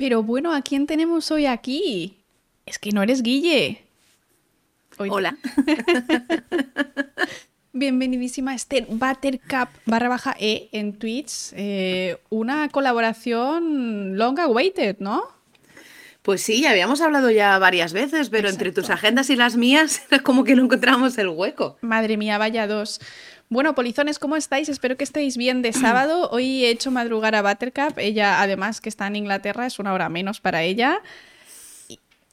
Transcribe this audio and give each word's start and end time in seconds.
Pero 0.00 0.22
bueno, 0.22 0.54
¿a 0.54 0.62
quién 0.62 0.86
tenemos 0.86 1.30
hoy 1.30 1.44
aquí? 1.44 2.16
Es 2.64 2.78
que 2.78 2.90
no 2.90 3.02
eres 3.02 3.22
Guille. 3.22 3.82
Hola. 4.96 5.36
Bienvenidísima 7.74 8.52
a 8.52 8.54
este 8.54 8.86
Buttercup 8.88 9.68
barra 9.84 10.08
baja 10.08 10.34
E 10.40 10.70
en 10.72 10.94
Twitch. 10.94 11.52
Eh, 11.52 12.16
una 12.30 12.70
colaboración 12.70 14.16
long 14.16 14.40
awaited, 14.40 14.96
¿no? 15.00 15.22
Pues 16.22 16.40
sí, 16.40 16.64
habíamos 16.64 17.02
hablado 17.02 17.30
ya 17.30 17.58
varias 17.58 17.92
veces, 17.92 18.30
pero 18.30 18.48
entre 18.48 18.72
tus 18.72 18.88
agendas 18.88 19.28
y 19.28 19.36
las 19.36 19.56
mías 19.56 20.00
era 20.10 20.18
como 20.22 20.44
que 20.44 20.56
no 20.56 20.64
encontramos 20.64 21.18
el 21.18 21.28
hueco. 21.28 21.76
Madre 21.82 22.16
mía, 22.16 22.38
vaya 22.38 22.66
dos. 22.66 23.02
Bueno, 23.52 23.74
polizones, 23.74 24.20
¿cómo 24.20 24.36
estáis? 24.36 24.68
Espero 24.68 24.96
que 24.96 25.02
estéis 25.02 25.36
bien 25.36 25.60
de 25.60 25.72
sábado. 25.72 26.30
Hoy 26.30 26.64
he 26.64 26.70
hecho 26.70 26.92
madrugar 26.92 27.34
a 27.34 27.42
Buttercup. 27.42 27.98
Ella, 27.98 28.40
además, 28.40 28.80
que 28.80 28.88
está 28.88 29.08
en 29.08 29.16
Inglaterra, 29.16 29.66
es 29.66 29.80
una 29.80 29.92
hora 29.92 30.08
menos 30.08 30.40
para 30.40 30.62
ella. 30.62 31.02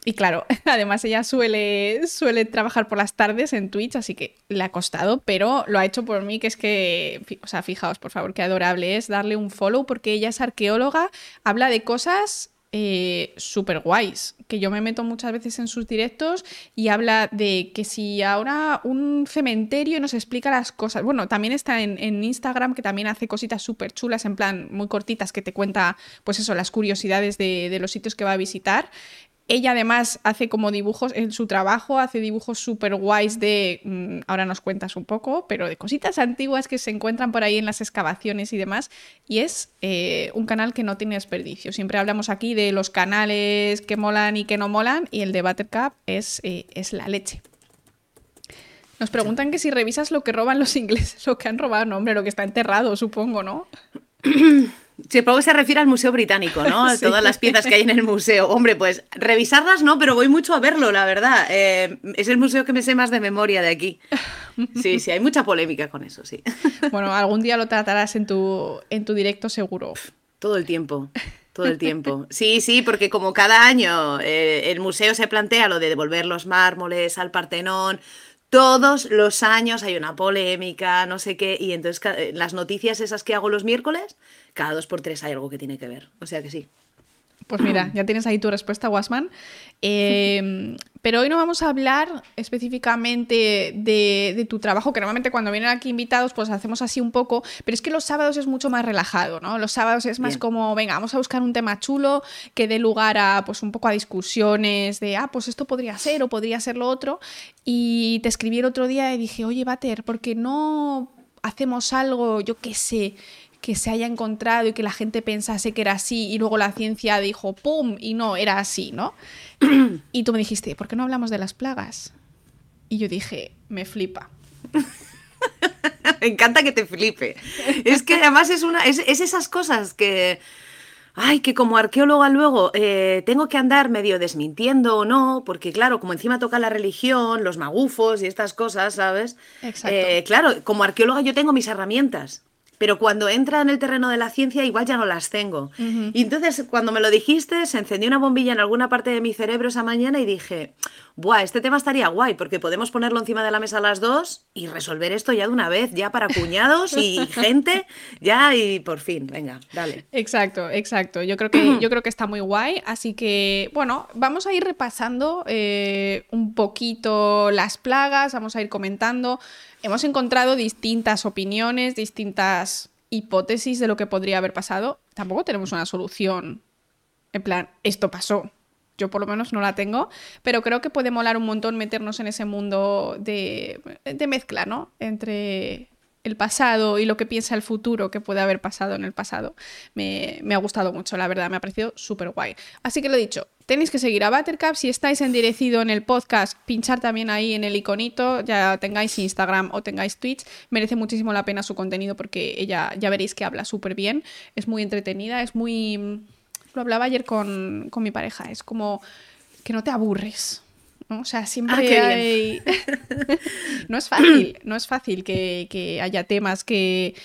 Y, 0.05 0.13
claro, 0.13 0.45
además 0.65 1.03
ella 1.05 1.23
suele, 1.23 2.05
suele 2.05 2.45
trabajar 2.45 2.87
por 2.87 2.99
las 2.99 3.15
tardes 3.15 3.51
en 3.53 3.71
Twitch, 3.71 3.95
así 3.95 4.13
que 4.13 4.35
le 4.47 4.63
ha 4.63 4.71
costado, 4.71 5.21
pero 5.21 5.65
lo 5.67 5.79
ha 5.79 5.85
hecho 5.85 6.05
por 6.05 6.21
mí, 6.21 6.37
que 6.37 6.47
es 6.47 6.55
que, 6.55 7.39
o 7.41 7.47
sea, 7.47 7.63
fijaos, 7.63 7.97
por 7.97 8.11
favor, 8.11 8.35
qué 8.35 8.43
adorable 8.43 8.95
es 8.95 9.07
darle 9.07 9.35
un 9.35 9.49
follow, 9.49 9.87
porque 9.87 10.13
ella 10.13 10.29
es 10.29 10.39
arqueóloga, 10.39 11.09
habla 11.43 11.69
de 11.69 11.83
cosas 11.83 12.51
eh, 12.73 13.33
súper 13.37 13.79
guays, 13.79 14.35
que 14.47 14.59
yo 14.59 14.69
me 14.69 14.81
meto 14.81 15.03
muchas 15.05 15.31
veces 15.31 15.57
en 15.59 15.69
sus 15.69 15.87
directos 15.87 16.43
y 16.75 16.89
habla 16.89 17.29
de 17.31 17.71
que 17.73 17.85
si 17.85 18.21
ahora 18.21 18.81
un 18.83 19.25
cementerio 19.25 20.01
nos 20.01 20.13
explica 20.13 20.51
las 20.51 20.73
cosas, 20.73 21.03
bueno, 21.03 21.29
también 21.29 21.53
está 21.53 21.81
en, 21.81 22.23
Instagram 22.23 22.75
que 22.75 22.81
también 22.81 23.07
hace 23.07 23.27
cositas 23.27 23.61
súper 23.61 23.93
chulas, 23.93 24.25
en 24.25 24.35
plan 24.35 24.67
muy 24.69 24.89
cortitas, 24.89 25.31
que 25.31 25.41
te 25.41 25.53
cuenta, 25.53 25.95
pues 26.25 26.39
eso, 26.39 26.53
las 26.55 26.69
curiosidades 26.69 27.37
de, 27.37 27.69
de 27.69 27.79
los 27.79 27.91
sitios 27.91 28.15
que 28.15 28.25
va 28.25 28.33
a 28.33 28.37
visitar. 28.37 28.91
Ella 29.49 29.71
además 29.71 30.19
hace 30.23 30.49
como 30.49 30.71
dibujos 30.71 31.13
en 31.15 31.31
su 31.31 31.47
trabajo, 31.47 31.99
hace 31.99 32.19
dibujos 32.19 32.59
súper 32.59 32.95
guays 32.95 33.39
de, 33.39 33.79
mm, 33.83 34.19
ahora 34.27 34.45
nos 34.45 34.59
cuentas 34.59 34.95
un 34.97 35.05
poco, 35.05 35.47
pero 35.47 35.69
de 35.69 35.77
cositas 35.77 36.17
antiguas 36.17 36.67
que 36.67 36.77
se 36.77 36.91
encuentran 36.91 37.31
por 37.31 37.43
ahí 37.43 37.57
en 37.57 37.65
las 37.65 37.79
excavaciones 37.79 38.51
y 38.51 38.57
demás. 38.57 38.91
Y 39.27 39.39
es 39.39 39.69
eh, 39.81 40.31
un 40.33 40.45
canal 40.45 40.73
que 40.73 40.83
no 40.83 40.97
tiene 40.97 41.15
desperdicio. 41.15 41.71
Siempre 41.71 41.97
hablamos 41.97 42.29
aquí 42.29 42.55
de 42.55 42.73
los 42.73 42.89
canales 42.89 43.81
que 43.81 43.95
molan 43.95 44.35
y 44.35 44.43
que 44.43 44.57
no 44.57 44.67
molan 44.67 45.07
y 45.11 45.21
el 45.21 45.31
de 45.31 45.41
Buttercup 45.41 45.93
es, 46.05 46.41
eh, 46.43 46.65
es 46.73 46.91
la 46.91 47.07
leche. 47.07 47.41
Nos 48.99 49.11
preguntan 49.11 49.51
que 49.51 49.59
si 49.59 49.69
revisas 49.69 50.11
lo 50.11 50.21
que 50.21 50.31
roban 50.31 50.59
los 50.59 50.75
ingleses, 50.75 51.25
lo 51.27 51.37
que 51.37 51.47
han 51.47 51.57
robado, 51.57 51.85
no, 51.85 51.97
hombre, 51.97 52.13
lo 52.13 52.23
que 52.23 52.29
está 52.29 52.43
enterrado, 52.43 52.95
supongo, 52.95 53.43
¿no? 53.43 53.67
Supongo 55.09 55.37
que 55.37 55.43
se 55.43 55.53
refiere 55.53 55.79
al 55.79 55.87
Museo 55.87 56.11
Británico, 56.11 56.63
¿no? 56.63 56.97
Todas 56.99 57.23
las 57.23 57.37
piezas 57.37 57.65
que 57.65 57.75
hay 57.75 57.81
en 57.81 57.89
el 57.89 58.03
museo. 58.03 58.47
Hombre, 58.49 58.75
pues 58.75 59.03
revisarlas 59.11 59.83
no, 59.83 59.99
pero 59.99 60.15
voy 60.15 60.27
mucho 60.27 60.53
a 60.55 60.59
verlo, 60.59 60.91
la 60.91 61.05
verdad. 61.05 61.45
Eh, 61.49 61.99
es 62.15 62.27
el 62.27 62.37
museo 62.37 62.65
que 62.65 62.73
me 62.73 62.81
sé 62.81 62.95
más 62.95 63.11
de 63.11 63.19
memoria 63.19 63.61
de 63.61 63.69
aquí. 63.69 63.99
Sí, 64.81 64.99
sí, 64.99 65.11
hay 65.11 65.19
mucha 65.19 65.43
polémica 65.43 65.89
con 65.89 66.03
eso, 66.03 66.25
sí. 66.25 66.43
Bueno, 66.91 67.13
algún 67.13 67.41
día 67.41 67.57
lo 67.57 67.67
tratarás 67.67 68.15
en 68.15 68.25
tu, 68.25 68.79
en 68.89 69.05
tu 69.05 69.13
directo 69.13 69.49
seguro. 69.49 69.93
Todo 70.39 70.57
el 70.57 70.65
tiempo. 70.65 71.09
Todo 71.53 71.67
el 71.67 71.77
tiempo. 71.77 72.27
Sí, 72.29 72.61
sí, 72.61 72.81
porque 72.81 73.09
como 73.09 73.33
cada 73.33 73.65
año 73.65 74.19
eh, 74.19 74.71
el 74.71 74.79
museo 74.79 75.15
se 75.15 75.27
plantea 75.27 75.67
lo 75.67 75.79
de 75.79 75.89
devolver 75.89 76.25
los 76.25 76.45
mármoles 76.45 77.17
al 77.17 77.31
Partenón, 77.31 77.99
todos 78.49 79.09
los 79.11 79.43
años 79.43 79.83
hay 79.83 79.97
una 79.97 80.15
polémica, 80.15 81.05
no 81.05 81.19
sé 81.19 81.35
qué, 81.35 81.57
y 81.59 81.73
entonces 81.73 82.01
eh, 82.05 82.31
las 82.33 82.53
noticias 82.53 83.01
esas 83.01 83.23
que 83.23 83.33
hago 83.33 83.49
los 83.49 83.63
miércoles, 83.63 84.17
cada 84.57 84.73
dos 84.73 84.87
por 84.87 84.99
tres 85.01 85.23
hay 85.23 85.31
algo 85.31 85.49
que 85.49 85.57
tiene 85.57 85.77
que 85.77 85.87
ver. 85.87 86.09
O 86.19 86.25
sea 86.25 86.41
que 86.43 86.51
sí. 86.51 86.67
Pues 87.45 87.61
mira, 87.61 87.91
ya 87.93 88.05
tienes 88.05 88.27
ahí 88.27 88.39
tu 88.39 88.51
respuesta, 88.51 88.89
Wasman. 88.89 89.29
Em, 89.81 90.75
pero 91.01 91.21
hoy 91.21 91.29
no 91.29 91.37
vamos 91.37 91.61
a 91.61 91.69
hablar 91.69 92.23
específicamente 92.35 93.71
de, 93.73 94.45
tu 94.49 94.59
trabajo, 94.59 94.91
que 94.91 94.99
normalmente 94.99 95.31
cuando 95.31 95.51
vienen 95.51 95.69
aquí 95.69 95.89
invitados, 95.89 96.33
pues 96.33 96.49
hacemos 96.49 96.81
así 96.81 96.99
un 96.99 97.11
poco, 97.11 97.43
pero 97.63 97.73
es 97.73 97.81
que 97.81 97.91
los 97.91 98.03
sábados 98.03 98.35
es 98.35 98.47
mucho 98.47 98.69
más 98.69 98.83
relajado, 98.83 99.39
¿no? 99.39 99.59
Los 99.59 99.71
sábados 99.71 100.05
es 100.07 100.19
más 100.19 100.37
como, 100.37 100.75
venga, 100.75 100.95
vamos 100.95 101.13
a 101.13 101.17
buscar 101.17 101.41
un 101.41 101.53
tema 101.53 101.79
chulo 101.79 102.23
que 102.53 102.67
dé 102.67 102.79
lugar 102.79 103.17
a, 103.17 103.43
pues 103.45 103.63
un 103.63 103.71
poco 103.71 103.87
a 103.87 103.91
discusiones 103.91 104.99
de, 104.99 105.15
ah, 105.15 105.29
pues 105.31 105.47
esto 105.47 105.65
podría 105.65 105.97
ser 105.97 106.23
o 106.23 106.27
podría 106.27 106.59
ser 106.59 106.75
lo 106.75 106.89
otro. 106.89 107.21
Y 107.63 108.19
te 108.23 108.29
escribí 108.29 108.59
el 108.59 108.65
otro 108.65 108.87
día 108.87 109.13
y 109.13 109.17
dije, 109.17 109.45
oye, 109.45 109.63
Bater, 109.63 110.03
¿por 110.03 110.19
qué 110.19 110.35
no 110.35 111.13
hacemos 111.43 111.93
algo, 111.93 112.41
yo 112.41 112.57
qué 112.57 112.73
sé, 112.73 113.15
que 113.67 113.75
se 113.75 113.89
haya 113.89 114.05
encontrado 114.05 114.69
y 114.69 114.71
que 114.71 114.81
la 114.81 114.93
gente 114.93 115.21
pensase 115.21 115.73
que 115.73 115.81
era 115.81 115.91
así 115.91 116.29
y 116.29 116.37
luego 116.37 116.57
la 116.57 116.71
ciencia 116.71 117.19
dijo 117.19 117.51
¡pum! 117.51 117.97
y 117.99 118.13
no, 118.13 118.37
era 118.37 118.59
así, 118.59 118.93
¿no? 118.93 119.13
y 120.13 120.23
tú 120.23 120.31
me 120.31 120.39
dijiste, 120.39 120.73
¿por 120.73 120.87
qué 120.87 120.95
no 120.95 121.03
hablamos 121.03 121.29
de 121.29 121.37
las 121.37 121.53
plagas? 121.53 122.13
Y 122.87 122.97
yo 122.97 123.09
dije, 123.09 123.51
me 123.67 123.83
flipa. 123.83 124.29
me 126.21 126.27
encanta 126.27 126.63
que 126.63 126.71
te 126.71 126.85
flipe. 126.85 127.35
Es 127.83 128.03
que 128.03 128.15
además 128.15 128.49
es, 128.51 128.63
una, 128.63 128.85
es, 128.85 128.99
esas 128.99 129.49
cosas 129.49 129.93
que... 129.93 130.39
Ay, 131.13 131.41
que 131.41 131.53
como 131.53 131.75
arqueóloga 131.75 132.29
luego 132.29 132.71
eh, 132.73 133.21
tengo 133.25 133.49
que 133.49 133.57
andar 133.57 133.89
medio 133.89 134.17
desmintiendo 134.17 134.95
o 134.95 135.03
no, 135.03 135.43
porque 135.45 135.73
claro, 135.73 135.99
como 135.99 136.13
encima 136.13 136.39
toca 136.39 136.57
la 136.57 136.69
religión, 136.69 137.43
los 137.43 137.57
magufos 137.57 138.21
y 138.21 138.27
estas 138.27 138.53
cosas, 138.53 138.93
¿sabes? 138.93 139.35
Exacto. 139.61 139.97
Eh, 139.97 140.23
claro, 140.25 140.63
como 140.63 140.85
arqueóloga 140.85 141.19
yo 141.19 141.33
tengo 141.33 141.51
mis 141.51 141.67
herramientas 141.67 142.43
pero 142.77 142.99
cuando 142.99 143.29
entra 143.29 143.61
en 143.61 143.69
el 143.69 143.79
terreno 143.79 144.09
de 144.09 144.17
la 144.17 144.29
ciencia 144.29 144.63
igual 144.65 144.85
ya 144.85 144.97
no 144.97 145.05
las 145.05 145.29
tengo. 145.29 145.71
Y 145.77 146.21
entonces 146.21 146.65
cuando 146.69 146.91
me 146.91 146.99
lo 146.99 147.09
dijiste, 147.09 147.65
se 147.65 147.79
encendió 147.79 148.07
una 148.07 148.17
bombilla 148.17 148.53
en 148.53 148.59
alguna 148.59 148.89
parte 148.89 149.09
de 149.09 149.21
mi 149.21 149.33
cerebro 149.33 149.69
esa 149.69 149.83
mañana 149.83 150.19
y 150.19 150.25
dije, 150.25 150.73
Buah, 151.19 151.41
este 151.41 151.61
tema 151.61 151.77
estaría 151.77 152.09
guay 152.09 152.35
porque 152.35 152.59
podemos 152.59 152.91
ponerlo 152.91 153.19
encima 153.19 153.43
de 153.43 153.49
la 153.49 153.59
mesa 153.59 153.79
a 153.79 153.81
las 153.81 153.99
dos 153.99 154.45
y 154.53 154.67
resolver 154.67 155.11
esto 155.11 155.33
ya 155.33 155.47
de 155.47 155.53
una 155.53 155.67
vez, 155.67 155.91
ya 155.95 156.11
para 156.11 156.27
cuñados 156.27 156.95
y 156.95 157.25
gente, 157.31 157.87
ya 158.21 158.53
y 158.53 158.79
por 158.81 158.99
fin, 158.99 159.25
venga, 159.25 159.59
dale. 159.73 160.05
Exacto, 160.11 160.69
exacto. 160.69 161.23
Yo 161.23 161.35
creo 161.35 161.49
que, 161.49 161.77
yo 161.81 161.89
creo 161.89 162.03
que 162.03 162.09
está 162.09 162.27
muy 162.27 162.39
guay, 162.39 162.83
así 162.85 163.15
que 163.15 163.71
bueno, 163.73 164.07
vamos 164.13 164.45
a 164.45 164.53
ir 164.53 164.63
repasando 164.63 165.43
eh, 165.47 166.27
un 166.29 166.53
poquito 166.53 167.49
las 167.49 167.79
plagas, 167.79 168.33
vamos 168.33 168.55
a 168.55 168.61
ir 168.61 168.69
comentando. 168.69 169.39
Hemos 169.81 170.03
encontrado 170.03 170.55
distintas 170.55 171.25
opiniones, 171.25 171.95
distintas 171.95 172.91
hipótesis 173.09 173.79
de 173.79 173.87
lo 173.87 173.95
que 173.95 174.05
podría 174.05 174.37
haber 174.37 174.53
pasado. 174.53 174.99
Tampoco 175.15 175.43
tenemos 175.43 175.71
una 175.71 175.87
solución 175.87 176.61
en 177.33 177.41
plan, 177.41 177.69
esto 177.83 178.09
pasó, 178.09 178.51
yo 178.97 179.09
por 179.09 179.21
lo 179.21 179.27
menos 179.27 179.53
no 179.53 179.61
la 179.61 179.75
tengo, 179.75 180.09
pero 180.41 180.61
creo 180.61 180.81
que 180.81 180.89
puede 180.89 181.11
molar 181.11 181.37
un 181.37 181.45
montón 181.45 181.77
meternos 181.77 182.19
en 182.19 182.27
ese 182.27 182.45
mundo 182.45 183.17
de, 183.19 183.79
mezcla, 184.27 184.65
¿no? 184.65 184.91
Entre 184.99 185.89
el 186.23 186.35
pasado 186.35 186.99
y 186.99 187.05
lo 187.05 187.15
que 187.15 187.25
piensa 187.25 187.55
el 187.55 187.61
futuro 187.61 188.11
que 188.11 188.19
puede 188.19 188.41
haber 188.41 188.59
pasado 188.59 188.95
en 188.95 189.05
el 189.05 189.13
pasado. 189.13 189.55
Me, 189.93 190.41
ha 190.51 190.57
gustado 190.57 190.91
mucho, 190.91 191.15
la 191.15 191.27
verdad, 191.27 191.49
me 191.49 191.57
ha 191.57 191.61
parecido 191.61 191.93
súper 191.95 192.31
guay. 192.31 192.55
Así 192.83 193.01
que 193.01 193.07
lo 193.07 193.15
dicho, 193.15 193.47
tenéis 193.65 193.91
que 193.91 193.99
seguir 193.99 194.23
a 194.23 194.29
Buttercup. 194.29 194.75
Si 194.75 194.89
estáis 194.89 195.21
endirecido 195.21 195.81
en 195.81 195.89
el 195.89 196.03
podcast, 196.03 196.57
pinchar 196.65 196.99
también 196.99 197.29
ahí 197.29 197.53
en 197.53 197.63
el 197.63 197.75
iconito, 197.75 198.41
ya 198.41 198.77
tengáis 198.77 199.17
Instagram 199.17 199.69
o 199.71 199.83
tengáis 199.83 200.17
Twitch. 200.17 200.43
Merece 200.69 200.97
muchísimo 200.97 201.31
la 201.31 201.45
pena 201.45 201.63
su 201.63 201.75
contenido 201.75 202.15
porque 202.15 202.55
ella 202.57 202.93
ya 202.97 203.09
veréis 203.09 203.33
que 203.33 203.45
habla 203.45 203.63
súper 203.63 203.95
bien. 203.95 204.23
Es 204.55 204.67
muy 204.67 204.83
entretenida, 204.83 205.41
es 205.43 205.55
muy 205.55 206.25
lo 206.73 206.81
hablaba 206.81 207.05
ayer 207.05 207.25
con, 207.25 207.89
mi 207.95 208.11
pareja, 208.11 208.45
es 208.51 208.63
como 208.63 209.01
que 209.63 209.73
no 209.73 209.83
te 209.83 209.91
aburres. 209.91 210.61
¿no? 211.09 211.21
O 211.21 211.25
sea, 211.25 211.45
siempre 211.45 211.99
ah, 211.99 212.07
hay... 212.07 212.61
no 213.87 213.97
es 213.97 214.09
fácil, 214.09 214.59
no 214.63 214.75
es 214.75 214.87
fácil 214.87 215.23
que, 215.23 215.99
haya 216.01 216.23
temas 216.25 216.63
que 216.63 217.15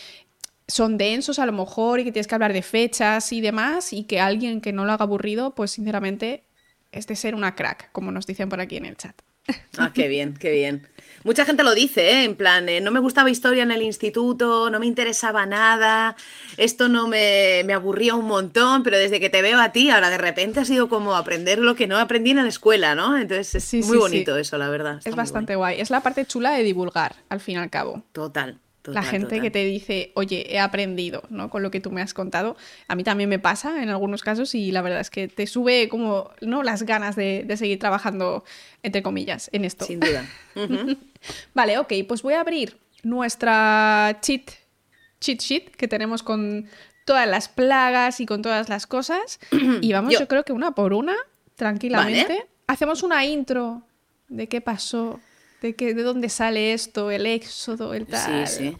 son 0.68 0.96
densos 0.96 1.38
a 1.38 1.46
lo 1.46 1.52
mejor 1.52 2.00
y 2.00 2.04
que 2.04 2.12
tienes 2.12 2.26
que 2.26 2.34
hablar 2.34 2.52
de 2.52 2.62
fechas 2.62 3.32
y 3.32 3.40
demás 3.40 3.92
y 3.92 4.04
que 4.04 4.20
alguien 4.20 4.60
que 4.60 4.72
no 4.72 4.84
lo 4.84 4.92
haga 4.92 5.04
aburrido, 5.04 5.54
pues 5.54 5.72
sinceramente 5.72 6.44
es 6.92 7.06
de 7.06 7.16
ser 7.16 7.34
una 7.34 7.54
crack, 7.54 7.90
como 7.92 8.12
nos 8.12 8.26
dicen 8.26 8.48
por 8.48 8.60
aquí 8.60 8.76
en 8.76 8.86
el 8.86 8.96
chat. 8.96 9.16
Ah, 9.76 9.90
qué 9.92 10.08
bien, 10.08 10.34
qué 10.34 10.52
bien. 10.52 10.86
Mucha 11.24 11.44
gente 11.44 11.62
lo 11.62 11.74
dice, 11.74 12.10
¿eh? 12.10 12.24
en 12.24 12.34
plan, 12.34 12.68
eh, 12.68 12.80
no 12.80 12.90
me 12.90 13.00
gustaba 13.00 13.30
historia 13.30 13.62
en 13.62 13.70
el 13.70 13.82
instituto, 13.82 14.70
no 14.70 14.80
me 14.80 14.86
interesaba 14.86 15.46
nada, 15.46 16.16
esto 16.56 16.88
no 16.88 17.06
me, 17.06 17.62
me, 17.64 17.72
aburría 17.72 18.14
un 18.14 18.26
montón, 18.26 18.82
pero 18.82 18.98
desde 18.98 19.20
que 19.20 19.30
te 19.30 19.42
veo 19.42 19.60
a 19.60 19.72
ti, 19.72 19.90
ahora 19.90 20.10
de 20.10 20.18
repente 20.18 20.60
ha 20.60 20.64
sido 20.64 20.88
como 20.88 21.14
aprender 21.14 21.58
lo 21.58 21.74
que 21.74 21.86
no 21.86 21.98
aprendí 21.98 22.30
en 22.30 22.36
la 22.36 22.48
escuela, 22.48 22.94
¿no? 22.94 23.16
Entonces 23.16 23.54
es 23.54 23.86
muy 23.86 23.98
bonito 23.98 24.36
eso, 24.36 24.58
la 24.58 24.68
verdad. 24.68 25.00
Es 25.04 25.14
bastante 25.14 25.56
guay. 25.56 25.80
Es 25.80 25.90
la 25.90 26.00
parte 26.00 26.26
chula 26.26 26.52
de 26.52 26.62
divulgar, 26.62 27.16
al 27.28 27.40
fin 27.40 27.56
y 27.56 27.58
al 27.58 27.70
cabo. 27.70 28.02
Total 28.12 28.58
la 28.84 29.02
gente 29.02 29.40
que 29.40 29.50
te 29.50 29.64
dice, 29.64 30.12
oye, 30.14 30.46
he 30.52 30.58
aprendido, 30.58 31.22
¿no? 31.30 31.50
Con 31.50 31.62
lo 31.62 31.70
que 31.70 31.80
tú 31.80 31.90
me 31.90 32.02
has 32.02 32.14
contado. 32.14 32.56
A 32.88 32.96
mí 32.96 33.04
también 33.04 33.28
me 33.28 33.38
pasa 33.38 33.82
en 33.82 33.88
algunos 33.88 34.22
casos 34.22 34.54
y 34.54 34.72
la 34.72 34.82
verdad 34.82 35.00
es 35.00 35.10
que 35.10 35.28
te 35.28 35.46
sube 35.46 35.88
como, 35.88 36.30
¿no? 36.40 36.62
Las 36.62 36.82
ganas 36.82 37.14
de, 37.14 37.46
seguir 37.56 37.78
trabajando, 37.78 38.44
entre 38.82 39.02
comillas, 39.02 39.50
en 39.52 39.64
esto. 39.64 39.84
Sin 39.84 40.00
duda. 40.00 40.26
vale, 41.54 41.78
ok, 41.78 41.92
pues 42.08 42.22
voy 42.22 42.34
a 42.34 42.40
abrir 42.40 42.76
nuestra 43.02 44.18
cheat, 44.20 44.50
cheat 45.20 45.40
sheet 45.40 45.70
que 45.76 45.86
tenemos 45.86 46.22
con 46.22 46.66
todas 47.04 47.28
las 47.28 47.48
plagas 47.48 48.20
y 48.20 48.26
con 48.26 48.42
todas 48.42 48.68
las 48.68 48.86
cosas. 48.86 49.38
y 49.80 49.92
vamos, 49.92 50.12
yo, 50.18 50.26
creo 50.26 50.44
que 50.44 50.52
una 50.52 50.72
por 50.72 50.92
una, 50.92 51.14
tranquilamente. 51.54 52.46
Hacemos 52.66 53.02
una 53.02 53.24
intro 53.26 53.82
de 54.28 54.48
qué 54.48 54.60
pasó, 54.60 55.20
de, 55.62 55.74
qué, 55.74 55.94
de 55.94 56.02
dónde 56.02 56.28
sale 56.28 56.72
esto, 56.74 57.10
el 57.10 57.26
éxodo, 57.26 57.94
el 57.94 58.06
tal. 58.06 58.46
Sí, 58.46 58.56
sí. 58.58 58.76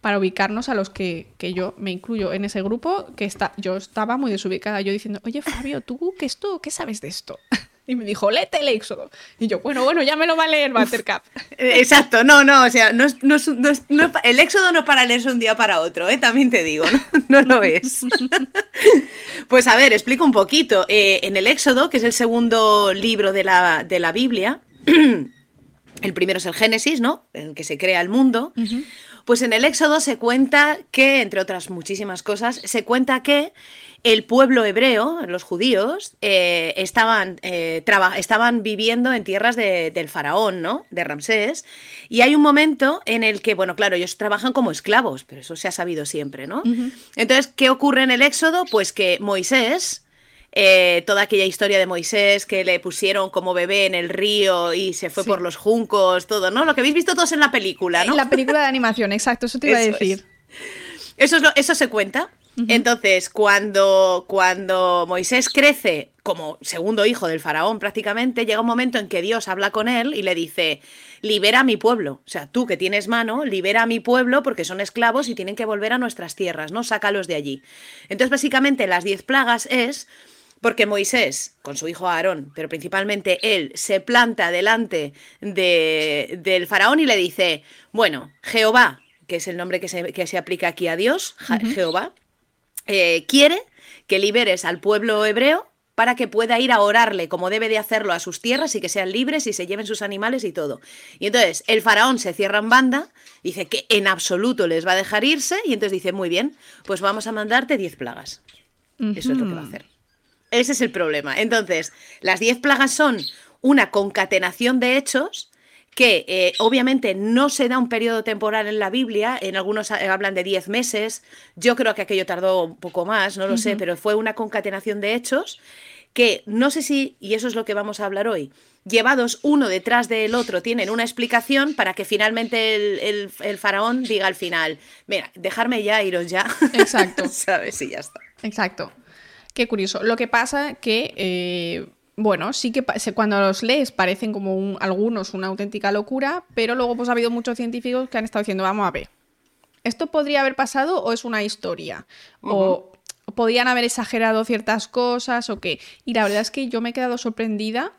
Para 0.00 0.18
ubicarnos 0.18 0.68
a 0.68 0.74
los 0.74 0.90
que, 0.90 1.28
que, 1.38 1.52
yo 1.52 1.74
me 1.76 1.90
incluyo 1.90 2.32
en 2.32 2.44
ese 2.44 2.62
grupo, 2.62 3.06
que 3.16 3.24
está, 3.24 3.52
yo 3.56 3.76
estaba 3.76 4.16
muy 4.16 4.30
desubicada, 4.30 4.80
yo 4.80 4.92
diciendo, 4.92 5.20
oye 5.24 5.42
Fabio, 5.42 5.80
¿tú 5.80 6.14
qué 6.18 6.26
esto? 6.26 6.60
¿Qué 6.60 6.70
sabes 6.70 7.00
de 7.00 7.08
esto? 7.08 7.38
Y 7.88 7.96
me 7.96 8.04
dijo, 8.04 8.30
léete 8.30 8.60
el 8.60 8.68
Éxodo. 8.68 9.10
Y 9.38 9.46
yo, 9.46 9.60
bueno, 9.60 9.82
bueno, 9.82 10.02
ya 10.02 10.14
me 10.14 10.26
lo 10.26 10.36
va 10.36 10.44
a 10.44 10.46
leer 10.46 10.74
Buttercup. 10.74 11.22
Exacto, 11.56 12.22
no, 12.22 12.44
no, 12.44 12.66
o 12.66 12.70
sea, 12.70 12.92
no, 12.92 13.06
no, 13.22 13.36
no, 13.88 14.12
el 14.24 14.40
Éxodo 14.40 14.72
no 14.72 14.84
para 14.84 15.06
leerse 15.06 15.30
un 15.30 15.38
día 15.38 15.56
para 15.56 15.80
otro, 15.80 16.06
¿eh? 16.06 16.18
también 16.18 16.50
te 16.50 16.62
digo, 16.62 16.84
no, 17.28 17.40
lo 17.40 17.62
es. 17.62 18.04
pues 19.48 19.66
a 19.68 19.76
ver, 19.76 19.94
explico 19.94 20.22
un 20.22 20.32
poquito. 20.32 20.84
Eh, 20.88 21.20
en 21.22 21.38
el 21.38 21.46
Éxodo, 21.46 21.88
que 21.88 21.96
es 21.96 22.04
el 22.04 22.12
segundo 22.12 22.92
libro 22.92 23.32
de 23.32 23.44
la, 23.44 23.84
de 23.84 23.98
la 24.00 24.12
Biblia, 24.12 24.60
el 26.02 26.14
primero 26.14 26.38
es 26.38 26.46
el 26.46 26.54
Génesis, 26.54 27.00
¿no? 27.00 27.26
En 27.32 27.48
el 27.48 27.54
que 27.54 27.64
se 27.64 27.78
crea 27.78 28.00
el 28.00 28.08
mundo. 28.08 28.52
Pues 29.24 29.42
en 29.42 29.52
el 29.52 29.64
Éxodo 29.64 30.00
se 30.00 30.16
cuenta 30.16 30.78
que, 30.90 31.20
entre 31.20 31.40
otras 31.40 31.68
muchísimas 31.68 32.22
cosas, 32.22 32.62
se 32.64 32.84
cuenta 32.84 33.22
que 33.22 33.52
el 34.02 34.24
pueblo 34.24 34.64
hebreo, 34.64 35.20
los 35.26 35.42
judíos, 35.42 36.16
eh, 36.22 36.72
estaban, 36.76 37.38
eh, 37.42 37.84
estaban 38.16 38.62
viviendo 38.62 39.12
en 39.12 39.24
tierras 39.24 39.54
del 39.54 40.08
faraón, 40.08 40.62
¿no? 40.62 40.86
De 40.90 41.04
Ramsés. 41.04 41.64
Y 42.08 42.22
hay 42.22 42.34
un 42.34 42.40
momento 42.40 43.02
en 43.04 43.22
el 43.22 43.42
que, 43.42 43.54
bueno, 43.54 43.76
claro, 43.76 43.96
ellos 43.96 44.16
trabajan 44.16 44.52
como 44.52 44.70
esclavos, 44.70 45.24
pero 45.24 45.42
eso 45.42 45.56
se 45.56 45.68
ha 45.68 45.72
sabido 45.72 46.06
siempre, 46.06 46.46
¿no? 46.46 46.62
Entonces, 47.16 47.48
¿qué 47.48 47.70
ocurre 47.70 48.04
en 48.04 48.10
el 48.10 48.22
Éxodo? 48.22 48.64
Pues 48.70 48.92
que 48.92 49.18
Moisés, 49.20 50.06
eh, 50.52 51.02
toda 51.06 51.22
aquella 51.22 51.44
historia 51.44 51.78
de 51.78 51.86
Moisés 51.86 52.46
que 52.46 52.64
le 52.64 52.80
pusieron 52.80 53.30
como 53.30 53.54
bebé 53.54 53.86
en 53.86 53.94
el 53.94 54.08
río 54.08 54.72
y 54.72 54.94
se 54.94 55.10
fue 55.10 55.24
por 55.24 55.40
los 55.40 55.56
juncos, 55.56 56.26
todo, 56.26 56.50
¿no? 56.50 56.64
Lo 56.64 56.74
que 56.74 56.80
habéis 56.80 56.94
visto 56.94 57.14
todos 57.14 57.32
en 57.32 57.40
la 57.40 57.50
película, 57.50 58.04
¿no? 58.04 58.12
En 58.12 58.16
la 58.16 58.30
película 58.30 58.60
de 58.60 58.66
animación, 58.66 59.12
exacto, 59.12 59.46
eso 59.46 59.58
te 59.58 59.68
iba 59.68 59.78
a 59.78 59.82
decir. 59.82 60.24
Eso, 61.16 61.36
es 61.36 61.42
eso 61.56 61.74
se 61.74 61.88
cuenta. 61.88 62.30
Entonces, 62.66 63.30
cuando, 63.30 64.24
cuando 64.26 65.04
Moisés 65.06 65.48
crece 65.48 66.10
como 66.24 66.58
segundo 66.60 67.06
hijo 67.06 67.28
del 67.28 67.38
faraón 67.38 67.78
prácticamente, 67.78 68.46
llega 68.46 68.60
un 68.60 68.66
momento 68.66 68.98
en 68.98 69.08
que 69.08 69.22
Dios 69.22 69.46
habla 69.46 69.70
con 69.70 69.86
él 69.86 70.12
y 70.14 70.22
le 70.22 70.34
dice, 70.34 70.80
libera 71.20 71.60
a 71.60 71.64
mi 71.64 71.76
pueblo. 71.76 72.20
O 72.26 72.28
sea, 72.28 72.48
tú 72.48 72.66
que 72.66 72.76
tienes 72.76 73.06
mano, 73.06 73.44
libera 73.44 73.82
a 73.82 73.86
mi 73.86 74.00
pueblo 74.00 74.42
porque 74.42 74.64
son 74.64 74.80
esclavos 74.80 75.28
y 75.28 75.36
tienen 75.36 75.54
que 75.54 75.66
volver 75.66 75.92
a 75.92 75.98
nuestras 75.98 76.34
tierras, 76.34 76.72
¿no? 76.72 76.82
Sácalos 76.82 77.28
de 77.28 77.36
allí. 77.36 77.62
Entonces, 78.08 78.30
básicamente, 78.30 78.88
las 78.88 79.04
diez 79.04 79.22
plagas 79.22 79.66
es 79.70 80.08
porque 80.60 80.86
Moisés, 80.86 81.56
con 81.62 81.76
su 81.76 81.88
hijo 81.88 82.08
Aarón, 82.08 82.52
pero 82.54 82.68
principalmente 82.68 83.38
él, 83.42 83.72
se 83.74 84.00
planta 84.00 84.50
delante 84.50 85.12
de, 85.40 86.38
del 86.42 86.66
faraón 86.66 87.00
y 87.00 87.06
le 87.06 87.16
dice, 87.16 87.62
bueno, 87.92 88.32
Jehová, 88.42 89.00
que 89.26 89.36
es 89.36 89.48
el 89.48 89.56
nombre 89.56 89.80
que 89.80 89.88
se, 89.88 90.12
que 90.12 90.26
se 90.26 90.38
aplica 90.38 90.68
aquí 90.68 90.88
a 90.88 90.96
Dios, 90.96 91.36
Jehová, 91.74 92.12
eh, 92.86 93.24
quiere 93.28 93.62
que 94.06 94.18
liberes 94.18 94.64
al 94.64 94.80
pueblo 94.80 95.24
hebreo 95.26 95.70
para 95.94 96.14
que 96.14 96.28
pueda 96.28 96.60
ir 96.60 96.70
a 96.70 96.80
orarle 96.80 97.28
como 97.28 97.50
debe 97.50 97.68
de 97.68 97.76
hacerlo 97.76 98.12
a 98.12 98.20
sus 98.20 98.40
tierras 98.40 98.74
y 98.76 98.80
que 98.80 98.88
sean 98.88 99.10
libres 99.10 99.46
y 99.48 99.52
se 99.52 99.66
lleven 99.66 99.84
sus 99.84 100.00
animales 100.00 100.44
y 100.44 100.52
todo. 100.52 100.80
Y 101.18 101.26
entonces 101.26 101.64
el 101.66 101.82
faraón 101.82 102.18
se 102.20 102.32
cierra 102.32 102.58
en 102.58 102.68
banda, 102.68 103.08
dice 103.42 103.66
que 103.66 103.84
en 103.88 104.06
absoluto 104.06 104.68
les 104.68 104.86
va 104.86 104.92
a 104.92 104.96
dejar 104.96 105.24
irse 105.24 105.56
y 105.64 105.72
entonces 105.72 105.92
dice, 105.92 106.12
muy 106.12 106.28
bien, 106.28 106.56
pues 106.84 107.00
vamos 107.00 107.26
a 107.26 107.32
mandarte 107.32 107.76
diez 107.76 107.96
plagas. 107.96 108.42
Eso 108.98 109.32
es 109.32 109.38
lo 109.38 109.46
que 109.46 109.54
va 109.54 109.60
a 109.60 109.66
hacer. 109.66 109.86
Ese 110.50 110.72
es 110.72 110.80
el 110.80 110.90
problema. 110.90 111.38
Entonces, 111.40 111.92
las 112.20 112.40
diez 112.40 112.58
plagas 112.58 112.92
son 112.92 113.18
una 113.60 113.90
concatenación 113.90 114.80
de 114.80 114.96
hechos 114.96 115.50
que 115.94 116.24
eh, 116.28 116.52
obviamente 116.60 117.16
no 117.16 117.48
se 117.48 117.68
da 117.68 117.76
un 117.76 117.88
periodo 117.88 118.22
temporal 118.22 118.68
en 118.68 118.78
la 118.78 118.88
Biblia, 118.88 119.36
en 119.40 119.56
algunos 119.56 119.90
eh, 119.90 120.06
hablan 120.06 120.32
de 120.34 120.44
10 120.44 120.68
meses, 120.68 121.24
yo 121.56 121.74
creo 121.74 121.96
que 121.96 122.02
aquello 122.02 122.24
tardó 122.24 122.62
un 122.62 122.76
poco 122.76 123.04
más, 123.04 123.36
no 123.36 123.48
lo 123.48 123.56
sé, 123.56 123.74
pero 123.74 123.96
fue 123.96 124.14
una 124.14 124.34
concatenación 124.34 125.00
de 125.00 125.14
hechos 125.14 125.58
que 126.12 126.44
no 126.46 126.70
sé 126.70 126.82
si, 126.82 127.16
y 127.18 127.34
eso 127.34 127.48
es 127.48 127.56
lo 127.56 127.64
que 127.64 127.74
vamos 127.74 127.98
a 127.98 128.06
hablar 128.06 128.28
hoy, 128.28 128.52
llevados 128.84 129.40
uno 129.42 129.68
detrás 129.68 130.08
del 130.08 130.36
otro, 130.36 130.62
tienen 130.62 130.88
una 130.88 131.02
explicación 131.02 131.74
para 131.74 131.94
que 131.94 132.04
finalmente 132.04 133.08
el, 133.08 133.58
faraón 133.58 134.04
diga 134.04 134.28
al 134.28 134.34
final, 134.34 134.78
mira, 135.08 135.30
dejarme 135.34 135.82
ya, 135.82 136.02
iros 136.02 136.28
ya. 136.28 136.46
Exacto. 136.74 137.28
¿Sabes? 137.28 137.82
Y 137.82 137.90
ya 137.90 137.98
está. 137.98 138.20
Exacto. 138.42 138.92
Qué 139.58 139.66
curioso. 139.66 140.04
Lo 140.04 140.14
que 140.14 140.28
pasa 140.28 140.74
que... 140.74 141.12
Eh, 141.16 141.88
bueno, 142.14 142.52
sí 142.52 142.70
que 142.70 142.84
cuando 143.12 143.40
los 143.40 143.64
lees 143.64 143.90
parecen 143.90 144.32
como 144.32 144.78
algunos 144.78 145.34
una 145.34 145.48
auténtica 145.48 145.90
locura, 145.90 146.44
pero 146.54 146.76
luego 146.76 146.94
pues 146.94 147.08
ha 147.08 147.12
habido 147.12 147.30
muchos 147.32 147.56
científicos 147.56 148.08
que 148.08 148.18
han 148.18 148.24
estado 148.24 148.44
diciendo, 148.44 148.62
vamos 148.62 148.86
a 148.86 148.92
ver, 148.92 149.08
¿esto 149.82 150.06
podría 150.06 150.42
haber 150.42 150.54
pasado 150.54 151.02
o 151.02 151.12
es 151.12 151.24
una 151.24 151.42
historia? 151.42 152.06
O 152.40 152.92
podían 153.34 153.66
haber 153.66 153.82
exagerado 153.82 154.44
ciertas 154.44 154.86
cosas 154.86 155.50
o 155.50 155.58
qué. 155.58 155.80
Y 156.04 156.14
la 156.14 156.22
verdad 156.22 156.40
es 156.40 156.52
que 156.52 156.68
yo 156.68 156.80
me 156.80 156.90
he 156.90 156.92
quedado 156.92 157.18
sorprendida. 157.18 157.92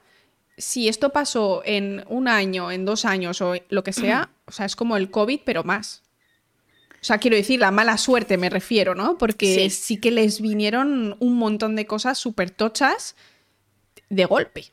Si 0.58 0.88
esto 0.88 1.10
pasó 1.10 1.62
en 1.66 2.06
un 2.08 2.30
año, 2.30 2.72
en 2.72 2.86
dos 2.86 3.04
años 3.04 3.42
o 3.42 3.56
lo 3.68 3.84
que 3.84 3.92
sea, 3.92 4.30
o 4.46 4.54
sea, 4.54 4.66
es 4.66 4.78
como 4.78 4.96
el 4.96 5.12
COVID, 5.12 5.42
pero 5.44 5.66
más. 5.66 6.04
O 7.02 7.06
sea, 7.06 7.18
quiero 7.18 7.38
decir, 7.38 7.60
la 7.60 7.72
mala 7.72 7.98
suerte 7.98 8.38
me 8.38 8.50
refiero, 8.50 8.96
¿no? 8.96 9.18
Porque 9.18 9.70
sí, 9.70 9.70
sí 9.70 9.98
que 9.98 10.12
les 10.12 10.42
vinieron 10.42 11.16
un 11.20 11.36
montón 11.36 11.76
de 11.76 11.86
cosas 11.86 12.18
súper 12.18 12.52
tochas 12.52 13.16
de 14.10 14.26
golpe. 14.26 14.66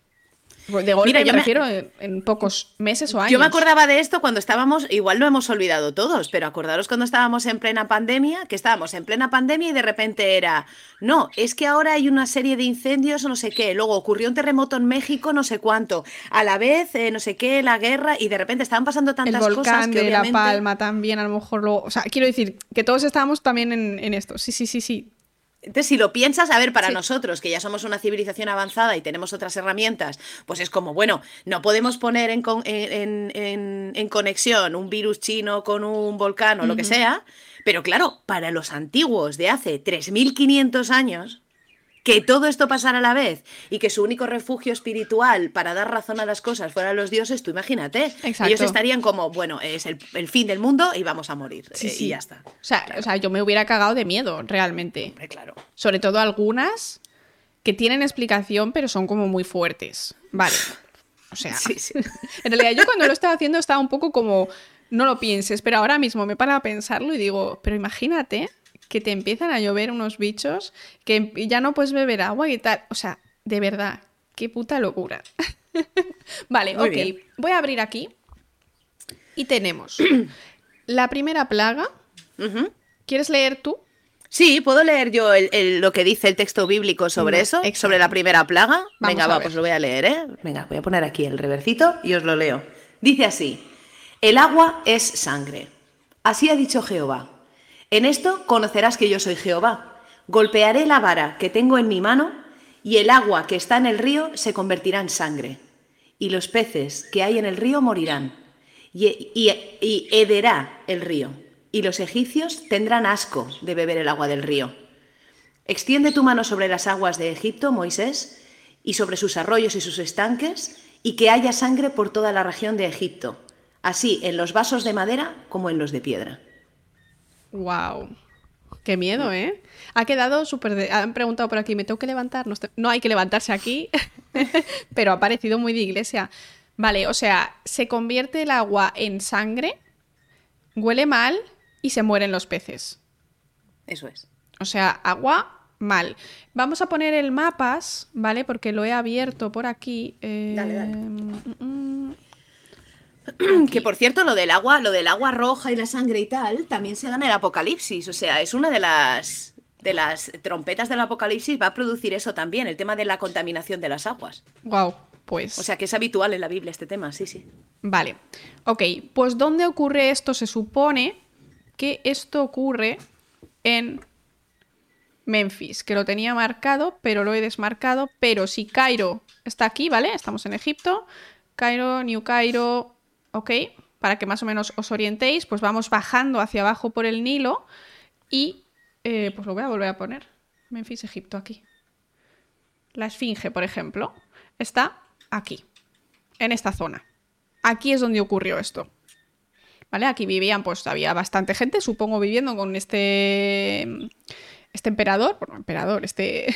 De 0.68 0.94
golpe 0.94 1.08
Mira, 1.08 1.20
yo 1.22 1.32
me 1.32 1.38
refiero 1.38 1.64
en, 2.00 2.22
pocos 2.22 2.74
meses 2.78 3.14
o 3.14 3.20
años. 3.20 3.30
Yo 3.30 3.38
me 3.38 3.46
acordaba 3.46 3.86
de 3.86 4.00
esto 4.00 4.20
cuando 4.20 4.40
estábamos, 4.40 4.86
igual 4.90 5.18
lo 5.18 5.26
hemos 5.26 5.48
olvidado 5.48 5.94
todos, 5.94 6.28
pero 6.28 6.46
acordaros 6.46 6.88
cuando 6.88 7.04
estábamos 7.04 7.46
en 7.46 7.60
plena 7.60 7.86
pandemia, 7.86 8.46
que 8.46 8.56
estábamos 8.56 8.92
en 8.94 9.04
plena 9.04 9.30
pandemia 9.30 9.68
y 9.68 9.72
de 9.72 9.82
repente 9.82 10.36
era, 10.36 10.66
no, 11.00 11.30
es 11.36 11.54
que 11.54 11.68
ahora 11.68 11.92
hay 11.92 12.08
una 12.08 12.26
serie 12.26 12.56
de 12.56 12.64
incendios 12.64 13.24
o 13.24 13.28
no 13.28 13.36
sé 13.36 13.50
qué, 13.50 13.74
luego 13.74 13.94
ocurrió 13.94 14.28
un 14.28 14.34
terremoto 14.34 14.76
en 14.76 14.86
México, 14.86 15.32
no 15.32 15.44
sé 15.44 15.60
cuánto, 15.60 16.04
a 16.30 16.42
la 16.42 16.58
vez, 16.58 16.94
eh, 16.96 17.12
no 17.12 17.20
sé 17.20 17.36
qué, 17.36 17.62
la 17.62 17.78
guerra, 17.78 18.16
y 18.18 18.28
de 18.28 18.38
repente 18.38 18.64
estaban 18.64 18.84
pasando 18.84 19.14
tantas 19.14 19.46
El 19.46 19.54
volcán 19.54 19.74
cosas 19.74 19.88
que 19.88 20.02
de 20.02 20.10
La 20.10 20.24
Palma 20.24 20.76
también, 20.76 21.20
a 21.20 21.22
lo 21.22 21.30
mejor 21.30 21.62
luego, 21.62 21.82
o 21.82 21.90
sea, 21.90 22.02
quiero 22.02 22.26
decir 22.26 22.58
que 22.74 22.82
todos 22.82 23.04
estábamos 23.04 23.42
también 23.42 23.72
en, 23.72 24.00
en 24.00 24.14
esto, 24.14 24.36
sí, 24.36 24.50
sí, 24.50 24.66
sí, 24.66 24.80
sí, 24.80 25.12
entonces, 25.62 25.88
si 25.88 25.96
lo 25.96 26.12
piensas, 26.12 26.50
a 26.50 26.58
ver, 26.58 26.72
para 26.72 26.90
nosotros, 26.90 27.40
que 27.40 27.50
ya 27.50 27.58
somos 27.58 27.82
una 27.82 27.98
civilización 27.98 28.48
avanzada 28.48 28.96
y 28.96 29.00
tenemos 29.00 29.32
otras 29.32 29.56
herramientas, 29.56 30.20
pues 30.46 30.60
es 30.60 30.70
como, 30.70 30.94
bueno, 30.94 31.22
no 31.44 31.60
podemos 31.60 31.98
poner 31.98 32.30
en, 32.30 32.42
en, 32.64 34.08
conexión 34.08 34.76
un 34.76 34.88
virus 34.88 35.18
chino 35.18 35.64
con 35.64 35.82
un 35.82 36.18
volcán 36.18 36.60
o 36.60 36.66
lo 36.66 36.76
que 36.76 36.84
sea, 36.84 37.24
pero 37.64 37.82
claro, 37.82 38.22
para 38.26 38.52
los 38.52 38.72
antiguos 38.72 39.38
de 39.38 39.48
hace 39.48 39.82
3.500 39.82 40.90
años, 40.90 41.42
que 42.06 42.20
todo 42.20 42.46
esto 42.46 42.68
pasara 42.68 42.98
a 42.98 43.00
la 43.00 43.14
vez 43.14 43.42
y 43.68 43.80
que 43.80 43.90
su 43.90 44.04
único 44.04 44.26
refugio 44.26 44.72
espiritual 44.72 45.50
para 45.50 45.74
dar 45.74 45.90
razón 45.90 46.20
a 46.20 46.24
las 46.24 46.40
cosas 46.40 46.72
fueran 46.72 46.94
los 46.94 47.10
dioses, 47.10 47.42
tú 47.42 47.50
imagínate. 47.50 48.14
Ellos 48.22 48.60
estarían 48.60 49.00
como, 49.00 49.30
bueno, 49.30 49.60
es 49.60 49.86
el, 49.86 49.98
fin 50.28 50.46
del 50.46 50.60
mundo 50.60 50.92
y 50.94 51.02
vamos 51.02 51.30
a 51.30 51.34
morir. 51.34 51.68
Sí, 51.74 51.88
eh, 51.88 51.96
Y 51.98 52.08
ya 52.10 52.18
está. 52.18 52.42
O 52.46 52.52
sea, 52.60 52.86
o 52.96 53.02
sea, 53.02 53.16
yo 53.16 53.28
me 53.28 53.42
hubiera 53.42 53.64
cagado 53.64 53.96
de 53.96 54.04
miedo, 54.04 54.40
realmente. 54.42 55.14
claro. 55.28 55.56
Sobre 55.74 55.98
todo 55.98 56.20
algunas 56.20 57.00
que 57.64 57.72
tienen 57.72 58.02
explicación, 58.02 58.70
pero 58.70 58.86
son 58.86 59.08
como 59.08 59.26
muy 59.26 59.42
fuertes. 59.42 60.14
Vale. 60.30 60.54
O 61.32 61.34
sea, 61.34 61.56
en 62.44 62.52
realidad 62.52 62.70
yo 62.80 62.86
cuando 62.86 63.08
lo 63.08 63.12
estaba 63.12 63.34
haciendo 63.34 63.58
estaba 63.58 63.80
un 63.80 63.88
poco 63.88 64.12
como, 64.12 64.46
no 64.90 65.06
lo 65.06 65.18
pienses, 65.18 65.60
pero 65.60 65.78
ahora 65.78 65.98
mismo 65.98 66.24
me 66.24 66.36
para 66.36 66.54
a 66.54 66.62
pensarlo 66.62 67.12
y 67.12 67.18
digo, 67.18 67.58
pero 67.64 67.74
imagínate 67.74 68.48
que 68.88 69.00
te 69.00 69.10
empiezan 69.10 69.50
a 69.50 69.60
llover 69.60 69.90
unos 69.90 70.18
bichos, 70.18 70.72
que 71.04 71.32
ya 71.48 71.60
no 71.60 71.74
puedes 71.74 71.92
beber 71.92 72.22
agua 72.22 72.48
y 72.48 72.58
tal. 72.58 72.84
O 72.90 72.94
sea, 72.94 73.18
de 73.44 73.60
verdad, 73.60 74.00
qué 74.34 74.48
puta 74.48 74.80
locura. 74.80 75.22
vale, 76.48 76.76
ok. 76.76 77.20
Voy 77.38 77.50
a 77.52 77.58
abrir 77.58 77.80
aquí. 77.80 78.08
Y 79.34 79.44
tenemos 79.46 79.98
la 80.86 81.08
primera 81.08 81.48
plaga. 81.48 81.90
¿Quieres 83.06 83.30
leer 83.30 83.56
tú? 83.56 83.78
Sí, 84.28 84.60
puedo 84.60 84.82
leer 84.82 85.10
yo 85.10 85.30
lo 85.52 85.92
que 85.92 86.04
dice 86.04 86.28
el 86.28 86.36
texto 86.36 86.66
bíblico 86.66 87.08
sobre 87.08 87.40
eso, 87.40 87.62
sobre 87.74 87.98
la 87.98 88.08
primera 88.08 88.46
plaga. 88.46 88.84
Venga, 89.00 89.26
va, 89.26 89.40
pues 89.40 89.54
lo 89.54 89.62
voy 89.62 89.70
a 89.70 89.78
leer, 89.78 90.04
¿eh? 90.04 90.26
Venga, 90.42 90.66
voy 90.68 90.78
a 90.78 90.82
poner 90.82 91.04
aquí 91.04 91.24
el 91.24 91.38
reversito 91.38 91.94
y 92.02 92.14
os 92.14 92.24
lo 92.24 92.36
leo. 92.36 92.62
Dice 93.00 93.24
así: 93.24 93.64
El 94.20 94.36
agua 94.36 94.82
es 94.84 95.02
sangre. 95.02 95.68
Así 96.22 96.50
ha 96.50 96.56
dicho 96.56 96.82
Jehová. 96.82 97.35
En 97.90 98.04
esto 98.04 98.44
conocerás 98.46 98.96
que 98.96 99.08
yo 99.08 99.20
soy 99.20 99.36
Jehová. 99.36 100.02
Golpearé 100.26 100.86
la 100.86 100.98
vara 100.98 101.38
que 101.38 101.50
tengo 101.50 101.78
en 101.78 101.86
mi 101.86 102.00
mano, 102.00 102.32
y 102.82 102.96
el 102.96 103.10
agua 103.10 103.46
que 103.46 103.56
está 103.56 103.76
en 103.76 103.86
el 103.86 103.98
río 103.98 104.30
se 104.34 104.52
convertirá 104.52 105.00
en 105.00 105.08
sangre, 105.08 105.58
y 106.18 106.30
los 106.30 106.48
peces 106.48 107.08
que 107.12 107.22
hay 107.22 107.38
en 107.38 107.44
el 107.44 107.56
río 107.56 107.80
morirán, 107.80 108.32
y, 108.92 109.30
y, 109.34 110.08
hederá 110.10 110.82
el 110.86 111.00
río, 111.00 111.30
y 111.70 111.82
los 111.82 112.00
egipcios 112.00 112.68
tendrán 112.68 113.06
asco 113.06 113.48
de 113.60 113.74
beber 113.74 113.98
el 113.98 114.08
agua 114.08 114.26
del 114.26 114.42
río. 114.42 114.74
Extiende 115.64 116.12
tu 116.12 116.22
mano 116.22 116.42
sobre 116.42 116.68
las 116.68 116.86
aguas 116.86 117.18
de 117.18 117.30
Egipto, 117.30 117.70
Moisés, 117.70 118.42
y 118.82 118.94
sobre 118.94 119.16
sus 119.16 119.36
arroyos 119.36 119.76
y 119.76 119.80
sus 119.80 119.98
estanques, 119.98 120.76
y 121.02 121.14
que 121.14 121.30
haya 121.30 121.52
sangre 121.52 121.90
por 121.90 122.10
toda 122.10 122.32
la 122.32 122.42
región 122.42 122.76
de 122.76 122.86
Egipto, 122.86 123.36
así 123.82 124.18
en 124.22 124.36
los 124.36 124.52
vasos 124.52 124.82
de 124.82 124.92
madera 124.92 125.36
como 125.48 125.70
en 125.70 125.78
los 125.78 125.92
de 125.92 126.00
piedra. 126.00 126.40
Wow. 127.56 128.08
Qué 128.84 128.96
miedo, 128.96 129.32
¿eh? 129.32 129.62
Ha 129.94 130.04
quedado 130.04 130.44
súper... 130.44 130.92
Han 130.92 131.14
preguntado 131.14 131.48
por 131.48 131.58
aquí, 131.58 131.74
¿me 131.74 131.84
tengo 131.84 131.98
que 131.98 132.06
levantar? 132.06 132.46
No, 132.76 132.88
hay 132.88 133.00
que 133.00 133.08
levantarse 133.08 133.52
aquí, 133.52 133.90
pero 134.94 135.12
ha 135.12 135.18
parecido 135.18 135.58
muy 135.58 135.72
de 135.72 135.80
iglesia. 135.80 136.30
Vale, 136.76 137.06
o 137.06 137.14
sea, 137.14 137.56
se 137.64 137.88
convierte 137.88 138.42
el 138.42 138.50
agua 138.50 138.92
en 138.94 139.20
sangre, 139.20 139.78
huele 140.76 141.06
mal 141.06 141.36
y 141.82 141.90
se 141.90 142.02
mueren 142.02 142.30
los 142.30 142.46
peces. 142.46 143.00
Eso 143.86 144.08
es. 144.08 144.28
O 144.60 144.64
sea, 144.64 144.90
agua 144.90 145.68
mal. 145.78 146.16
Vamos 146.54 146.82
a 146.82 146.88
poner 146.88 147.14
el 147.14 147.32
mapas, 147.32 148.08
¿vale? 148.12 148.44
Porque 148.44 148.72
lo 148.72 148.84
he 148.84 148.92
abierto 148.92 149.52
por 149.52 149.66
aquí. 149.66 150.16
Dale, 150.20 150.74
dale. 150.74 150.96
Mm, 150.96 151.54
mm, 151.58 152.16
Que 153.70 153.80
por 153.80 153.96
cierto, 153.96 154.24
lo 154.24 154.34
del 154.34 154.50
agua, 154.50 154.80
lo 154.80 154.90
del 154.90 155.08
agua 155.08 155.30
roja 155.30 155.72
y 155.72 155.76
la 155.76 155.86
sangre 155.86 156.20
y 156.20 156.26
tal, 156.26 156.66
también 156.66 156.96
se 156.96 157.08
da 157.08 157.16
en 157.16 157.22
el 157.24 157.32
apocalipsis. 157.32 158.08
O 158.08 158.12
sea, 158.12 158.40
es 158.40 158.54
una 158.54 158.70
de 158.70 158.80
las 158.80 159.54
de 159.86 159.94
las 159.94 160.32
trompetas 160.42 160.88
del 160.88 160.98
apocalipsis 161.00 161.60
va 161.60 161.66
a 161.66 161.74
producir 161.74 162.12
eso 162.12 162.34
también, 162.34 162.66
el 162.66 162.76
tema 162.76 162.96
de 162.96 163.04
la 163.04 163.18
contaminación 163.18 163.80
de 163.80 163.88
las 163.88 164.06
aguas. 164.06 164.42
Wow, 164.64 164.94
pues. 165.24 165.58
O 165.58 165.62
sea 165.62 165.76
que 165.76 165.84
es 165.84 165.94
habitual 165.94 166.34
en 166.34 166.40
la 166.40 166.48
Biblia 166.48 166.70
este 166.70 166.86
tema, 166.86 167.12
sí, 167.12 167.26
sí. 167.26 167.46
Vale. 167.82 168.16
Ok, 168.64 168.82
pues 169.12 169.38
¿dónde 169.38 169.64
ocurre 169.64 170.10
esto? 170.10 170.34
Se 170.34 170.48
supone 170.48 171.20
que 171.76 172.00
esto 172.02 172.42
ocurre 172.42 172.98
en 173.62 174.00
Memphis, 175.24 175.84
que 175.84 175.94
lo 175.94 176.04
tenía 176.04 176.34
marcado, 176.34 176.98
pero 177.02 177.22
lo 177.22 177.34
he 177.34 177.40
desmarcado. 177.40 178.10
Pero 178.18 178.46
si 178.46 178.66
Cairo 178.66 179.22
está 179.44 179.66
aquí, 179.66 179.88
¿vale? 179.88 180.12
Estamos 180.14 180.46
en 180.46 180.52
Egipto. 180.52 181.06
Cairo, 181.54 182.02
New 182.02 182.22
Cairo, 182.22 182.95
ok. 183.36 183.50
Para 183.98 184.18
que 184.18 184.26
más 184.26 184.42
o 184.42 184.46
menos 184.46 184.72
os 184.76 184.92
orientéis, 184.92 185.46
pues 185.46 185.60
vamos 185.60 185.90
bajando 185.90 186.40
hacia 186.40 186.60
abajo 186.60 186.90
por 186.90 187.06
el 187.06 187.24
Nilo 187.24 187.66
y 188.30 188.64
eh, 189.04 189.32
pues 189.34 189.46
lo 189.46 189.54
voy 189.54 189.62
a 189.62 189.68
volver 189.68 189.88
a 189.88 189.96
poner. 189.96 190.26
Memphis, 190.70 191.04
Egipto, 191.04 191.36
aquí. 191.36 191.62
La 192.92 193.06
Esfinge, 193.06 193.50
por 193.50 193.62
ejemplo, 193.62 194.14
está 194.58 195.02
aquí, 195.30 195.64
en 196.38 196.52
esta 196.52 196.72
zona. 196.72 197.04
Aquí 197.62 197.92
es 197.92 198.00
donde 198.00 198.20
ocurrió 198.20 198.58
esto. 198.58 198.90
¿Vale? 199.90 200.06
Aquí 200.06 200.26
vivían, 200.26 200.62
pues 200.62 200.86
había 200.86 201.14
bastante 201.14 201.54
gente, 201.54 201.80
supongo, 201.80 202.20
viviendo 202.20 202.56
con 202.56 202.74
este 202.74 203.86
este 204.76 204.90
emperador, 204.90 205.38
bueno, 205.40 205.56
emperador, 205.56 206.04
este... 206.04 206.54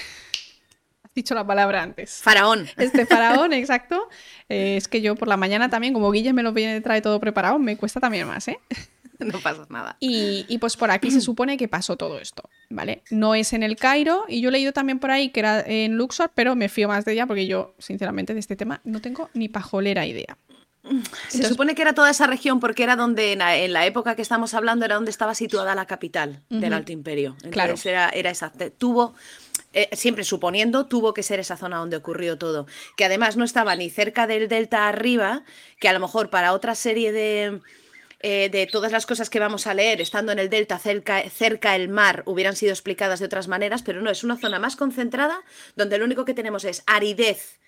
Dicho 1.20 1.34
la 1.34 1.46
palabra 1.46 1.82
antes. 1.82 2.22
Faraón. 2.22 2.66
Este 2.78 3.04
faraón, 3.04 3.52
exacto. 3.52 4.08
Eh, 4.48 4.78
es 4.78 4.88
que 4.88 5.02
yo 5.02 5.16
por 5.16 5.28
la 5.28 5.36
mañana 5.36 5.68
también, 5.68 5.92
como 5.92 6.10
Guille 6.10 6.32
me 6.32 6.42
lo 6.42 6.54
viene, 6.54 6.80
trae 6.80 7.02
todo 7.02 7.20
preparado, 7.20 7.58
me 7.58 7.76
cuesta 7.76 8.00
también 8.00 8.26
más, 8.26 8.48
¿eh? 8.48 8.58
No 9.18 9.38
pasa 9.38 9.66
nada. 9.68 9.98
Y, 10.00 10.46
y, 10.48 10.56
pues 10.56 10.78
por 10.78 10.90
aquí 10.90 11.10
se 11.10 11.20
supone 11.20 11.58
que 11.58 11.68
pasó 11.68 11.98
todo 11.98 12.18
esto, 12.18 12.48
¿vale? 12.70 13.02
No 13.10 13.34
es 13.34 13.52
en 13.52 13.62
el 13.62 13.76
Cairo, 13.76 14.24
y 14.28 14.40
yo 14.40 14.48
he 14.48 14.52
leído 14.52 14.72
también 14.72 14.98
por 14.98 15.10
ahí 15.10 15.28
que 15.28 15.40
era 15.40 15.60
en 15.60 15.98
Luxor, 15.98 16.30
pero 16.34 16.56
me 16.56 16.70
fío 16.70 16.88
más 16.88 17.04
de 17.04 17.12
ella 17.12 17.26
porque 17.26 17.46
yo, 17.46 17.74
sinceramente, 17.78 18.32
de 18.32 18.40
este 18.40 18.56
tema 18.56 18.80
no 18.82 19.02
tengo 19.02 19.28
ni 19.34 19.50
pajolera 19.50 20.06
idea. 20.06 20.38
Se 21.28 21.46
supone 21.46 21.74
que 21.74 21.82
era 21.82 21.92
toda 21.92 22.10
esa 22.10 22.26
región 22.26 22.58
porque 22.58 22.82
era 22.82 22.96
donde, 22.96 23.32
en 23.32 23.72
la, 23.72 23.86
época 23.86 24.16
que 24.16 24.22
estamos 24.22 24.54
hablando, 24.54 24.86
era 24.86 24.94
donde 24.94 25.10
estaba 25.10 25.34
situada 25.34 25.74
la 25.74 25.84
capital 25.84 26.42
del 26.48 26.72
Alto 26.72 26.92
Imperio. 26.92 27.36
claro. 27.50 27.74
Era, 27.84 28.08
era 28.08 28.30
esa. 28.30 28.50
Tuvo, 28.78 29.14
eh, 29.72 29.88
siempre 29.92 30.24
suponiendo, 30.24 30.86
tuvo 30.86 31.14
que 31.14 31.22
ser 31.22 31.38
esa 31.38 31.56
zona 31.56 31.78
donde 31.78 31.96
ocurrió 31.96 32.38
todo. 32.38 32.66
Que 32.96 33.04
además 33.04 33.36
no 33.36 33.44
estaba 33.44 33.76
ni 33.76 33.88
cerca 33.90 34.26
del 34.26 34.48
delta 34.48 34.88
arriba, 34.88 35.44
que 35.78 35.88
a 35.88 35.92
lo 35.92 36.00
mejor 36.00 36.30
para 36.30 36.52
otra 36.52 36.74
serie 36.74 37.12
de, 37.12 37.60
eh, 38.20 38.48
de 38.50 38.66
todas 38.66 38.90
las 38.90 39.06
cosas 39.06 39.30
que 39.30 39.38
vamos 39.38 39.66
a 39.66 39.74
leer, 39.74 40.00
estando 40.00 40.32
en 40.32 40.40
el 40.40 40.50
delta 40.50 40.78
cerca, 40.78 41.22
cerca 41.30 41.76
el 41.76 41.88
mar, 41.88 42.24
hubieran 42.26 42.56
sido 42.56 42.72
explicadas 42.72 43.20
de 43.20 43.26
otras 43.26 43.46
maneras, 43.46 43.82
pero 43.82 44.02
no, 44.02 44.10
es 44.10 44.24
una 44.24 44.36
zona 44.36 44.58
más 44.58 44.74
concentrada 44.74 45.42
donde 45.76 45.98
lo 45.98 46.04
único 46.04 46.24
que 46.24 46.34
tenemos 46.34 46.64
es 46.64 46.82
aridez 46.86 47.59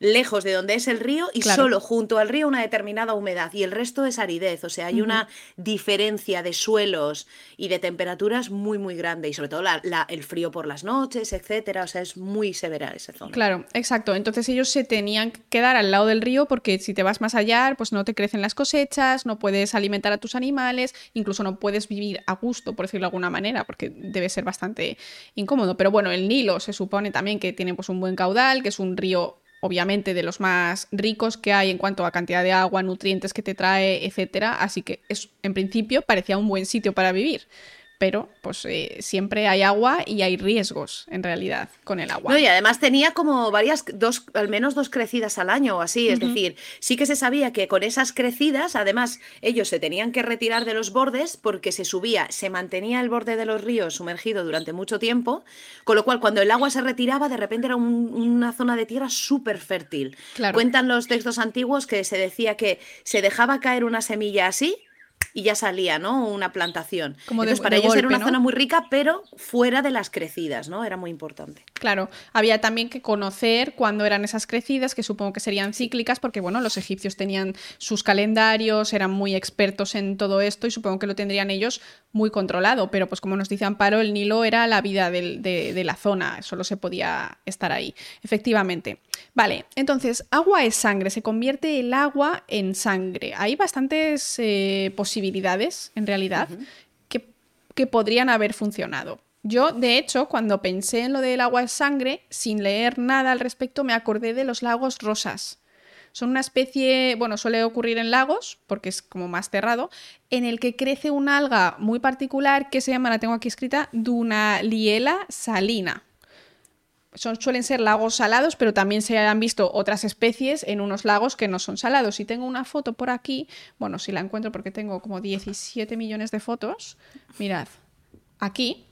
lejos 0.00 0.44
de 0.44 0.52
donde 0.52 0.74
es 0.74 0.88
el 0.88 0.98
río 0.98 1.28
y 1.34 1.42
solo 1.42 1.78
junto 1.78 2.18
al 2.18 2.30
río 2.30 2.48
una 2.48 2.62
determinada 2.62 3.12
humedad 3.12 3.52
y 3.52 3.62
el 3.62 3.70
resto 3.70 4.06
es 4.06 4.18
aridez, 4.18 4.64
o 4.64 4.70
sea, 4.70 4.86
hay 4.86 5.02
una 5.02 5.28
diferencia 5.56 6.42
de 6.42 6.54
suelos 6.54 7.28
y 7.58 7.68
de 7.68 7.78
temperaturas 7.78 8.50
muy 8.50 8.78
muy 8.78 8.96
grande 8.96 9.28
y 9.28 9.34
sobre 9.34 9.50
todo 9.50 9.62
el 10.08 10.22
frío 10.24 10.50
por 10.50 10.66
las 10.66 10.84
noches, 10.84 11.34
etcétera, 11.34 11.84
o 11.84 11.86
sea, 11.86 12.00
es 12.00 12.16
muy 12.16 12.54
severa 12.54 12.88
esa 12.96 13.12
zona. 13.12 13.32
Claro, 13.32 13.66
exacto. 13.74 14.14
Entonces 14.14 14.48
ellos 14.48 14.70
se 14.70 14.84
tenían 14.84 15.32
que 15.32 15.42
quedar 15.50 15.76
al 15.76 15.90
lado 15.90 16.06
del 16.06 16.22
río 16.22 16.46
porque 16.46 16.78
si 16.78 16.94
te 16.94 17.02
vas 17.02 17.20
más 17.20 17.34
allá, 17.34 17.74
pues 17.76 17.92
no 17.92 18.04
te 18.04 18.14
crecen 18.14 18.40
las 18.40 18.54
cosechas, 18.54 19.26
no 19.26 19.38
puedes 19.38 19.74
alimentar 19.74 20.12
a 20.12 20.18
tus 20.18 20.34
animales, 20.34 20.94
incluso 21.12 21.42
no 21.42 21.60
puedes 21.60 21.88
vivir 21.88 22.22
a 22.26 22.36
gusto, 22.36 22.74
por 22.74 22.86
decirlo 22.86 23.04
de 23.04 23.08
alguna 23.08 23.28
manera, 23.28 23.64
porque 23.64 23.90
debe 23.90 24.30
ser 24.30 24.44
bastante 24.44 24.96
incómodo. 25.34 25.76
Pero 25.76 25.90
bueno, 25.90 26.10
el 26.10 26.26
Nilo 26.26 26.58
se 26.58 26.72
supone 26.72 27.10
también 27.10 27.38
que 27.38 27.52
tiene 27.52 27.74
pues 27.74 27.90
un 27.90 28.00
buen 28.00 28.16
caudal, 28.16 28.62
que 28.62 28.70
es 28.70 28.78
un 28.78 28.96
río 28.96 29.39
obviamente 29.60 30.14
de 30.14 30.22
los 30.22 30.40
más 30.40 30.88
ricos 30.90 31.36
que 31.36 31.52
hay 31.52 31.70
en 31.70 31.78
cuanto 31.78 32.04
a 32.04 32.10
cantidad 32.10 32.42
de 32.42 32.52
agua, 32.52 32.82
nutrientes 32.82 33.32
que 33.32 33.42
te 33.42 33.54
trae, 33.54 34.04
etcétera. 34.06 34.54
Así 34.54 34.82
que 34.82 35.00
es, 35.08 35.28
en 35.42 35.54
principio 35.54 36.02
parecía 36.02 36.38
un 36.38 36.48
buen 36.48 36.66
sitio 36.66 36.92
para 36.92 37.12
vivir 37.12 37.46
pero 38.00 38.30
pues 38.40 38.64
eh, 38.64 38.96
siempre 39.00 39.46
hay 39.46 39.60
agua 39.60 39.98
y 40.06 40.22
hay 40.22 40.38
riesgos 40.38 41.04
en 41.10 41.22
realidad 41.22 41.68
con 41.84 42.00
el 42.00 42.10
agua. 42.10 42.32
No, 42.32 42.38
y 42.38 42.46
además 42.46 42.80
tenía 42.80 43.10
como 43.10 43.50
varias, 43.50 43.84
dos, 43.92 44.24
al 44.32 44.48
menos 44.48 44.74
dos 44.74 44.88
crecidas 44.88 45.36
al 45.36 45.50
año 45.50 45.76
o 45.76 45.80
así, 45.82 46.08
es 46.08 46.18
decir, 46.18 46.56
sí 46.78 46.96
que 46.96 47.04
se 47.04 47.14
sabía 47.14 47.52
que 47.52 47.68
con 47.68 47.82
esas 47.82 48.14
crecidas, 48.14 48.74
además 48.74 49.20
ellos 49.42 49.68
se 49.68 49.78
tenían 49.78 50.12
que 50.12 50.22
retirar 50.22 50.64
de 50.64 50.72
los 50.72 50.94
bordes 50.94 51.36
porque 51.36 51.72
se 51.72 51.84
subía, 51.84 52.26
se 52.30 52.48
mantenía 52.48 53.02
el 53.02 53.10
borde 53.10 53.36
de 53.36 53.44
los 53.44 53.62
ríos 53.62 53.96
sumergido 53.96 54.44
durante 54.44 54.72
mucho 54.72 54.98
tiempo, 54.98 55.44
con 55.84 55.94
lo 55.94 56.02
cual 56.02 56.20
cuando 56.20 56.40
el 56.40 56.50
agua 56.50 56.70
se 56.70 56.80
retiraba 56.80 57.28
de 57.28 57.36
repente 57.36 57.66
era 57.66 57.76
una 57.76 58.54
zona 58.54 58.76
de 58.76 58.86
tierra 58.86 59.10
súper 59.10 59.58
fértil. 59.58 60.16
Cuentan 60.54 60.88
los 60.88 61.06
textos 61.06 61.38
antiguos 61.38 61.86
que 61.86 62.02
se 62.04 62.16
decía 62.16 62.56
que 62.56 62.80
se 63.04 63.20
dejaba 63.20 63.60
caer 63.60 63.84
una 63.84 64.00
semilla 64.00 64.46
así 64.46 64.86
y 65.32 65.42
ya 65.42 65.54
salía, 65.54 65.98
¿no? 65.98 66.26
Una 66.26 66.52
plantación. 66.52 67.16
Como 67.26 67.42
Entonces, 67.42 67.62
para 67.62 67.76
ellos 67.76 67.94
era 67.94 68.08
una 68.08 68.18
zona 68.18 68.38
muy 68.38 68.52
rica, 68.52 68.86
pero 68.90 69.22
fuera 69.36 69.82
de 69.82 69.90
las 69.90 70.10
crecidas, 70.10 70.68
¿no? 70.68 70.84
Era 70.84 70.96
muy 70.96 71.10
importante. 71.10 71.64
Claro, 71.74 72.10
había 72.32 72.60
también 72.60 72.88
que 72.88 73.00
conocer 73.00 73.74
cuándo 73.74 74.04
eran 74.04 74.24
esas 74.24 74.46
crecidas, 74.46 74.94
que 74.94 75.02
supongo 75.02 75.32
que 75.32 75.40
serían 75.40 75.72
cíclicas, 75.72 76.20
porque 76.20 76.40
bueno, 76.40 76.60
los 76.60 76.76
egipcios 76.76 77.16
tenían 77.16 77.54
sus 77.78 78.02
calendarios, 78.02 78.92
eran 78.92 79.10
muy 79.10 79.34
expertos 79.34 79.94
en 79.94 80.16
todo 80.16 80.40
esto 80.40 80.66
y 80.66 80.70
supongo 80.70 80.98
que 80.98 81.06
lo 81.06 81.14
tendrían 81.14 81.50
ellos 81.50 81.80
muy 82.12 82.30
controlado, 82.30 82.90
pero 82.90 83.08
pues 83.08 83.20
como 83.20 83.36
nos 83.36 83.48
dice 83.48 83.64
Amparo, 83.64 84.00
el 84.00 84.12
Nilo 84.12 84.44
era 84.44 84.66
la 84.66 84.80
vida 84.80 85.10
de, 85.10 85.82
la 85.84 85.94
zona, 85.94 86.42
solo 86.42 86.64
se 86.64 86.76
podía 86.76 87.38
estar 87.46 87.72
ahí, 87.72 87.94
efectivamente. 88.22 89.00
Vale, 89.34 89.64
entonces, 89.76 90.24
agua 90.30 90.64
es 90.64 90.74
sangre, 90.74 91.10
se 91.10 91.22
convierte 91.22 91.80
el 91.80 91.94
agua 91.94 92.44
en 92.48 92.74
sangre. 92.74 93.32
Hay 93.36 93.56
bastantes 93.56 94.36
eh, 94.38 94.92
posibilidades, 94.96 95.92
en 95.94 96.06
realidad, 96.06 96.48
que, 97.08 97.28
que 97.74 97.86
podrían 97.86 98.28
haber 98.28 98.54
funcionado. 98.54 99.20
Yo, 99.42 99.72
de 99.72 99.96
hecho, 99.96 100.28
cuando 100.28 100.60
pensé 100.60 101.00
en 101.00 101.12
lo 101.12 101.20
del 101.20 101.40
agua 101.40 101.62
es 101.62 101.72
sangre, 101.72 102.24
sin 102.28 102.62
leer 102.62 102.98
nada 102.98 103.32
al 103.32 103.40
respecto, 103.40 103.84
me 103.84 103.94
acordé 103.94 104.34
de 104.34 104.44
los 104.44 104.62
lagos 104.62 104.98
rosas. 104.98 105.60
Son 106.12 106.30
una 106.30 106.40
especie, 106.40 107.14
bueno, 107.14 107.36
suele 107.36 107.62
ocurrir 107.62 107.96
en 107.98 108.10
lagos, 108.10 108.58
porque 108.66 108.88
es 108.88 109.00
como 109.00 109.28
más 109.28 109.48
cerrado, 109.48 109.90
en 110.28 110.44
el 110.44 110.58
que 110.58 110.74
crece 110.74 111.10
una 111.10 111.38
alga 111.38 111.76
muy 111.78 112.00
particular 112.00 112.68
que 112.68 112.80
se 112.80 112.90
llama, 112.90 113.10
la 113.10 113.20
tengo 113.20 113.34
aquí 113.34 113.48
escrita, 113.48 113.88
Dunaliella 113.92 115.18
salina. 115.28 116.02
Son, 117.14 117.40
suelen 117.40 117.64
ser 117.64 117.80
lagos 117.80 118.14
salados, 118.14 118.54
pero 118.54 118.72
también 118.72 119.02
se 119.02 119.18
han 119.18 119.40
visto 119.40 119.70
otras 119.72 120.04
especies 120.04 120.64
en 120.66 120.80
unos 120.80 121.04
lagos 121.04 121.36
que 121.36 121.48
no 121.48 121.58
son 121.58 121.76
salados. 121.76 122.20
Y 122.20 122.24
tengo 122.24 122.46
una 122.46 122.64
foto 122.64 122.92
por 122.92 123.10
aquí, 123.10 123.48
bueno, 123.78 123.98
si 123.98 124.12
la 124.12 124.20
encuentro 124.20 124.52
porque 124.52 124.70
tengo 124.70 125.00
como 125.00 125.20
17 125.20 125.96
millones 125.96 126.30
de 126.30 126.38
fotos, 126.38 126.98
mirad, 127.38 127.66
aquí 128.38 128.86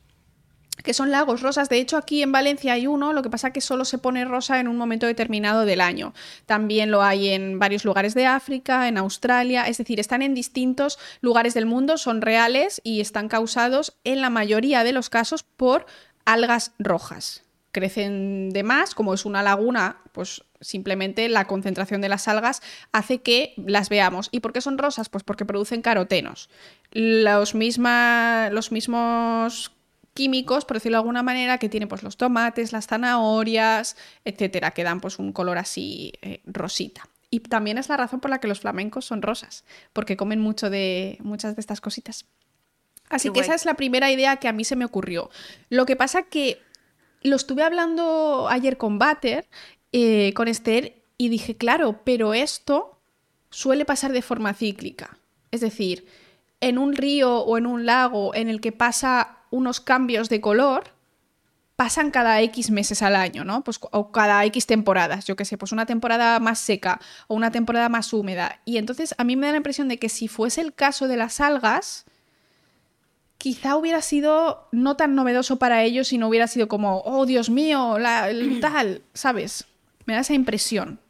que 0.82 0.94
son 0.94 1.10
lagos 1.10 1.42
rosas. 1.42 1.68
De 1.68 1.78
hecho, 1.78 1.96
aquí 1.96 2.22
en 2.22 2.32
Valencia 2.32 2.72
hay 2.72 2.86
uno, 2.86 3.12
lo 3.12 3.22
que 3.22 3.30
pasa 3.30 3.48
es 3.48 3.54
que 3.54 3.60
solo 3.60 3.84
se 3.84 3.98
pone 3.98 4.24
rosa 4.24 4.60
en 4.60 4.68
un 4.68 4.76
momento 4.76 5.06
determinado 5.06 5.64
del 5.64 5.80
año. 5.80 6.14
También 6.46 6.90
lo 6.90 7.02
hay 7.02 7.30
en 7.30 7.58
varios 7.58 7.84
lugares 7.84 8.14
de 8.14 8.26
África, 8.26 8.88
en 8.88 8.98
Australia, 8.98 9.64
es 9.64 9.78
decir, 9.78 10.00
están 10.00 10.22
en 10.22 10.34
distintos 10.34 10.98
lugares 11.20 11.54
del 11.54 11.66
mundo, 11.66 11.98
son 11.98 12.22
reales 12.22 12.80
y 12.84 13.00
están 13.00 13.28
causados 13.28 13.96
en 14.04 14.20
la 14.20 14.30
mayoría 14.30 14.84
de 14.84 14.92
los 14.92 15.10
casos 15.10 15.42
por 15.42 15.86
algas 16.24 16.72
rojas 16.78 17.47
crecen 17.78 18.50
de 18.50 18.64
más, 18.64 18.94
como 18.94 19.14
es 19.14 19.24
una 19.24 19.42
laguna, 19.42 19.98
pues 20.12 20.42
simplemente 20.60 21.28
la 21.28 21.46
concentración 21.46 22.00
de 22.00 22.08
las 22.08 22.26
algas 22.26 22.60
hace 22.90 23.22
que 23.22 23.54
las 23.56 23.88
veamos. 23.88 24.28
¿Y 24.32 24.40
por 24.40 24.52
qué 24.52 24.60
son 24.60 24.78
rosas? 24.78 25.08
Pues 25.08 25.22
porque 25.22 25.44
producen 25.44 25.80
carotenos. 25.80 26.50
Los, 26.90 27.54
los 27.54 28.72
mismos 28.72 29.72
químicos, 30.14 30.64
por 30.64 30.78
decirlo 30.78 30.96
de 30.96 31.02
alguna 31.02 31.22
manera, 31.22 31.58
que 31.58 31.68
tienen 31.68 31.88
pues, 31.88 32.02
los 32.02 32.16
tomates, 32.16 32.72
las 32.72 32.88
zanahorias, 32.88 33.96
etcétera, 34.24 34.72
que 34.72 34.82
dan 34.82 35.00
pues, 35.00 35.20
un 35.20 35.32
color 35.32 35.58
así 35.58 36.12
eh, 36.22 36.42
rosita. 36.44 37.08
Y 37.30 37.40
también 37.40 37.78
es 37.78 37.88
la 37.88 37.96
razón 37.96 38.18
por 38.18 38.30
la 38.30 38.40
que 38.40 38.48
los 38.48 38.58
flamencos 38.58 39.04
son 39.04 39.22
rosas, 39.22 39.64
porque 39.92 40.16
comen 40.16 40.40
mucho 40.40 40.70
de 40.70 41.18
muchas 41.20 41.54
de 41.54 41.60
estas 41.60 41.80
cositas. 41.80 42.24
Así 43.10 43.30
que 43.30 43.40
esa 43.40 43.54
es 43.54 43.64
la 43.64 43.74
primera 43.74 44.10
idea 44.10 44.36
que 44.36 44.48
a 44.48 44.52
mí 44.52 44.64
se 44.64 44.76
me 44.76 44.84
ocurrió. 44.84 45.30
Lo 45.70 45.86
que 45.86 45.96
pasa 45.96 46.24
que 46.24 46.60
lo 47.22 47.36
estuve 47.36 47.62
hablando 47.62 48.48
ayer 48.48 48.76
con 48.76 48.98
Butter, 48.98 49.46
eh, 49.92 50.32
con 50.34 50.48
Esther, 50.48 51.02
y 51.16 51.28
dije, 51.28 51.56
claro, 51.56 52.00
pero 52.04 52.34
esto 52.34 53.00
suele 53.50 53.84
pasar 53.84 54.12
de 54.12 54.22
forma 54.22 54.54
cíclica. 54.54 55.18
Es 55.50 55.60
decir, 55.60 56.06
en 56.60 56.78
un 56.78 56.94
río 56.94 57.40
o 57.40 57.58
en 57.58 57.66
un 57.66 57.86
lago 57.86 58.34
en 58.34 58.48
el 58.48 58.60
que 58.60 58.72
pasa 58.72 59.38
unos 59.50 59.80
cambios 59.80 60.28
de 60.28 60.40
color, 60.40 60.92
pasan 61.76 62.10
cada 62.10 62.40
X 62.42 62.70
meses 62.70 63.02
al 63.02 63.14
año, 63.14 63.44
¿no? 63.44 63.62
Pues, 63.62 63.78
o 63.92 64.10
cada 64.10 64.44
X 64.46 64.66
temporadas, 64.66 65.26
yo 65.26 65.36
qué 65.36 65.44
sé, 65.44 65.56
pues 65.56 65.70
una 65.70 65.86
temporada 65.86 66.40
más 66.40 66.58
seca 66.58 67.00
o 67.28 67.34
una 67.34 67.52
temporada 67.52 67.88
más 67.88 68.12
húmeda. 68.12 68.60
Y 68.64 68.78
entonces 68.78 69.14
a 69.16 69.24
mí 69.24 69.36
me 69.36 69.46
da 69.46 69.52
la 69.52 69.58
impresión 69.58 69.88
de 69.88 69.98
que 69.98 70.08
si 70.08 70.26
fuese 70.26 70.60
el 70.60 70.74
caso 70.74 71.06
de 71.06 71.16
las 71.16 71.40
algas, 71.40 72.04
quizá 73.38 73.76
hubiera 73.76 74.02
sido 74.02 74.68
no 74.72 74.96
tan 74.96 75.14
novedoso 75.14 75.58
para 75.58 75.84
ellos 75.84 76.08
si 76.08 76.18
no 76.18 76.28
hubiera 76.28 76.48
sido 76.48 76.68
como, 76.68 77.02
oh 77.04 77.24
Dios 77.24 77.48
mío, 77.48 77.98
la, 77.98 78.28
tal, 78.60 79.02
¿sabes? 79.14 79.66
Me 80.04 80.14
da 80.14 80.20
esa 80.20 80.34
impresión. 80.34 81.00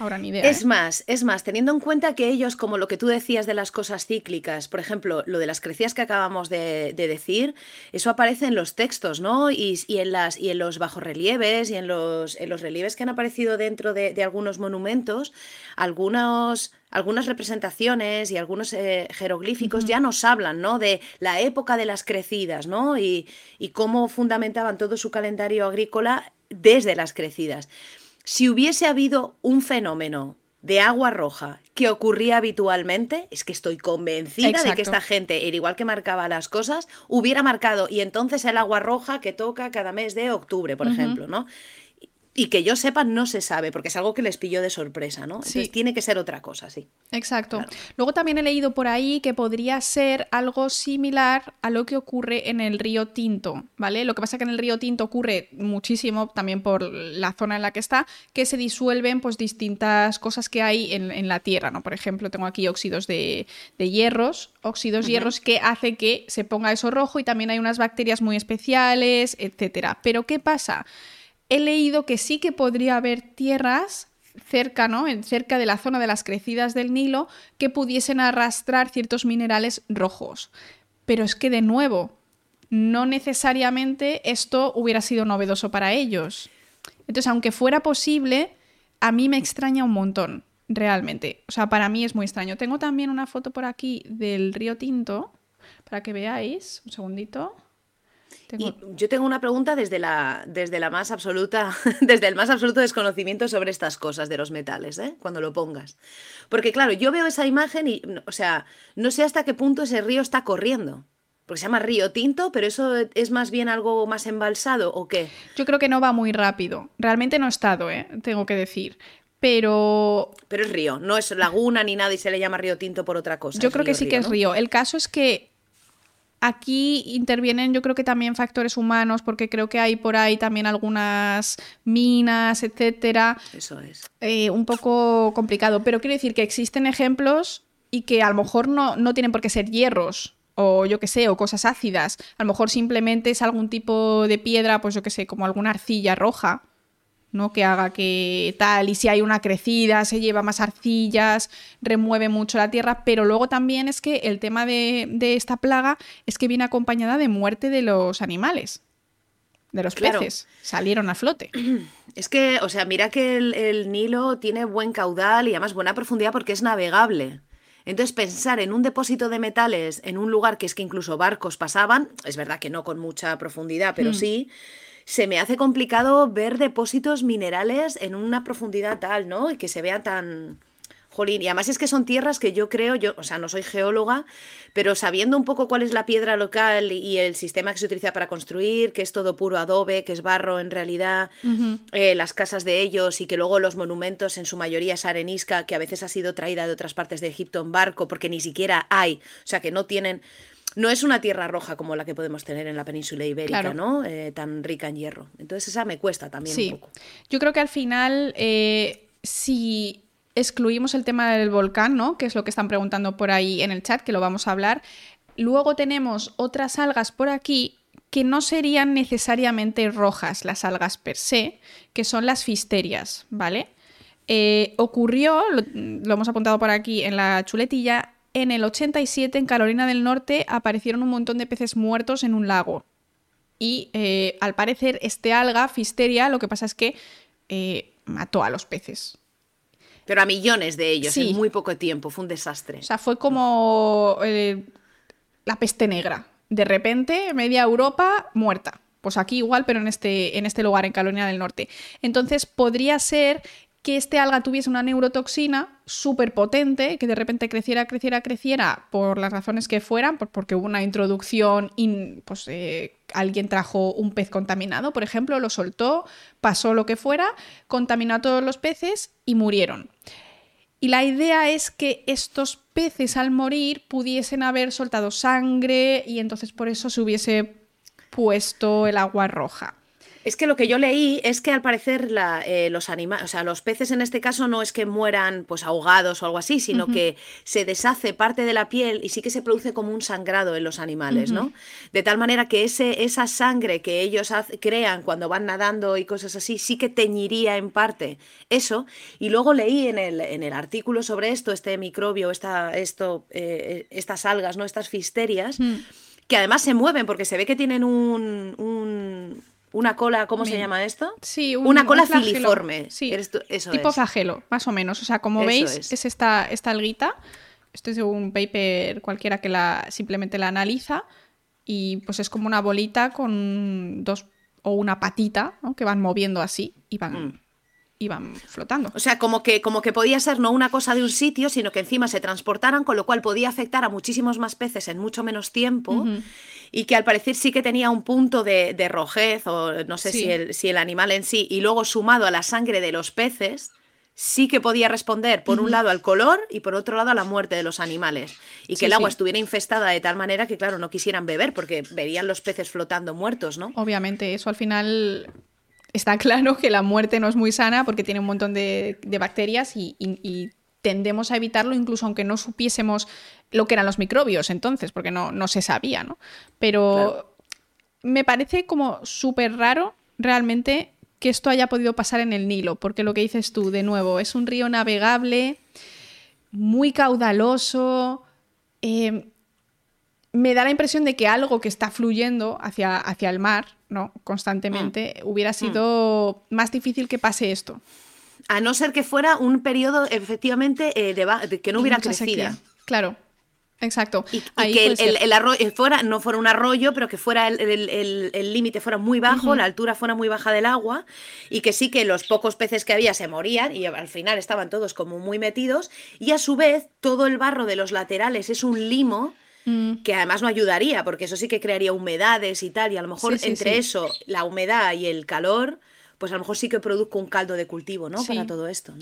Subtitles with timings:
[0.00, 0.48] Ahora ni idea.
[0.48, 0.66] Es ¿eh?
[0.66, 3.72] más, es más, teniendo en cuenta que ellos, como lo que tú decías de las
[3.72, 7.56] cosas cíclicas, por ejemplo, lo de las crecidas que acabamos de, decir,
[7.90, 9.50] eso aparece en los textos, ¿no?
[9.50, 13.08] Y, en, las, y en los bajorrelieves y en los, en los relieves que han
[13.08, 15.32] aparecido dentro de, algunos monumentos,
[15.76, 20.78] algunos algunas representaciones y algunos eh, jeroglíficos ya nos hablan, ¿no?
[20.78, 22.96] De la época de las crecidas, ¿no?
[22.96, 23.28] Y,
[23.58, 27.68] y, cómo fundamentaban todo su calendario agrícola desde las crecidas.
[28.30, 34.62] Si hubiese habido un fenómeno de agua roja que ocurría habitualmente, es que estoy convencida
[34.62, 38.58] de que esta gente, el igual que marcaba las cosas, hubiera marcado y entonces el
[38.58, 41.46] agua roja que toca cada mes de octubre, por ejemplo, ¿no?
[42.38, 45.26] Y que yo sepa, no se sabe, porque es algo que les pilló de sorpresa,
[45.26, 45.38] ¿no?
[45.38, 46.86] Entonces tiene que ser otra cosa, sí.
[47.10, 47.64] Exacto.
[47.96, 52.48] Luego también he leído por ahí que podría ser algo similar a lo que ocurre
[52.48, 54.04] en el río Tinto, ¿vale?
[54.04, 57.56] Lo que pasa es que en el río Tinto ocurre muchísimo, también por la zona
[57.56, 61.72] en la que está, que se disuelven pues distintas cosas que hay en, la tierra,
[61.72, 61.82] ¿no?
[61.82, 66.92] Por ejemplo, tengo aquí óxidos de, hierros, óxidos hierros que hace que se ponga eso
[66.92, 69.98] rojo y también hay unas bacterias muy especiales, etcétera.
[70.04, 70.86] Pero ¿qué pasa?
[71.48, 74.08] He leído que sí que podría haber tierras
[74.46, 75.08] cerca, ¿no?
[75.08, 79.82] En, cerca de la zona de las crecidas del Nilo que pudiesen arrastrar ciertos minerales
[79.88, 80.50] rojos.
[81.04, 82.18] Pero es que de nuevo,
[82.70, 86.50] no necesariamente esto hubiera sido novedoso para ellos.
[87.06, 88.52] Entonces, aunque fuera posible,
[89.00, 91.42] a mí me extraña un montón, realmente.
[91.48, 92.56] O sea, para mí es muy extraño.
[92.56, 95.32] Tengo también una foto por aquí del río Tinto,
[95.84, 96.82] para que veáis.
[96.84, 97.56] Un segundito.
[98.56, 102.80] Y yo tengo una pregunta desde la, desde la más absoluta, desde el más absoluto
[102.80, 105.16] desconocimiento sobre estas cosas de los metales, ¿eh?
[105.18, 105.98] cuando lo pongas.
[106.48, 110.00] Porque claro, yo veo esa imagen y, o sea, no sé hasta qué punto ese
[110.00, 111.04] río está corriendo.
[111.44, 115.30] Porque se llama río tinto, pero eso es más bien algo más embalsado o qué?
[115.56, 116.90] Yo creo que no va muy rápido.
[116.98, 118.06] Realmente no he estado, ¿eh?
[118.22, 118.98] tengo que decir.
[119.40, 120.32] Pero.
[120.48, 123.16] Pero es río, no es laguna ni nada y se le llama río tinto por
[123.16, 123.60] otra cosa.
[123.60, 124.54] Yo creo que sí que es río.
[124.54, 125.50] El caso es que
[126.40, 130.66] Aquí intervienen yo creo que también factores humanos, porque creo que hay por ahí también
[130.66, 133.38] algunas minas, etcétera.
[133.52, 134.06] Eso es.
[134.20, 138.68] Eh, un poco complicado, pero quiero decir que existen ejemplos y que a lo mejor
[138.68, 142.18] no, no tienen por qué ser hierros, o yo qué sé, o cosas ácidas.
[142.36, 145.70] A lo mejor simplemente es algún tipo de piedra, pues yo qué sé, como alguna
[145.70, 146.62] arcilla roja,
[147.32, 147.52] ¿no?
[147.52, 151.50] Que haga que tal, y si hay una crecida, se lleva más arcillas,
[151.82, 156.38] remueve mucho la tierra, pero luego también es que el tema de, esta plaga es
[156.38, 158.82] que viene acompañada de muerte de los animales,
[159.72, 161.50] de los peces, salieron a flote.
[162.14, 165.94] Es que, o sea, mira que el, el Nilo tiene buen caudal y además buena
[165.94, 167.42] profundidad porque es navegable.
[167.88, 171.56] Entonces, pensar en un depósito de metales en un lugar que es que incluso barcos
[171.56, 174.14] pasaban, es verdad que no con mucha profundidad, pero mm.
[174.14, 174.50] sí,
[175.08, 179.50] se me hace complicado ver depósitos minerales en una profundidad tal, ¿no?
[179.50, 180.58] Y que se vea tan...
[181.08, 183.62] Jolín, y además es que son tierras que yo creo, yo, o sea, no soy
[183.62, 184.26] geóloga,
[184.74, 188.12] pero sabiendo un poco cuál es la piedra local y el sistema que se utiliza
[188.12, 191.30] para construir, que es todo puro adobe, que es barro en realidad,
[191.92, 195.64] eh, las casas de ellos y que luego los monumentos en su mayoría es arenisca,
[195.64, 198.40] que a veces ha sido traída de otras partes de Egipto en barco, porque ni
[198.40, 200.20] siquiera hay, o sea, que no tienen
[200.76, 204.04] no es una tierra roja como la que podemos tener en la península ibérica, ¿no?
[204.04, 205.28] Eh, tan rica en hierro.
[205.38, 206.90] Entonces esa me cuesta también un poco.
[207.30, 210.04] Yo creo que al final, eh, si
[210.34, 212.16] excluimos el tema del volcán, ¿no?
[212.16, 214.52] Que es lo que están preguntando por ahí en el chat, que lo vamos a
[214.52, 214.82] hablar.
[215.36, 217.78] Luego tenemos otras algas por aquí
[218.10, 221.60] que no serían necesariamente rojas las algas per se,
[221.92, 223.68] que son las fisterias, ¿vale?
[224.28, 229.86] Eh, ocurrió, lo, hemos apuntado por aquí en la chuletilla, en el 87 en Carolina
[229.86, 232.84] del Norte aparecieron un montón de peces muertos en un lago.
[233.60, 236.94] y eh, al parecer este alga, Fisteria, lo que pasa es que
[237.48, 239.18] eh, mató a los peces.
[240.04, 242.78] Pero a millones de ellos en muy poco tiempo, fue un desastre.
[242.78, 244.64] O sea, fue como eh,
[245.44, 246.26] la peste negra.
[246.48, 248.80] De repente, media Europa muerta.
[249.02, 251.68] Pues aquí igual, pero en este, en este lugar, en Calonia del Norte.
[252.00, 253.42] Entonces, podría ser
[253.88, 259.16] que este alga tuviese una neurotoxina súper potente, que de repente creciera, creciera, creciera por
[259.16, 264.28] las razones que fueran, porque hubo una introducción, y pues eh, alguien trajo un pez
[264.28, 266.04] contaminado, por ejemplo, lo soltó,
[266.42, 267.28] pasó lo que fuera,
[267.66, 269.88] contaminó a todos los peces y murieron.
[270.80, 276.52] Y la idea es que estos peces al morir pudiesen haber soltado sangre y entonces
[276.52, 277.56] por eso se hubiese
[278.10, 279.77] puesto el agua roja.
[280.28, 282.10] Es que lo que yo leí es que al parecer
[282.44, 285.64] eh, los animales, o sea, los peces en este caso no es que mueran pues
[285.64, 289.30] ahogados o algo así, sino que se deshace parte de la piel y sí que
[289.30, 291.50] se produce como un sangrado en los animales, ¿no?
[291.94, 296.36] De tal manera que ese, esa sangre que ellos crean cuando van nadando y cosas
[296.36, 298.18] así, sí que teñiría en parte
[298.50, 298.84] eso.
[299.18, 303.86] Y luego leí en el, en el artículo sobre esto, este microbio, esta, esto, eh,
[303.88, 304.66] estas algas, ¿no?
[304.66, 305.76] Estas fisterias, mm.
[306.26, 310.84] que además se mueven porque se ve que tienen un una cola, ¿cómo se llama
[310.84, 311.12] esto?
[311.22, 312.90] Sí, una cola filiforme.
[312.90, 313.12] Sí,
[313.70, 315.02] tipo flagelo, más o menos.
[315.02, 317.16] O sea, como veis, es, esta, esta alguita.
[317.72, 321.04] Esto es un paper cualquiera que la simplemente la analiza
[321.64, 324.24] y pues es como una bolita con dos
[324.62, 327.40] o una patita que van moviendo así y van mm
[327.98, 328.90] iban flotando.
[328.94, 331.72] O sea, como que, como que podía ser no una cosa de un sitio, sino
[331.72, 335.24] que encima se transportaran, con lo cual podía afectar a muchísimos más peces en mucho
[335.24, 336.06] menos tiempo.
[336.70, 340.30] Y que al parecer sí que tenía un punto de, rojez, o no sé si,
[340.30, 343.72] el, si el animal en sí, y luego sumado a la sangre de los peces,
[344.14, 347.24] sí que podía responder, por un lado, al color y por otro lado, a la
[347.24, 348.36] muerte de los animales.
[348.66, 351.84] Y que el agua estuviera infestada de tal manera que, claro, no quisieran beber porque
[351.90, 353.72] verían los peces flotando muertos, ¿no?
[353.76, 355.32] Obviamente, eso al final
[355.92, 359.74] está claro que la muerte no es muy sana porque tiene un montón de, bacterias
[359.76, 363.08] y, tendemos a evitarlo incluso aunque no supiésemos
[363.50, 366.18] lo que eran los microbios entonces, porque no, no se sabía, ¿no?
[366.60, 367.34] Pero
[368.02, 373.02] me parece como súper raro realmente que esto haya podido pasar en el Nilo, porque
[373.02, 375.58] lo que dices tú, de nuevo, es un río navegable,
[376.52, 378.22] muy caudaloso,
[378.82, 379.26] eh,
[380.38, 384.12] me da la impresión de que algo que está fluyendo hacia, hacia el mar, ¿no?
[384.22, 385.28] Constantemente, mm.
[385.28, 385.54] hubiera mm.
[385.54, 387.80] sido más difícil que pase esto.
[388.46, 392.50] A no ser que fuera un periodo, efectivamente, eh, de, que no hubiera crecido.
[392.84, 393.16] Claro.
[393.80, 394.24] Exacto.
[394.32, 394.40] Y,
[394.72, 398.98] que el, arroyo eh, fuera, no fuera un arroyo, pero que fuera el límite fuera
[398.98, 401.04] muy bajo, la altura fuera muy baja del agua,
[401.50, 404.68] y que sí que los pocos peces que había se morían y al final estaban
[404.68, 408.64] todos como muy metidos, y a su vez todo el barro de los laterales es
[408.64, 409.34] un limo
[409.68, 410.02] Mm.
[410.02, 413.08] que además no ayudaría, porque eso sí que crearía humedades y tal, y a lo
[413.08, 415.78] mejor entre eso, la humedad y el calor,
[416.16, 418.24] pues a lo mejor sí que produzco un caldo de cultivo, ¿no?
[418.24, 418.94] Para todo esto.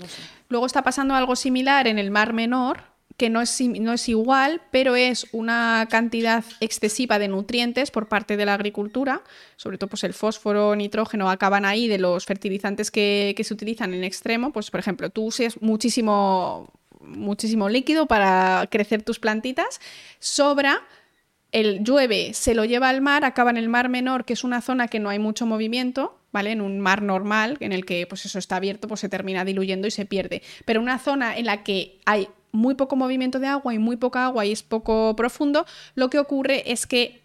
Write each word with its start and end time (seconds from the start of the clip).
Luego 0.49 0.65
está 0.65 0.83
pasando 0.83 1.15
algo 1.15 1.37
similar 1.37 1.87
en 1.87 1.99
el 1.99 2.11
Mar 2.11 2.33
Menor, 2.33 2.81
que 3.15 3.29
no 3.29 3.41
es, 3.41 3.61
no 3.61 3.93
es 3.93 4.09
igual, 4.09 4.61
pero 4.71 4.97
es 4.97 5.27
una 5.31 5.87
cantidad 5.89 6.43
excesiva 6.59 7.17
de 7.17 7.29
nutrientes 7.29 7.89
por 7.89 8.09
parte 8.09 8.35
de 8.35 8.45
la 8.45 8.53
agricultura, 8.53 9.23
sobre 9.55 9.77
todo 9.77 9.89
pues 9.89 10.03
el 10.03 10.13
fósforo, 10.13 10.75
nitrógeno, 10.75 11.29
acaban 11.29 11.63
ahí 11.63 11.87
de 11.87 11.97
los 11.97 12.25
fertilizantes 12.25 12.91
que, 12.91 13.33
que 13.37 13.43
se 13.45 13.53
utilizan 13.53 13.93
en 13.93 14.03
extremo, 14.03 14.51
pues 14.51 14.69
por 14.69 14.81
ejemplo, 14.81 15.09
tú 15.09 15.27
usas 15.27 15.61
muchísimo 15.61 16.73
muchísimo 17.01 17.69
líquido 17.69 18.05
para 18.07 18.67
crecer 18.69 19.03
tus 19.03 19.19
plantitas, 19.19 19.79
sobra, 20.19 20.81
el 21.51 21.83
llueve, 21.83 22.33
se 22.33 22.53
lo 22.53 22.65
lleva 22.65 22.89
al 22.89 23.01
mar, 23.01 23.23
acaba 23.23 23.49
en 23.49 23.57
el 23.57 23.69
mar 23.69 23.89
menor, 23.89 24.25
que 24.25 24.33
es 24.33 24.43
una 24.43 24.61
zona 24.61 24.87
que 24.87 24.99
no 24.99 25.09
hay 25.09 25.19
mucho 25.19 25.45
movimiento, 25.45 26.19
¿vale? 26.31 26.51
En 26.51 26.61
un 26.61 26.79
mar 26.79 27.01
normal, 27.01 27.57
en 27.61 27.71
el 27.71 27.85
que 27.85 28.05
pues 28.05 28.25
eso 28.25 28.37
está 28.37 28.57
abierto, 28.57 28.87
pues 28.87 28.99
se 28.99 29.09
termina 29.09 29.45
diluyendo 29.45 29.87
y 29.87 29.91
se 29.91 30.05
pierde. 30.05 30.41
Pero 30.65 30.81
una 30.81 30.99
zona 30.99 31.37
en 31.37 31.45
la 31.45 31.63
que 31.63 31.99
hay 32.05 32.27
muy 32.51 32.75
poco 32.75 32.95
movimiento 32.95 33.39
de 33.39 33.47
agua 33.47 33.73
y 33.73 33.79
muy 33.79 33.97
poca 33.97 34.25
agua 34.25 34.45
y 34.45 34.51
es 34.51 34.63
poco 34.63 35.15
profundo, 35.15 35.65
lo 35.95 36.09
que 36.09 36.19
ocurre 36.19 36.71
es 36.71 36.85
que 36.85 37.21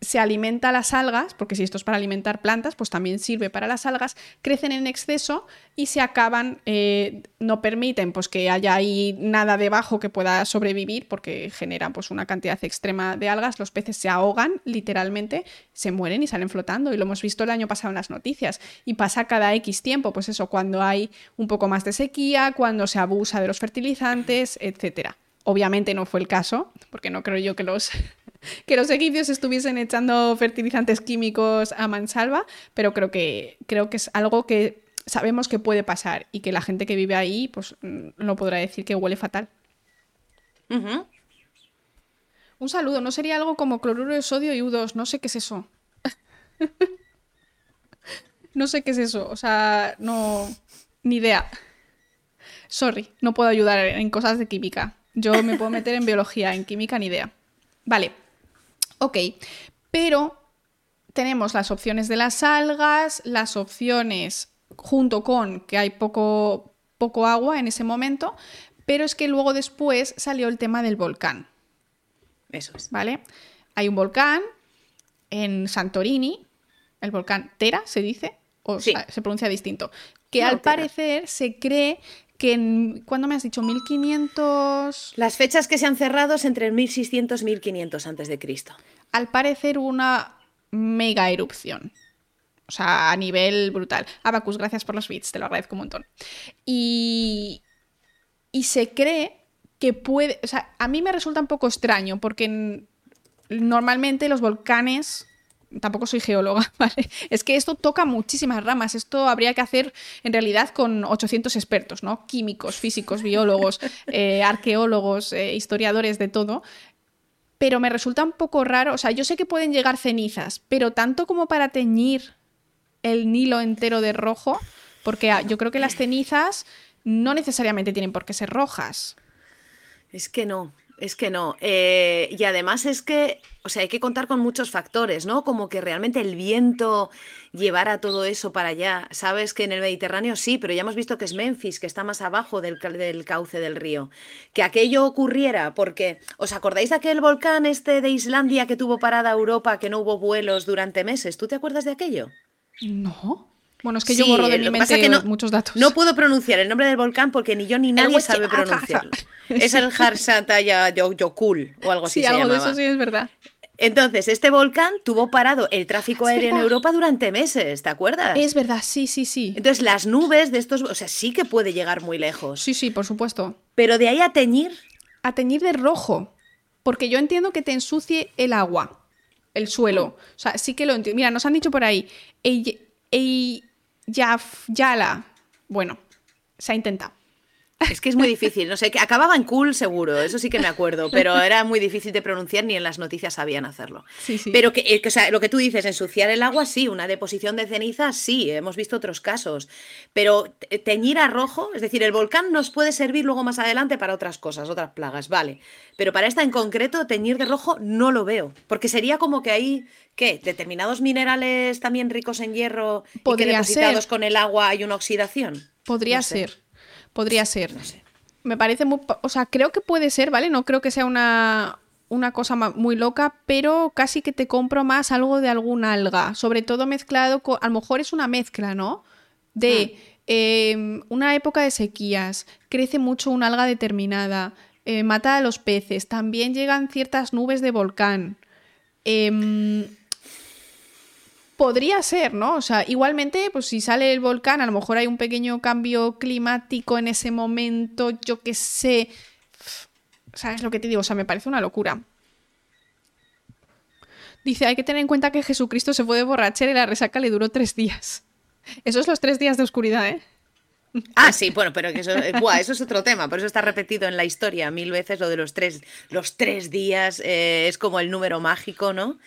se 0.00 0.18
alimenta 0.18 0.72
las 0.72 0.92
algas, 0.92 1.34
porque 1.34 1.54
si 1.54 1.62
esto 1.62 1.78
es 1.78 1.84
para 1.84 1.96
alimentar 1.96 2.40
plantas, 2.40 2.74
pues 2.74 2.90
también 2.90 3.18
sirve 3.18 3.50
para 3.50 3.66
las 3.66 3.86
algas, 3.86 4.16
crecen 4.42 4.72
en 4.72 4.86
exceso 4.86 5.46
y 5.74 5.86
se 5.86 6.00
acaban, 6.00 6.58
eh, 6.66 7.22
no 7.38 7.62
permiten 7.62 8.12
pues, 8.12 8.28
que 8.28 8.50
haya 8.50 8.74
ahí 8.74 9.16
nada 9.18 9.56
debajo 9.56 9.98
que 9.98 10.10
pueda 10.10 10.44
sobrevivir, 10.44 11.08
porque 11.08 11.50
generan 11.50 11.92
pues, 11.92 12.10
una 12.10 12.26
cantidad 12.26 12.62
extrema 12.62 13.16
de 13.16 13.28
algas, 13.28 13.58
los 13.58 13.70
peces 13.70 13.96
se 13.96 14.08
ahogan 14.08 14.60
literalmente, 14.64 15.44
se 15.72 15.92
mueren 15.92 16.22
y 16.22 16.26
salen 16.26 16.50
flotando, 16.50 16.92
y 16.92 16.96
lo 16.96 17.04
hemos 17.04 17.22
visto 17.22 17.44
el 17.44 17.50
año 17.50 17.66
pasado 17.66 17.90
en 17.90 17.96
las 17.96 18.10
noticias, 18.10 18.60
y 18.84 18.94
pasa 18.94 19.26
cada 19.26 19.54
X 19.54 19.82
tiempo, 19.82 20.12
pues 20.12 20.28
eso, 20.28 20.48
cuando 20.48 20.82
hay 20.82 21.10
un 21.36 21.48
poco 21.48 21.68
más 21.68 21.84
de 21.84 21.92
sequía, 21.92 22.52
cuando 22.56 22.86
se 22.86 22.98
abusa 22.98 23.40
de 23.40 23.46
los 23.46 23.58
fertilizantes, 23.58 24.58
etc. 24.60 25.10
Obviamente 25.44 25.94
no 25.94 26.04
fue 26.06 26.20
el 26.20 26.28
caso, 26.28 26.72
porque 26.90 27.08
no 27.08 27.22
creo 27.22 27.38
yo 27.38 27.56
que 27.56 27.62
los 27.62 27.90
que 28.66 28.76
los 28.76 28.90
egipcios 28.90 29.28
estuviesen 29.28 29.78
echando 29.78 30.36
fertilizantes 30.36 31.00
químicos 31.00 31.72
a 31.76 31.88
mansalva, 31.88 32.46
pero 32.74 32.94
creo 32.94 33.10
que, 33.10 33.58
creo 33.66 33.90
que 33.90 33.96
es 33.96 34.10
algo 34.14 34.46
que 34.46 34.84
sabemos 35.06 35.48
que 35.48 35.58
puede 35.58 35.84
pasar 35.84 36.26
y 36.32 36.40
que 36.40 36.52
la 36.52 36.60
gente 36.60 36.86
que 36.86 36.96
vive 36.96 37.14
ahí 37.14 37.48
pues 37.48 37.76
no 37.80 38.36
podrá 38.36 38.58
decir 38.58 38.84
que 38.84 38.94
huele 38.94 39.16
fatal. 39.16 39.48
Un 42.58 42.68
saludo, 42.68 43.00
¿no 43.00 43.10
sería 43.12 43.36
algo 43.36 43.56
como 43.56 43.80
cloruro 43.80 44.14
de 44.14 44.22
sodio 44.22 44.54
y 44.54 44.60
U2? 44.60 44.94
No 44.94 45.06
sé 45.06 45.18
qué 45.20 45.28
es 45.28 45.36
eso. 45.36 45.68
no 48.54 48.66
sé 48.66 48.82
qué 48.82 48.90
es 48.90 48.98
eso, 48.98 49.28
o 49.28 49.36
sea, 49.36 49.94
no... 49.98 50.48
Ni 51.02 51.16
idea. 51.16 51.48
Sorry, 52.66 53.12
no 53.20 53.32
puedo 53.32 53.48
ayudar 53.48 53.78
en 53.86 54.10
cosas 54.10 54.40
de 54.40 54.48
química. 54.48 54.96
Yo 55.14 55.40
me 55.44 55.56
puedo 55.56 55.70
meter 55.70 55.94
en 55.94 56.04
biología, 56.04 56.52
en 56.54 56.64
química 56.64 56.98
ni 56.98 57.06
idea. 57.06 57.32
Vale, 57.84 58.10
Ok, 58.98 59.18
pero 59.90 60.40
tenemos 61.12 61.54
las 61.54 61.70
opciones 61.70 62.08
de 62.08 62.16
las 62.16 62.42
algas, 62.42 63.22
las 63.24 63.56
opciones 63.56 64.50
junto 64.76 65.22
con 65.24 65.60
que 65.60 65.78
hay 65.78 65.90
poco, 65.90 66.74
poco 66.98 67.26
agua 67.26 67.58
en 67.58 67.68
ese 67.68 67.84
momento, 67.84 68.36
pero 68.84 69.04
es 69.04 69.14
que 69.14 69.28
luego 69.28 69.52
después 69.54 70.14
salió 70.16 70.48
el 70.48 70.58
tema 70.58 70.82
del 70.82 70.96
volcán. 70.96 71.48
Eso 72.52 72.72
es. 72.76 72.90
¿Vale? 72.90 73.20
Hay 73.74 73.88
un 73.88 73.94
volcán 73.94 74.42
en 75.30 75.68
Santorini, 75.68 76.44
el 77.00 77.10
volcán 77.10 77.50
Tera, 77.58 77.82
se 77.84 78.00
dice, 78.02 78.36
o 78.62 78.80
Sí. 78.80 78.92
sea, 78.92 79.06
se 79.08 79.22
pronuncia 79.22 79.48
distinto, 79.48 79.90
que 80.30 80.40
No, 80.42 80.48
al 80.48 80.60
Tera. 80.60 80.76
parecer 80.76 81.28
se 81.28 81.58
cree 81.58 82.00
que 82.38 82.52
en, 82.52 83.02
¿cuándo 83.04 83.28
me 83.28 83.34
has 83.34 83.42
dicho? 83.42 83.62
1500... 83.62 85.12
Las 85.16 85.36
fechas 85.36 85.68
que 85.68 85.78
se 85.78 85.86
han 85.86 85.96
cerrado 85.96 86.34
es 86.34 86.44
entre 86.44 86.70
1600 86.72 87.42
y 87.42 87.44
1500 87.44 88.06
antes 88.06 88.28
de 88.28 88.38
Cristo. 88.38 88.74
Al 89.12 89.28
parecer 89.28 89.78
una 89.78 90.36
mega 90.70 91.30
erupción. 91.30 91.92
O 92.68 92.72
sea, 92.72 93.12
a 93.12 93.16
nivel 93.16 93.70
brutal. 93.70 94.06
Abacus, 94.24 94.58
gracias 94.58 94.84
por 94.84 94.94
los 94.96 95.08
bits, 95.08 95.32
te 95.32 95.38
lo 95.38 95.46
agradezco 95.46 95.74
un 95.76 95.80
montón. 95.80 96.06
Y, 96.64 97.62
y 98.52 98.64
se 98.64 98.90
cree 98.94 99.36
que 99.78 99.92
puede, 99.92 100.40
o 100.42 100.46
sea, 100.46 100.74
a 100.78 100.88
mí 100.88 101.02
me 101.02 101.12
resulta 101.12 101.40
un 101.40 101.46
poco 101.46 101.66
extraño 101.68 102.18
porque 102.20 102.44
en- 102.46 102.88
normalmente 103.50 104.28
los 104.28 104.40
volcanes, 104.40 105.26
tampoco 105.80 106.06
soy 106.06 106.20
geóloga, 106.20 106.72
¿vale? 106.78 107.10
Es 107.30 107.44
que 107.44 107.56
esto 107.56 107.74
toca 107.74 108.04
muchísimas 108.04 108.64
ramas, 108.64 108.94
esto 108.94 109.28
habría 109.28 109.54
que 109.54 109.60
hacer 109.60 109.92
en 110.22 110.32
realidad 110.32 110.70
con 110.70 111.04
800 111.04 111.54
expertos, 111.56 112.02
¿no? 112.02 112.26
Químicos, 112.26 112.76
físicos, 112.76 113.22
biólogos, 113.22 113.80
eh, 114.06 114.42
arqueólogos, 114.42 115.32
eh, 115.32 115.54
historiadores 115.54 116.18
de 116.18 116.28
todo. 116.28 116.62
Pero 117.58 117.80
me 117.80 117.88
resulta 117.88 118.22
un 118.22 118.32
poco 118.32 118.64
raro, 118.64 118.92
o 118.94 118.98
sea, 118.98 119.10
yo 119.12 119.24
sé 119.24 119.36
que 119.36 119.46
pueden 119.46 119.72
llegar 119.72 119.96
cenizas, 119.96 120.60
pero 120.68 120.92
tanto 120.92 121.26
como 121.26 121.46
para 121.48 121.70
teñir 121.70 122.34
el 123.02 123.32
Nilo 123.32 123.60
entero 123.60 124.02
de 124.02 124.12
rojo, 124.12 124.60
porque 125.02 125.30
ah, 125.30 125.40
yo 125.40 125.56
creo 125.56 125.70
que 125.70 125.78
las 125.78 125.96
cenizas 125.96 126.66
no 127.04 127.32
necesariamente 127.32 127.92
tienen 127.92 128.12
por 128.12 128.24
qué 128.26 128.34
ser 128.34 128.50
rojas. 128.50 129.16
Es 130.10 130.28
que 130.28 130.44
no, 130.44 130.74
es 130.98 131.16
que 131.16 131.30
no. 131.30 131.56
Eh, 131.60 132.34
y 132.38 132.44
además 132.44 132.86
es 132.86 133.02
que, 133.02 133.40
o 133.64 133.68
sea, 133.68 133.82
hay 133.82 133.88
que 133.88 134.00
contar 134.00 134.26
con 134.26 134.40
muchos 134.40 134.70
factores, 134.70 135.26
¿no? 135.26 135.44
Como 135.44 135.68
que 135.68 135.80
realmente 135.80 136.20
el 136.20 136.36
viento 136.36 137.10
llevara 137.52 138.00
todo 138.00 138.24
eso 138.24 138.52
para 138.52 138.70
allá. 138.70 139.08
Sabes 139.10 139.52
que 139.52 139.64
en 139.64 139.72
el 139.72 139.80
Mediterráneo 139.80 140.36
sí, 140.36 140.56
pero 140.58 140.72
ya 140.72 140.80
hemos 140.80 140.94
visto 140.94 141.18
que 141.18 141.26
es 141.26 141.34
Memphis, 141.34 141.80
que 141.80 141.86
está 141.86 142.04
más 142.04 142.22
abajo 142.22 142.60
del, 142.60 142.78
del 142.78 143.24
cauce 143.24 143.60
del 143.60 143.76
río. 143.76 144.10
Que 144.52 144.62
aquello 144.62 145.04
ocurriera, 145.04 145.74
porque, 145.74 146.20
¿os 146.38 146.52
acordáis 146.52 146.90
de 146.90 146.96
aquel 146.96 147.20
volcán 147.20 147.66
este 147.66 148.00
de 148.00 148.08
Islandia 148.08 148.66
que 148.66 148.76
tuvo 148.76 148.98
parada 148.98 149.32
Europa, 149.32 149.78
que 149.78 149.90
no 149.90 149.98
hubo 149.98 150.18
vuelos 150.18 150.64
durante 150.64 151.04
meses? 151.04 151.36
¿Tú 151.36 151.46
te 151.46 151.56
acuerdas 151.56 151.84
de 151.84 151.92
aquello? 151.92 152.28
No. 152.80 153.55
Bueno, 153.86 153.98
es 153.98 154.04
que 154.04 154.16
yo 154.16 154.26
borro 154.26 154.48
de 154.48 154.58
mi 154.58 154.68
mente 154.68 155.00
que 155.00 155.08
no- 155.08 155.22
muchos 155.22 155.52
datos. 155.52 155.76
No 155.76 155.92
puedo 155.92 156.16
pronunciar 156.16 156.58
el 156.58 156.68
nombre 156.68 156.88
del 156.88 156.96
volcán 156.96 157.30
porque 157.30 157.54
ni 157.54 157.68
yo 157.68 157.78
ni 157.78 157.92
nadie 157.92 158.20
sabe 158.20 158.46
ah, 158.46 158.50
pronunciarlo. 158.50 159.12
Es 159.48 159.74
el 159.74 159.92
Harsataya 159.96 160.88
Yokul 160.88 161.76
o 161.84 161.92
algo 161.92 162.06
así 162.06 162.14
sí, 162.14 162.26
se 162.26 162.26
algo 162.26 162.48
de 162.48 162.56
eso 162.58 162.74
sí 162.74 162.82
es 162.82 162.98
verdad. 162.98 163.30
Entonces, 163.78 164.26
este 164.26 164.50
volcán 164.50 164.92
tuvo 165.04 165.30
parado 165.30 165.68
el 165.70 165.86
tráfico 165.86 166.26
aéreo 166.26 166.56
en. 166.56 166.62
Europa 166.62 166.90
durante 166.90 167.30
meses, 167.30 167.80
¿te 167.80 167.88
acuerdas? 167.88 168.36
Es 168.36 168.54
verdad, 168.54 168.80
sí, 168.82 169.06
sí, 169.06 169.24
sí. 169.24 169.54
Entonces, 169.56 169.84
las 169.84 170.04
nubes 170.04 170.50
de 170.50 170.58
estos, 170.58 170.82
o 170.82 170.96
sea, 170.96 171.06
sí 171.06 171.32
que 171.32 171.44
puede 171.44 171.72
llegar 171.72 172.02
muy 172.02 172.18
lejos. 172.18 172.60
Sí, 172.60 172.74
sí, 172.74 172.90
por 172.90 173.06
supuesto. 173.06 173.54
Pero 173.76 173.98
de 173.98 174.08
ahí 174.08 174.20
a 174.20 174.32
teñir, 174.32 174.72
A 175.22 175.32
teñir 175.32 175.60
de 175.60 175.72
rojo. 175.74 176.34
Porque 176.82 177.08
yo 177.08 177.20
entiendo 177.20 177.52
que 177.52 177.62
te 177.62 177.70
ensucie 177.70 178.32
el 178.36 178.52
agua, 178.52 179.06
el 179.54 179.68
suelo. 179.68 180.16
O 180.34 180.38
sea, 180.38 180.58
sí 180.58 180.74
que 180.74 180.86
lo 180.86 180.94
entiendo. 180.94 181.16
Mira, 181.16 181.30
nos 181.30 181.46
han 181.46 181.52
dicho 181.52 181.70
por 181.70 181.84
ahí. 181.84 182.08
Ey, 182.42 182.80
ey, 183.12 183.62
yaf, 184.06 184.64
yala. 184.68 185.24
Bueno, 185.68 185.98
se 186.58 186.72
ha 186.72 186.74
intentado. 186.74 187.15
Es 187.90 188.00
que 188.00 188.08
es 188.08 188.16
muy 188.16 188.26
difícil, 188.26 188.68
no 188.68 188.76
sé, 188.76 188.90
que 188.90 188.98
acababa 188.98 189.36
en 189.36 189.44
cool 189.44 189.74
seguro, 189.74 190.18
eso 190.20 190.38
sí 190.38 190.48
que 190.48 190.58
me 190.58 190.66
acuerdo, 190.66 191.10
pero 191.10 191.38
era 191.40 191.62
muy 191.62 191.78
difícil 191.78 192.10
de 192.12 192.22
pronunciar 192.22 192.64
ni 192.64 192.74
en 192.74 192.82
las 192.82 192.98
noticias 192.98 193.34
sabían 193.34 193.66
hacerlo. 193.66 194.04
Sí, 194.18 194.38
sí. 194.38 194.50
Pero 194.50 194.72
que, 194.72 194.80
eh, 194.86 195.02
que, 195.02 195.08
o 195.08 195.10
sea, 195.12 195.30
lo 195.30 195.40
que 195.40 195.50
tú 195.50 195.58
dices, 195.58 195.84
ensuciar 195.84 196.30
el 196.30 196.42
agua, 196.42 196.64
sí, 196.64 196.88
una 196.88 197.06
deposición 197.06 197.54
de 197.56 197.66
cenizas, 197.66 198.16
sí, 198.16 198.50
hemos 198.50 198.76
visto 198.76 198.96
otros 198.96 199.20
casos. 199.20 199.68
Pero 200.14 200.54
te- 200.58 200.78
teñir 200.78 201.18
a 201.18 201.28
rojo, 201.28 201.70
es 201.74 201.82
decir, 201.82 202.02
el 202.02 202.12
volcán 202.12 202.50
nos 202.50 202.70
puede 202.70 202.92
servir 202.92 203.26
luego 203.26 203.44
más 203.44 203.58
adelante 203.58 203.98
para 203.98 204.14
otras 204.14 204.38
cosas, 204.38 204.70
otras 204.70 204.92
plagas, 204.92 205.28
vale. 205.28 205.60
Pero 205.96 206.12
para 206.14 206.26
esta 206.28 206.42
en 206.42 206.50
concreto, 206.50 207.06
teñir 207.06 207.36
de 207.36 207.44
rojo 207.44 207.76
no 207.78 208.10
lo 208.10 208.24
veo. 208.24 208.52
Porque 208.68 208.88
sería 208.88 209.18
como 209.18 209.42
que 209.42 209.50
hay, 209.50 209.86
¿qué? 210.14 210.40
Determinados 210.42 211.02
minerales 211.02 211.78
también 211.80 212.08
ricos 212.08 212.40
en 212.40 212.54
hierro 212.54 213.04
y 213.14 213.36
que 213.36 213.44
depositados 213.46 214.04
ser. 214.04 214.08
con 214.08 214.22
el 214.22 214.36
agua 214.36 214.68
hay 214.70 214.82
una 214.82 214.94
oxidación. 214.94 215.70
Podría 215.84 216.16
No 216.18 216.22
sé. 216.22 216.38
ser. 216.48 216.65
Podría 217.16 217.46
ser. 217.46 217.72
No 217.72 217.82
sé. 217.82 218.02
Me 218.42 218.58
parece 218.58 218.84
muy. 218.84 219.00
O 219.22 219.28
sea, 219.30 219.46
creo 219.46 219.72
que 219.72 219.80
puede 219.80 220.10
ser, 220.10 220.30
¿vale? 220.30 220.50
No 220.50 220.66
creo 220.66 220.82
que 220.82 220.90
sea 220.90 221.06
una, 221.06 221.78
una 222.10 222.32
cosa 222.32 222.56
muy 222.56 222.94
loca, 222.94 223.36
pero 223.46 223.90
casi 223.94 224.20
que 224.20 224.32
te 224.32 224.46
compro 224.46 224.84
más 224.84 225.10
algo 225.10 225.40
de 225.40 225.48
algún 225.48 225.86
alga. 225.86 226.34
Sobre 226.34 226.60
todo 226.60 226.86
mezclado 226.86 227.40
con. 227.40 227.58
A 227.62 227.68
lo 227.68 227.80
mejor 227.80 228.00
es 228.00 228.12
una 228.12 228.28
mezcla, 228.28 228.74
¿no? 228.74 229.02
De 229.54 229.96
eh, 230.26 231.00
una 231.08 231.34
época 231.34 231.62
de 231.62 231.70
sequías, 231.70 232.46
crece 232.68 232.98
mucho 232.98 233.30
una 233.30 233.46
alga 233.46 233.64
determinada, 233.64 234.52
eh, 234.84 235.02
mata 235.02 235.38
a 235.38 235.40
los 235.40 235.58
peces, 235.58 236.08
también 236.08 236.52
llegan 236.52 236.90
ciertas 236.90 237.32
nubes 237.32 237.62
de 237.62 237.70
volcán. 237.70 238.36
Em, 239.04 239.86
Podría 241.56 242.02
ser, 242.02 242.34
¿no? 242.34 242.56
O 242.56 242.60
sea, 242.60 242.84
igualmente, 242.86 243.50
pues 243.50 243.66
si 243.66 243.80
sale 243.80 244.12
el 244.12 244.20
volcán, 244.20 244.60
a 244.60 244.66
lo 244.66 244.72
mejor 244.72 244.98
hay 244.98 245.06
un 245.06 245.16
pequeño 245.16 245.60
cambio 245.60 246.18
climático 246.18 246.98
en 246.98 247.08
ese 247.08 247.30
momento, 247.30 248.10
yo 248.24 248.40
qué 248.40 248.54
sé. 248.54 249.08
¿Sabes 250.34 250.62
lo 250.62 250.70
que 250.70 250.80
te 250.80 250.88
digo? 250.88 251.00
O 251.00 251.04
sea, 251.04 251.16
me 251.16 251.24
parece 251.24 251.48
una 251.48 251.62
locura. 251.62 252.02
Dice, 254.44 254.66
hay 254.66 254.76
que 254.76 254.84
tener 254.84 255.00
en 255.00 255.08
cuenta 255.08 255.32
que 255.32 255.42
Jesucristo 255.42 255.94
se 255.94 256.04
fue 256.04 256.18
de 256.18 256.22
borrachera 256.22 256.70
y 256.70 256.74
la 256.74 256.86
resaca 256.86 257.18
le 257.20 257.30
duró 257.30 257.48
tres 257.48 257.74
días. 257.74 258.22
Eso 258.84 259.00
es 259.00 259.08
los 259.08 259.20
tres 259.20 259.38
días 259.38 259.56
de 259.56 259.62
oscuridad, 259.62 260.08
¿eh? 260.08 260.22
Ah, 261.14 261.32
sí, 261.32 261.50
bueno, 261.50 261.72
pero 261.72 261.88
eso, 261.88 262.12
eh, 262.12 262.32
eso 262.60 262.72
es 262.72 262.80
otro 262.80 263.02
tema, 263.02 263.28
por 263.28 263.38
eso 263.38 263.46
está 263.46 263.60
repetido 263.60 264.08
en 264.08 264.16
la 264.16 264.24
historia 264.24 264.70
mil 264.70 264.90
veces 264.90 265.20
lo 265.20 265.28
de 265.28 265.36
los 265.36 265.52
tres, 265.52 265.82
los 266.08 266.36
tres 266.36 266.70
días, 266.70 267.20
eh, 267.24 267.68
es 267.68 267.76
como 267.76 268.00
el 268.00 268.10
número 268.10 268.40
mágico, 268.40 268.92
¿no? 268.92 269.18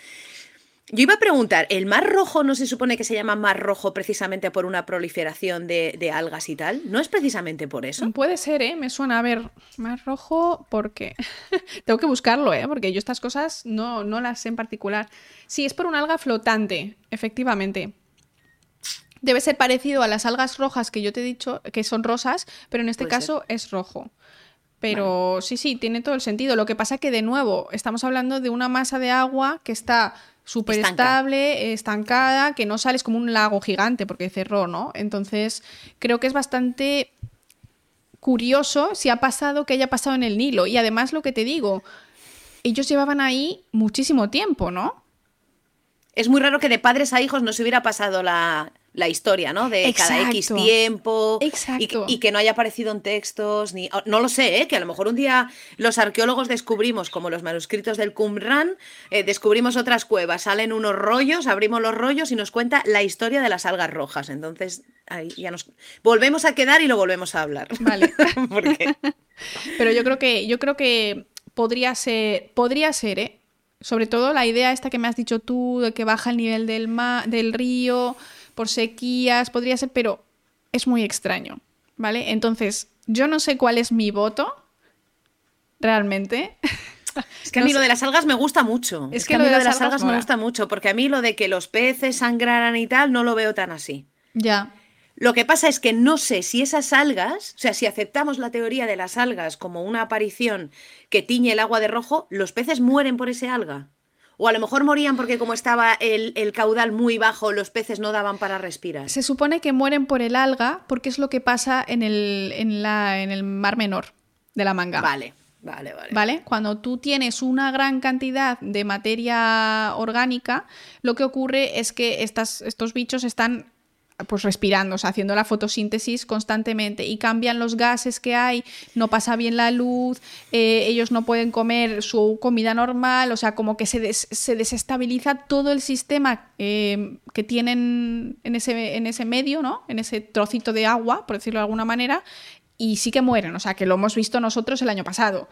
Yo 0.91 1.03
iba 1.03 1.13
a 1.13 1.19
preguntar, 1.19 1.67
¿el 1.69 1.85
mar 1.85 2.11
rojo 2.11 2.43
no 2.43 2.55
se 2.55 2.65
supone 2.65 2.97
que 2.97 3.03
se 3.03 3.13
llama 3.13 3.35
mar 3.35 3.59
rojo 3.59 3.93
precisamente 3.93 4.49
por 4.49 4.65
una 4.65 4.87
proliferación 4.87 5.67
de, 5.67 5.95
de 5.99 6.09
algas 6.09 6.49
y 6.49 6.55
tal? 6.55 6.81
¿No 6.85 6.99
es 6.99 7.07
precisamente 7.07 7.67
por 7.67 7.85
eso? 7.85 8.09
Puede 8.11 8.37
ser, 8.37 8.63
¿eh? 8.63 8.75
Me 8.75 8.89
suena 8.89 9.19
a 9.19 9.21
ver 9.21 9.51
más 9.77 10.03
rojo 10.05 10.65
porque... 10.69 11.15
Tengo 11.85 11.99
que 11.99 12.07
buscarlo, 12.07 12.53
¿eh? 12.53 12.67
Porque 12.67 12.91
yo 12.91 12.97
estas 12.97 13.19
cosas 13.19 13.61
no, 13.65 14.03
no 14.03 14.19
las 14.19 14.39
sé 14.39 14.49
en 14.49 14.55
particular. 14.55 15.09
Sí, 15.45 15.63
es 15.63 15.75
por 15.75 15.85
un 15.85 15.93
alga 15.93 16.17
flotante, 16.17 16.97
efectivamente. 17.11 17.93
Debe 19.21 19.41
ser 19.41 19.57
parecido 19.57 20.01
a 20.01 20.07
las 20.07 20.25
algas 20.25 20.57
rojas 20.57 20.89
que 20.89 21.03
yo 21.03 21.13
te 21.13 21.21
he 21.21 21.23
dicho, 21.23 21.61
que 21.71 21.83
son 21.83 22.03
rosas, 22.03 22.47
pero 22.69 22.81
en 22.81 22.89
este 22.89 23.07
caso 23.07 23.43
es 23.47 23.69
rojo. 23.69 24.09
Pero 24.79 25.39
sí, 25.41 25.57
sí, 25.57 25.75
tiene 25.75 26.01
todo 26.01 26.15
el 26.15 26.21
sentido. 26.21 26.55
Lo 26.55 26.65
que 26.65 26.75
pasa 26.75 26.97
que, 26.97 27.11
de 27.11 27.21
nuevo, 27.21 27.67
estamos 27.73 28.03
hablando 28.05 28.39
de 28.39 28.49
una 28.49 28.69
masa 28.69 28.97
de 28.97 29.11
agua 29.11 29.59
que 29.63 29.73
está 29.73 30.15
súper 30.49 30.79
estable, 30.79 31.73
estancada, 31.73 32.55
que 32.55 32.65
no 32.65 32.79
sales 32.79 33.03
como 33.03 33.19
un 33.19 33.33
lago 33.33 33.61
gigante 33.61 34.07
porque 34.07 34.31
cerró, 34.31 34.65
¿no? 34.65 34.91
Entonces, 34.95 35.61
creo 35.99 36.19
que 36.19 36.25
es 36.25 36.33
bastante 36.33 37.11
curioso 38.19 38.95
si 38.95 39.09
ha 39.09 39.17
pasado 39.17 39.67
que 39.67 39.73
haya 39.73 39.91
pasado 39.91 40.15
en 40.15 40.23
el 40.23 40.39
Nilo. 40.39 40.65
Y 40.65 40.75
además, 40.77 41.13
lo 41.13 41.21
que 41.21 41.31
te 41.31 41.43
digo, 41.43 41.83
ellos 42.63 42.89
llevaban 42.89 43.21
ahí 43.21 43.63
muchísimo 43.71 44.31
tiempo, 44.31 44.71
¿no? 44.71 45.03
Es 46.15 46.29
muy 46.29 46.41
raro 46.41 46.59
que 46.59 46.67
de 46.67 46.79
padres 46.79 47.13
a 47.13 47.21
hijos 47.21 47.43
no 47.43 47.53
se 47.53 47.61
hubiera 47.61 47.83
pasado 47.83 48.23
la, 48.23 48.73
la 48.93 49.07
historia, 49.07 49.53
¿no? 49.53 49.69
De 49.69 49.93
cada 49.93 50.29
X 50.29 50.47
tiempo. 50.63 51.37
y- 51.41 51.45
Exacto. 51.47 52.05
Y, 52.07 52.19
que 52.19 52.31
no 52.31 52.39
haya 52.39 52.51
aparecido 52.51 52.91
en 52.91 53.01
textos, 53.01 53.73
ni. 53.73 53.89
No 54.05 54.19
lo 54.19 54.29
sé, 54.29 54.61
¿eh? 54.61 54.67
Que 54.67 54.75
a 54.75 54.79
lo 54.79 54.85
mejor 54.85 55.07
un 55.07 55.15
día 55.15 55.49
los 55.77 55.97
arqueólogos 55.97 56.47
descubrimos, 56.47 57.09
como 57.09 57.29
los 57.29 57.43
manuscritos 57.43 57.97
del 57.97 58.13
Qumran, 58.13 58.71
eh, 59.11 59.23
descubrimos 59.23 59.75
otras 59.77 60.05
cuevas, 60.05 60.41
salen 60.43 60.73
unos 60.73 60.95
rollos, 60.95 61.47
abrimos 61.47 61.81
los 61.81 61.93
rollos 61.93 62.31
y 62.31 62.35
nos 62.35 62.51
cuenta 62.51 62.81
la 62.85 63.03
historia 63.03 63.41
de 63.41 63.49
las 63.49 63.65
algas 63.65 63.89
rojas. 63.91 64.29
Entonces, 64.29 64.83
ahí 65.07 65.29
ya 65.37 65.51
nos. 65.51 65.67
Volvemos 66.03 66.45
a 66.45 66.55
quedar 66.55 66.81
y 66.81 66.87
lo 66.87 66.97
volvemos 66.97 67.35
a 67.35 67.43
hablar. 67.43 67.67
Vale. 67.79 68.13
Porque. 68.49 68.95
Pero 69.77 69.91
yo 69.91 70.03
creo 70.03 70.19
que, 70.19 70.47
yo 70.47 70.59
creo 70.59 70.75
que 70.75 71.25
podría 71.53 71.95
ser, 71.95 72.51
podría 72.53 72.91
ser, 72.93 73.19
¿eh? 73.19 73.35
Sobre 73.81 74.07
todo 74.07 74.33
la 74.33 74.45
idea 74.45 74.73
esta 74.73 74.89
que 74.89 74.97
me 74.97 75.07
has 75.07 75.15
dicho 75.15 75.39
tú, 75.39 75.79
de 75.79 75.93
que 75.93 76.03
baja 76.03 76.31
el 76.31 76.37
nivel 76.37 76.67
del, 76.67 76.89
ma- 76.89 77.23
del 77.27 77.53
río 77.53 78.17
por 78.59 78.67
sequías, 78.67 79.51
podría 79.51 79.77
ser, 79.77 79.87
pero 79.87 80.21
es 80.73 80.85
muy 80.85 81.01
extraño, 81.05 81.61
¿vale? 81.95 82.31
Entonces, 82.31 82.89
yo 83.07 83.25
no 83.29 83.39
sé 83.39 83.55
cuál 83.55 83.77
es 83.77 83.93
mi 83.93 84.11
voto, 84.11 84.53
realmente. 85.79 86.57
Es 87.43 87.51
que 87.51 87.59
a 87.59 87.63
mí 87.63 87.73
lo 87.73 87.79
de 87.79 87.87
las 87.87 88.03
algas 88.03 88.25
me 88.25 88.33
gusta 88.33 88.63
mucho. 88.63 89.09
Es 89.11 89.23
Es, 89.23 89.25
que 89.25 89.29
que, 89.29 89.35
a 89.35 89.39
mí 89.39 89.45
lo 89.45 89.57
de 89.57 89.63
las 89.63 89.81
algas 89.81 90.01
algas 90.01 90.03
me 90.03 90.15
gusta 90.17 90.37
mucho, 90.37 90.67
porque 90.67 90.89
a 90.89 90.93
mí 90.93 91.07
lo 91.07 91.21
de 91.21 91.35
que 91.35 91.47
los 91.47 91.67
peces 91.67 92.17
sangraran 92.17 92.75
y 92.75 92.85
tal, 92.85 93.11
no 93.13 93.23
lo 93.23 93.33
veo 93.33 93.53
tan 93.53 93.71
así. 93.71 94.07
ya. 94.33 94.73
Lo 95.15 95.33
que 95.33 95.45
pasa 95.45 95.69
es 95.69 95.79
que 95.79 95.93
no 95.93 96.17
sé 96.17 96.43
si 96.43 96.61
esas 96.61 96.93
algas, 96.93 97.53
o 97.55 97.59
sea, 97.59 97.73
si 97.73 97.85
aceptamos 97.85 98.37
la 98.37 98.51
teoría 98.51 98.85
de 98.85 98.97
las 98.97 99.17
algas 99.17 99.55
como 99.55 99.83
una 99.83 100.01
aparición 100.01 100.71
que 101.09 101.21
tiñe 101.21 101.53
el 101.53 101.59
agua 101.59 101.79
de 101.79 101.87
rojo, 101.87 102.27
¿los 102.29 102.51
peces 102.51 102.81
mueren 102.81 103.15
por 103.17 103.29
ese 103.29 103.49
alga? 103.49 103.89
O 104.41 104.47
a 104.47 104.53
lo 104.53 104.59
mejor 104.61 104.85
morían 104.85 105.17
porque 105.17 105.37
como 105.37 105.51
estaba 105.53 105.93
el, 105.99 106.31
el, 106.37 106.53
caudal 106.53 106.93
muy 106.93 107.17
bajo, 107.17 107.51
los 107.51 107.71
peces 107.71 107.99
no 107.99 108.13
daban 108.13 108.37
para 108.37 108.57
respirar. 108.57 109.09
Se 109.09 109.21
supone 109.21 109.59
que 109.59 109.73
mueren 109.73 110.05
por 110.05 110.21
el 110.21 110.37
alga 110.37 110.85
porque 110.87 111.09
es 111.09 111.19
lo 111.19 111.29
que 111.29 111.41
pasa 111.41 111.83
en 111.85 112.03
el, 112.03 112.53
en 112.55 112.81
la, 112.81 113.21
en 113.21 113.31
el 113.31 113.43
mar 113.43 113.75
menor 113.75 114.13
de 114.55 114.63
la 114.63 114.73
manga. 114.73 115.01
Vale. 115.01 115.33
Vale, 115.61 115.93
vale. 115.93 116.13
¿Vale? 116.13 116.41
Cuando 116.45 116.77
tú 116.77 116.99
tienes 116.99 117.41
una 117.41 117.69
gran 117.71 117.99
cantidad 117.99 118.57
de 118.61 118.85
materia 118.85 119.93
orgánica, 119.97 120.67
lo 121.01 121.15
que 121.15 121.25
ocurre 121.25 121.81
es 121.81 121.91
que 121.91 122.23
estas, 122.23 122.61
estos 122.61 122.93
bichos 122.93 123.25
están 123.25 123.73
pues 124.27 124.43
respirando, 124.43 124.95
o 124.95 124.97
sea, 124.97 125.11
haciendo 125.11 125.35
la 125.35 125.45
fotosíntesis 125.45 126.25
constantemente 126.25 127.05
y 127.05 127.17
cambian 127.17 127.59
los 127.59 127.77
gases 127.77 128.19
que 128.19 128.35
hay, 128.35 128.63
no 128.95 129.07
pasa 129.07 129.35
bien 129.35 129.57
la 129.57 129.71
luz, 129.71 130.21
eh, 130.51 130.85
ellos 130.87 131.11
no 131.11 131.23
pueden 131.23 131.51
comer 131.51 132.03
su 132.03 132.37
comida 132.41 132.73
normal, 132.73 133.31
o 133.31 133.37
sea, 133.37 133.55
como 133.55 133.77
que 133.77 133.85
se, 133.85 134.13
se 134.13 134.55
desestabiliza 134.55 135.35
todo 135.47 135.71
el 135.71 135.81
sistema 135.81 136.51
eh, 136.57 137.17
que 137.33 137.43
tienen 137.43 138.37
en 138.43 138.55
ese, 138.55 138.95
en 138.95 139.07
ese 139.07 139.25
medio, 139.25 139.61
¿no? 139.61 139.83
En 139.87 139.99
ese 139.99 140.21
trocito 140.21 140.73
de 140.73 140.85
agua, 140.85 141.25
por 141.25 141.37
decirlo 141.37 141.59
de 141.59 141.63
alguna 141.63 141.85
manera, 141.85 142.23
y 142.77 142.97
sí 142.97 143.11
que 143.11 143.21
mueren, 143.21 143.55
o 143.55 143.59
sea, 143.59 143.73
que 143.73 143.85
lo 143.85 143.95
hemos 143.95 144.15
visto 144.15 144.39
nosotros 144.39 144.81
el 144.81 144.89
año 144.89 145.03
pasado. 145.03 145.49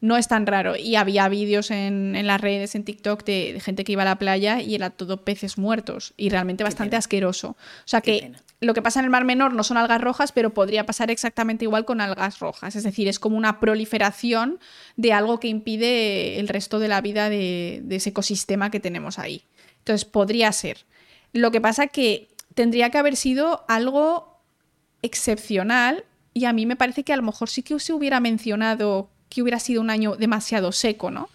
No 0.00 0.16
es 0.16 0.28
tan 0.28 0.46
raro. 0.46 0.76
Y 0.76 0.96
había 0.96 1.28
vídeos 1.28 1.70
en, 1.70 2.26
las 2.26 2.40
redes, 2.40 2.74
en 2.74 2.84
TikTok, 2.84 3.24
de, 3.24 3.60
gente 3.60 3.84
que 3.84 3.92
iba 3.92 4.02
a 4.02 4.06
la 4.06 4.18
playa 4.18 4.62
y 4.62 4.74
era 4.74 4.90
todo 4.90 5.24
peces 5.24 5.58
muertos. 5.58 6.14
Y 6.16 6.30
realmente 6.30 6.64
bastante 6.64 6.96
asqueroso. 6.96 7.50
O 7.50 7.56
sea 7.86 8.00
que 8.00 8.32
lo 8.60 8.72
que 8.74 8.82
pasa 8.82 9.00
en 9.00 9.04
el 9.04 9.10
Mar 9.10 9.24
Menor 9.24 9.52
no 9.52 9.62
son 9.62 9.76
algas 9.76 10.00
rojas, 10.00 10.32
pero 10.32 10.54
podría 10.54 10.86
pasar 10.86 11.10
exactamente 11.10 11.64
igual 11.64 11.84
con 11.84 12.00
algas 12.00 12.38
rojas. 12.38 12.76
Es 12.76 12.84
decir, 12.84 13.08
es 13.08 13.18
como 13.18 13.36
una 13.36 13.60
proliferación 13.60 14.58
de 14.96 15.12
algo 15.12 15.38
que 15.38 15.48
impide 15.48 16.40
el 16.40 16.48
resto 16.48 16.78
de 16.78 16.88
la 16.88 17.00
vida 17.00 17.28
de, 17.28 17.80
de 17.84 17.96
ese 17.96 18.10
ecosistema 18.10 18.70
que 18.70 18.80
tenemos 18.80 19.18
ahí. 19.18 19.44
Entonces, 19.78 20.06
podría 20.06 20.50
ser. 20.52 20.78
Lo 21.32 21.50
que 21.50 21.60
pasa 21.60 21.88
que 21.88 22.28
tendría 22.54 22.90
que 22.90 22.98
haber 22.98 23.16
sido 23.16 23.64
algo 23.68 24.40
excepcional 25.02 26.04
y 26.34 26.44
a 26.44 26.52
mí 26.52 26.66
me 26.66 26.76
parece 26.76 27.04
que 27.04 27.12
a 27.12 27.16
lo 27.16 27.22
mejor 27.22 27.48
sí 27.48 27.62
que 27.62 27.78
se 27.78 27.92
hubiera 27.92 28.20
mencionado 28.20 29.10
que 29.30 29.40
hubiera 29.40 29.58
sido 29.58 29.80
un 29.80 29.88
año 29.88 30.16
demasiado 30.16 30.72
seco, 30.72 31.10
¿no? 31.10 31.30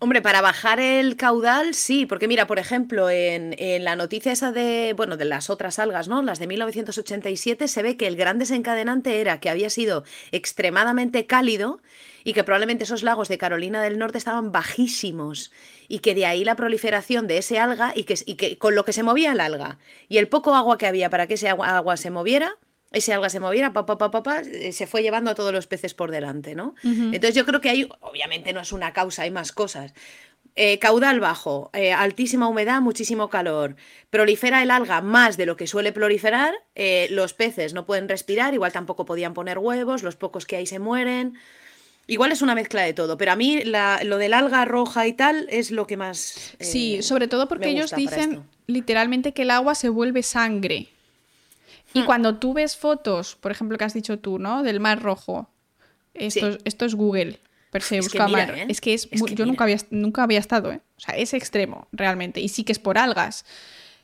Hombre, 0.00 0.22
para 0.22 0.40
bajar 0.40 0.78
el 0.78 1.16
caudal, 1.16 1.74
sí, 1.74 2.06
porque 2.06 2.28
mira, 2.28 2.46
por 2.46 2.60
ejemplo, 2.60 3.10
en, 3.10 3.56
la 3.82 3.96
noticia 3.96 4.30
esa 4.30 4.52
de, 4.52 4.94
bueno, 4.96 5.16
de 5.16 5.24
las 5.24 5.50
otras 5.50 5.80
algas, 5.80 6.06
¿no? 6.06 6.22
Las 6.22 6.38
de 6.38 6.46
1987, 6.46 7.66
se 7.66 7.82
ve 7.82 7.96
que 7.96 8.06
el 8.06 8.14
gran 8.14 8.38
desencadenante 8.38 9.20
era 9.20 9.40
que 9.40 9.50
había 9.50 9.70
sido 9.70 10.04
extremadamente 10.30 11.26
cálido 11.26 11.80
y 12.22 12.32
que 12.32 12.44
probablemente 12.44 12.84
esos 12.84 13.02
lagos 13.02 13.26
de 13.26 13.38
Carolina 13.38 13.82
del 13.82 13.98
Norte 13.98 14.18
estaban 14.18 14.52
bajísimos 14.52 15.50
y 15.88 15.98
que 15.98 16.14
de 16.14 16.26
ahí 16.26 16.44
la 16.44 16.54
proliferación 16.54 17.26
de 17.26 17.38
ese 17.38 17.58
alga 17.58 17.92
y 17.96 18.04
que, 18.04 18.56
con 18.56 18.76
lo 18.76 18.84
que 18.84 18.92
se 18.92 19.02
movía 19.02 19.32
el 19.32 19.40
alga 19.40 19.78
y 20.08 20.18
el 20.18 20.28
poco 20.28 20.54
agua 20.54 20.78
que 20.78 20.86
había 20.86 21.10
para 21.10 21.26
que 21.26 21.34
ese 21.34 21.48
agua 21.48 21.96
se 21.96 22.10
moviera, 22.10 22.56
ese 22.90 23.12
alga 23.12 23.28
se 23.28 23.40
moviera, 23.40 23.72
pa, 23.72 23.84
pa, 23.84 23.98
pa, 23.98 24.40
eh, 24.40 24.72
se 24.72 24.86
fue 24.86 25.02
llevando 25.02 25.30
a 25.30 25.34
todos 25.34 25.52
los 25.52 25.66
peces 25.66 25.94
por 25.94 26.10
delante, 26.10 26.54
¿no? 26.54 26.74
Entonces 26.82 27.34
yo 27.34 27.44
creo 27.44 27.60
que 27.60 27.68
hay, 27.68 27.88
obviamente 28.00 28.52
no 28.52 28.60
es 28.60 28.72
una 28.72 28.92
causa, 28.92 29.22
hay 29.22 29.30
más 29.30 29.52
cosas. 29.52 29.92
Eh, 30.56 30.78
caudal 30.78 31.20
bajo, 31.20 31.70
eh, 31.72 31.92
altísima 31.92 32.48
humedad, 32.48 32.80
muchísimo 32.80 33.28
calor. 33.28 33.76
Prolifera 34.10 34.62
el 34.62 34.70
alga 34.70 35.02
más 35.02 35.36
de 35.36 35.46
lo 35.46 35.56
que 35.56 35.66
suele 35.66 35.92
proliferar. 35.92 36.54
los 37.10 37.34
peces 37.34 37.74
no 37.74 37.84
pueden 37.84 38.08
respirar, 38.08 38.54
igual 38.54 38.72
tampoco 38.72 39.04
podían 39.04 39.34
poner 39.34 39.58
huevos, 39.58 40.02
los 40.02 40.16
pocos 40.16 40.46
que 40.46 40.56
hay 40.56 40.66
se 40.66 40.78
mueren. 40.78 41.34
Igual 42.06 42.32
es 42.32 42.40
una 42.40 42.54
mezcla 42.54 42.82
de 42.82 42.94
todo, 42.94 43.18
pero 43.18 43.32
a 43.32 43.36
mí 43.36 43.62
lo 43.64 44.16
del 44.16 44.32
alga 44.32 44.64
roja 44.64 45.06
y 45.06 45.12
tal 45.12 45.46
es 45.50 45.70
lo 45.70 45.86
que 45.86 45.98
más. 45.98 46.56
sí, 46.58 47.02
sobre 47.02 47.28
todo 47.28 47.48
porque 47.48 47.68
ellos 47.68 47.94
dicen 47.94 48.44
literalmente 48.66 49.34
que 49.34 49.42
el 49.42 49.50
agua 49.50 49.74
se 49.74 49.90
vuelve 49.90 50.22
sangre. 50.22 50.88
Y 51.94 52.00
hmm. 52.00 52.06
cuando 52.06 52.36
tú 52.36 52.54
ves 52.54 52.76
fotos, 52.76 53.36
por 53.36 53.52
ejemplo, 53.52 53.78
que 53.78 53.84
has 53.84 53.94
dicho 53.94 54.18
tú, 54.18 54.38
¿no? 54.38 54.62
Del 54.62 54.80
mar 54.80 55.02
rojo. 55.02 55.50
Esto, 56.14 56.58
esto 56.64 56.84
es 56.84 56.94
Google. 56.94 57.40
Per 57.70 57.82
se, 57.82 57.98
es, 57.98 58.08
que 58.08 58.18
¿eh? 58.18 58.66
es 58.68 58.80
que 58.80 58.94
es, 58.94 59.08
yo 59.10 59.44
nunca 59.44 59.64
había, 59.64 59.76
nunca 59.90 60.22
había 60.22 60.38
estado, 60.38 60.72
¿eh? 60.72 60.80
O 60.96 61.00
sea, 61.00 61.14
es 61.16 61.34
extremo, 61.34 61.86
realmente. 61.92 62.40
Y 62.40 62.48
sí 62.48 62.64
que 62.64 62.72
es 62.72 62.78
por 62.78 62.96
algas. 62.96 63.44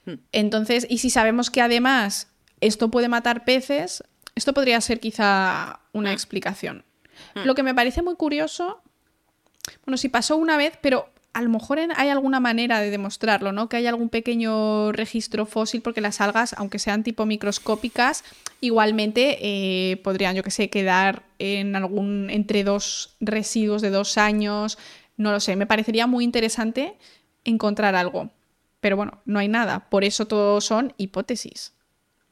Hmm. 0.04 0.14
Entonces, 0.32 0.86
y 0.88 0.98
si 0.98 1.10
sabemos 1.10 1.50
que 1.50 1.62
además 1.62 2.28
esto 2.60 2.90
puede 2.90 3.08
matar 3.08 3.44
peces, 3.44 4.04
esto 4.34 4.52
podría 4.52 4.80
ser 4.80 5.00
quizá 5.00 5.80
una 5.92 6.10
hmm. 6.10 6.14
explicación. 6.14 6.84
Lo 7.44 7.54
que 7.54 7.62
me 7.62 7.74
parece 7.74 8.02
muy 8.02 8.16
curioso, 8.16 8.82
bueno, 9.86 9.96
si 9.96 10.08
pasó 10.08 10.36
una 10.36 10.56
vez, 10.56 10.76
pero 10.80 11.13
a 11.34 11.42
lo 11.42 11.50
mejor 11.50 11.80
hay 11.96 12.08
alguna 12.08 12.38
manera 12.38 12.80
de 12.80 12.90
demostrarlo, 12.90 13.50
¿no? 13.50 13.68
Que 13.68 13.76
hay 13.76 13.86
algún 13.88 14.08
pequeño 14.08 14.92
registro 14.92 15.46
fósil, 15.46 15.82
porque 15.82 16.00
las 16.00 16.20
algas, 16.20 16.54
aunque 16.56 16.78
sean 16.78 17.02
tipo 17.02 17.26
microscópicas, 17.26 18.22
igualmente 18.60 19.38
eh, 19.40 19.96
podrían, 19.98 20.36
yo 20.36 20.44
que 20.44 20.52
sé, 20.52 20.70
quedar 20.70 21.24
en 21.40 21.74
algún 21.74 22.30
entre 22.30 22.62
dos 22.62 23.16
residuos 23.20 23.82
de 23.82 23.90
dos 23.90 24.16
años. 24.16 24.78
No 25.16 25.32
lo 25.32 25.40
sé, 25.40 25.56
me 25.56 25.66
parecería 25.66 26.06
muy 26.06 26.22
interesante 26.22 26.94
encontrar 27.44 27.96
algo. 27.96 28.30
Pero 28.80 28.96
bueno, 28.96 29.18
no 29.24 29.40
hay 29.40 29.48
nada. 29.48 29.90
Por 29.90 30.04
eso 30.04 30.26
todo 30.26 30.60
son 30.60 30.94
hipótesis. 30.98 31.72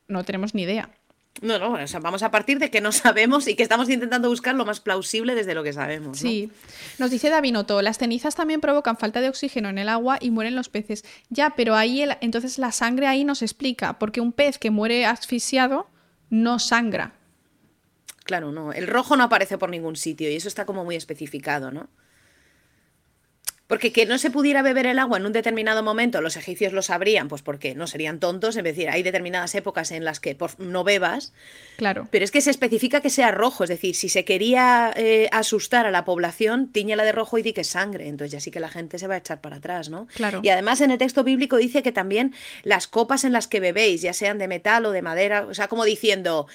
No 0.07 0.23
tenemos 0.23 0.55
ni 0.55 0.63
idea. 0.63 0.91
No, 1.41 1.59
no, 1.59 1.73
o 1.73 1.87
sea, 1.87 1.99
vamos 2.01 2.23
a 2.23 2.31
partir 2.31 2.59
de 2.59 2.71
que 2.71 2.81
no 2.81 2.93
sabemos 2.93 3.49
y 3.49 3.57
que 3.57 3.63
estamos 3.63 3.89
intentando 3.89 4.29
buscar 4.29 4.55
lo 4.55 4.65
más 4.65 4.81
plausible 4.81 5.35
desde 5.35 5.55
lo 5.55 5.63
que 5.63 5.73
sabemos. 5.73 6.19
Sí. 6.19 6.51
Nos 6.99 7.11
dice 7.11 7.31
Davinoto, 7.31 7.81
las 7.83 7.99
cenizas 7.99 8.35
también 8.35 8.61
provocan 8.61 8.97
falta 8.97 9.21
de 9.21 9.29
oxígeno 9.29 9.69
en 9.69 9.79
el 9.79 9.89
agua 9.89 10.19
y 10.21 10.31
mueren 10.31 10.55
los 10.55 10.69
peces. 10.69 11.05
Ya, 11.31 11.55
pero 11.57 11.75
ahí 11.75 12.05
entonces 12.21 12.59
la 12.59 12.73
sangre 12.73 13.07
ahí 13.07 13.25
nos 13.25 13.43
explica, 13.43 13.99
porque 13.99 14.21
un 14.21 14.33
pez 14.33 14.59
que 14.59 14.71
muere 14.71 15.07
asfixiado 15.07 15.89
no 16.31 16.59
sangra. 16.59 17.15
Claro, 18.25 18.53
no. 18.53 18.73
El 18.73 18.87
rojo 18.87 19.17
no 19.17 19.25
aparece 19.25 19.59
por 19.59 19.71
ningún 19.71 19.97
sitio 19.97 20.31
y 20.31 20.37
eso 20.37 20.49
está 20.49 20.65
como 20.65 20.85
muy 20.85 20.97
especificado, 20.97 21.71
¿no? 21.71 21.89
Porque 23.73 23.91
que 23.91 24.05
no 24.05 24.19
se 24.19 24.31
pudiera 24.31 24.61
beber 24.61 24.85
el 24.85 24.99
agua 24.99 25.17
en 25.17 25.25
un 25.25 25.33
determinado 25.33 25.83
momento, 25.83 26.21
los 26.21 26.37
egipcios 26.37 26.75
lo 26.75 26.83
sabrían, 26.83 27.29
pues 27.29 27.41
porque 27.41 27.75
no 27.75 27.87
serían 27.87 28.21
tontos, 28.21 28.55
es 28.55 28.63
decir, 28.63 28.91
hay 28.91 29.03
determinadas 29.03 29.55
épocas 29.55 29.93
en 29.93 30.05
las 30.05 30.21
que 30.21 30.37
no 30.59 30.85
bebas. 30.85 31.33
Claro. 31.79 32.07
Pero 32.11 32.23
es 32.23 32.31
que 32.31 32.43
se 32.43 32.51
especifica 32.51 33.01
que 33.01 33.09
sea 33.09 33.31
rojo, 33.31 33.65
es 33.65 33.71
decir, 33.71 33.95
si 33.95 34.11
se 34.11 34.27
quería 34.27 34.93
eh, 34.95 35.31
asustar 35.33 35.87
a 35.87 35.91
la 35.91 36.05
población, 36.05 36.71
tiñela 36.71 37.03
de 37.03 37.13
rojo 37.13 37.39
y 37.39 37.43
di 37.43 37.55
que 37.55 37.63
es 37.63 37.69
sangre. 37.69 38.09
Entonces 38.09 38.33
ya 38.33 38.41
sí 38.41 38.51
que 38.51 38.61
la 38.61 38.69
gente 38.69 38.99
se 38.99 39.07
va 39.07 39.15
a 39.15 39.17
echar 39.17 39.41
para 39.41 39.57
atrás, 39.57 39.89
¿no? 39.89 40.07
Claro. 40.17 40.41
Y 40.43 40.51
además 40.51 40.83
en 40.83 40.91
el 40.91 40.99
texto 40.99 41.25
bíblico 41.25 41.57
dice 41.57 41.83
que 41.83 41.93
también 41.93 42.35
las 42.65 42.87
copas 42.87 43.25
en 43.25 43.33
las 43.33 43.49
que 43.49 43.61
bebéis, 43.61 44.03
ya 44.03 44.13
sean 44.13 44.37
de 44.37 44.49
metal 44.49 44.85
o 44.85 44.91
de 44.91 45.01
madera, 45.01 45.47
o 45.49 45.55
sea, 45.55 45.69
como 45.69 45.87
diciendo 45.87 46.47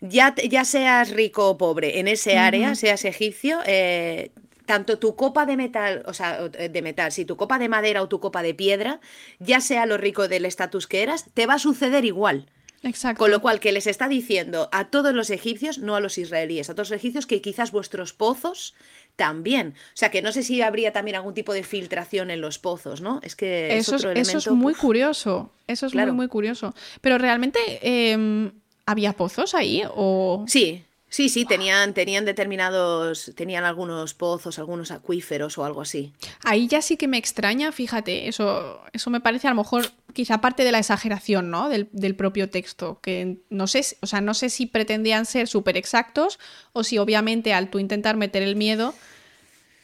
ya, 0.00 0.34
ya 0.36 0.64
seas 0.64 1.10
rico 1.10 1.50
o 1.50 1.58
pobre 1.58 2.00
en 2.00 2.08
ese 2.08 2.38
área, 2.38 2.74
seas 2.76 3.04
egipcio, 3.04 3.60
eh, 3.66 4.30
tanto 4.72 4.98
tu 4.98 5.16
copa 5.16 5.44
de 5.44 5.58
metal, 5.58 6.02
o 6.06 6.14
sea, 6.14 6.48
eh, 6.54 6.70
de 6.70 6.80
metal, 6.80 7.12
si 7.12 7.26
tu 7.26 7.36
copa 7.36 7.58
de 7.58 7.68
madera 7.68 8.00
o 8.00 8.08
tu 8.08 8.20
copa 8.20 8.42
de 8.42 8.54
piedra, 8.54 9.00
ya 9.38 9.60
sea 9.60 9.84
lo 9.84 9.98
rico 9.98 10.28
del 10.28 10.46
estatus 10.46 10.86
que 10.86 11.02
eras, 11.02 11.26
te 11.34 11.44
va 11.44 11.54
a 11.54 11.58
suceder 11.58 12.06
igual. 12.06 12.46
Exacto. 12.82 13.18
Con 13.18 13.30
lo 13.30 13.42
cual, 13.42 13.60
que 13.60 13.70
les 13.70 13.86
está 13.86 14.08
diciendo 14.08 14.70
a 14.72 14.86
todos 14.86 15.12
los 15.12 15.28
egipcios, 15.28 15.76
no 15.76 15.94
a 15.94 16.00
los 16.00 16.16
israelíes, 16.16 16.70
a 16.70 16.74
todos 16.74 16.88
los 16.88 16.96
egipcios, 16.96 17.26
que 17.26 17.42
quizás 17.42 17.70
vuestros 17.70 18.14
pozos 18.14 18.74
también. 19.14 19.74
O 19.88 19.96
sea, 19.96 20.10
que 20.10 20.22
no 20.22 20.32
sé 20.32 20.42
si 20.42 20.62
habría 20.62 20.90
también 20.90 21.16
algún 21.16 21.34
tipo 21.34 21.52
de 21.52 21.64
filtración 21.64 22.30
en 22.30 22.40
los 22.40 22.58
pozos, 22.58 23.02
¿no? 23.02 23.20
Es 23.22 23.36
que 23.36 23.76
eso 23.76 23.96
es, 23.96 24.04
eso 24.04 24.38
es 24.38 24.48
muy 24.48 24.72
curioso. 24.72 25.52
Eso 25.66 25.84
es 25.84 25.94
muy, 25.94 26.12
muy 26.12 26.28
curioso. 26.28 26.74
Pero 27.02 27.18
realmente, 27.18 27.60
em, 27.82 28.52
¿había 28.86 29.12
pozos 29.12 29.54
ahí? 29.54 29.82
O... 29.94 30.46
Sí, 30.48 30.82
Sí, 31.12 31.28
sí, 31.28 31.44
tenían, 31.44 31.92
tenían 31.92 32.24
determinados, 32.24 33.32
tenían 33.36 33.64
algunos 33.64 34.14
pozos, 34.14 34.58
algunos 34.58 34.90
acuíferos 34.90 35.58
o 35.58 35.64
algo 35.66 35.82
así. 35.82 36.10
Ahí 36.42 36.68
ya 36.68 36.80
sí 36.80 36.96
que 36.96 37.06
me 37.06 37.18
extraña, 37.18 37.70
fíjate, 37.70 38.28
eso, 38.28 38.80
eso 38.94 39.10
me 39.10 39.20
parece 39.20 39.46
a 39.46 39.50
lo 39.50 39.56
mejor 39.56 39.92
quizá 40.14 40.40
parte 40.40 40.64
de 40.64 40.72
la 40.72 40.78
exageración, 40.78 41.50
¿no? 41.50 41.68
Del, 41.68 42.16
propio 42.16 42.48
texto, 42.48 42.98
que 43.02 43.36
no 43.50 43.66
sé, 43.66 43.84
o 44.00 44.06
sea, 44.06 44.22
no 44.22 44.32
sé 44.32 44.48
si 44.48 44.64
pretendían 44.64 45.26
ser 45.26 45.48
súper 45.48 45.76
exactos 45.76 46.38
o 46.72 46.82
si 46.82 46.96
obviamente 46.96 47.52
al 47.52 47.68
tú 47.68 47.78
intentar 47.78 48.16
meter 48.16 48.42
el 48.42 48.56
miedo 48.56 48.94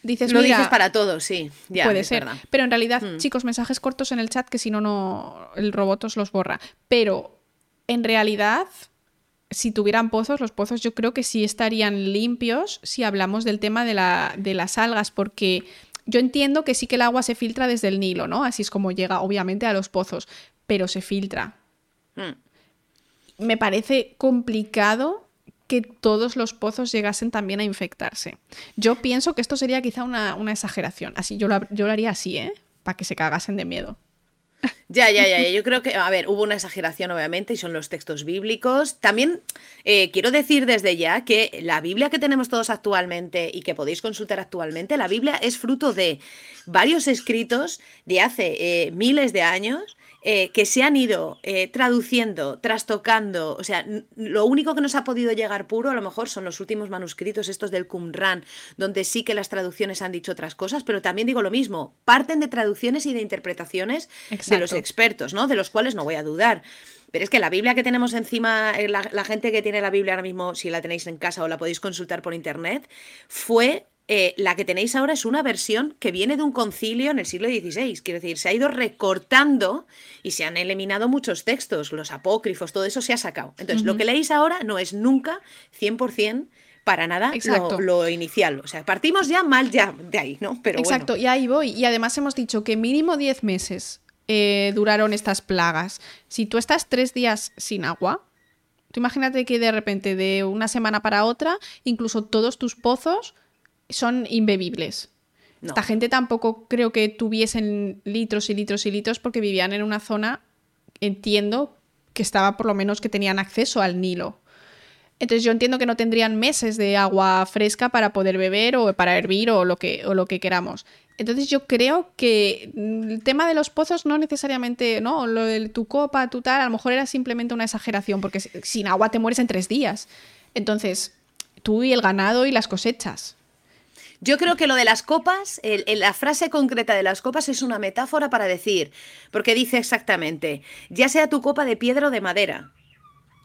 dices 0.02 0.32
lo 0.32 0.40
dices 0.40 0.68
para 0.68 0.92
todos, 0.92 1.24
sí, 1.24 1.50
ya, 1.68 1.85
puede 1.85 2.04
ser. 2.04 2.26
Pero 2.48 2.64
en 2.64 2.70
realidad, 2.70 3.02
mm. 3.02 3.18
chicos, 3.18 3.44
mensajes 3.44 3.81
cortos 3.81 4.12
en 4.12 4.18
el 4.18 4.31
chat 4.31 4.48
que 4.48 4.56
si 4.56 4.70
no 4.70 4.81
no 4.81 5.50
el 5.56 5.74
robot 5.74 6.04
os 6.04 6.16
los 6.16 6.33
borra. 6.33 6.58
Pero 6.88 7.38
en 7.87 8.02
realidad 8.02 8.66
si 9.51 9.73
tuvieran 9.73 10.11
pozos, 10.11 10.40
los 10.40 10.53
pozos 10.53 10.81
yo 10.81 10.94
creo 10.94 11.15
que 11.15 11.23
sí 11.23 11.44
estarían 11.44 12.13
limpios 12.13 12.81
si 12.83 13.03
hablamos 13.03 13.44
del 13.44 13.61
tema 13.61 13.85
de, 13.85 13.94
la, 13.94 14.35
de 14.37 14.55
las 14.55 14.79
algas, 14.79 15.11
porque 15.11 15.65
yo 16.07 16.21
entiendo 16.21 16.65
que 16.65 16.75
sí 16.75 16.87
que 16.87 16.96
el 16.96 17.03
agua 17.03 17.23
se 17.23 17.35
filtra 17.35 17.67
desde 17.67 17.88
el 17.88 18.01
Nilo, 18.01 18.29
¿no? 18.29 18.44
Así 18.44 18.63
es 18.63 18.71
como 18.71 18.92
llega, 18.92 19.21
obviamente, 19.21 19.67
a 19.67 19.73
los 19.73 19.88
pozos, 19.88 20.29
pero 20.67 20.88
se 20.88 21.01
filtra. 21.01 21.57
Hmm. 22.15 22.33
Me 23.38 23.57
parece 23.57 24.15
complicado 24.19 25.29
que 25.67 25.83
todos 25.83 26.37
los 26.37 26.55
pozos 26.55 26.90
llegasen 26.92 27.31
también 27.31 27.61
a 27.61 27.65
infectarse. 27.65 28.38
Yo 28.77 28.96
pienso 28.96 29.35
que 29.35 29.42
esto 29.42 29.57
sería 29.57 29.83
quizá 29.83 30.03
una, 30.03 30.35
exageración. 30.51 31.13
Así 31.17 31.37
yo 31.37 31.46
lo, 31.46 31.61
yo 31.71 31.87
lo 31.87 31.92
haría 31.92 32.11
así, 32.11 32.38
¿eh? 32.38 32.53
Para 32.83 32.96
que 32.96 33.05
se 33.05 33.15
cagasen 33.15 33.57
de 33.57 33.67
miedo. 33.67 33.99
Ya, 34.90 35.11
ya, 35.11 35.29
ya, 35.29 35.46
Yo 35.50 35.63
creo 35.63 35.83
que, 35.83 35.94
a 35.94 36.09
ver, 36.09 36.29
hubo 36.29 36.42
una 36.42 36.54
exageración, 36.54 37.11
obviamente, 37.11 37.52
y 37.52 37.59
son 37.59 37.75
los 37.75 37.90
textos 37.90 38.25
bíblicos. 38.25 38.98
También 39.00 39.42
eh, 39.85 40.11
quiero 40.11 40.31
decir 40.31 40.65
desde 40.65 40.96
ya 40.96 41.27
que 41.27 41.61
la 41.63 41.83
Biblia 41.83 42.09
que 42.09 42.19
tenemos 42.19 42.48
todos 42.48 42.71
actualmente 42.71 43.50
y 43.52 43.61
que 43.61 43.75
podéis 43.75 44.00
consultar 44.00 44.40
actualmente, 44.40 44.96
la 44.96 45.06
Biblia 45.06 45.37
es 45.37 45.59
fruto 45.59 45.92
de 45.92 46.21
varios 46.65 47.06
escritos 47.06 47.81
de 48.06 48.23
hace 48.23 48.56
eh, 48.87 48.90
miles 48.92 49.35
de 49.35 49.42
años 49.42 49.98
eh, 50.23 50.50
que 50.50 50.66
se 50.66 50.83
han 50.83 50.96
ido 50.96 51.38
eh, 51.42 51.69
traduciendo, 51.69 52.58
trastocando. 52.58 53.56
O 53.56 53.62
sea, 53.62 53.87
lo 54.16 54.46
único 54.46 54.75
que 54.75 54.81
nos 54.81 54.96
ha 54.96 55.04
podido 55.04 55.33
llegar 55.33 55.69
puro 55.69 55.90
a 55.90 55.94
lo 55.94 56.02
mejor 56.02 56.29
son 56.29 56.44
los 56.44 56.58
últimos 56.58 56.90
manuscritos, 56.90 57.48
estos 57.48 57.71
del 57.71 57.87
Qumran, 57.87 58.44
donde 58.77 59.04
sí 59.04 59.23
que 59.23 59.35
las 59.35 59.48
traducciones 59.48 60.02
han 60.02 60.10
dicho 60.10 60.33
otras 60.33 60.56
cosas, 60.56 60.83
pero 60.83 61.02
también 61.02 61.27
digo 61.27 61.40
lo 61.40 61.50
mismo, 61.50 61.94
parten 62.04 62.40
de 62.40 62.48
traducciones 62.48 63.06
y 63.06 63.14
de 63.14 63.21
interpretaciones 63.21 64.08
de 64.31 64.58
los 64.58 64.73
expertos, 64.73 65.35
¿no? 65.35 65.46
De 65.46 65.54
los 65.54 65.71
cuales 65.71 65.94
no 65.94 66.04
voy 66.04 66.16
a 66.16 66.23
dudar. 66.23 66.62
Pero 67.10 67.25
es 67.25 67.31
que 67.31 67.38
la 67.38 67.48
Biblia 67.48 67.75
que 67.75 67.83
tenemos 67.83 68.12
encima, 68.12 68.73
eh, 68.79 68.88
la, 68.88 69.08
la, 69.12 69.25
gente 69.25 69.52
que 69.52 69.62
tiene 69.62 69.81
la 69.81 69.90
Biblia 69.90 70.14
ahora 70.14 70.23
mismo, 70.23 70.54
si 70.54 70.69
la 70.69 70.83
tenéis 70.83 71.06
en 71.06 71.16
casa 71.16 71.42
o 71.42 71.48
la 71.48 71.58
podéis 71.58 71.81
consultar 71.81 72.23
por 72.23 72.35
internet, 72.35 72.88
fue 73.29 73.87
eh, 74.11 74.35
la 74.38 74.56
que 74.56 74.65
tenéis 74.65 74.96
ahora 74.96 75.13
es 75.13 75.27
una 75.27 75.42
versión 75.42 75.94
que 75.98 76.11
viene 76.11 76.38
de 76.38 76.42
un 76.42 76.50
concilio 76.50 77.11
en 77.11 77.19
el 77.19 77.27
siglo 77.27 77.46
XVI. 77.48 78.00
Quiero 78.02 78.21
decir, 78.21 78.38
se 78.38 78.48
ha 78.48 78.54
ido 78.54 78.69
recortando 78.69 79.87
y 80.23 80.31
se 80.31 80.44
han 80.44 80.56
eliminado 80.56 81.09
muchos 81.09 81.44
textos, 81.44 81.92
los 81.92 82.11
apócrifos, 82.11 82.73
todo 82.73 82.87
eso 82.87 83.02
se 83.02 83.13
ha 83.13 83.19
sacado. 83.19 83.54
Entonces, 83.59 83.85
lo 83.85 83.98
que 83.98 84.06
leéis 84.06 84.31
ahora 84.31 84.61
no 84.65 84.79
es 84.79 84.94
nunca 84.94 85.40
100% 85.79 86.46
para 86.85 87.06
nada 87.06 87.33
lo, 87.79 88.09
inicial. 88.09 88.61
O 88.61 88.67
sea, 88.67 88.83
partimos 88.83 89.29
ya 89.29 89.42
mal 89.42 89.71
ya 89.71 89.94
de 89.98 90.19
ahí, 90.19 90.38
¿no? 90.40 90.59
Pero 90.63 90.79
Exacto, 90.79 91.15
y 91.15 91.27
ahí 91.27 91.46
voy. 91.46 91.73
Y 91.73 91.85
además 91.85 92.17
hemos 92.17 92.35
dicho 92.35 92.65
que 92.65 92.79
mínimo 92.79 93.19
10 93.19 93.42
meses 93.42 94.00
eh, 94.27 94.73
duraron 94.75 95.13
estas 95.13 95.42
plagas. 95.42 96.00
Si 96.29 96.46
tú 96.46 96.56
estás 96.56 96.88
tres 96.88 97.13
días 97.13 97.52
sin 97.59 97.85
agua, 97.85 98.25
tú 98.90 99.00
imagínate 99.00 99.44
que 99.44 99.59
de 99.59 99.71
repente 99.71 100.17
de 100.17 100.44
una 100.44 100.67
semana 100.67 101.02
para 101.02 101.27
otra, 101.27 101.59
incluso 101.85 102.25
todos 102.25 102.56
tus 102.56 102.75
pozos 102.75 103.35
son 103.88 104.26
imbebibles. 104.28 105.10
Esta 105.60 105.82
gente 105.82 106.08
tampoco 106.08 106.66
creo 106.68 106.92
que 106.92 107.08
tuviesen 107.08 108.00
litros 108.04 108.48
y 108.48 108.54
litros 108.54 108.86
y 108.86 108.92
litros 108.92 109.18
porque 109.18 109.40
vivían 109.40 109.72
en 109.72 109.82
una 109.82 109.98
zona, 109.98 110.40
entiendo, 111.00 111.76
que 112.12 112.22
estaba 112.22 112.56
por 112.56 112.66
lo 112.66 112.74
menos 112.74 113.00
que 113.00 113.08
tenían 113.08 113.40
acceso 113.40 113.82
al 113.82 114.00
Nilo. 114.00 114.38
Entonces 115.20 115.42
yo 115.42 115.50
entiendo 115.50 115.78
que 115.78 115.86
no 115.86 115.96
tendrían 115.96 116.36
meses 116.36 116.76
de 116.76 116.96
agua 116.96 117.44
fresca 117.46 117.88
para 117.88 118.12
poder 118.12 118.38
beber 118.38 118.76
o 118.76 118.92
para 118.92 119.18
hervir 119.18 119.50
o 119.50 119.64
lo 119.64 119.76
que, 119.76 120.02
o 120.06 120.14
lo 120.14 120.26
que 120.26 120.38
queramos. 120.38 120.86
Entonces 121.16 121.48
yo 121.48 121.66
creo 121.66 122.12
que 122.14 122.70
el 122.76 123.20
tema 123.24 123.48
de 123.48 123.54
los 123.54 123.70
pozos 123.70 124.06
no 124.06 124.16
necesariamente, 124.18 125.00
¿no? 125.00 125.26
Lo 125.26 125.44
de 125.44 125.68
tu 125.68 125.86
copa, 125.86 126.30
tu 126.30 126.40
tal, 126.40 126.60
a 126.60 126.64
lo 126.66 126.70
mejor 126.70 126.92
era 126.92 127.06
simplemente 127.06 127.54
una 127.54 127.64
exageración 127.64 128.20
porque 128.20 128.38
sin 128.38 128.86
agua 128.86 129.10
te 129.10 129.18
mueres 129.18 129.40
en 129.40 129.48
tres 129.48 129.68
días. 129.68 130.06
Entonces, 130.54 131.14
tú 131.64 131.82
y 131.82 131.92
el 131.92 132.00
ganado 132.00 132.46
y 132.46 132.52
las 132.52 132.68
cosechas. 132.68 133.34
Yo 134.21 134.37
creo 134.37 134.56
que 134.56 134.66
lo 134.66 134.75
de 134.75 134.85
las 134.85 135.02
copas, 135.02 135.60
la 135.62 136.12
frase 136.12 136.50
concreta 136.50 136.94
de 136.94 137.02
las 137.02 137.23
copas 137.23 137.48
es 137.48 137.62
una 137.62 137.79
metáfora 137.79 138.31
para 138.31 138.46
decir, 138.46 138.90
porque 139.31 139.54
dice 139.54 139.79
exactamente, 139.79 140.62
ya 140.88 141.08
sea 141.08 141.29
tu 141.29 141.40
copa 141.40 141.64
de 141.64 141.77
piedra 141.77 142.08
o 142.08 142.10
de 142.10 142.21
madera. 142.21 142.73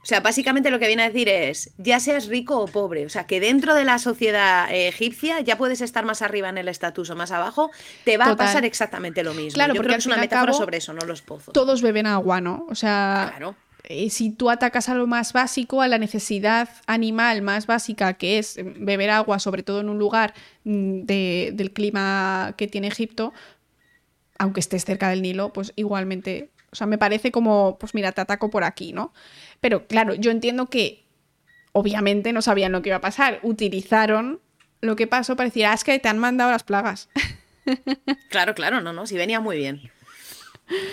O 0.03 0.05
sea, 0.05 0.19
básicamente 0.19 0.69
lo 0.69 0.80
que 0.80 0.88
viene 0.88 1.03
a 1.03 1.07
decir 1.07 1.30
es, 1.30 1.71
ya 1.78 1.97
seas 2.01 2.28
rico 2.28 2.59
o 2.59 2.67
pobre, 2.67 3.05
o 3.05 3.09
sea, 3.09 3.26
que 3.26 3.39
dentro 3.39 3.74
de 3.74 3.86
la 3.86 3.99
sociedad 3.99 4.69
eh, 4.69 4.89
egipcia 4.89 5.39
ya 5.39 5.57
puedes 5.57 5.80
estar 5.80 6.03
más 6.03 6.21
arriba 6.21 6.49
en 6.49 6.57
el 6.57 6.67
estatus 6.67 7.09
o 7.09 7.15
más 7.15 7.32
abajo, 7.32 7.71
te 8.03 8.17
va 8.17 8.26
a 8.26 8.36
pasar 8.36 8.65
exactamente 8.65 9.24
lo 9.24 9.34
mismo. 9.34 9.53
Claro, 9.53 9.74
Yo 9.74 9.78
porque 9.78 9.88
creo 9.88 9.97
que 9.97 9.99
es 9.99 10.05
una 10.05 10.17
metáfora 10.17 10.51
sobre 10.51 10.78
eso, 10.78 10.91
no 10.91 11.05
los 11.05 11.21
pozos. 11.21 11.53
Todos 11.53 11.82
beben 11.82 12.05
agua, 12.05 12.41
¿no? 12.41 12.65
O 12.69 12.76
sea, 12.76 13.30
claro. 13.30 13.55
Eh, 13.84 14.09
si 14.09 14.31
tú 14.31 14.49
atacas 14.49 14.88
a 14.88 14.95
lo 14.95 15.07
más 15.07 15.34
básico, 15.34 15.81
a 15.81 15.88
la 15.88 15.97
necesidad 15.97 16.69
animal 16.88 17.41
más 17.41 17.67
básica, 17.67 18.13
que 18.13 18.39
es 18.39 18.57
beber 18.77 19.09
agua, 19.09 19.39
sobre 19.39 19.61
todo 19.61 19.81
en 19.81 19.89
un 19.89 19.99
lugar 19.99 20.34
mm, 20.63 21.01
del 21.01 21.71
clima 21.73 22.53
que 22.57 22.67
tiene 22.67 22.88
Egipto, 22.88 23.34
aunque 24.38 24.61
estés 24.61 24.86
cerca 24.86 25.09
del 25.09 25.21
Nilo, 25.21 25.51
pues 25.51 25.73
igualmente, 25.75 26.49
o 26.71 26.75
sea, 26.75 26.88
me 26.88 26.97
parece 26.97 27.31
como, 27.31 27.77
pues 27.77 27.93
mira, 27.93 28.13
te 28.13 28.21
ataco 28.21 28.49
por 28.49 28.63
aquí, 28.63 28.93
¿no? 28.93 29.13
Pero 29.59 29.86
claro, 29.88 30.15
yo 30.15 30.31
entiendo 30.31 30.67
que 30.67 31.05
obviamente 31.73 32.31
no 32.31 32.41
sabían 32.41 32.71
lo 32.71 32.81
que 32.81 32.89
iba 32.89 32.97
a 32.97 33.01
pasar, 33.01 33.39
utilizaron 33.43 34.39
lo 34.79 34.95
que 34.95 35.07
pasó 35.07 35.36
para 35.36 35.49
decir, 35.49 35.65
ah, 35.65 35.73
es 35.73 35.84
que 35.84 35.99
te 35.99 36.07
han 36.09 36.19
mandado 36.19 36.51
las 36.51 36.63
plagas. 36.63 37.09
Claro, 38.29 38.55
claro, 38.55 38.81
no, 38.81 38.91
no, 38.91 39.07
sí 39.07 39.15
venía 39.15 39.39
muy 39.39 39.55
bien. 39.55 39.89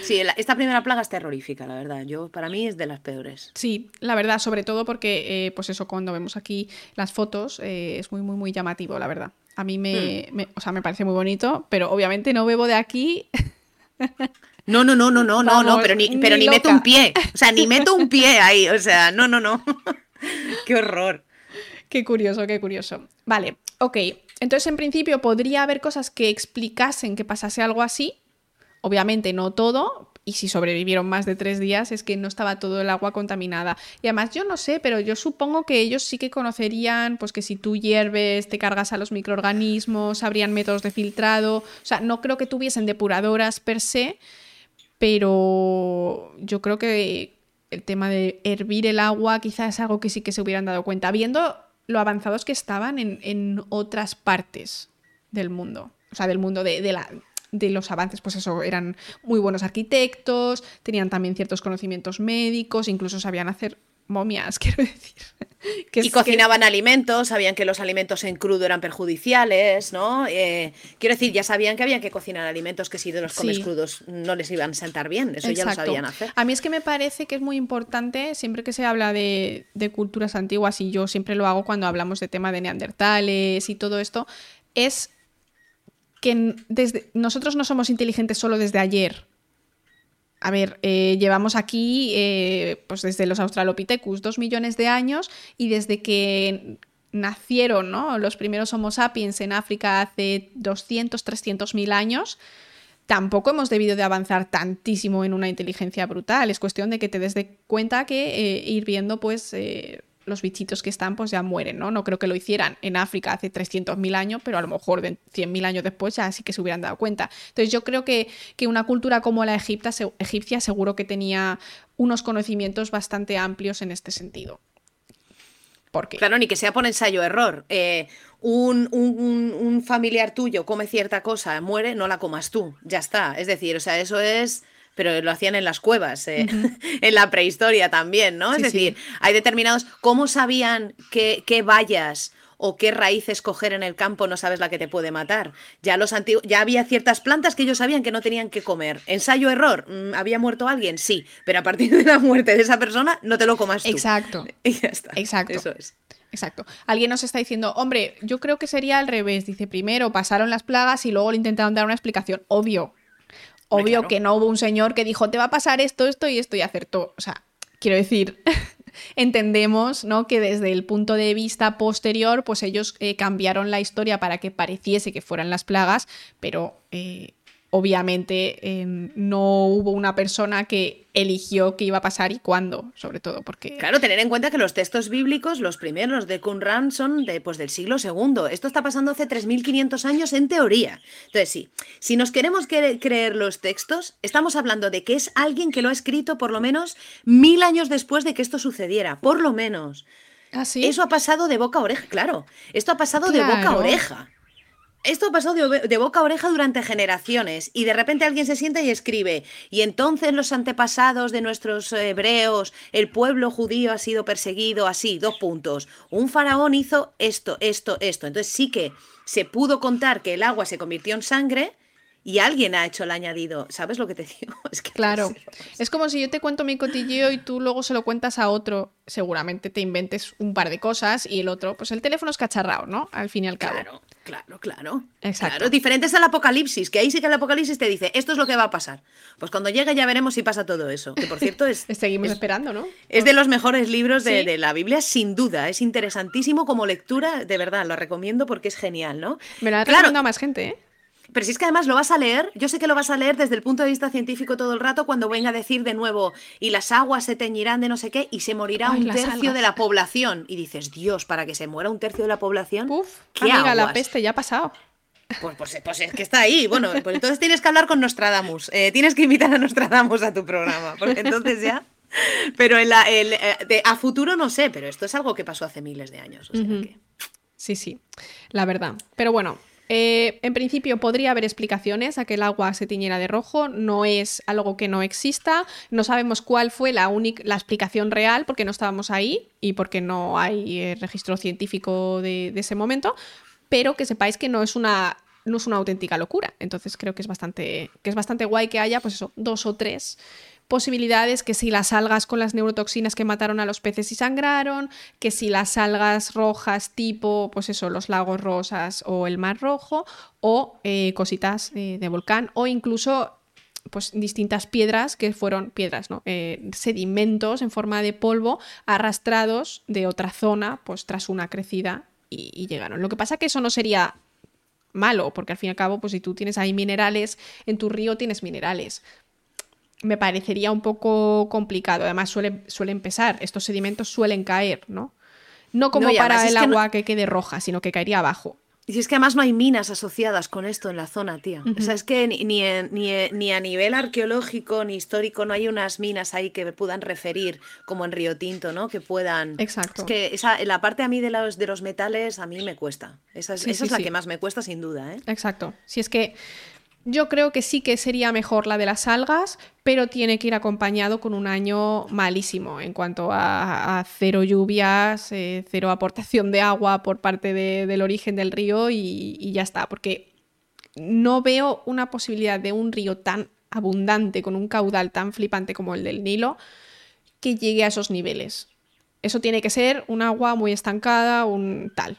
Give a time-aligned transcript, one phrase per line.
[0.02, 2.02] Sí, esta primera plaga es terrorífica, la verdad.
[2.04, 3.52] Yo, para mí es de las peores.
[3.54, 7.98] Sí, la verdad, sobre todo porque, eh, pues eso, cuando vemos aquí las fotos, eh,
[7.98, 9.32] es muy, muy, muy llamativo, la verdad.
[9.56, 10.34] A mí hmm.
[10.34, 13.28] me, o sea, me parece muy bonito, pero obviamente no bebo de aquí.
[14.66, 17.12] No, no, no, no, no, no, no, pero ni, pero ni meto un pie.
[17.34, 18.68] O sea, ni meto un pie ahí.
[18.68, 19.64] O sea, no, no, no.
[20.66, 21.24] qué horror.
[21.88, 23.08] Qué curioso, qué curioso.
[23.24, 23.96] Vale, ok.
[24.38, 28.19] Entonces, en principio, podría haber cosas que explicasen que pasase algo así,
[28.82, 32.80] Obviamente no todo, y si sobrevivieron más de tres días es que no estaba todo
[32.80, 33.76] el agua contaminada.
[34.02, 37.42] Y además yo no sé, pero yo supongo que ellos sí que conocerían, pues que
[37.42, 41.58] si tú hierves, te cargas a los microorganismos, habrían métodos de filtrado.
[41.58, 44.18] O sea, no creo que tuviesen depuradoras per se,
[44.98, 47.34] pero yo creo que
[47.70, 50.82] el tema de hervir el agua quizás es algo que sí que se hubieran dado
[50.82, 51.56] cuenta, viendo
[51.86, 54.90] lo avanzados que estaban en, otras partes
[55.30, 55.90] del mundo.
[56.12, 57.08] O sea, del mundo de, de la,
[57.52, 63.20] de los avances, pues eso, eran muy buenos arquitectos, tenían también ciertos conocimientos médicos, incluso
[63.20, 63.78] sabían hacer
[64.10, 65.14] momias, quiero decir.
[65.94, 70.26] y cocinaban alimentos, sabían que los alimentos en crudo eran perjudiciales, ¿no?
[70.26, 73.60] Eh, quiero decir, ya sabían que había que cocinar alimentos que si de los comes
[73.60, 76.32] crudos no les iban a sentar bien, eso ya lo sabían hacer.
[76.34, 79.66] A mí es que me parece que es muy importante, siempre que se habla de,
[79.74, 83.74] de culturas antiguas, y yo siempre lo hago cuando hablamos de tema de neandertales y
[83.74, 84.26] todo esto,
[84.74, 85.10] es
[86.20, 89.24] que desde, nosotros no somos inteligentes solo desde ayer.
[90.40, 95.68] A ver, eh, llevamos aquí, eh, pues desde los Australopithecus, dos millones de años y
[95.68, 96.78] desde que
[97.12, 98.18] nacieron ¿no?
[98.18, 102.38] los primeros Homo sapiens en África hace 200, 300 mil años,
[103.06, 106.50] tampoco hemos debido de avanzar tantísimo en una inteligencia brutal.
[106.50, 109.54] Es cuestión de que te des de cuenta que eh, ir viendo pues
[110.30, 111.90] los bichitos que están pues ya mueren, ¿no?
[111.90, 115.66] No creo que lo hicieran en África hace 300.000 años, pero a lo mejor 100.000
[115.66, 117.28] años después ya sí que se hubieran dado cuenta.
[117.48, 121.58] Entonces yo creo que, que una cultura como la egipta, egipcia seguro que tenía
[121.96, 124.60] unos conocimientos bastante amplios en este sentido.
[125.90, 126.18] Porque...
[126.18, 127.64] Claro, ni que sea por ensayo-error.
[127.68, 128.08] Eh,
[128.40, 132.74] un, un, familiar tuyo come cierta cosa, muere, no la comas tú.
[132.84, 133.34] Ya está.
[133.34, 134.62] Es decir, o sea, eso es
[135.00, 136.46] pero lo hacían en las cuevas, eh,
[137.00, 138.52] en la prehistoria también, ¿no?
[138.52, 143.94] es decir, hay determinados, ¿cómo sabían qué, qué vallas o qué raíces coger en el
[143.94, 145.54] campo no sabes la que te puede matar.
[145.80, 149.00] Ya los antiguos, ya había ciertas plantas que ellos sabían que no tenían que comer.
[149.06, 152.78] Ensayo error, mm, había muerto alguien, sí, pero a partir de la muerte de esa
[152.78, 153.88] persona no te lo comas tú.
[153.88, 154.44] Exacto.
[154.62, 155.12] Y ya está.
[155.16, 155.54] Exacto.
[155.54, 155.94] Eso es.
[156.30, 156.66] Exacto.
[156.84, 159.46] Alguien nos está diciendo, hombre, yo creo que sería al revés.
[159.46, 162.42] Dice, primero pasaron las plagas y luego le intentaron dar una explicación.
[162.48, 162.92] Obvio.
[163.70, 166.38] Obvio que no hubo un señor que dijo, te va a pasar esto, esto y
[166.38, 167.14] esto y acertó.
[167.16, 167.44] O sea,
[167.78, 168.42] quiero decir,
[169.16, 170.26] entendemos ¿no?
[170.26, 174.50] que desde el punto de vista posterior, pues ellos eh, cambiaron la historia para que
[174.50, 176.08] pareciese que fueran las plagas,
[176.40, 177.34] pero eh,
[177.70, 183.20] obviamente em, no hubo una persona que eligió qué iba a pasar y cuándo, sobre
[183.20, 183.76] todo, porque...
[183.78, 187.58] Claro, tener en cuenta que los textos bíblicos, los primeros de Qumran, son de, pues,
[187.58, 188.42] del siglo II.
[188.50, 191.00] Esto está pasando hace 3.500 años en teoría.
[191.26, 191.68] Entonces, sí,
[191.98, 195.92] si nos queremos creer los textos, estamos hablando de que es alguien que lo ha
[195.92, 200.06] escrito por lo menos mil años después de que esto sucediera, por lo menos.
[200.52, 200.84] ¿Ah, sí?
[200.84, 202.46] Eso ha pasado de boca a oreja, claro.
[202.72, 204.28] Esto ha pasado de boca a oreja.
[205.02, 208.82] Esto pasó de, de, boca a oreja durante generaciones y de repente alguien se sienta
[208.82, 214.86] y escribe, y entonces los antepasados de nuestros hebreos, el pueblo judío ha sido perseguido
[214.86, 215.88] así, dos puntos.
[216.10, 218.26] Un faraón hizo esto, esto, esto.
[218.26, 218.92] Entonces sí que
[219.24, 221.74] se pudo contar que el agua se convirtió en sangre,
[222.22, 223.66] y alguien ha hecho el añadido.
[223.70, 224.54] ¿Sabes lo que te digo?
[224.70, 225.32] Es que claro.
[225.78, 228.50] Es como si yo te cuento mi cotilleo y tú luego se lo cuentas a
[228.50, 228.92] otro.
[229.06, 232.86] Seguramente te inventes un par de cosas y el otro, pues el teléfono es cacharrado,
[232.86, 233.08] ¿no?
[233.12, 233.74] Al fin y al cabo.
[233.74, 235.02] Claro, claro, claro.
[235.20, 235.56] Exacto.
[235.56, 238.46] Claro, diferentes al apocalipsis, que ahí sí que el apocalipsis te dice, esto es lo
[238.46, 239.02] que va a pasar.
[239.38, 241.14] Pues cuando llegue ya veremos si pasa todo eso.
[241.14, 241.86] Que por cierto es.
[241.90, 242.86] Seguimos es, esperando, ¿no?
[243.08, 244.46] Es de los mejores libros de, ¿Sí?
[244.46, 245.68] de, la Biblia, sin duda.
[245.68, 249.38] Es interesantísimo como lectura, de verdad, lo recomiendo porque es genial, ¿no?
[249.60, 250.78] Me lo ha recomendado a más gente, ¿eh?
[251.32, 253.16] Pero si es que además lo vas a leer, yo sé que lo vas a
[253.16, 255.94] leer desde el punto de vista científico todo el rato cuando venga a decir de
[255.94, 259.06] nuevo, y las aguas se teñirán de no sé qué, y se morirá Ay, un
[259.08, 259.54] tercio algas.
[259.54, 260.44] de la población.
[260.48, 263.74] Y dices, Dios, para que se muera un tercio de la población, Uf, ¿qué amiga,
[263.74, 264.72] la peste ya ha pasado.
[265.40, 266.66] Pues, pues, pues es que está ahí.
[266.66, 268.68] Bueno, pues entonces tienes que hablar con Nostradamus.
[268.72, 271.84] Eh, tienes que invitar a Nostradamus a tu programa, porque entonces ya...
[272.56, 275.44] Pero en la- el, eh, de- a futuro no sé, pero esto es algo que
[275.44, 276.50] pasó hace miles de años.
[276.50, 276.80] o sea Ujú.
[276.82, 276.96] que-
[277.56, 278.00] Sí, sí,
[278.50, 278.94] la verdad.
[279.14, 279.58] Pero bueno,
[279.92, 283.66] eh, en principio podría haber explicaciones a que el agua se tiñera de rojo.
[283.66, 285.66] No es algo que no exista.
[285.90, 287.10] No sabemos cuál fue la,
[287.42, 292.52] la explicación real porque no estábamos ahí y porque no hay eh, registro científico de,
[292.54, 293.16] de ese momento.
[293.68, 296.54] Pero que sepáis que no es una no es una auténtica locura.
[296.60, 299.74] Entonces creo que es bastante, que es bastante guay que haya, pues eso, dos o
[299.74, 300.18] tres
[300.70, 304.88] posibilidades, que si las algas con las neurotoxinas que mataron a los peces y sangraron,
[305.18, 310.06] que si las algas rojas tipo, pues eso, los lagos rosas o el mar rojo,
[310.40, 313.36] o eh, cositas eh, de volcán, o incluso
[313.90, 316.22] pues distintas piedras que fueron piedras, ¿no?
[316.24, 322.66] Eh, sedimentos en forma de polvo arrastrados de otra zona, pues tras una crecida y,
[322.68, 323.02] llegaron.
[323.02, 324.14] Lo que pasa que eso no sería
[324.92, 327.88] malo, porque al fin y al cabo, pues si tú tienes ahí minerales, en tu
[327.88, 329.02] río tienes minerales.
[330.02, 332.04] Me parecería un poco complicado.
[332.04, 335.12] Además, suele, suelen pesar, estos sedimentos suelen caer, ¿no?
[335.72, 338.18] No como No, para el es que no- agua que quede roja, sino que caería
[338.20, 338.56] abajo.
[338.86, 341.62] Y si es que además no hay minas asociadas con esto en la zona, tía.
[341.78, 342.62] O sea, es que ni, ni,
[343.30, 348.04] ni, a nivel arqueológico ni histórico no hay unas minas ahí que puedan referir, como
[348.04, 348.88] en Río Tinto, ¿no?
[348.88, 349.54] Que puedan...
[349.58, 350.02] Exacto.
[350.02, 352.74] Es que esa, la parte a mí de los, de los metales a mí me
[352.74, 353.20] cuesta.
[353.32, 354.02] Esa es, Sí, esa sí, es la sí.
[354.04, 355.20] que más me cuesta sin duda, ¿eh?
[355.26, 355.72] Exacto.
[355.84, 356.34] Si es que
[357.04, 360.54] yo creo que sí que sería mejor la de las algas, pero tiene que ir
[360.54, 367.02] acompañado con un año malísimo en cuanto a, cero lluvias, eh, cero aportación de agua
[367.02, 370.30] por parte de- del origen del río y ya está, porque
[370.96, 375.94] no veo una posibilidad de un río tan abundante, con un caudal tan flipante como
[375.94, 376.56] el del Nilo,
[377.40, 378.68] que llegue a esos niveles.
[379.22, 382.18] Eso tiene que ser un agua muy estancada, un tal.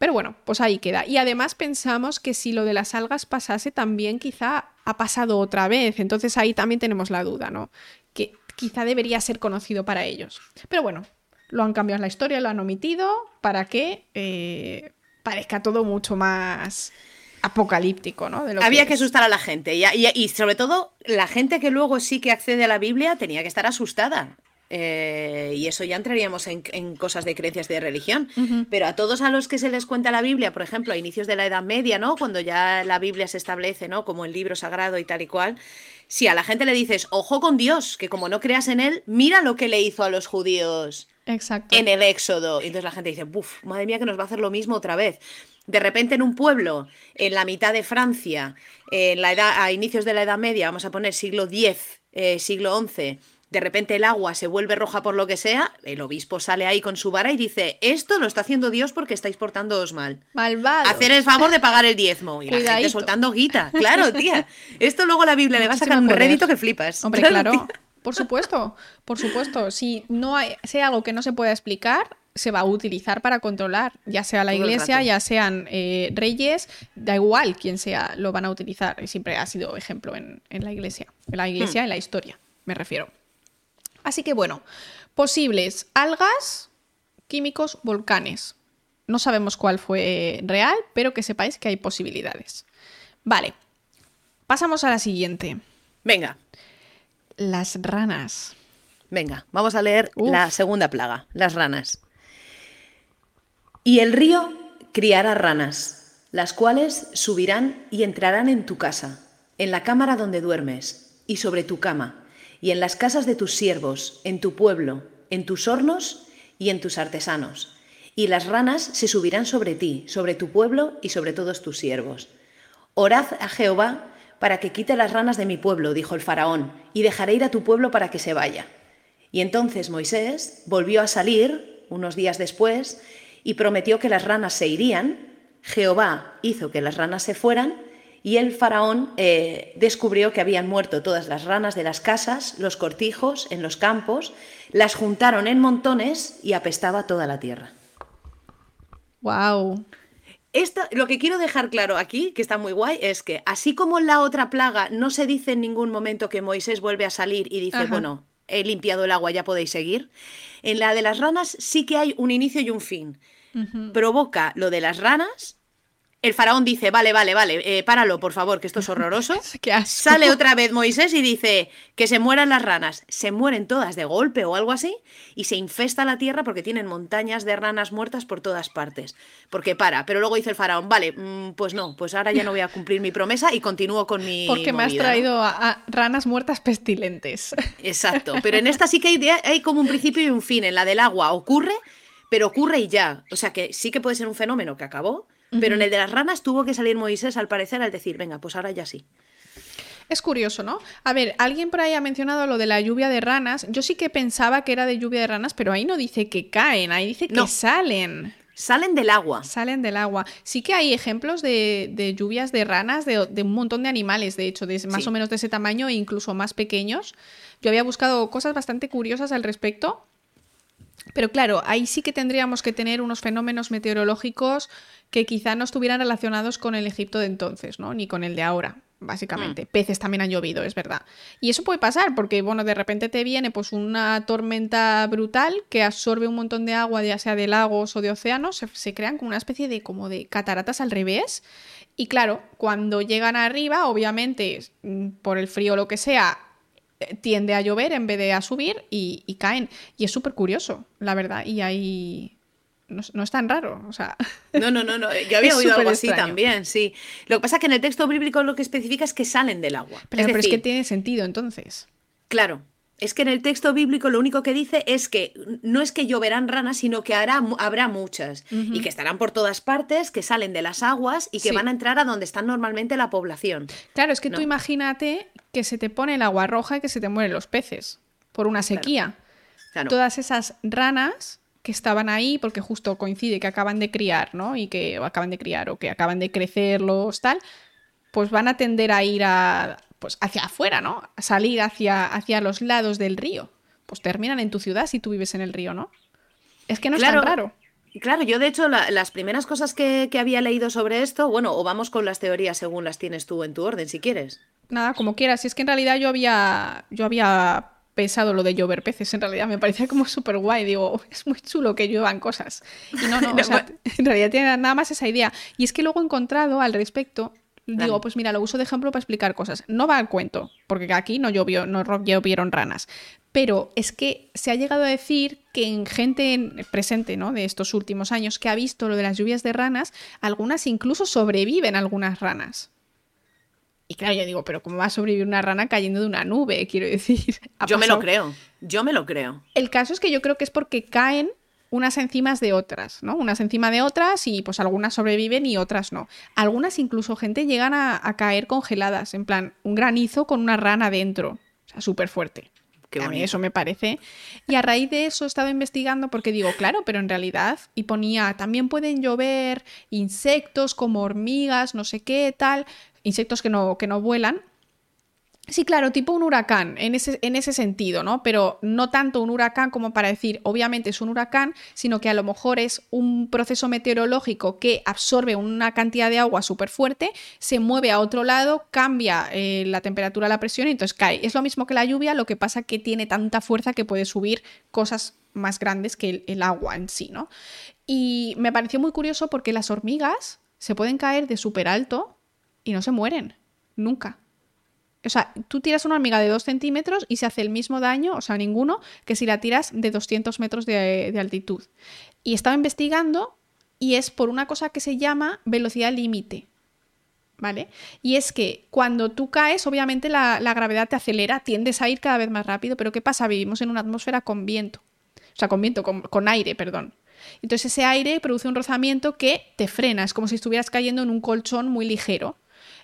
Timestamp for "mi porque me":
184.22-184.84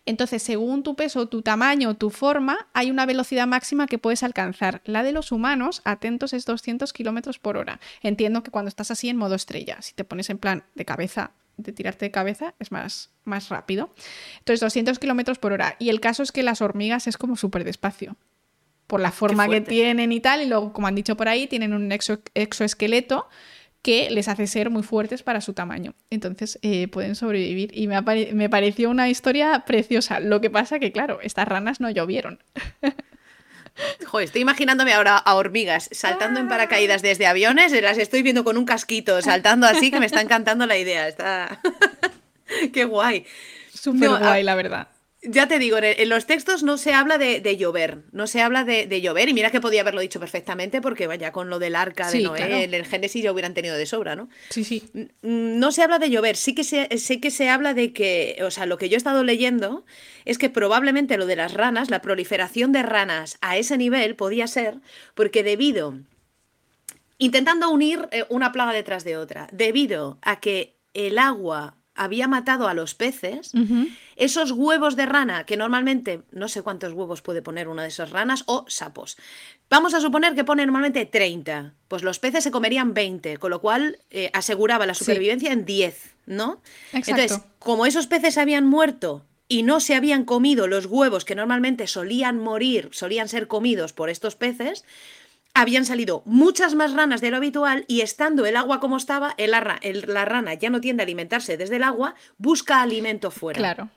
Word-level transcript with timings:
Entonces, 0.07 0.43
según 0.43 0.83
tu 0.83 0.95
peso, 0.95 1.27
tu 1.27 1.43
tamaño, 1.43 1.97
tu 1.97 2.11
forma, 2.11 2.69
hay 2.73 2.91
una 2.91 3.07
velocidad 3.07 3.47
máxima 3.47 3.87
que 3.87 3.99
puedes 3.99 4.23
alcanzar. 4.23 4.81
La 4.85 5.03
de 5.03 5.13
los 5.13 5.33
humanos, 5.33 5.83
atentos, 5.85 6.33
es 6.33 6.45
200 6.45 6.93
kilómetros 6.93 7.39
por 7.39 7.57
hora. 7.57 7.81
Entiendo 8.03 8.43
que 8.43 8.53
cuando 8.53 8.69
estás 8.69 8.91
así 8.91 9.09
en 9.09 9.17
modo 9.17 9.35
estrella, 9.35 9.83
si 9.83 9.95
te 9.95 10.05
pones 10.05 10.31
en 10.31 10.39
plan 10.39 10.65
de 10.75 10.85
cabeza, 10.85 11.33
de 11.57 11.73
tirarte 11.73 12.07
de 12.07 12.11
cabeza, 12.13 12.55
es 12.61 12.71
más, 12.71 13.11
más 13.25 13.49
rápido. 13.49 13.91
Entonces, 14.39 14.61
200 14.61 14.99
kilómetros 14.99 15.39
por 15.39 15.53
hora. 15.53 15.77
Y 15.79 15.89
el 15.89 16.01
caso 16.01 16.23
es 16.23 16.31
que 16.31 16.43
las 16.43 16.63
hormigas 16.63 17.07
es 17.07 17.19
como 17.19 17.37
súper 17.37 17.65
despacio 17.65 18.17
por 18.87 19.01
la 19.01 19.11
forma 19.11 19.49
que 19.49 19.61
tienen 19.61 20.13
y 20.13 20.21
tal, 20.21 20.43
y 20.43 20.47
luego, 20.47 20.73
como 20.73 20.87
han 20.87 20.95
dicho 20.95 21.17
por 21.17 21.29
ahí, 21.29 21.47
tienen 21.47 21.73
un 21.73 21.91
exoesqueleto 21.91 23.29
que 23.87 24.11
les 24.11 24.27
hace 24.27 24.49
ser 24.49 24.69
muy 24.69 24.83
fuertes 24.83 25.23
para 25.23 25.41
su 25.41 25.53
tamaño. 25.53 25.95
Entonces 26.11 26.59
eh, 26.63 26.89
pueden 26.89 27.15
sobrevivir 27.15 27.71
y 27.73 27.87
me, 27.87 28.03
me, 28.33 28.51
pareció 28.51 28.91
una 28.91 29.09
historia 29.09 29.63
preciosa. 29.65 30.19
Lo 30.19 30.41
que 30.41 30.51
pasa 30.51 30.81
que, 30.81 30.91
claro, 30.91 31.21
estas 31.23 31.47
ranas 31.47 31.79
no 31.79 31.89
llovieron. 31.89 32.43
Joder, 34.07 34.25
estoy 34.25 34.43
imaginándome 34.43 34.93
ahora 34.93 35.17
a 35.17 35.37
hormigas 35.37 35.89
saltando 35.93 36.41
en 36.41 36.49
paracaídas 36.49 37.01
desde 37.01 37.29
aviones, 37.29 37.81
las 37.81 37.99
estoy 37.99 38.23
viendo 38.23 38.43
con 38.43 38.57
un 38.57 38.65
casquito, 38.65 39.23
saltando 39.23 39.69
así, 39.69 39.93
que 39.93 40.01
me 40.01 40.07
está 40.07 40.21
encantando 40.21 40.67
la 40.67 40.77
idea. 40.77 41.07
Está... 41.07 41.61
Qué 42.73 42.87
guay. 42.87 43.25
Súper 43.73 44.09
guay, 44.19 44.43
la 44.43 44.57
verdad. 44.57 44.89
Ya 45.29 45.49
te 45.49 45.59
digo, 45.59 45.79
en 45.81 46.09
los 46.09 46.27
textos 46.27 46.63
no 46.63 46.79
se 46.79 46.93
habla 46.93 47.19
de, 47.19 47.57
llover, 47.57 48.03
no 48.13 48.27
se 48.27 48.41
habla 48.43 48.65
de, 48.65 49.01
llover, 49.01 49.29
y 49.29 49.35
mira 49.35 49.51
que 49.51 49.61
podía 49.61 49.81
haberlo 49.81 50.01
dicho 50.01 50.21
perfectamente, 50.21 50.81
porque 50.81 51.07
vaya, 51.07 51.33
con 51.33 51.51
lo 51.51 51.59
del 51.59 51.77
arca 51.77 52.11
de 52.11 52.23
Noé, 52.23 52.65
el 52.65 52.87
Génesis 52.87 53.23
ya 53.25 53.33
hubieran 53.33 53.55
tenido 53.55 53.77
de 53.77 53.87
sobra, 53.87 54.17
¿no? 54.17 54.29
Sí, 54.51 54.65
sí. 54.65 54.85
No 55.23 55.73
se 55.73 55.83
habla 55.83 55.99
de 55.99 56.11
llover, 56.11 56.37
sí 56.37 56.55
que 56.55 56.65
se, 56.65 56.97
sé 56.99 57.21
que 57.21 57.31
se 57.31 57.49
habla 57.49 57.75
de 57.75 57.93
que, 57.93 58.39
o 58.43 58.51
sea, 58.51 58.67
lo 58.67 58.79
que 58.79 58.89
yo 58.89 58.95
he 58.95 58.99
estado 58.99 59.25
leyendo 59.25 59.85
es 60.25 60.39
que 60.39 60.51
probablemente 60.51 61.17
lo 61.17 61.27
de 61.27 61.37
las 61.37 61.55
ranas, 61.55 61.91
la 61.91 62.03
proliferación 62.03 62.73
de 62.73 62.83
ranas 62.83 63.39
a 63.41 63.57
ese 63.57 63.77
nivel 63.77 64.17
podía 64.17 64.47
ser 64.47 64.77
porque 65.15 65.43
debido, 65.43 65.99
intentando 67.19 67.71
unir 67.71 68.09
eh, 68.11 68.25
una 68.29 68.53
plaga 68.53 68.73
detrás 68.73 69.05
de 69.05 69.17
otra, 69.17 69.49
debido 69.53 70.19
a 70.23 70.41
que 70.41 70.77
el 70.95 71.19
agua 71.19 71.76
había 71.97 72.29
matado 72.29 72.69
a 72.69 72.75
los 72.75 72.95
peces, 72.95 73.53
esos 74.17 74.53
huevos 74.53 74.97
de 74.97 75.07
rana, 75.07 75.45
que 75.45 75.57
normalmente 75.57 76.23
no 76.31 76.49
sé 76.49 76.63
cuántos 76.63 76.93
huevos 76.93 77.23
puede 77.23 77.43
poner 77.43 77.69
una 77.69 77.83
de 77.83 77.89
esas 77.89 78.11
ranas, 78.11 78.45
o 78.47 78.65
sapos. 78.69 79.17
Vamos 79.69 79.95
a 79.95 80.01
suponer 80.01 80.35
que 80.35 80.45
pone 80.45 80.65
normalmente 80.65 81.07
30, 81.07 81.75
pues 81.89 82.03
los 82.03 82.19
peces 82.19 82.45
se 82.45 82.51
comerían 82.51 82.95
20, 82.95 83.39
con 83.39 83.51
lo 83.51 83.61
cual 83.61 83.99
eh, 84.11 84.31
aseguraba 84.33 84.87
la 84.87 84.95
supervivencia 84.95 85.53
en 85.53 85.65
10, 85.65 86.15
¿no? 86.27 86.61
Entonces, 86.93 87.41
como 87.59 87.87
esos 87.87 88.07
peces 88.07 88.39
habían 88.39 88.67
muerto 88.67 89.25
y 89.49 89.63
no 89.63 89.81
se 89.81 89.95
habían 89.95 90.25
comido 90.25 90.67
los 90.67 90.87
huevos 90.87 91.25
que 91.25 91.35
normalmente 91.35 91.87
solían 91.87 92.39
morir, 92.39 92.89
solían 92.93 93.29
ser 93.29 93.49
comidos 93.49 93.93
por 93.93 94.11
estos 94.11 94.37
peces, 94.37 94.85
habían 95.57 95.87
salido 95.87 96.23
muchas 96.27 96.75
más 96.75 96.93
ranas 96.93 97.21
de 97.21 97.31
lo 97.31 97.39
habitual 97.39 97.85
y 97.89 98.03
estando 98.03 98.45
el 98.45 98.57
agua 98.57 98.79
como 98.79 98.97
estaba, 98.97 99.35
el, 99.39 99.53
la 99.53 100.25
rana 100.25 100.55
ya 100.55 100.71
no 100.71 100.81
tiende 100.81 101.03
a 101.03 101.05
alimentarse 101.05 101.57
desde 101.57 101.77
el 101.77 101.83
agua, 101.83 102.15
busca 102.37 102.83
alimento 102.83 103.31
fuera. 103.31 103.59
Claro. 103.59 103.89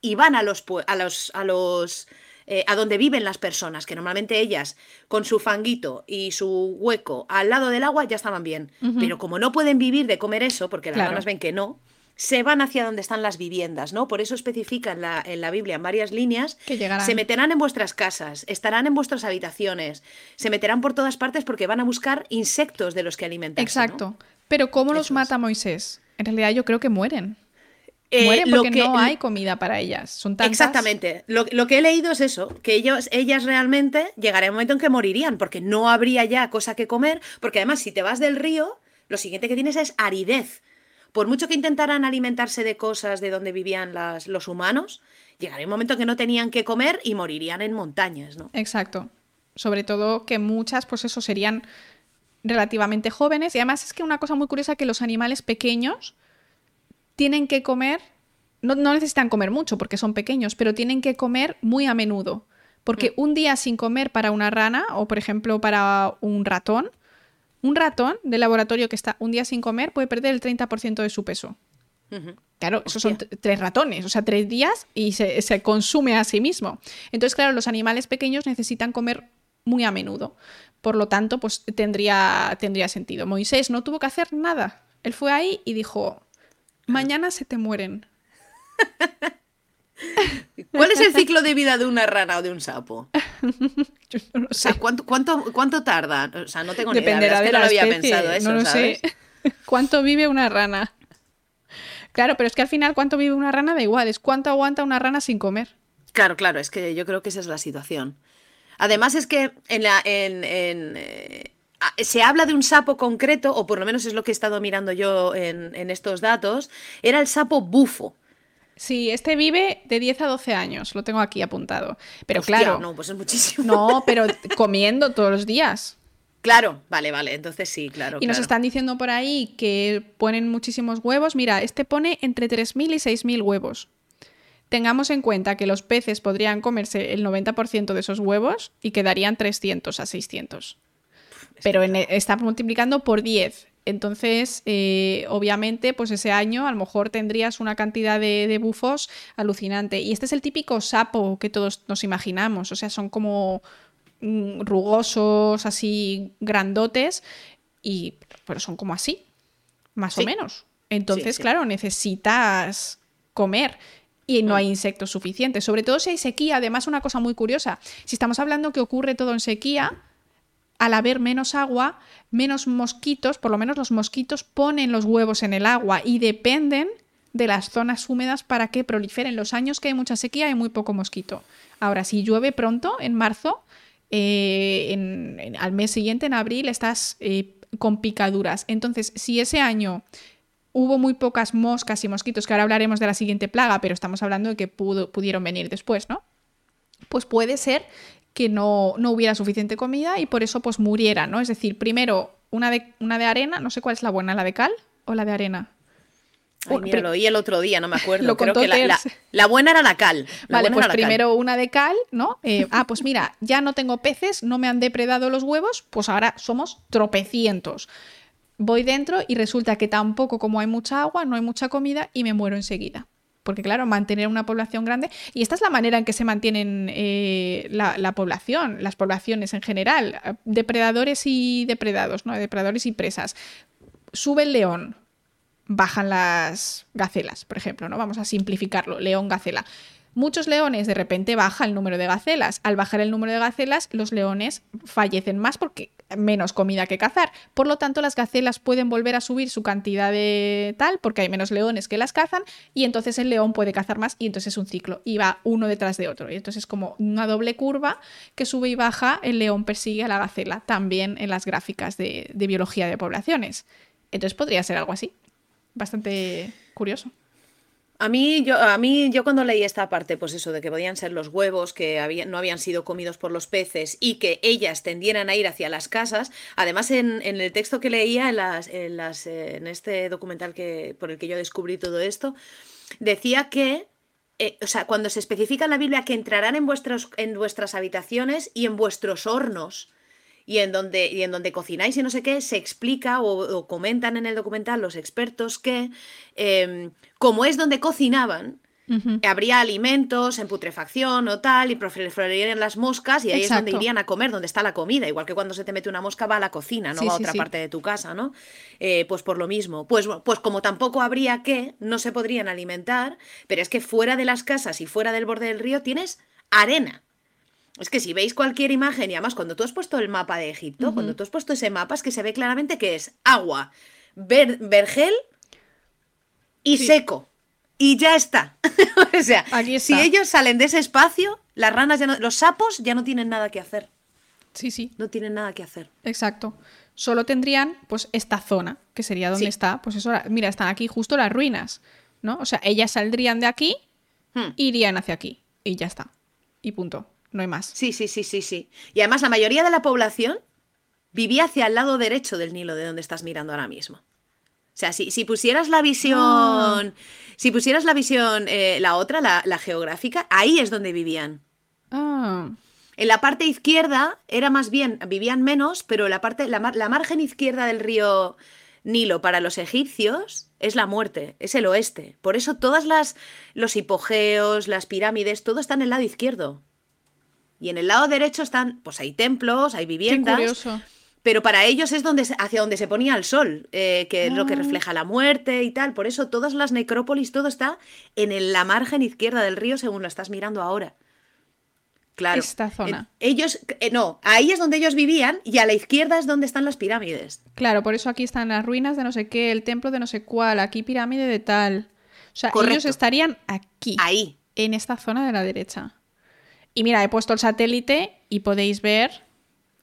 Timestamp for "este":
119.10-119.36, 131.62-131.86, 150.12-150.26, 279.68-280.08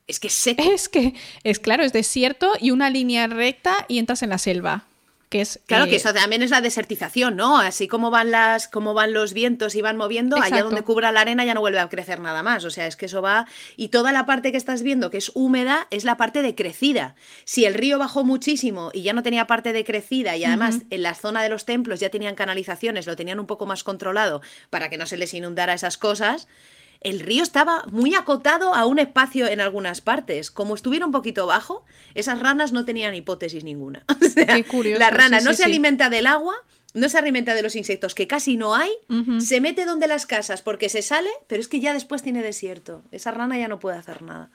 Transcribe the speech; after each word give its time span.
Es 0.08 0.20
que 0.20 0.28
es 0.28 0.34
seco. 0.34 0.62
Es 0.74 0.90
que, 0.90 1.16
es 1.44 1.60
claro, 1.60 1.84
es 1.84 1.94
desierto 1.94 2.52
y 2.60 2.72
una 2.72 2.90
línea 2.90 3.28
recta 3.28 3.86
y 3.88 3.98
entras 3.98 4.24
en 4.24 4.30
la 4.30 4.38
selva. 4.38 4.86
Que 5.30 5.40
es, 5.40 5.62
Claro 5.66 5.86
que 5.86 5.94
eh, 5.94 5.96
eso 5.96 6.14
también 6.14 6.44
es 6.44 6.50
la 6.50 6.60
desertización, 6.60 7.38
¿no? 7.38 7.58
Así 7.58 7.88
como 7.88 8.12
van 8.12 8.32
las, 8.32 8.68
como 8.68 8.94
van 8.94 9.14
los 9.14 9.32
vientos 9.32 9.76
y 9.76 9.82
van 9.82 9.96
moviendo, 9.96 10.36
allá 10.36 10.62
donde 10.62 10.82
cubra 10.82 11.14
la 11.14 11.22
arena 11.22 11.46
ya 11.46 11.54
no 11.54 11.62
vuelve 11.62 11.80
a 11.80 11.88
crecer 11.88 12.20
nada 12.20 12.44
más. 12.44 12.66
O 12.66 12.70
sea, 12.70 12.86
es 12.86 12.98
que 12.98 13.06
eso 13.06 13.22
va. 13.22 13.48
Y 13.78 13.88
toda 13.88 14.12
la 14.12 14.26
parte 14.26 14.52
que 14.52 14.58
estás 14.58 14.84
viendo 14.84 15.10
que 15.10 15.20
es 15.20 15.32
húmeda 15.34 15.88
es 15.90 16.04
la 16.04 16.18
parte 16.18 16.42
de 16.42 16.54
crecida. 16.54 17.16
Si 17.46 17.64
el 17.64 17.76
río 17.76 17.98
bajó 17.98 18.26
muchísimo 18.26 18.92
y 18.94 19.04
ya 19.04 19.14
no 19.14 19.24
tenía 19.24 19.48
parte 19.48 19.72
de 19.72 19.86
crecida, 19.86 20.36
y 20.36 20.44
además 20.44 20.80
en 20.90 21.02
la 21.02 21.16
zona 21.16 21.42
de 21.42 21.48
los 21.48 21.64
templos 21.64 22.02
ya 22.02 22.10
tenían 22.10 22.36
canalizaciones, 22.36 23.08
lo 23.08 23.16
tenían 23.16 23.40
un 23.40 23.48
poco 23.48 23.66
más 23.66 23.86
controlado 23.86 24.42
para 24.70 24.90
que 24.90 24.98
no 24.98 25.06
se 25.06 25.16
les 25.16 25.34
inundara 25.34 25.74
esas 25.74 25.98
cosas. 25.98 26.50
El 27.02 27.20
río 27.20 27.42
estaba 27.44 27.84
muy 27.92 28.14
acotado 28.16 28.74
a 28.76 28.86
un 28.86 29.00
espacio 29.00 29.48
en 29.48 29.60
algunas 29.60 30.02
partes. 30.02 30.52
Como 30.52 30.76
estuviera 30.76 31.06
un 31.06 31.12
poquito 31.12 31.48
bajo, 31.48 31.84
esas 32.14 32.40
ranas 32.40 32.72
no 32.72 32.86
tenían 32.86 33.14
hipótesis 33.16 33.64
ninguna. 33.64 34.06
O 34.22 34.30
sea, 34.34 34.46
Qué 34.56 34.64
curioso, 34.64 35.00
la 35.00 35.10
rana 35.10 35.40
sí, 35.40 35.46
no 35.46 35.52
sí, 35.52 35.58
se 35.58 35.64
sí. 35.64 35.70
alimenta 35.70 36.10
del 36.10 36.28
agua, 36.28 36.54
no 36.94 37.10
se 37.10 37.18
alimenta 37.18 37.54
de 37.56 37.64
los 37.64 37.76
insectos, 37.76 38.16
que 38.16 38.28
casi 38.28 38.56
no 38.56 38.76
hay, 38.76 38.92
se 39.40 39.60
mete 39.62 39.86
donde 39.86 40.08
las 40.08 40.26
casas 40.26 40.62
porque 40.62 40.90
se 40.90 41.02
sale, 41.02 41.30
pero 41.48 41.60
es 41.62 41.68
que 41.68 41.80
ya 41.80 41.94
después 41.94 42.22
tiene 42.22 42.42
desierto. 42.44 43.02
Esa 43.12 43.32
rana 43.32 43.58
ya 43.58 43.68
no 43.68 43.80
puede 43.80 43.98
hacer 43.98 44.22
nada. 44.22 44.50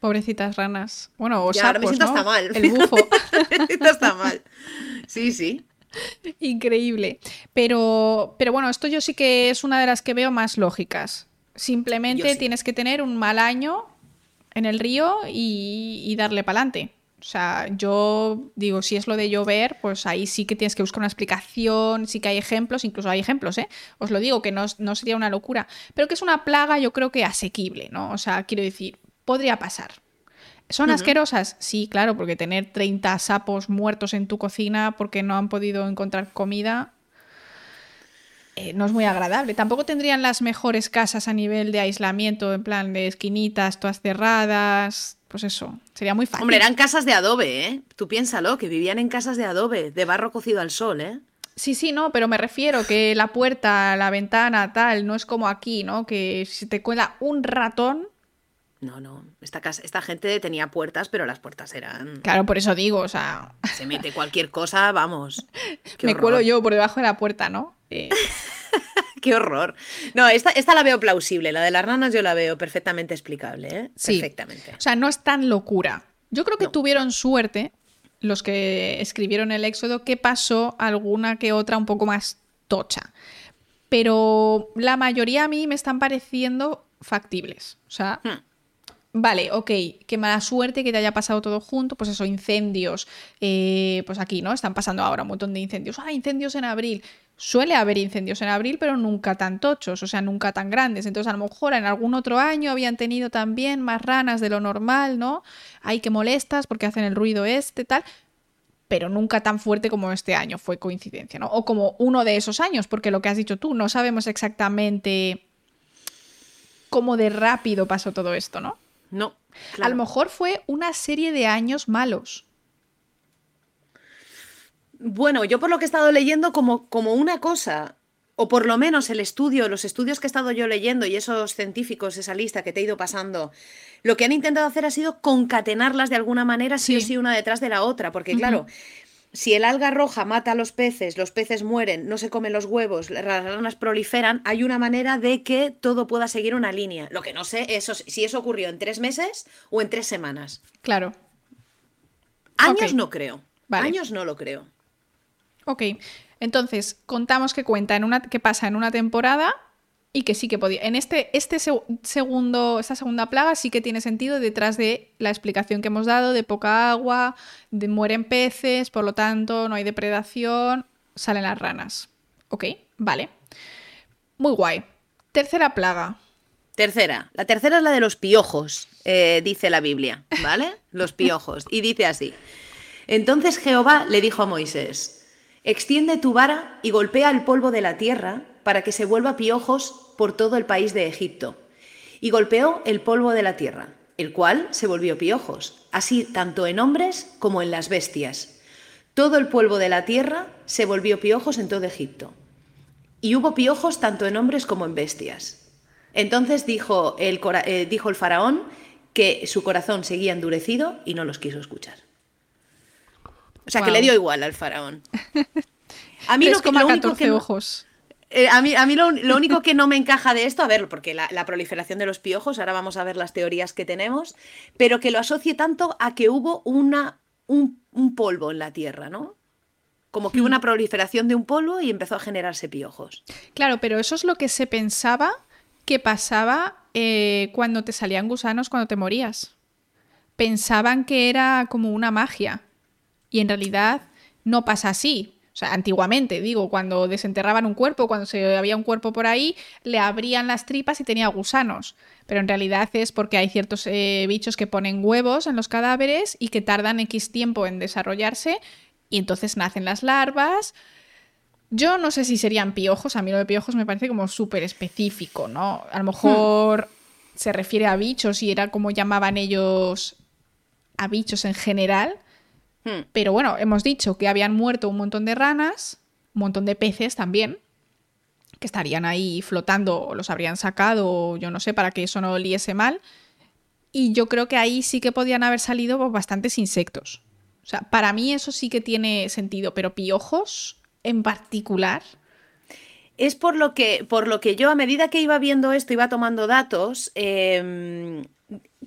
Pobrecitas 0.00 0.56
ranas. 0.56 1.10
Bueno, 1.18 1.44
o 1.44 1.52
Ya, 1.52 1.66
ahora 1.66 1.78
me 1.80 1.86
sapos, 1.86 1.96
siento 1.98 2.12
¿no? 2.12 2.18
hasta 2.18 2.30
mal. 2.30 2.56
El 2.56 2.70
bufo. 2.70 2.96
Esto 3.68 3.90
está 3.90 4.14
mal. 4.14 4.42
Sí, 5.06 5.32
sí. 5.32 5.64
Increíble. 6.38 7.20
Pero, 7.52 8.36
pero 8.38 8.52
bueno, 8.52 8.70
esto 8.70 8.86
yo 8.86 9.00
sí 9.00 9.14
que 9.14 9.50
es 9.50 9.64
una 9.64 9.80
de 9.80 9.86
las 9.86 10.02
que 10.02 10.14
veo 10.14 10.30
más 10.30 10.56
lógicas. 10.56 11.26
Simplemente 11.60 12.32
sí. 12.32 12.38
tienes 12.38 12.64
que 12.64 12.72
tener 12.72 13.02
un 13.02 13.18
mal 13.18 13.38
año 13.38 13.84
en 14.54 14.64
el 14.64 14.78
río 14.78 15.18
y, 15.28 16.02
y 16.06 16.16
darle 16.16 16.42
para 16.42 16.60
adelante. 16.60 16.94
O 17.20 17.22
sea, 17.22 17.68
yo 17.76 18.50
digo, 18.56 18.80
si 18.80 18.96
es 18.96 19.06
lo 19.06 19.14
de 19.14 19.28
llover, 19.28 19.76
pues 19.82 20.06
ahí 20.06 20.26
sí 20.26 20.46
que 20.46 20.56
tienes 20.56 20.74
que 20.74 20.82
buscar 20.82 21.00
una 21.00 21.06
explicación, 21.06 22.06
sí 22.06 22.18
que 22.18 22.30
hay 22.30 22.38
ejemplos, 22.38 22.82
incluso 22.86 23.10
hay 23.10 23.20
ejemplos, 23.20 23.58
¿eh? 23.58 23.68
Os 23.98 24.10
lo 24.10 24.20
digo, 24.20 24.40
que 24.40 24.52
no, 24.52 24.64
no 24.78 24.94
sería 24.94 25.16
una 25.16 25.28
locura, 25.28 25.68
pero 25.92 26.08
que 26.08 26.14
es 26.14 26.22
una 26.22 26.44
plaga 26.44 26.78
yo 26.78 26.94
creo 26.94 27.12
que 27.12 27.26
asequible, 27.26 27.90
¿no? 27.92 28.10
O 28.10 28.16
sea, 28.16 28.44
quiero 28.44 28.62
decir, 28.62 28.98
podría 29.26 29.58
pasar. 29.58 29.90
¿Son 30.70 30.88
asquerosas? 30.88 31.56
Sí, 31.58 31.88
claro, 31.90 32.16
porque 32.16 32.36
tener 32.36 32.72
30 32.72 33.18
sapos 33.18 33.68
muertos 33.68 34.14
en 34.14 34.26
tu 34.26 34.38
cocina 34.38 34.94
porque 34.96 35.22
no 35.22 35.36
han 35.36 35.50
podido 35.50 35.86
encontrar 35.88 36.32
comida 36.32 36.94
eh, 38.60 38.72
no 38.74 38.86
es 38.86 38.92
muy 38.92 39.04
agradable. 39.04 39.54
Tampoco 39.54 39.84
tendrían 39.84 40.22
las 40.22 40.42
mejores 40.42 40.90
casas 40.90 41.28
a 41.28 41.32
nivel 41.32 41.72
de 41.72 41.80
aislamiento, 41.80 42.52
en 42.52 42.62
plan 42.62 42.92
de 42.92 43.06
esquinitas, 43.06 43.80
todas 43.80 44.00
cerradas. 44.00 45.16
Pues 45.28 45.44
eso, 45.44 45.78
sería 45.94 46.14
muy 46.14 46.26
fácil. 46.26 46.42
Hombre, 46.42 46.56
eran 46.56 46.74
casas 46.74 47.04
de 47.04 47.12
adobe, 47.12 47.66
¿eh? 47.66 47.80
Tú 47.96 48.08
piénsalo, 48.08 48.58
que 48.58 48.68
vivían 48.68 48.98
en 48.98 49.08
casas 49.08 49.36
de 49.36 49.44
adobe, 49.44 49.90
de 49.90 50.04
barro 50.04 50.32
cocido 50.32 50.60
al 50.60 50.70
sol, 50.70 51.00
¿eh? 51.00 51.20
Sí, 51.56 51.74
sí, 51.74 51.92
no, 51.92 52.10
pero 52.10 52.26
me 52.26 52.38
refiero 52.38 52.86
que 52.86 53.14
la 53.14 53.28
puerta, 53.28 53.96
la 53.96 54.10
ventana, 54.10 54.72
tal, 54.72 55.06
no 55.06 55.14
es 55.14 55.26
como 55.26 55.46
aquí, 55.46 55.84
¿no? 55.84 56.06
Que 56.06 56.46
si 56.50 56.66
te 56.66 56.82
cuela 56.82 57.16
un 57.20 57.42
ratón. 57.42 58.08
No, 58.80 58.98
no. 59.00 59.22
Esta, 59.42 59.60
casa, 59.60 59.82
esta 59.84 60.00
gente 60.00 60.40
tenía 60.40 60.68
puertas, 60.70 61.08
pero 61.10 61.26
las 61.26 61.38
puertas 61.38 61.74
eran. 61.74 62.20
Claro, 62.22 62.46
por 62.46 62.56
eso 62.56 62.74
digo, 62.74 62.98
o 63.00 63.08
sea, 63.08 63.52
Se 63.74 63.84
mete 63.86 64.12
cualquier 64.12 64.50
cosa, 64.50 64.90
vamos. 64.92 65.44
Me 66.02 66.14
cuelo 66.16 66.40
yo 66.40 66.62
por 66.62 66.72
debajo 66.72 66.96
de 67.00 67.02
la 67.06 67.16
puerta, 67.16 67.48
¿no? 67.48 67.76
Eh, 67.92 68.08
Qué 69.20 69.34
horror. 69.34 69.74
No, 70.14 70.28
esta, 70.28 70.50
esta 70.50 70.74
la 70.74 70.82
veo 70.84 70.98
plausible. 71.00 71.50
La 71.52 71.60
de 71.62 71.70
las 71.72 71.84
ranas 71.84 72.14
yo 72.14 72.22
la 72.22 72.34
veo 72.34 72.56
perfectamente 72.56 73.12
explicable, 73.14 73.68
¿eh? 73.68 73.90
Sí. 73.96 74.18
Perfectamente. 74.20 74.72
O 74.78 74.80
sea, 74.80 74.94
no 74.96 75.08
es 75.08 75.22
tan 75.24 75.48
locura. 75.50 76.04
Yo 76.30 76.44
creo 76.44 76.56
que 76.56 76.66
No. 76.66 76.70
tuvieron 76.70 77.10
suerte 77.12 77.72
los 78.20 78.42
que 78.44 79.00
escribieron 79.00 79.50
el 79.52 79.64
Éxodo 79.64 80.04
que 80.04 80.16
pasó 80.16 80.76
alguna 80.78 81.36
que 81.36 81.52
otra 81.52 81.76
un 81.76 81.84
poco 81.84 82.06
más 82.06 82.38
tocha. 82.68 83.12
Pero 83.88 84.68
la 84.76 84.96
mayoría 84.96 85.44
a 85.44 85.48
mí 85.48 85.66
me 85.66 85.74
están 85.74 85.98
pareciendo 85.98 86.86
factibles. 87.00 87.76
O 87.88 87.90
sea, 87.90 88.20
Hmm. 88.22 88.38
Vale, 89.12 89.50
ok, 89.50 89.70
qué 90.06 90.18
mala 90.18 90.40
suerte 90.40 90.84
que 90.84 90.92
te 90.92 90.98
haya 90.98 91.12
pasado 91.12 91.42
todo 91.42 91.60
junto, 91.60 91.96
pues 91.96 92.10
eso, 92.10 92.24
incendios, 92.24 93.08
eh, 93.40 94.04
pues 94.06 94.20
aquí, 94.20 94.40
¿no? 94.40 94.52
Están 94.52 94.72
pasando 94.72 95.02
ahora 95.02 95.22
un 95.22 95.28
montón 95.28 95.52
de 95.52 95.58
incendios. 95.58 95.98
Ah, 95.98 96.12
incendios 96.12 96.54
en 96.54 96.64
abril. 96.64 97.02
Suele 97.36 97.74
haber 97.74 97.98
incendios 97.98 98.40
en 98.40 98.48
abril, 98.48 98.78
pero 98.78 98.96
nunca 98.96 99.34
tan 99.34 99.58
tochos, 99.58 100.00
o 100.04 100.06
sea, 100.06 100.22
nunca 100.22 100.52
tan 100.52 100.70
grandes. 100.70 101.06
Entonces, 101.06 101.28
a 101.28 101.36
lo 101.36 101.42
mejor 101.44 101.74
en 101.74 101.86
algún 101.86 102.14
otro 102.14 102.38
año 102.38 102.70
habían 102.70 102.96
tenido 102.96 103.30
también 103.30 103.80
más 103.80 104.00
ranas 104.00 104.40
de 104.40 104.48
lo 104.50 104.60
normal, 104.60 105.18
¿no? 105.18 105.42
Ay, 105.82 105.98
que 106.00 106.10
molestas 106.10 106.68
porque 106.68 106.86
hacen 106.86 107.02
el 107.02 107.16
ruido 107.16 107.44
este, 107.46 107.84
tal. 107.84 108.04
Pero 108.86 109.08
nunca 109.08 109.42
tan 109.42 109.58
fuerte 109.58 109.90
como 109.90 110.12
este 110.12 110.36
año, 110.36 110.56
fue 110.58 110.78
coincidencia, 110.78 111.40
¿no? 111.40 111.46
O 111.48 111.64
como 111.64 111.96
uno 111.98 112.24
de 112.24 112.36
esos 112.36 112.60
años, 112.60 112.86
porque 112.86 113.10
lo 113.10 113.22
que 113.22 113.28
has 113.28 113.36
dicho 113.36 113.56
tú, 113.56 113.74
no 113.74 113.88
sabemos 113.88 114.28
exactamente 114.28 115.46
cómo 116.90 117.16
de 117.16 117.30
rápido 117.30 117.86
pasó 117.86 118.12
todo 118.12 118.34
esto, 118.34 118.60
¿no? 118.60 118.76
No. 119.10 119.36
A 119.82 119.88
lo 119.88 119.96
mejor 119.96 120.28
fue 120.28 120.62
una 120.66 120.92
serie 120.92 121.32
de 121.32 121.46
años 121.46 121.88
malos. 121.88 122.46
Bueno, 124.98 125.44
yo 125.44 125.58
por 125.58 125.70
lo 125.70 125.78
que 125.78 125.84
he 125.84 125.86
estado 125.86 126.12
leyendo, 126.12 126.52
como, 126.52 126.88
como 126.88 127.14
una 127.14 127.40
cosa, 127.40 127.96
o 128.36 128.48
por 128.48 128.66
lo 128.66 128.76
menos 128.78 129.08
el 129.10 129.20
estudio, 129.20 129.68
los 129.68 129.84
estudios 129.84 130.20
que 130.20 130.26
he 130.26 130.28
estado 130.28 130.50
yo 130.50 130.66
leyendo 130.66 131.06
y 131.06 131.16
esos 131.16 131.54
científicos, 131.54 132.16
esa 132.18 132.34
lista 132.34 132.62
que 132.62 132.72
te 132.72 132.80
he 132.80 132.84
ido 132.84 132.96
pasando, 132.98 133.50
lo 134.02 134.16
que 134.16 134.26
han 134.26 134.32
intentado 134.32 134.66
hacer 134.66 134.84
ha 134.84 134.90
sido 134.90 135.20
concatenarlas 135.20 136.10
de 136.10 136.16
alguna 136.16 136.44
manera, 136.44 136.78
sí, 136.78 136.96
o 136.96 137.00
Sí. 137.00 137.16
una 137.16 137.34
detrás 137.34 137.60
de 137.60 137.70
la 137.70 137.82
otra. 137.82 138.12
Porque, 138.12 138.34
claro, 138.36 138.66
si 139.32 139.54
el 139.54 139.64
alga 139.64 139.90
roja 139.90 140.24
mata 140.24 140.52
a 140.52 140.54
los 140.54 140.72
peces, 140.72 141.16
los 141.16 141.30
peces 141.30 141.62
mueren, 141.62 142.08
no 142.08 142.18
se 142.18 142.30
comen 142.30 142.52
los 142.52 142.64
huevos, 142.64 143.10
las 143.10 143.24
ranas 143.24 143.76
proliferan, 143.76 144.42
hay 144.44 144.64
una 144.64 144.78
manera 144.78 145.18
de 145.18 145.42
que 145.42 145.70
todo 145.70 146.06
pueda 146.06 146.26
seguir 146.26 146.54
una 146.54 146.72
línea. 146.72 147.08
Lo 147.10 147.22
que 147.22 147.32
no 147.32 147.44
sé 147.44 147.66
es 147.76 147.84
si 148.06 148.24
eso 148.24 148.38
ocurrió 148.38 148.68
en 148.68 148.78
tres 148.78 148.98
meses 148.98 149.46
o 149.70 149.80
en 149.80 149.90
tres 149.90 150.06
semanas. 150.06 150.62
Claro. 150.82 151.14
Años 152.56 152.94
no 152.94 153.08
creo. 153.08 153.42
Vale. 153.68 153.86
Años 153.86 154.10
no 154.10 154.24
lo 154.24 154.36
creo. 154.36 154.66
Ok. 155.64 155.82
Entonces, 156.40 157.00
contamos 157.06 157.54
que 157.54 157.64
cuenta 157.64 157.94
en 157.96 158.04
una 158.04 158.22
que 158.22 158.40
pasa 158.40 158.66
en 158.66 158.74
una 158.74 158.90
temporada 158.90 159.54
y 160.12 160.22
que 160.22 160.34
sí 160.34 160.48
que 160.48 160.58
podía. 160.58 160.80
En 160.82 160.96
este, 160.96 161.30
este 161.36 161.56
seg- 161.56 161.84
segundo, 162.02 162.80
esta 162.80 162.96
segunda 162.96 163.26
plaga 163.26 163.54
sí 163.54 163.70
que 163.70 163.80
tiene 163.80 164.00
sentido 164.00 164.40
detrás 164.40 164.76
de 164.76 165.12
la 165.18 165.30
explicación 165.30 165.82
que 165.82 165.88
hemos 165.88 166.06
dado 166.06 166.32
de 166.32 166.42
poca 166.42 166.90
agua, 166.90 167.36
de 167.70 167.88
mueren 167.88 168.24
peces, 168.24 168.90
por 168.90 169.04
lo 169.04 169.12
tanto, 169.14 169.68
no 169.68 169.74
hay 169.76 169.84
depredación, 169.84 170.86
salen 171.14 171.44
las 171.44 171.58
ranas. 171.58 172.08
Ok, 172.48 172.64
vale. 172.98 173.28
Muy 174.38 174.52
guay. 174.52 174.82
Tercera 175.32 175.74
plaga. 175.74 176.16
Tercera. 176.74 177.30
La 177.34 177.44
tercera 177.44 177.76
es 177.78 177.82
la 177.82 177.90
de 177.90 178.00
los 178.00 178.16
piojos, 178.16 178.88
eh, 179.04 179.42
dice 179.44 179.70
la 179.70 179.80
Biblia, 179.80 180.24
¿vale? 180.42 180.72
Los 180.92 181.12
piojos. 181.12 181.66
Y 181.70 181.82
dice 181.82 182.06
así. 182.06 182.32
Entonces 183.06 183.58
Jehová 183.58 184.06
le 184.08 184.20
dijo 184.20 184.42
a 184.42 184.46
Moisés, 184.46 185.26
extiende 185.62 186.16
tu 186.16 186.32
vara 186.32 186.78
y 186.82 186.90
golpea 186.90 187.30
el 187.30 187.44
polvo 187.44 187.70
de 187.70 187.80
la 187.82 187.96
tierra 187.98 188.44
para 188.62 188.82
que 188.82 188.92
se 188.92 189.04
vuelva 189.04 189.36
piojos 189.36 190.12
por 190.16 190.36
todo 190.36 190.56
el 190.56 190.66
país 190.66 190.94
de 190.94 191.06
Egipto. 191.06 191.56
Y 192.20 192.30
golpeó 192.30 192.82
el 192.84 193.00
polvo 193.00 193.32
de 193.32 193.42
la 193.42 193.56
tierra, 193.56 193.94
el 194.16 194.32
cual 194.32 194.68
se 194.70 194.86
volvió 194.86 195.16
piojos, 195.16 195.86
así 195.92 196.24
tanto 196.24 196.66
en 196.66 196.78
hombres 196.78 197.32
como 197.38 197.62
en 197.62 197.70
las 197.70 197.88
bestias. 197.88 198.60
Todo 199.14 199.38
el 199.38 199.48
polvo 199.48 199.78
de 199.78 199.88
la 199.88 200.04
tierra 200.04 200.48
se 200.66 200.84
volvió 200.84 201.20
piojos 201.20 201.58
en 201.58 201.68
todo 201.68 201.84
Egipto. 201.84 202.32
Y 203.20 203.34
hubo 203.36 203.54
piojos 203.54 204.00
tanto 204.00 204.26
en 204.26 204.36
hombres 204.36 204.66
como 204.66 204.84
en 204.84 204.94
bestias. 204.94 205.68
Entonces 206.12 206.66
dijo 206.66 207.16
el, 207.18 207.40
eh, 207.64 207.86
dijo 207.88 208.08
el 208.08 208.14
faraón 208.14 208.62
que 209.12 209.46
su 209.46 209.62
corazón 209.62 210.04
seguía 210.04 210.32
endurecido 210.32 210.98
y 211.04 211.14
no 211.14 211.24
los 211.24 211.38
quiso 211.38 211.58
escuchar. 211.58 211.96
O 213.66 213.70
sea, 213.70 213.82
que 213.82 213.90
le 213.90 214.00
dio 214.00 214.14
igual 214.14 214.42
al 214.42 214.52
faraón. 214.54 215.02
A 216.28 216.38
mí, 216.38 216.48
lo, 216.48 216.60
que, 216.60 216.70
lo 216.72 216.86
único 216.86 217.08
3,14 217.08 217.16
que 217.16 217.26
no- 217.26 217.36
ojos. 217.36 217.86
Eh, 218.30 218.48
a 218.48 218.62
mí, 218.62 218.74
a 218.74 218.86
mí 218.86 218.94
lo, 218.94 219.10
lo 219.10 219.36
único 219.36 219.60
que 219.62 219.74
no 219.74 219.86
me 219.86 219.96
encaja 219.96 220.34
de 220.34 220.44
esto, 220.44 220.62
a 220.62 220.68
ver, 220.68 220.88
porque 220.88 221.14
la, 221.14 221.28
la 221.32 221.44
proliferación 221.44 221.98
de 221.98 222.06
los 222.06 222.18
piojos, 222.18 222.58
ahora 222.58 222.72
vamos 222.72 222.96
a 222.96 223.04
ver 223.04 223.16
las 223.16 223.32
teorías 223.32 223.72
que 223.72 223.84
tenemos, 223.84 224.36
pero 224.76 225.00
que 225.00 225.10
lo 225.10 225.18
asocie 225.18 225.54
tanto 225.54 225.96
a 225.98 226.14
que 226.14 226.28
hubo 226.28 226.62
una, 226.64 227.20
un, 227.46 227.82
un 227.92 228.14
polvo 228.14 228.50
en 228.50 228.58
la 228.58 228.72
tierra, 228.72 229.10
¿no? 229.10 229.36
Como 230.10 230.32
que 230.32 230.40
hubo 230.40 230.46
una 230.46 230.60
proliferación 230.60 231.28
de 231.28 231.36
un 231.36 231.44
polvo 231.44 231.80
y 231.80 231.90
empezó 231.90 232.16
a 232.16 232.20
generarse 232.20 232.68
piojos. 232.68 233.22
Claro, 233.54 233.78
pero 233.80 233.98
eso 233.98 234.14
es 234.14 234.24
lo 234.24 234.34
que 234.34 234.48
se 234.48 234.66
pensaba 234.66 235.32
que 235.84 235.98
pasaba 236.00 236.84
eh, 236.94 237.50
cuando 237.54 237.84
te 237.84 237.92
salían 237.92 238.28
gusanos 238.28 238.68
cuando 238.68 238.88
te 238.88 238.96
morías. 238.96 239.54
Pensaban 240.36 241.04
que 241.04 241.30
era 241.30 241.66
como 241.70 241.92
una 241.92 242.10
magia. 242.10 242.62
Y 243.28 243.40
en 243.40 243.48
realidad 243.48 244.02
no 244.42 244.64
pasa 244.64 244.88
así. 244.88 245.39
O 245.52 245.56
sea, 245.56 245.72
antiguamente, 245.74 246.40
digo, 246.40 246.70
cuando 246.70 247.08
desenterraban 247.08 247.66
un 247.66 247.74
cuerpo, 247.74 248.06
cuando 248.06 248.24
se 248.24 248.56
había 248.56 248.76
un 248.76 248.84
cuerpo 248.84 249.12
por 249.12 249.26
ahí, 249.26 249.56
le 249.82 249.98
abrían 249.98 250.46
las 250.46 250.64
tripas 250.64 251.00
y 251.00 251.04
tenía 251.04 251.26
gusanos. 251.28 251.96
Pero 252.26 252.40
en 252.40 252.48
realidad 252.48 252.88
es 252.92 253.10
porque 253.10 253.36
hay 253.36 253.48
ciertos 253.48 253.86
eh, 253.86 254.26
bichos 254.28 254.56
que 254.56 254.68
ponen 254.68 255.04
huevos 255.04 255.48
en 255.48 255.56
los 255.56 255.66
cadáveres 255.66 256.36
y 256.38 256.48
que 256.48 256.60
tardan 256.60 257.00
X 257.00 257.32
tiempo 257.32 257.66
en 257.66 257.80
desarrollarse 257.80 258.60
y 259.08 259.18
entonces 259.18 259.56
nacen 259.56 259.84
las 259.84 260.04
larvas. 260.04 260.72
Yo 261.70 261.98
no 261.98 262.12
sé 262.12 262.24
si 262.24 262.36
serían 262.36 262.72
piojos, 262.72 263.16
a 263.16 263.22
mí 263.22 263.32
lo 263.32 263.38
de 263.38 263.46
piojos 263.46 263.74
me 263.74 263.86
parece 263.86 264.08
como 264.08 264.28
súper 264.28 264.62
específico, 264.62 265.48
¿no? 265.48 265.84
A 265.90 265.98
lo 265.98 266.04
mejor 266.04 266.88
se 267.34 267.52
refiere 267.52 267.86
a 267.86 267.96
bichos 267.96 268.42
y 268.42 268.50
era 268.50 268.70
como 268.70 268.90
llamaban 268.90 269.36
ellos 269.36 270.16
a 270.96 271.08
bichos 271.08 271.44
en 271.44 271.54
general. 271.54 272.16
Hmm. 272.84 273.02
Pero 273.12 273.32
bueno, 273.32 273.56
hemos 273.58 273.82
dicho 273.82 274.16
que 274.16 274.28
habían 274.28 274.54
muerto 274.54 274.88
un 274.88 274.96
montón 274.96 275.24
de 275.24 275.34
ranas, 275.34 276.00
un 276.34 276.40
montón 276.40 276.64
de 276.64 276.74
peces 276.74 277.16
también, 277.16 277.58
que 278.58 278.66
estarían 278.66 279.04
ahí 279.04 279.42
flotando 279.42 280.00
o 280.02 280.14
los 280.14 280.30
habrían 280.30 280.56
sacado, 280.56 281.36
yo 281.36 281.50
no 281.50 281.60
sé, 281.60 281.74
para 281.74 281.90
que 281.90 282.02
eso 282.02 282.20
no 282.20 282.32
oliese 282.32 282.74
mal. 282.74 283.00
Y 283.92 284.12
yo 284.12 284.26
creo 284.26 284.48
que 284.48 284.56
ahí 284.56 284.82
sí 284.82 285.00
que 285.00 285.12
podían 285.12 285.42
haber 285.42 285.60
salido 285.60 285.98
pues, 285.98 286.12
bastantes 286.12 286.58
insectos. 286.58 287.22
O 287.62 287.66
sea, 287.66 287.80
para 287.90 288.12
mí 288.12 288.32
eso 288.32 288.52
sí 288.52 288.68
que 288.68 288.80
tiene 288.80 289.28
sentido, 289.28 289.74
pero 289.74 289.94
piojos 289.94 290.80
en 291.02 291.22
particular. 291.22 292.02
Es 293.16 293.34
por 293.34 293.56
lo 293.56 293.74
que, 293.74 294.06
por 294.08 294.28
lo 294.28 294.40
que 294.40 294.56
yo, 294.56 294.70
a 294.70 294.74
medida 294.74 295.08
que 295.08 295.20
iba 295.20 295.38
viendo 295.38 295.72
esto, 295.72 295.92
iba 295.92 296.08
tomando 296.08 296.46
datos. 296.46 297.12
em, 297.14 298.22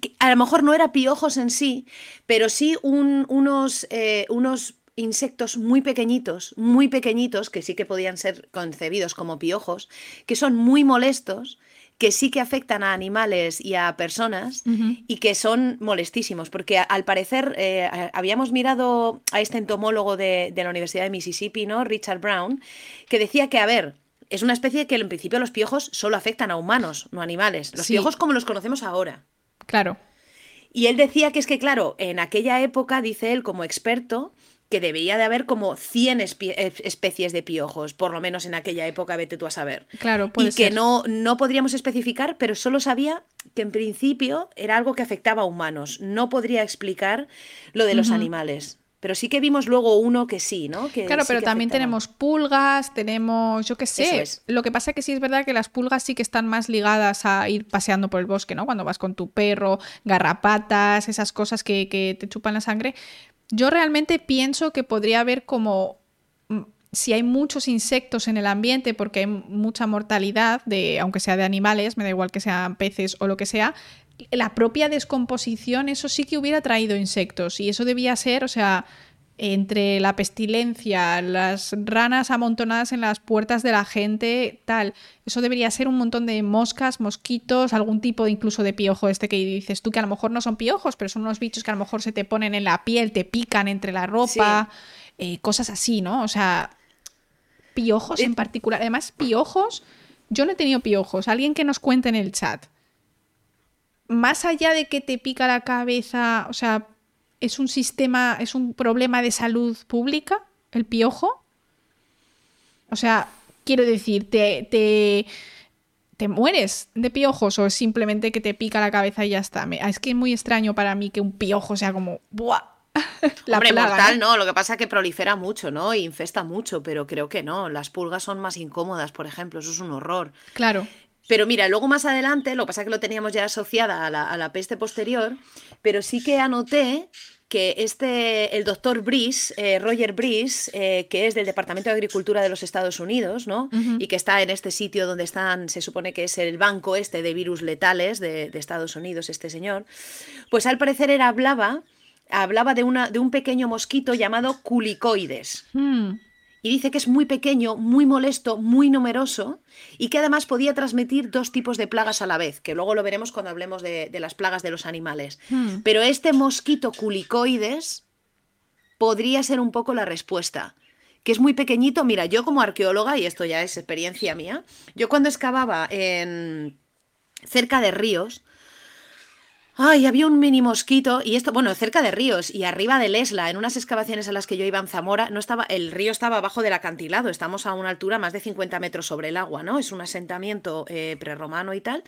que 0.03 0.15
a 0.19 0.29
lo 0.29 0.35
mejor 0.35 0.63
no 0.63 0.73
era 0.73 0.91
piojos 0.91 1.37
en 1.37 1.49
sí, 1.49 1.85
pero 2.25 2.49
sí 2.49 2.75
un- 2.81 3.25
unos, 3.29 3.87
eh, 3.89 4.25
unos 4.29 4.75
insectos 4.95 5.57
muy 5.57 5.81
pequeñitos, 5.81 6.53
muy 6.55 6.87
pequeñitos, 6.87 7.49
que 7.49 7.61
sí 7.63 7.73
que 7.73 7.85
podían 7.85 8.17
ser 8.17 8.49
concebidos 8.51 9.15
como 9.15 9.39
piojos, 9.39 9.89
que 10.27 10.35
son 10.35 10.55
muy 10.55 10.83
molestos, 10.83 11.57
que 11.97 12.11
sí 12.11 12.29
que 12.29 12.39
afectan 12.41 12.83
a 12.83 12.93
animales 12.93 13.59
y 13.63 13.75
a 13.75 13.95
personas 13.97 14.63
y 15.07 15.17
que 15.17 15.35
son 15.35 15.77
molestísimos, 15.79 16.49
porque 16.49 16.77
al 16.79 17.05
parecer 17.05 17.53
eh, 17.57 17.89
habíamos 18.13 18.51
mirado 18.51 19.21
a 19.31 19.41
este 19.41 19.57
entomólogo 19.57 20.17
de, 20.17 20.51
de 20.53 20.63
la 20.63 20.69
Universidad 20.69 21.03
de 21.03 21.09
Mississippi, 21.11 21.65
¿no? 21.65 21.83
Richard 21.83 22.19
Brown, 22.19 22.61
que 23.09 23.19
decía 23.19 23.47
que, 23.49 23.59
a 23.59 23.65
ver, 23.65 23.95
es 24.29 24.41
una 24.43 24.53
especie 24.53 24.85
que 24.87 24.95
en 24.95 25.07
principio 25.07 25.39
los 25.39 25.51
piojos 25.51 25.89
solo 25.93 26.17
afectan 26.17 26.51
a 26.51 26.55
humanos, 26.57 27.07
no 27.11 27.21
a 27.21 27.23
animales. 27.23 27.71
Los 27.75 27.85
Sí. 27.85 27.93
piojos 27.93 28.15
como 28.17 28.33
los 28.33 28.45
conocemos 28.45 28.81
ahora. 28.83 29.23
Claro. 29.65 29.97
Y 30.71 30.87
él 30.87 30.97
decía 30.97 31.31
que 31.31 31.39
es 31.39 31.45
que, 31.47 31.59
claro, 31.59 31.95
en 31.99 32.19
aquella 32.19 32.61
época, 32.61 33.01
dice 33.01 33.31
él 33.31 33.43
como 33.43 33.63
experto, 33.63 34.33
que 34.69 34.79
debía 34.79 35.17
de 35.17 35.23
haber 35.23 35.45
como 35.45 35.75
100 35.75 36.19
espi- 36.19 36.55
eh, 36.57 36.73
especies 36.83 37.31
de 37.31 37.43
piojos, 37.43 37.93
por 37.93 38.11
lo 38.11 38.19
menos 38.21 38.45
en 38.47 38.55
aquella 38.55 38.87
época, 38.87 39.15
vete 39.17 39.37
tú 39.37 39.45
a 39.45 39.51
saber. 39.51 39.85
Claro, 39.99 40.33
puede 40.33 40.49
y 40.49 40.51
que 40.51 40.71
no, 40.71 41.03
no 41.07 41.37
podríamos 41.37 41.75
especificar, 41.75 42.37
pero 42.39 42.55
solo 42.55 42.79
sabía 42.79 43.23
que 43.53 43.61
en 43.61 43.71
principio 43.71 44.49
era 44.55 44.75
algo 44.75 44.95
que 44.95 45.03
afectaba 45.03 45.43
a 45.43 45.45
humanos. 45.45 45.99
No 46.01 46.29
podría 46.29 46.63
explicar 46.63 47.27
lo 47.73 47.85
de 47.85 47.93
los 47.93 48.09
animales. 48.15 48.79
Pero 49.03 49.15
sí 49.15 49.27
que 49.27 49.41
vimos 49.41 49.67
luego 49.67 49.99
uno 49.99 50.27
que 50.27 50.39
sí, 50.39 50.69
¿no? 50.69 50.87
Que 50.87 51.03
Claro, 51.03 51.23
sí 51.23 51.27
pero 51.27 51.41
que 51.41 51.45
también 51.45 51.67
afectaba. 51.69 51.79
tenemos 51.83 52.07
pulgas, 52.07 52.93
tenemos, 52.93 53.67
yo 53.67 53.75
qué 53.75 53.85
sé. 53.85 54.21
Es. 54.21 54.43
Lo 54.47 54.63
que 54.63 54.71
pasa 54.71 54.91
es 54.91 54.95
que 54.95 55.01
sí 55.01 55.11
es 55.11 55.19
verdad 55.19 55.43
que 55.43 55.51
las 55.51 55.67
pulgas 55.67 56.03
sí 56.03 56.15
que 56.15 56.21
están 56.21 56.47
más 56.47 56.69
ligadas 56.69 57.25
a 57.25 57.49
ir 57.49 57.67
paseando 57.67 58.09
por 58.09 58.21
el 58.21 58.27
bosque, 58.27 58.55
¿no? 58.55 58.65
Cuando 58.65 58.85
vas 58.85 58.97
con 58.99 59.13
tu 59.13 59.29
perro, 59.29 59.79
garrapatas, 60.05 61.09
esas 61.09 61.33
cosas 61.33 61.65
que, 61.65 61.89
que 61.89 62.15
te 62.17 62.29
chupan 62.29 62.53
la 62.53 62.61
sangre. 62.61 62.95
Yo 63.49 63.69
realmente 63.69 64.19
pienso 64.19 64.71
que 64.71 64.85
podría 64.85 65.19
haber 65.19 65.43
como 65.43 65.97
mm, 66.47 66.61
si 66.93 67.11
hay 67.11 67.23
muchos 67.23 67.67
insectos 67.67 68.29
en 68.29 68.37
el 68.37 68.47
ambiente, 68.47 68.93
porque 68.93 69.19
hay 69.19 69.27
mucha 69.27 69.85
mortalidad, 69.85 70.61
de, 70.65 71.01
aunque 71.01 71.19
sea 71.19 71.35
de 71.35 71.43
animales, 71.43 71.97
me 71.97 72.05
da 72.05 72.09
igual 72.09 72.31
que 72.31 72.39
sean 72.39 72.77
peces 72.77 73.17
o 73.19 73.27
lo 73.27 73.35
que 73.35 73.47
sea, 73.47 73.73
la 74.31 74.55
propia 74.55 74.89
descomposición, 74.89 75.89
eso 75.89 76.09
sí 76.09 76.25
que 76.25 76.37
hubiera 76.37 76.61
traído 76.61 76.95
insectos. 76.95 77.59
Y 77.59 77.69
eso 77.69 77.85
debía 77.85 78.15
ser, 78.15 78.43
o 78.43 78.47
sea, 78.47 78.85
entre 79.37 79.99
la 79.99 80.15
pestilencia, 80.15 81.21
las 81.21 81.75
ranas 81.77 82.29
amontonadas 82.29 82.91
en 82.91 83.01
las 83.01 83.19
puertas 83.19 83.63
de 83.63 83.71
la 83.71 83.83
gente, 83.83 84.61
tal. 84.65 84.93
Eso 85.25 85.41
debería 85.41 85.71
ser 85.71 85.87
un 85.87 85.97
montón 85.97 86.25
de 86.25 86.43
moscas, 86.43 86.99
mosquitos, 86.99 87.73
algún 87.73 87.99
tipo 87.99 88.25
de 88.25 88.31
incluso 88.31 88.61
de 88.63 88.73
piojo 88.73 89.09
este 89.09 89.27
que 89.27 89.37
dices 89.37 89.81
tú, 89.81 89.89
que 89.89 89.99
a 89.99 90.03
lo 90.03 90.07
mejor 90.07 90.31
no 90.31 90.41
son 90.41 90.55
piojos, 90.55 90.95
pero 90.95 91.09
son 91.09 91.23
unos 91.23 91.39
bichos 91.39 91.63
que 91.63 91.71
a 91.71 91.73
lo 91.73 91.79
mejor 91.79 92.01
se 92.01 92.11
te 92.11 92.25
ponen 92.25 92.53
en 92.53 92.63
la 92.63 92.83
piel, 92.83 93.11
te 93.11 93.25
pican 93.25 93.67
entre 93.67 93.91
la 93.91 94.05
ropa, 94.05 94.69
eh, 95.17 95.39
cosas 95.39 95.69
así, 95.69 96.01
¿no? 96.01 96.23
O 96.23 96.27
sea, 96.27 96.69
piojos 97.73 98.19
en 98.19 98.35
particular. 98.35 98.81
Además, 98.81 99.11
piojos, 99.11 99.83
yo 100.29 100.45
no 100.45 100.51
he 100.51 100.55
tenido 100.55 100.81
piojos. 100.81 101.27
Alguien 101.27 101.55
que 101.55 101.63
nos 101.63 101.79
cuente 101.79 102.09
en 102.09 102.15
el 102.15 102.31
chat. 102.31 102.65
Más 104.07 104.45
allá 104.45 104.71
de 104.71 104.87
que 104.87 105.01
te 105.01 105.17
pica 105.17 105.47
la 105.47 105.61
cabeza, 105.61 106.47
o 106.49 106.53
sea, 106.53 106.87
es 107.39 107.59
un 107.59 107.67
sistema, 107.67 108.37
es 108.39 108.53
un 108.55 108.73
problema 108.73 109.21
de 109.21 109.31
salud 109.31 109.77
pública, 109.87 110.43
el 110.71 110.85
piojo. 110.85 111.43
O 112.89 112.95
sea, 112.95 113.27
quiero 113.63 113.83
decir, 113.85 114.29
te, 114.29 114.67
te, 114.69 115.25
te 116.17 116.27
mueres 116.27 116.89
de 116.93 117.09
piojos 117.09 117.57
o 117.59 117.65
es 117.65 117.73
simplemente 117.73 118.31
que 118.31 118.41
te 118.41 118.53
pica 118.53 118.79
la 118.79 118.91
cabeza 118.91 119.25
y 119.25 119.29
ya 119.29 119.39
está. 119.39 119.65
Me- 119.65 119.79
Es 119.79 119.99
que 119.99 120.11
es 120.11 120.15
muy 120.15 120.33
extraño 120.33 120.75
para 120.75 120.95
mí 120.95 121.09
que 121.09 121.21
un 121.21 121.31
piojo 121.31 121.75
sea 121.75 121.93
como 121.93 122.19
¡buah! 122.29 122.61
la 123.47 123.57
Hombre, 123.57 123.71
plaga, 123.71 123.87
mortal 123.89 124.19
¿no? 124.19 124.27
no, 124.33 124.37
lo 124.37 124.45
que 124.45 124.53
pasa 124.53 124.73
es 124.73 124.77
que 124.77 124.85
prolifera 124.87 125.35
mucho, 125.35 125.71
¿no? 125.71 125.95
Y 125.95 126.03
infesta 126.03 126.43
mucho, 126.43 126.83
pero 126.83 127.07
creo 127.07 127.27
que 127.27 127.41
no. 127.41 127.67
Las 127.69 127.89
pulgas 127.89 128.21
son 128.21 128.39
más 128.39 128.55
incómodas, 128.57 129.11
por 129.11 129.25
ejemplo, 129.25 129.61
eso 129.61 129.71
es 129.71 129.79
un 129.79 129.91
horror. 129.91 130.31
Claro. 130.53 130.87
Pero 131.27 131.47
mira, 131.47 131.67
luego 131.67 131.87
más 131.87 132.05
adelante, 132.05 132.55
lo 132.55 132.63
que 132.63 132.67
pasa 132.67 132.81
es 132.81 132.85
que 132.85 132.91
lo 132.91 132.99
teníamos 132.99 133.31
ya 133.31 133.45
asociada 133.45 134.05
a 134.05 134.09
la, 134.09 134.29
a 134.29 134.37
la 134.37 134.51
peste 134.51 134.77
posterior, 134.77 135.37
pero 135.81 136.01
sí 136.01 136.23
que 136.23 136.39
anoté 136.39 137.09
que 137.53 137.75
este, 137.77 138.57
el 138.57 138.63
doctor 138.63 139.01
Brice, 139.01 139.53
eh, 139.57 139.77
Roger 139.77 140.13
Brice, 140.13 140.71
eh, 140.73 141.07
que 141.07 141.27
es 141.27 141.35
del 141.35 141.45
Departamento 141.45 141.91
de 141.91 141.93
Agricultura 141.93 142.41
de 142.41 142.49
los 142.49 142.63
Estados 142.63 142.99
Unidos, 142.99 143.45
¿no? 143.45 143.69
Y 143.99 144.07
que 144.07 144.15
está 144.15 144.41
en 144.41 144.49
este 144.49 144.71
sitio 144.71 145.05
donde 145.05 145.23
están, 145.23 145.69
se 145.69 145.79
supone 145.79 146.13
que 146.13 146.23
es 146.23 146.39
el 146.39 146.57
banco 146.57 146.95
este 146.95 147.21
de 147.21 147.35
virus 147.35 147.61
letales 147.61 148.19
de, 148.19 148.49
de 148.49 148.57
Estados 148.57 148.95
Unidos, 148.95 149.29
este 149.29 149.51
señor, 149.51 149.85
pues 150.49 150.65
al 150.65 150.79
parecer 150.79 151.11
él 151.11 151.21
hablaba, 151.21 151.83
hablaba 152.31 152.73
de, 152.73 152.83
una, 152.83 153.11
de 153.11 153.19
un 153.19 153.29
pequeño 153.29 153.67
mosquito 153.67 154.15
llamado 154.15 154.59
culicoides. 154.63 155.65
Hmm. 155.73 156.13
Y 156.63 156.69
dice 156.69 156.89
que 156.89 156.97
es 156.97 157.09
muy 157.09 157.25
pequeño, 157.25 157.75
muy 157.75 158.05
molesto, 158.05 158.57
muy 158.57 158.89
numeroso 158.89 159.61
y 159.97 160.07
que 160.07 160.17
además 160.17 160.45
podía 160.45 160.73
transmitir 160.73 161.29
dos 161.29 161.51
tipos 161.51 161.77
de 161.77 161.87
plagas 161.87 162.21
a 162.21 162.25
la 162.25 162.37
vez, 162.37 162.61
que 162.61 162.73
luego 162.73 162.95
lo 162.95 163.03
veremos 163.03 163.33
cuando 163.33 163.51
hablemos 163.51 163.83
de, 163.83 164.09
de 164.09 164.19
las 164.21 164.33
plagas 164.33 164.63
de 164.63 164.71
los 164.71 164.85
animales. 164.85 165.39
Hmm. 165.49 165.81
Pero 165.83 166.01
este 166.01 166.31
mosquito 166.31 166.93
culicoides 166.93 168.05
podría 168.97 169.43
ser 169.43 169.59
un 169.59 169.71
poco 169.71 169.93
la 169.93 170.05
respuesta. 170.05 170.75
Que 171.23 171.33
es 171.33 171.39
muy 171.39 171.53
pequeñito. 171.53 172.05
Mira, 172.05 172.25
yo 172.25 172.45
como 172.45 172.61
arqueóloga, 172.61 173.17
y 173.17 173.25
esto 173.25 173.43
ya 173.43 173.61
es 173.61 173.75
experiencia 173.75 174.33
mía, 174.33 174.63
yo 174.95 175.09
cuando 175.09 175.27
excavaba 175.27 175.87
en 175.89 176.77
cerca 177.45 177.81
de 177.81 177.91
ríos, 177.91 178.43
Ay, 179.75 180.05
había 180.05 180.27
un 180.27 180.37
mini 180.39 180.61
mosquito 180.61 181.21
y 181.23 181.35
esto, 181.35 181.51
bueno, 181.51 181.73
cerca 181.73 182.03
de 182.03 182.11
ríos 182.11 182.53
y 182.53 182.63
arriba 182.63 182.99
de 182.99 183.09
Lesla, 183.09 183.49
en 183.49 183.57
unas 183.57 183.75
excavaciones 183.75 184.27
a 184.27 184.31
las 184.31 184.45
que 184.45 184.55
yo 184.55 184.65
iba 184.65 184.77
en 184.77 184.87
Zamora, 184.87 185.31
no 185.31 185.39
estaba, 185.39 185.63
el 185.63 185.91
río 185.91 186.11
estaba 186.11 186.37
abajo 186.37 186.61
del 186.61 186.73
acantilado, 186.73 187.29
estamos 187.29 187.65
a 187.65 187.73
una 187.73 187.89
altura 187.89 188.19
más 188.19 188.33
de 188.33 188.39
50 188.39 188.79
metros 188.79 189.07
sobre 189.07 189.29
el 189.29 189.37
agua, 189.37 189.63
¿no? 189.63 189.79
Es 189.79 189.91
un 189.91 190.01
asentamiento 190.01 190.85
eh, 190.89 191.17
prerromano 191.19 191.73
y 191.73 191.81
tal. 191.81 192.03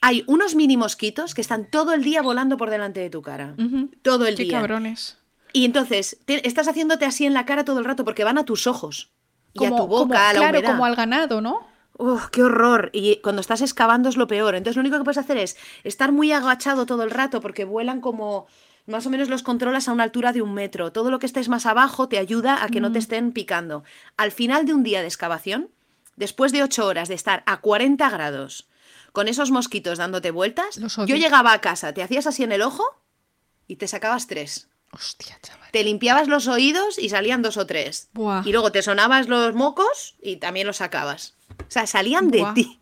Hay 0.00 0.22
unos 0.28 0.54
mini 0.54 0.76
mosquitos 0.76 1.34
que 1.34 1.40
están 1.40 1.68
todo 1.68 1.92
el 1.92 2.04
día 2.04 2.22
volando 2.22 2.56
por 2.56 2.70
delante 2.70 3.00
de 3.00 3.10
tu 3.10 3.20
cara. 3.20 3.56
Todo 4.02 4.26
el 4.26 4.36
Qué 4.36 4.44
día. 4.44 4.60
cabrones. 4.60 5.18
Y 5.52 5.64
entonces 5.64 6.18
te- 6.24 6.46
estás 6.46 6.68
haciéndote 6.68 7.04
así 7.04 7.26
en 7.26 7.34
la 7.34 7.46
cara 7.46 7.64
todo 7.64 7.80
el 7.80 7.84
rato 7.84 8.04
porque 8.04 8.22
van 8.22 8.38
a 8.38 8.44
tus 8.44 8.66
ojos 8.68 9.10
y 9.54 9.64
a 9.64 9.70
tu 9.70 9.86
boca, 9.88 10.02
como- 10.02 10.14
a 10.14 10.32
la 10.34 10.38
claro, 10.38 10.58
humedad. 10.58 10.70
como 10.72 10.84
al 10.84 10.94
ganado, 10.94 11.40
¿no? 11.40 11.66
¡Uf, 11.98 12.28
qué 12.28 12.42
horror! 12.42 12.90
Y 12.92 13.16
cuando 13.22 13.40
estás 13.40 13.62
excavando 13.62 14.08
es 14.08 14.16
lo 14.16 14.26
peor. 14.26 14.54
Entonces 14.54 14.76
lo 14.76 14.80
único 14.80 14.98
que 14.98 15.04
puedes 15.04 15.18
hacer 15.18 15.38
es 15.38 15.56
estar 15.84 16.12
muy 16.12 16.32
agachado 16.32 16.86
todo 16.86 17.02
el 17.02 17.10
rato 17.10 17.40
porque 17.40 17.64
vuelan 17.64 18.00
como... 18.00 18.46
Más 18.86 19.04
o 19.04 19.10
menos 19.10 19.28
los 19.28 19.42
controlas 19.42 19.88
a 19.88 19.92
una 19.92 20.04
altura 20.04 20.32
de 20.32 20.42
un 20.42 20.54
metro. 20.54 20.92
Todo 20.92 21.10
lo 21.10 21.18
que 21.18 21.26
estés 21.26 21.48
más 21.48 21.66
abajo 21.66 22.08
te 22.08 22.18
ayuda 22.18 22.62
a 22.62 22.68
que 22.68 22.80
no 22.80 22.92
te 22.92 23.00
estén 23.00 23.32
picando. 23.32 23.82
Al 24.16 24.30
final 24.30 24.64
de 24.64 24.74
un 24.74 24.84
día 24.84 25.00
de 25.00 25.08
excavación, 25.08 25.70
después 26.14 26.52
de 26.52 26.62
ocho 26.62 26.86
horas 26.86 27.08
de 27.08 27.16
estar 27.16 27.42
a 27.46 27.60
40 27.60 28.08
grados, 28.10 28.68
con 29.10 29.26
esos 29.26 29.50
mosquitos 29.50 29.98
dándote 29.98 30.30
vueltas, 30.30 30.78
yo 30.78 31.16
llegaba 31.16 31.52
a 31.52 31.60
casa, 31.60 31.94
te 31.94 32.02
hacías 32.04 32.28
así 32.28 32.44
en 32.44 32.52
el 32.52 32.62
ojo 32.62 32.84
y 33.66 33.74
te 33.74 33.88
sacabas 33.88 34.28
tres. 34.28 34.68
Hostia, 34.96 35.38
chaval. 35.42 35.70
Te 35.70 35.84
limpiabas 35.84 36.26
los 36.26 36.48
oídos 36.48 36.98
y 36.98 37.10
salían 37.10 37.42
dos 37.42 37.58
o 37.58 37.66
tres. 37.66 38.08
Buah. 38.14 38.42
Y 38.46 38.52
luego 38.52 38.72
te 38.72 38.82
sonabas 38.82 39.28
los 39.28 39.54
mocos 39.54 40.14
y 40.22 40.36
también 40.36 40.66
los 40.66 40.78
sacabas. 40.78 41.34
O 41.60 41.70
sea, 41.70 41.86
salían 41.86 42.30
de 42.30 42.38
Buah. 42.38 42.54
ti. 42.54 42.80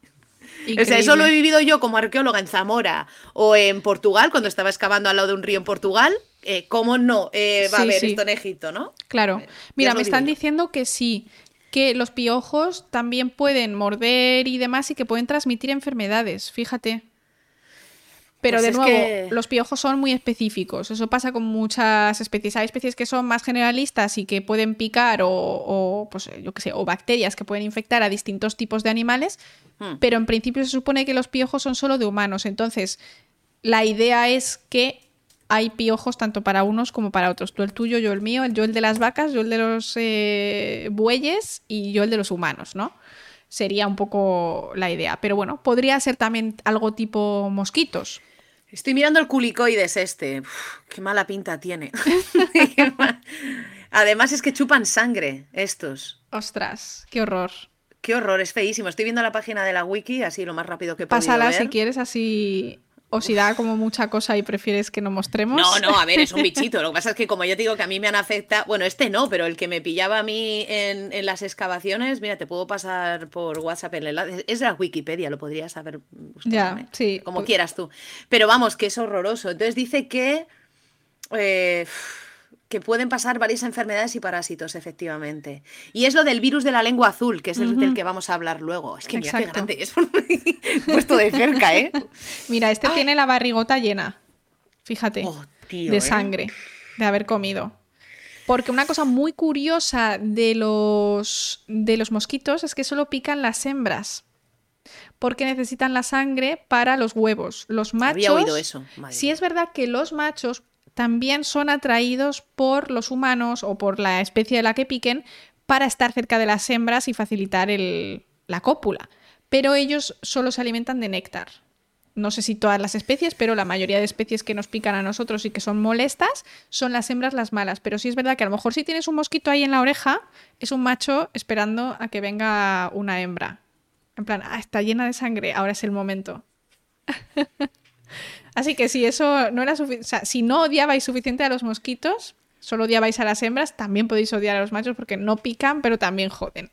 O 0.80 0.84
sea, 0.84 0.98
eso 0.98 1.16
lo 1.16 1.26
he 1.26 1.30
vivido 1.30 1.60
yo 1.60 1.78
como 1.80 1.98
arqueóloga 1.98 2.38
en 2.38 2.46
Zamora 2.46 3.06
o 3.34 3.54
en 3.56 3.82
Portugal, 3.82 4.30
cuando 4.30 4.48
estaba 4.48 4.70
excavando 4.70 5.10
al 5.10 5.16
lado 5.16 5.28
de 5.28 5.34
un 5.34 5.42
río 5.42 5.58
en 5.58 5.64
Portugal. 5.64 6.14
eh, 6.42 6.66
¿cómo 6.68 6.96
no 6.98 7.30
eh, 7.32 7.68
va 7.72 7.78
a 7.78 7.82
haber 7.82 8.04
esto 8.04 8.22
en 8.22 8.28
Egipto, 8.28 8.70
no? 8.72 8.92
Claro. 9.08 9.42
Mira, 9.76 9.94
me 9.94 10.02
están 10.02 10.24
diciendo 10.24 10.70
que 10.70 10.84
sí, 10.84 11.26
que 11.70 11.94
los 11.94 12.10
piojos 12.10 12.84
también 12.90 13.30
pueden 13.30 13.74
morder 13.74 14.46
y 14.46 14.58
demás 14.58 14.90
y 14.90 14.94
que 14.94 15.04
pueden 15.04 15.26
transmitir 15.26 15.70
enfermedades, 15.70 16.52
fíjate. 16.52 17.02
Pero 18.44 18.58
pues 18.58 18.64
de 18.64 18.72
nuevo, 18.72 19.34
los 19.34 19.48
piojos 19.48 19.80
son 19.80 19.98
muy 19.98 20.12
específicos. 20.12 20.90
Eso 20.90 21.06
pasa 21.06 21.32
con 21.32 21.44
muchas 21.44 22.20
especies. 22.20 22.56
Hay 22.56 22.66
especies 22.66 22.94
que 22.94 23.06
son 23.06 23.24
más 23.24 23.42
generalistas 23.42 24.18
y 24.18 24.26
que 24.26 24.42
pueden 24.42 24.74
picar 24.74 25.20
o, 25.22 26.08
pues, 26.10 26.28
yo 26.42 26.52
qué 26.52 26.60
sé, 26.60 26.72
o 26.74 26.84
bacterias 26.84 27.36
que 27.36 27.46
pueden 27.46 27.64
infectar 27.64 28.02
a 28.02 28.10
distintos 28.10 28.58
tipos 28.58 28.82
de 28.82 28.90
animales. 28.90 29.38
Hmm. 29.78 29.94
Pero 29.98 30.18
en 30.18 30.26
principio 30.26 30.62
se 30.62 30.68
supone 30.68 31.06
que 31.06 31.14
los 31.14 31.26
piojos 31.26 31.62
son 31.62 31.74
solo 31.74 31.96
de 31.96 32.04
humanos. 32.04 32.44
Entonces, 32.44 32.98
la 33.62 33.86
idea 33.86 34.28
es 34.28 34.58
que 34.68 35.00
hay 35.48 35.70
piojos 35.70 36.18
tanto 36.18 36.42
para 36.42 36.64
unos 36.64 36.92
como 36.92 37.12
para 37.12 37.30
otros. 37.30 37.54
Tú 37.54 37.62
el 37.62 37.72
tuyo, 37.72 37.96
yo 37.96 38.12
el 38.12 38.20
mío, 38.20 38.44
yo 38.44 38.64
el 38.64 38.74
de 38.74 38.82
las 38.82 38.98
vacas, 38.98 39.32
yo 39.32 39.40
el 39.40 39.48
de 39.48 39.56
los 39.56 39.94
eh, 39.96 40.90
bueyes 40.92 41.62
y 41.66 41.92
yo 41.92 42.02
el 42.02 42.10
de 42.10 42.18
los 42.18 42.30
humanos, 42.30 42.76
¿no? 42.76 42.92
Sería 43.48 43.86
un 43.86 43.96
poco 43.96 44.72
la 44.74 44.90
idea. 44.90 45.18
Pero 45.22 45.34
bueno, 45.34 45.62
podría 45.62 45.98
ser 46.00 46.16
también 46.16 46.56
algo 46.64 46.92
tipo 46.92 47.48
mosquitos. 47.50 48.20
Estoy 48.74 48.92
mirando 48.92 49.20
el 49.20 49.28
culicoides 49.28 49.96
este. 49.96 50.42
qué 50.88 51.00
mala 51.00 51.28
pinta 51.28 51.60
tiene. 51.60 51.92
Además 53.92 54.32
es 54.32 54.42
que 54.42 54.52
chupan 54.52 54.84
sangre 54.84 55.46
estos. 55.52 56.20
Ostras, 56.30 57.06
qué 57.08 57.22
horror. 57.22 57.52
Qué 58.00 58.16
horror, 58.16 58.40
es 58.40 58.52
feísimo. 58.52 58.88
Estoy 58.88 59.04
viendo 59.04 59.22
la 59.22 59.30
página 59.30 59.64
de 59.64 59.72
la 59.72 59.84
wiki, 59.84 60.24
así 60.24 60.44
lo 60.44 60.54
más 60.54 60.66
rápido 60.66 60.96
que 60.96 61.06
puedo. 61.06 61.20
Pásala 61.20 61.52
si 61.52 61.68
quieres, 61.68 61.96
así 61.96 62.80
o 63.14 63.20
si 63.20 63.32
da 63.32 63.54
como 63.54 63.76
mucha 63.76 64.10
cosa 64.10 64.36
y 64.36 64.42
prefieres 64.42 64.90
que 64.90 65.00
no 65.00 65.08
mostremos. 65.08 65.60
No, 65.60 65.78
no, 65.78 65.96
a 65.96 66.04
ver, 66.04 66.18
es 66.18 66.32
un 66.32 66.42
bichito. 66.42 66.82
Lo 66.82 66.90
que 66.90 66.94
pasa 66.94 67.10
es 67.10 67.14
que 67.14 67.28
como 67.28 67.44
yo 67.44 67.56
te 67.56 67.62
digo 67.62 67.76
que 67.76 67.84
a 67.84 67.86
mí 67.86 68.00
me 68.00 68.08
han 68.08 68.16
afectado, 68.16 68.64
bueno, 68.66 68.84
este 68.84 69.08
no, 69.08 69.28
pero 69.28 69.46
el 69.46 69.56
que 69.56 69.68
me 69.68 69.80
pillaba 69.80 70.18
a 70.18 70.22
mí 70.24 70.66
en, 70.68 71.24
las 71.24 71.42
excavaciones, 71.42 72.20
mira, 72.20 72.36
te 72.38 72.48
puedo 72.48 72.66
pasar 72.66 73.28
por 73.28 73.60
WhatsApp 73.60 73.94
el 73.94 74.08
enlace. 74.08 74.44
Es 74.48 74.58
de 74.58 74.66
la 74.66 74.74
Wikipedia, 74.74 75.30
lo 75.30 75.38
podrías 75.38 75.70
saber. 75.70 76.00
Ya, 76.44 76.88
sí. 76.90 77.20
Como 77.22 77.44
quieras 77.44 77.76
tú. 77.76 77.88
Pero 78.28 78.48
vamos, 78.48 78.74
que 78.74 78.86
es 78.86 78.98
horroroso. 78.98 79.50
Entonces 79.50 79.76
dice 79.76 80.08
que... 80.08 80.48
Eh, 81.30 81.86
que 82.68 82.80
pueden 82.80 83.08
pasar 83.08 83.38
varias 83.38 83.62
enfermedades 83.62 84.16
y 84.16 84.20
parásitos, 84.20 84.74
efectivamente. 84.74 85.62
Y 85.92 86.06
es 86.06 86.14
lo 86.14 86.24
del 86.24 86.40
virus 86.40 86.64
de 86.64 86.72
la 86.72 86.82
lengua 86.82 87.08
azul, 87.08 87.42
que 87.42 87.50
es 87.52 87.58
el 87.58 87.76
del 87.76 87.94
que 87.94 88.02
vamos 88.02 88.30
a 88.30 88.34
hablar 88.34 88.62
luego. 88.62 88.98
Es 88.98 89.06
que 89.06 89.18
mira 89.18 89.38
qué 89.38 89.46
grande 89.46 89.76
es 89.80 89.92
puesto 90.86 91.16
de 91.16 91.30
cerca, 91.30 91.76
¿eh? 91.76 91.92
Mira, 92.48 92.70
este 92.70 92.88
tiene 92.90 93.14
la 93.14 93.26
barrigota 93.26 93.78
llena, 93.78 94.20
fíjate, 94.82 95.24
oh, 95.26 95.44
de 95.70 95.96
¿eh? 95.96 96.00
sangre, 96.00 96.46
de 96.98 97.04
haber 97.04 97.26
comido. 97.26 97.72
Porque 98.46 98.70
una 98.70 98.86
cosa 98.86 99.04
muy 99.04 99.32
curiosa 99.32 100.18
de 100.20 100.54
los, 100.54 101.64
de 101.66 101.96
los 101.96 102.10
mosquitos 102.10 102.62
es 102.64 102.74
que 102.74 102.84
solo 102.84 103.08
pican 103.08 103.40
las 103.40 103.64
hembras. 103.64 104.24
Porque 105.18 105.46
necesitan 105.46 105.94
la 105.94 106.02
sangre 106.02 106.62
para 106.68 106.98
los 106.98 107.12
huevos. 107.14 107.64
Los 107.68 107.94
machos. 107.94 108.16
Había 108.16 108.32
oído 108.34 108.56
eso. 108.58 108.84
sí, 109.10 109.30
es 109.30 109.40
verdad 109.40 109.70
que 109.72 109.86
los 109.86 110.12
machos 110.12 110.62
también 110.94 111.44
son 111.44 111.68
atraídos 111.68 112.42
por 112.42 112.90
los 112.90 113.10
humanos 113.10 113.62
o 113.64 113.76
por 113.76 113.98
la 113.98 114.20
especie 114.20 114.56
de 114.56 114.62
la 114.62 114.74
que 114.74 114.86
piquen 114.86 115.24
para 115.66 115.86
estar 115.86 116.12
cerca 116.12 116.38
de 116.38 116.46
las 116.46 116.68
hembras 116.70 117.08
y 117.08 117.14
facilitar 117.14 117.68
la 118.46 118.60
cópula. 118.60 119.10
Pero 119.48 119.74
ellos 119.74 120.16
solo 120.22 120.52
se 120.52 120.60
alimentan 120.60 121.00
de 121.00 121.08
néctar. 121.08 121.48
No 122.14 122.30
sé 122.30 122.42
si 122.42 122.54
todas 122.54 122.80
las 122.80 122.94
especies, 122.94 123.34
pero 123.34 123.56
la 123.56 123.64
mayoría 123.64 123.98
de 123.98 124.04
especies 124.04 124.44
que 124.44 124.54
nos 124.54 124.68
pican 124.68 124.94
a 124.94 125.02
nosotros 125.02 125.44
y 125.44 125.50
que 125.50 125.60
son 125.60 125.82
molestas 125.82 126.44
son 126.68 126.92
las 126.92 127.10
hembras 127.10 127.34
las 127.34 127.52
malas. 127.52 127.80
Pero 127.80 127.98
sí 127.98 128.08
es 128.08 128.14
verdad 128.14 128.36
que 128.36 128.44
a 128.44 128.46
lo 128.46 128.52
mejor 128.52 128.72
si 128.72 128.84
tienes 128.84 129.08
un 129.08 129.16
mosquito 129.16 129.50
ahí 129.50 129.64
en 129.64 129.72
la 129.72 129.80
oreja, 129.80 130.20
es 130.60 130.70
un 130.70 130.82
macho 130.82 131.30
esperando 131.34 131.96
a 131.98 132.06
que 132.08 132.20
venga 132.20 132.90
una 132.94 133.20
hembra. 133.20 133.60
En 134.16 134.24
plan, 134.24 134.42
ah, 134.44 134.60
está 134.60 134.80
llena 134.80 135.06
de 135.06 135.12
sangre, 135.12 135.54
ahora 135.54 135.72
es 135.72 135.82
el 135.82 135.90
momento. 135.90 136.44
Así 138.54 138.74
que 138.74 138.88
si 138.88 139.04
eso 139.04 139.50
no 139.50 139.62
era 139.62 139.76
suficiente, 139.76 140.04
o 140.04 140.08
sea, 140.08 140.24
si 140.24 140.42
no 140.42 140.62
odiabais 140.62 141.04
suficiente 141.04 141.44
a 141.44 141.48
los 141.48 141.62
mosquitos, 141.62 142.36
solo 142.60 142.84
odiabais 142.84 143.18
a 143.20 143.24
las 143.24 143.42
hembras, 143.42 143.76
también 143.76 144.08
podéis 144.08 144.32
odiar 144.32 144.56
a 144.56 144.60
los 144.60 144.72
machos 144.72 144.96
porque 144.96 145.16
no 145.16 145.36
pican, 145.36 145.82
pero 145.82 145.98
también 145.98 146.30
joden. 146.30 146.70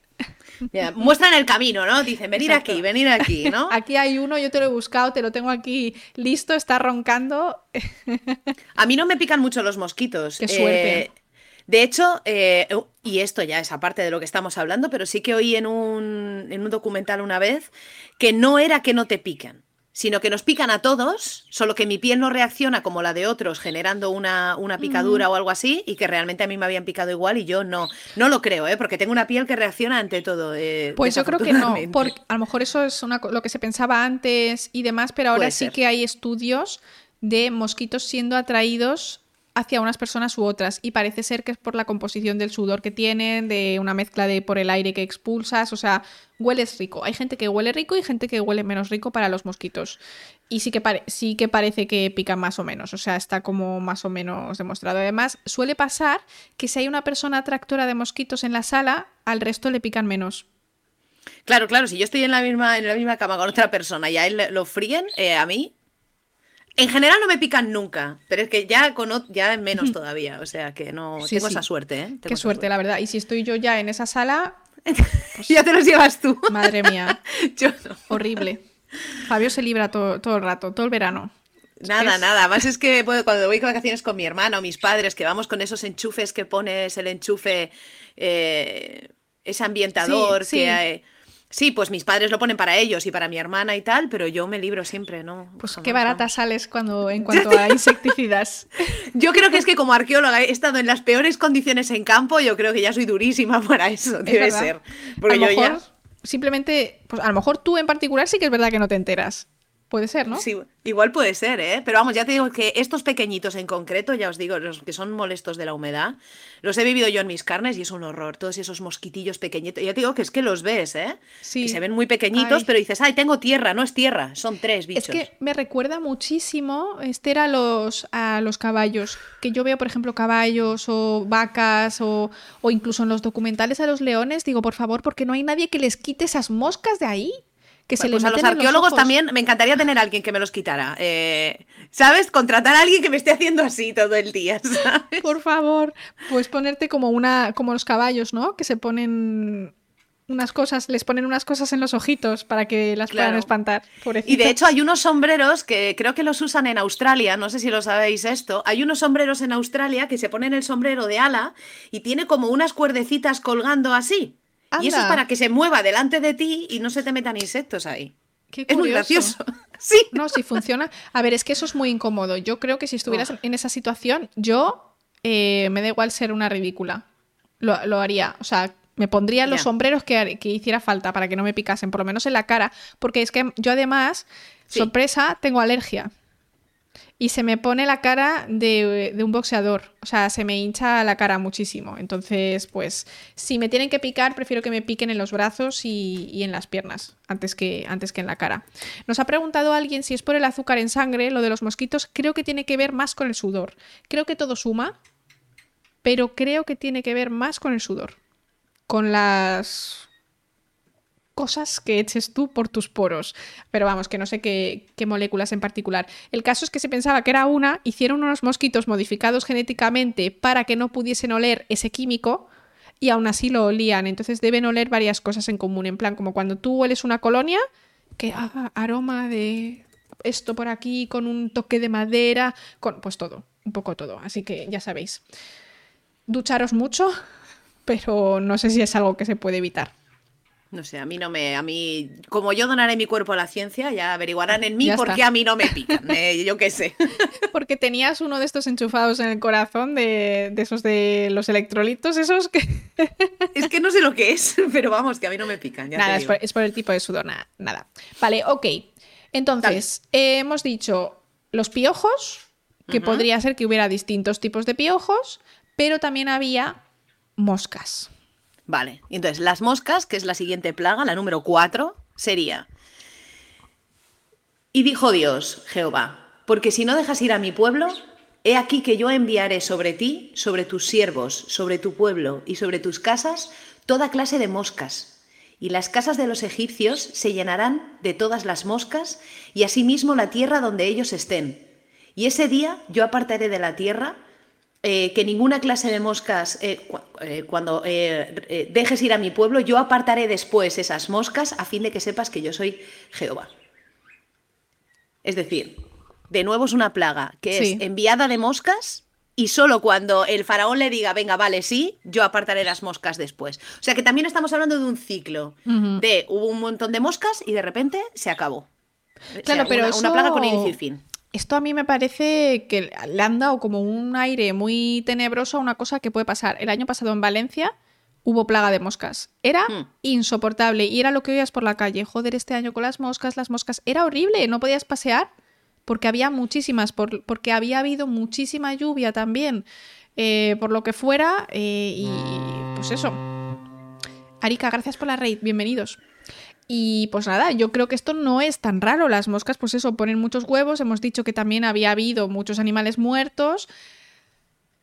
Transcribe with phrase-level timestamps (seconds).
[0.95, 2.03] muestran el camino, ¿no?
[2.03, 3.67] Dicen, venir aquí, venir aquí, ¿no?
[3.71, 7.63] Aquí hay uno, yo te lo he buscado, te lo tengo aquí listo, está roncando.
[8.75, 10.37] A mí no me pican mucho los mosquitos.
[10.37, 10.99] Qué suerte.
[10.99, 11.11] Eh,
[11.67, 12.67] de hecho, eh,
[13.03, 15.65] y esto ya es aparte de lo que estamos hablando, pero sí que oí en
[15.65, 17.71] un, en un documental una vez
[18.17, 19.63] que no era que no te pican,
[19.93, 23.27] sino que nos pican a todos, solo que mi piel no reacciona como la de
[23.27, 27.11] otros, generando una, picadura o algo así, y que realmente a mí me habían picado
[27.11, 27.89] igual y yo no.
[28.15, 28.77] No lo creo, ¿eh?
[28.77, 30.55] porque tengo una piel que reacciona ante todo.
[30.55, 33.59] Eh, pues yo creo que no, porque a lo mejor eso es lo que se
[33.59, 36.80] pensaba antes y demás, pero ahora sí que hay estudios
[37.19, 39.20] de mosquitos siendo atraídos
[39.53, 42.81] hacia unas personas u otras y parece ser que es por la composición del sudor
[42.81, 46.03] que tienen, de una mezcla de por el aire que expulsas, o sea,
[46.39, 47.03] hueles rico.
[47.03, 49.99] Hay gente que huele rico y gente que huele menos rico para los mosquitos.
[50.47, 53.79] Y sí que, sí que parece que pican más o menos, o sea, está como
[53.79, 54.99] más o menos demostrado.
[54.99, 56.21] Además, suele pasar
[56.57, 60.07] que si hay una persona atractora de mosquitos en la sala, al resto le pican
[60.07, 60.45] menos.
[61.45, 64.09] Claro, claro, si yo estoy en la misma, en la misma cama con otra persona
[64.09, 65.75] y a él lo fríen, eh, a mí
[66.77, 70.45] en general no me pican nunca, pero es que ya con ya menos todavía, o
[70.45, 72.18] sea que no tengo esa suerte, ¿eh?
[72.22, 72.99] Qué suerte, la verdad.
[72.99, 76.39] Y si estoy yo ya en esa sala, pues ya te los llevas tú.
[76.52, 77.22] Madre mía.
[77.57, 77.95] yo no.
[78.07, 78.61] Horrible.
[79.27, 81.31] Fabio se libra todo, el rato, todo el verano.
[81.80, 82.48] Nada, nada.
[82.48, 85.48] Más es que cuando voy de vacaciones con mi hermana o mis padres, que vamos
[85.48, 87.72] con esos enchufes que pones el enchufe,
[88.18, 89.10] eh,
[89.43, 91.03] ese ambientador que hay
[91.51, 94.25] Sí, pues mis padres lo ponen para ellos y para mi hermana y tal, pero
[94.25, 95.49] yo me libro siempre, ¿no?
[95.59, 98.67] Pues qué barata sales cuando, en cuanto a insecticidas.
[99.13, 102.39] yo creo que es que como arqueóloga he estado en las peores condiciones en campo,
[102.39, 104.79] yo creo que ya soy durísima para eso, debe ser.
[105.19, 105.81] Porque a lo mejor,
[106.23, 108.95] simplemente, pues a lo mejor tú en particular sí que es verdad que no te
[108.95, 109.47] enteras.
[109.91, 110.39] Puede ser, ¿no?
[110.39, 110.55] Sí,
[110.85, 111.81] igual puede ser, ¿eh?
[111.84, 114.93] Pero vamos, ya te digo que estos pequeñitos en concreto, ya os digo, los que
[114.93, 116.15] son molestos de la humedad,
[116.61, 118.38] los he vivido yo en mis carnes y es un horror.
[118.38, 119.84] Todos esos mosquitillos pequeñitos.
[119.84, 121.18] Ya te digo que es que los ves, ¿eh?
[121.41, 121.68] Sí.
[121.68, 125.09] se ven muy pequeñitos, pero dices, ay, tengo tierra, no es tierra, son tres bichos.
[125.09, 129.18] Es que me recuerda muchísimo, Esther, a los, a los caballos.
[129.41, 132.31] Que yo veo, por ejemplo, caballos o vacas o,
[132.61, 135.68] o incluso en los documentales a los leones, digo, por favor, porque no hay nadie
[135.68, 137.34] que les quite esas moscas de ahí
[137.97, 140.95] se pues a los arqueólogos también me encantaría tener a alguien que me los quitara.
[140.99, 142.31] Eh, ¿Sabes?
[142.31, 144.61] Contratar a alguien que me esté haciendo así todo el día.
[145.22, 145.93] Por favor,
[146.30, 148.55] pues ponerte como una, como los caballos, ¿no?
[148.55, 149.73] Que se ponen
[150.31, 153.84] unas cosas, les ponen unas cosas en los ojitos para que las puedan espantar.
[154.26, 157.59] Y de hecho hay unos sombreros que creo que los usan en Australia, no sé
[157.59, 161.19] si lo sabéis esto, hay unos sombreros en Australia que se ponen el sombrero de
[161.19, 161.53] ala
[161.91, 164.40] y tiene como unas cuerdecitas colgando así.
[164.80, 167.35] Y eso es para que se mueva delante de ti y no se te metan
[167.35, 168.15] insectos ahí.
[168.56, 169.43] es muy gracioso.
[169.80, 169.98] sí.
[170.11, 170.89] No, si funciona.
[171.11, 172.38] A ver, es que eso es muy incómodo.
[172.38, 176.48] Yo creo que si estuvieras en esa situación, yo eh, me da igual ser una
[176.48, 177.06] ridícula.
[177.60, 178.35] Lo, lo haría.
[178.39, 182.02] O sea, me pondría los sombreros que, hiciera falta para que no me picasen, por
[182.02, 184.27] lo menos en la cara, porque es que yo además,
[184.68, 186.11] sorpresa, tengo alergia.
[187.22, 189.93] Y se me pone la cara de, un boxeador.
[190.02, 191.95] O sea, se me hincha la cara muchísimo.
[191.99, 196.41] Entonces, pues, si me tienen que picar, prefiero que me piquen en los brazos y,
[196.41, 198.65] en las piernas, antes que, antes que en la cara.
[199.06, 202.10] Nos ha preguntado alguien si es por el azúcar en sangre, lo de los mosquitos.
[202.11, 203.76] Creo que tiene que ver más con el sudor.
[204.07, 204.99] Creo que todo suma,
[206.02, 208.15] pero creo que tiene que ver más con el sudor
[208.88, 210.10] con las
[211.35, 213.35] cosas que eches tú por tus poros.
[213.71, 216.07] Pero vamos, que no sé qué, moléculas en particular.
[216.31, 220.63] El caso es que se pensaba que era una, hicieron unos mosquitos modificados genéticamente para
[220.63, 222.47] que no pudiesen oler ese químico
[222.99, 224.07] y aún así lo olían.
[224.07, 227.59] Entonces deben oler varias cosas en común, en plan como cuando tú hueles una colonia,
[228.17, 229.85] que ah, aroma de
[230.23, 234.19] esto por aquí con un toque de madera, con pues todo, un poco todo.
[234.19, 235.23] Así que ya sabéis.
[236.27, 237.09] Ducharos mucho,
[237.85, 239.93] pero no sé si es algo que se puede evitar.
[240.72, 241.57] No sé, a mí no me.
[241.57, 245.14] A mí, como yo donaré mi cuerpo a la ciencia, ya averiguarán en mí por
[245.14, 246.10] qué a mí no me pican.
[246.10, 246.95] Eh, yo qué sé.
[247.52, 252.48] Porque tenías uno de estos enchufados en el corazón, de, esos de los electrolitos, esos
[252.48, 252.61] que.
[253.53, 255.89] es que no sé lo que es, pero vamos, que a mí no me pican.
[255.89, 257.49] nada, es por, el tipo de sudor, nada.
[257.57, 257.88] nada.
[258.22, 258.65] Vale, ok.
[259.34, 261.22] Entonces, hemos dicho
[261.52, 262.48] los piojos,
[262.88, 265.41] que podría ser que hubiera distintos tipos de piojos,
[265.76, 266.84] pero también había
[267.35, 268.10] moscas.
[268.72, 272.69] Vale, entonces las moscas, que es la siguiente plaga, la número 4, sería...
[274.72, 277.89] Y dijo Dios, Jehová, porque si no dejas ir a mi pueblo,
[278.45, 282.80] he aquí que yo enviaré sobre ti, sobre tus siervos, sobre tu pueblo y sobre
[282.80, 283.52] tus casas,
[283.85, 285.19] toda clase de moscas.
[285.60, 289.19] Y las casas de los egipcios se llenarán de todas las moscas,
[289.53, 291.68] y asimismo la tierra donde ellos estén.
[292.15, 294.15] Y ese día yo apartaré de la tierra
[294.83, 296.87] eh, que ninguna clase de moscas, eh,
[297.21, 301.91] eh, cuando dejes ir a mi pueblo, yo apartaré después esas moscas a fin de
[301.91, 302.81] que sepas que yo soy
[303.11, 303.47] Jehová.
[305.23, 305.77] Es decir,
[306.29, 309.03] de nuevo es una plaga que es enviada de moscas
[309.35, 313.59] y solo cuando el faraón le diga, venga, vale, sí, yo apartaré las moscas después.
[313.79, 317.43] O sea que también estamos hablando de un ciclo de hubo un montón de moscas
[317.45, 318.67] y de repente se acabó.
[319.43, 321.03] Claro, pero una, plaga con inicio y fin.
[321.33, 325.61] Esto a mí me parece que le han dado como un aire muy tenebroso a
[325.61, 326.57] una cosa que puede pasar.
[326.59, 327.73] El año pasado en Valencia
[328.23, 329.29] hubo plaga de moscas.
[329.41, 329.87] Era hmm.
[330.01, 332.03] insoportable y era lo que oías por la calle.
[332.03, 333.81] Joder, este año con las moscas, las moscas.
[333.85, 335.31] Era horrible, no podías pasear
[335.85, 339.65] porque había muchísimas, porque había habido muchísima lluvia también,
[340.17, 341.47] eh, por lo que fuera.
[341.49, 342.09] Eh, y
[342.75, 343.13] pues eso.
[344.41, 345.97] Arika, gracias por la raid, bienvenidos.
[346.73, 349.10] Y pues nada, yo creo que esto no es tan raro.
[349.10, 350.80] Las moscas, pues eso, ponen muchos huevos.
[350.80, 353.68] Hemos dicho que también había habido muchos animales muertos.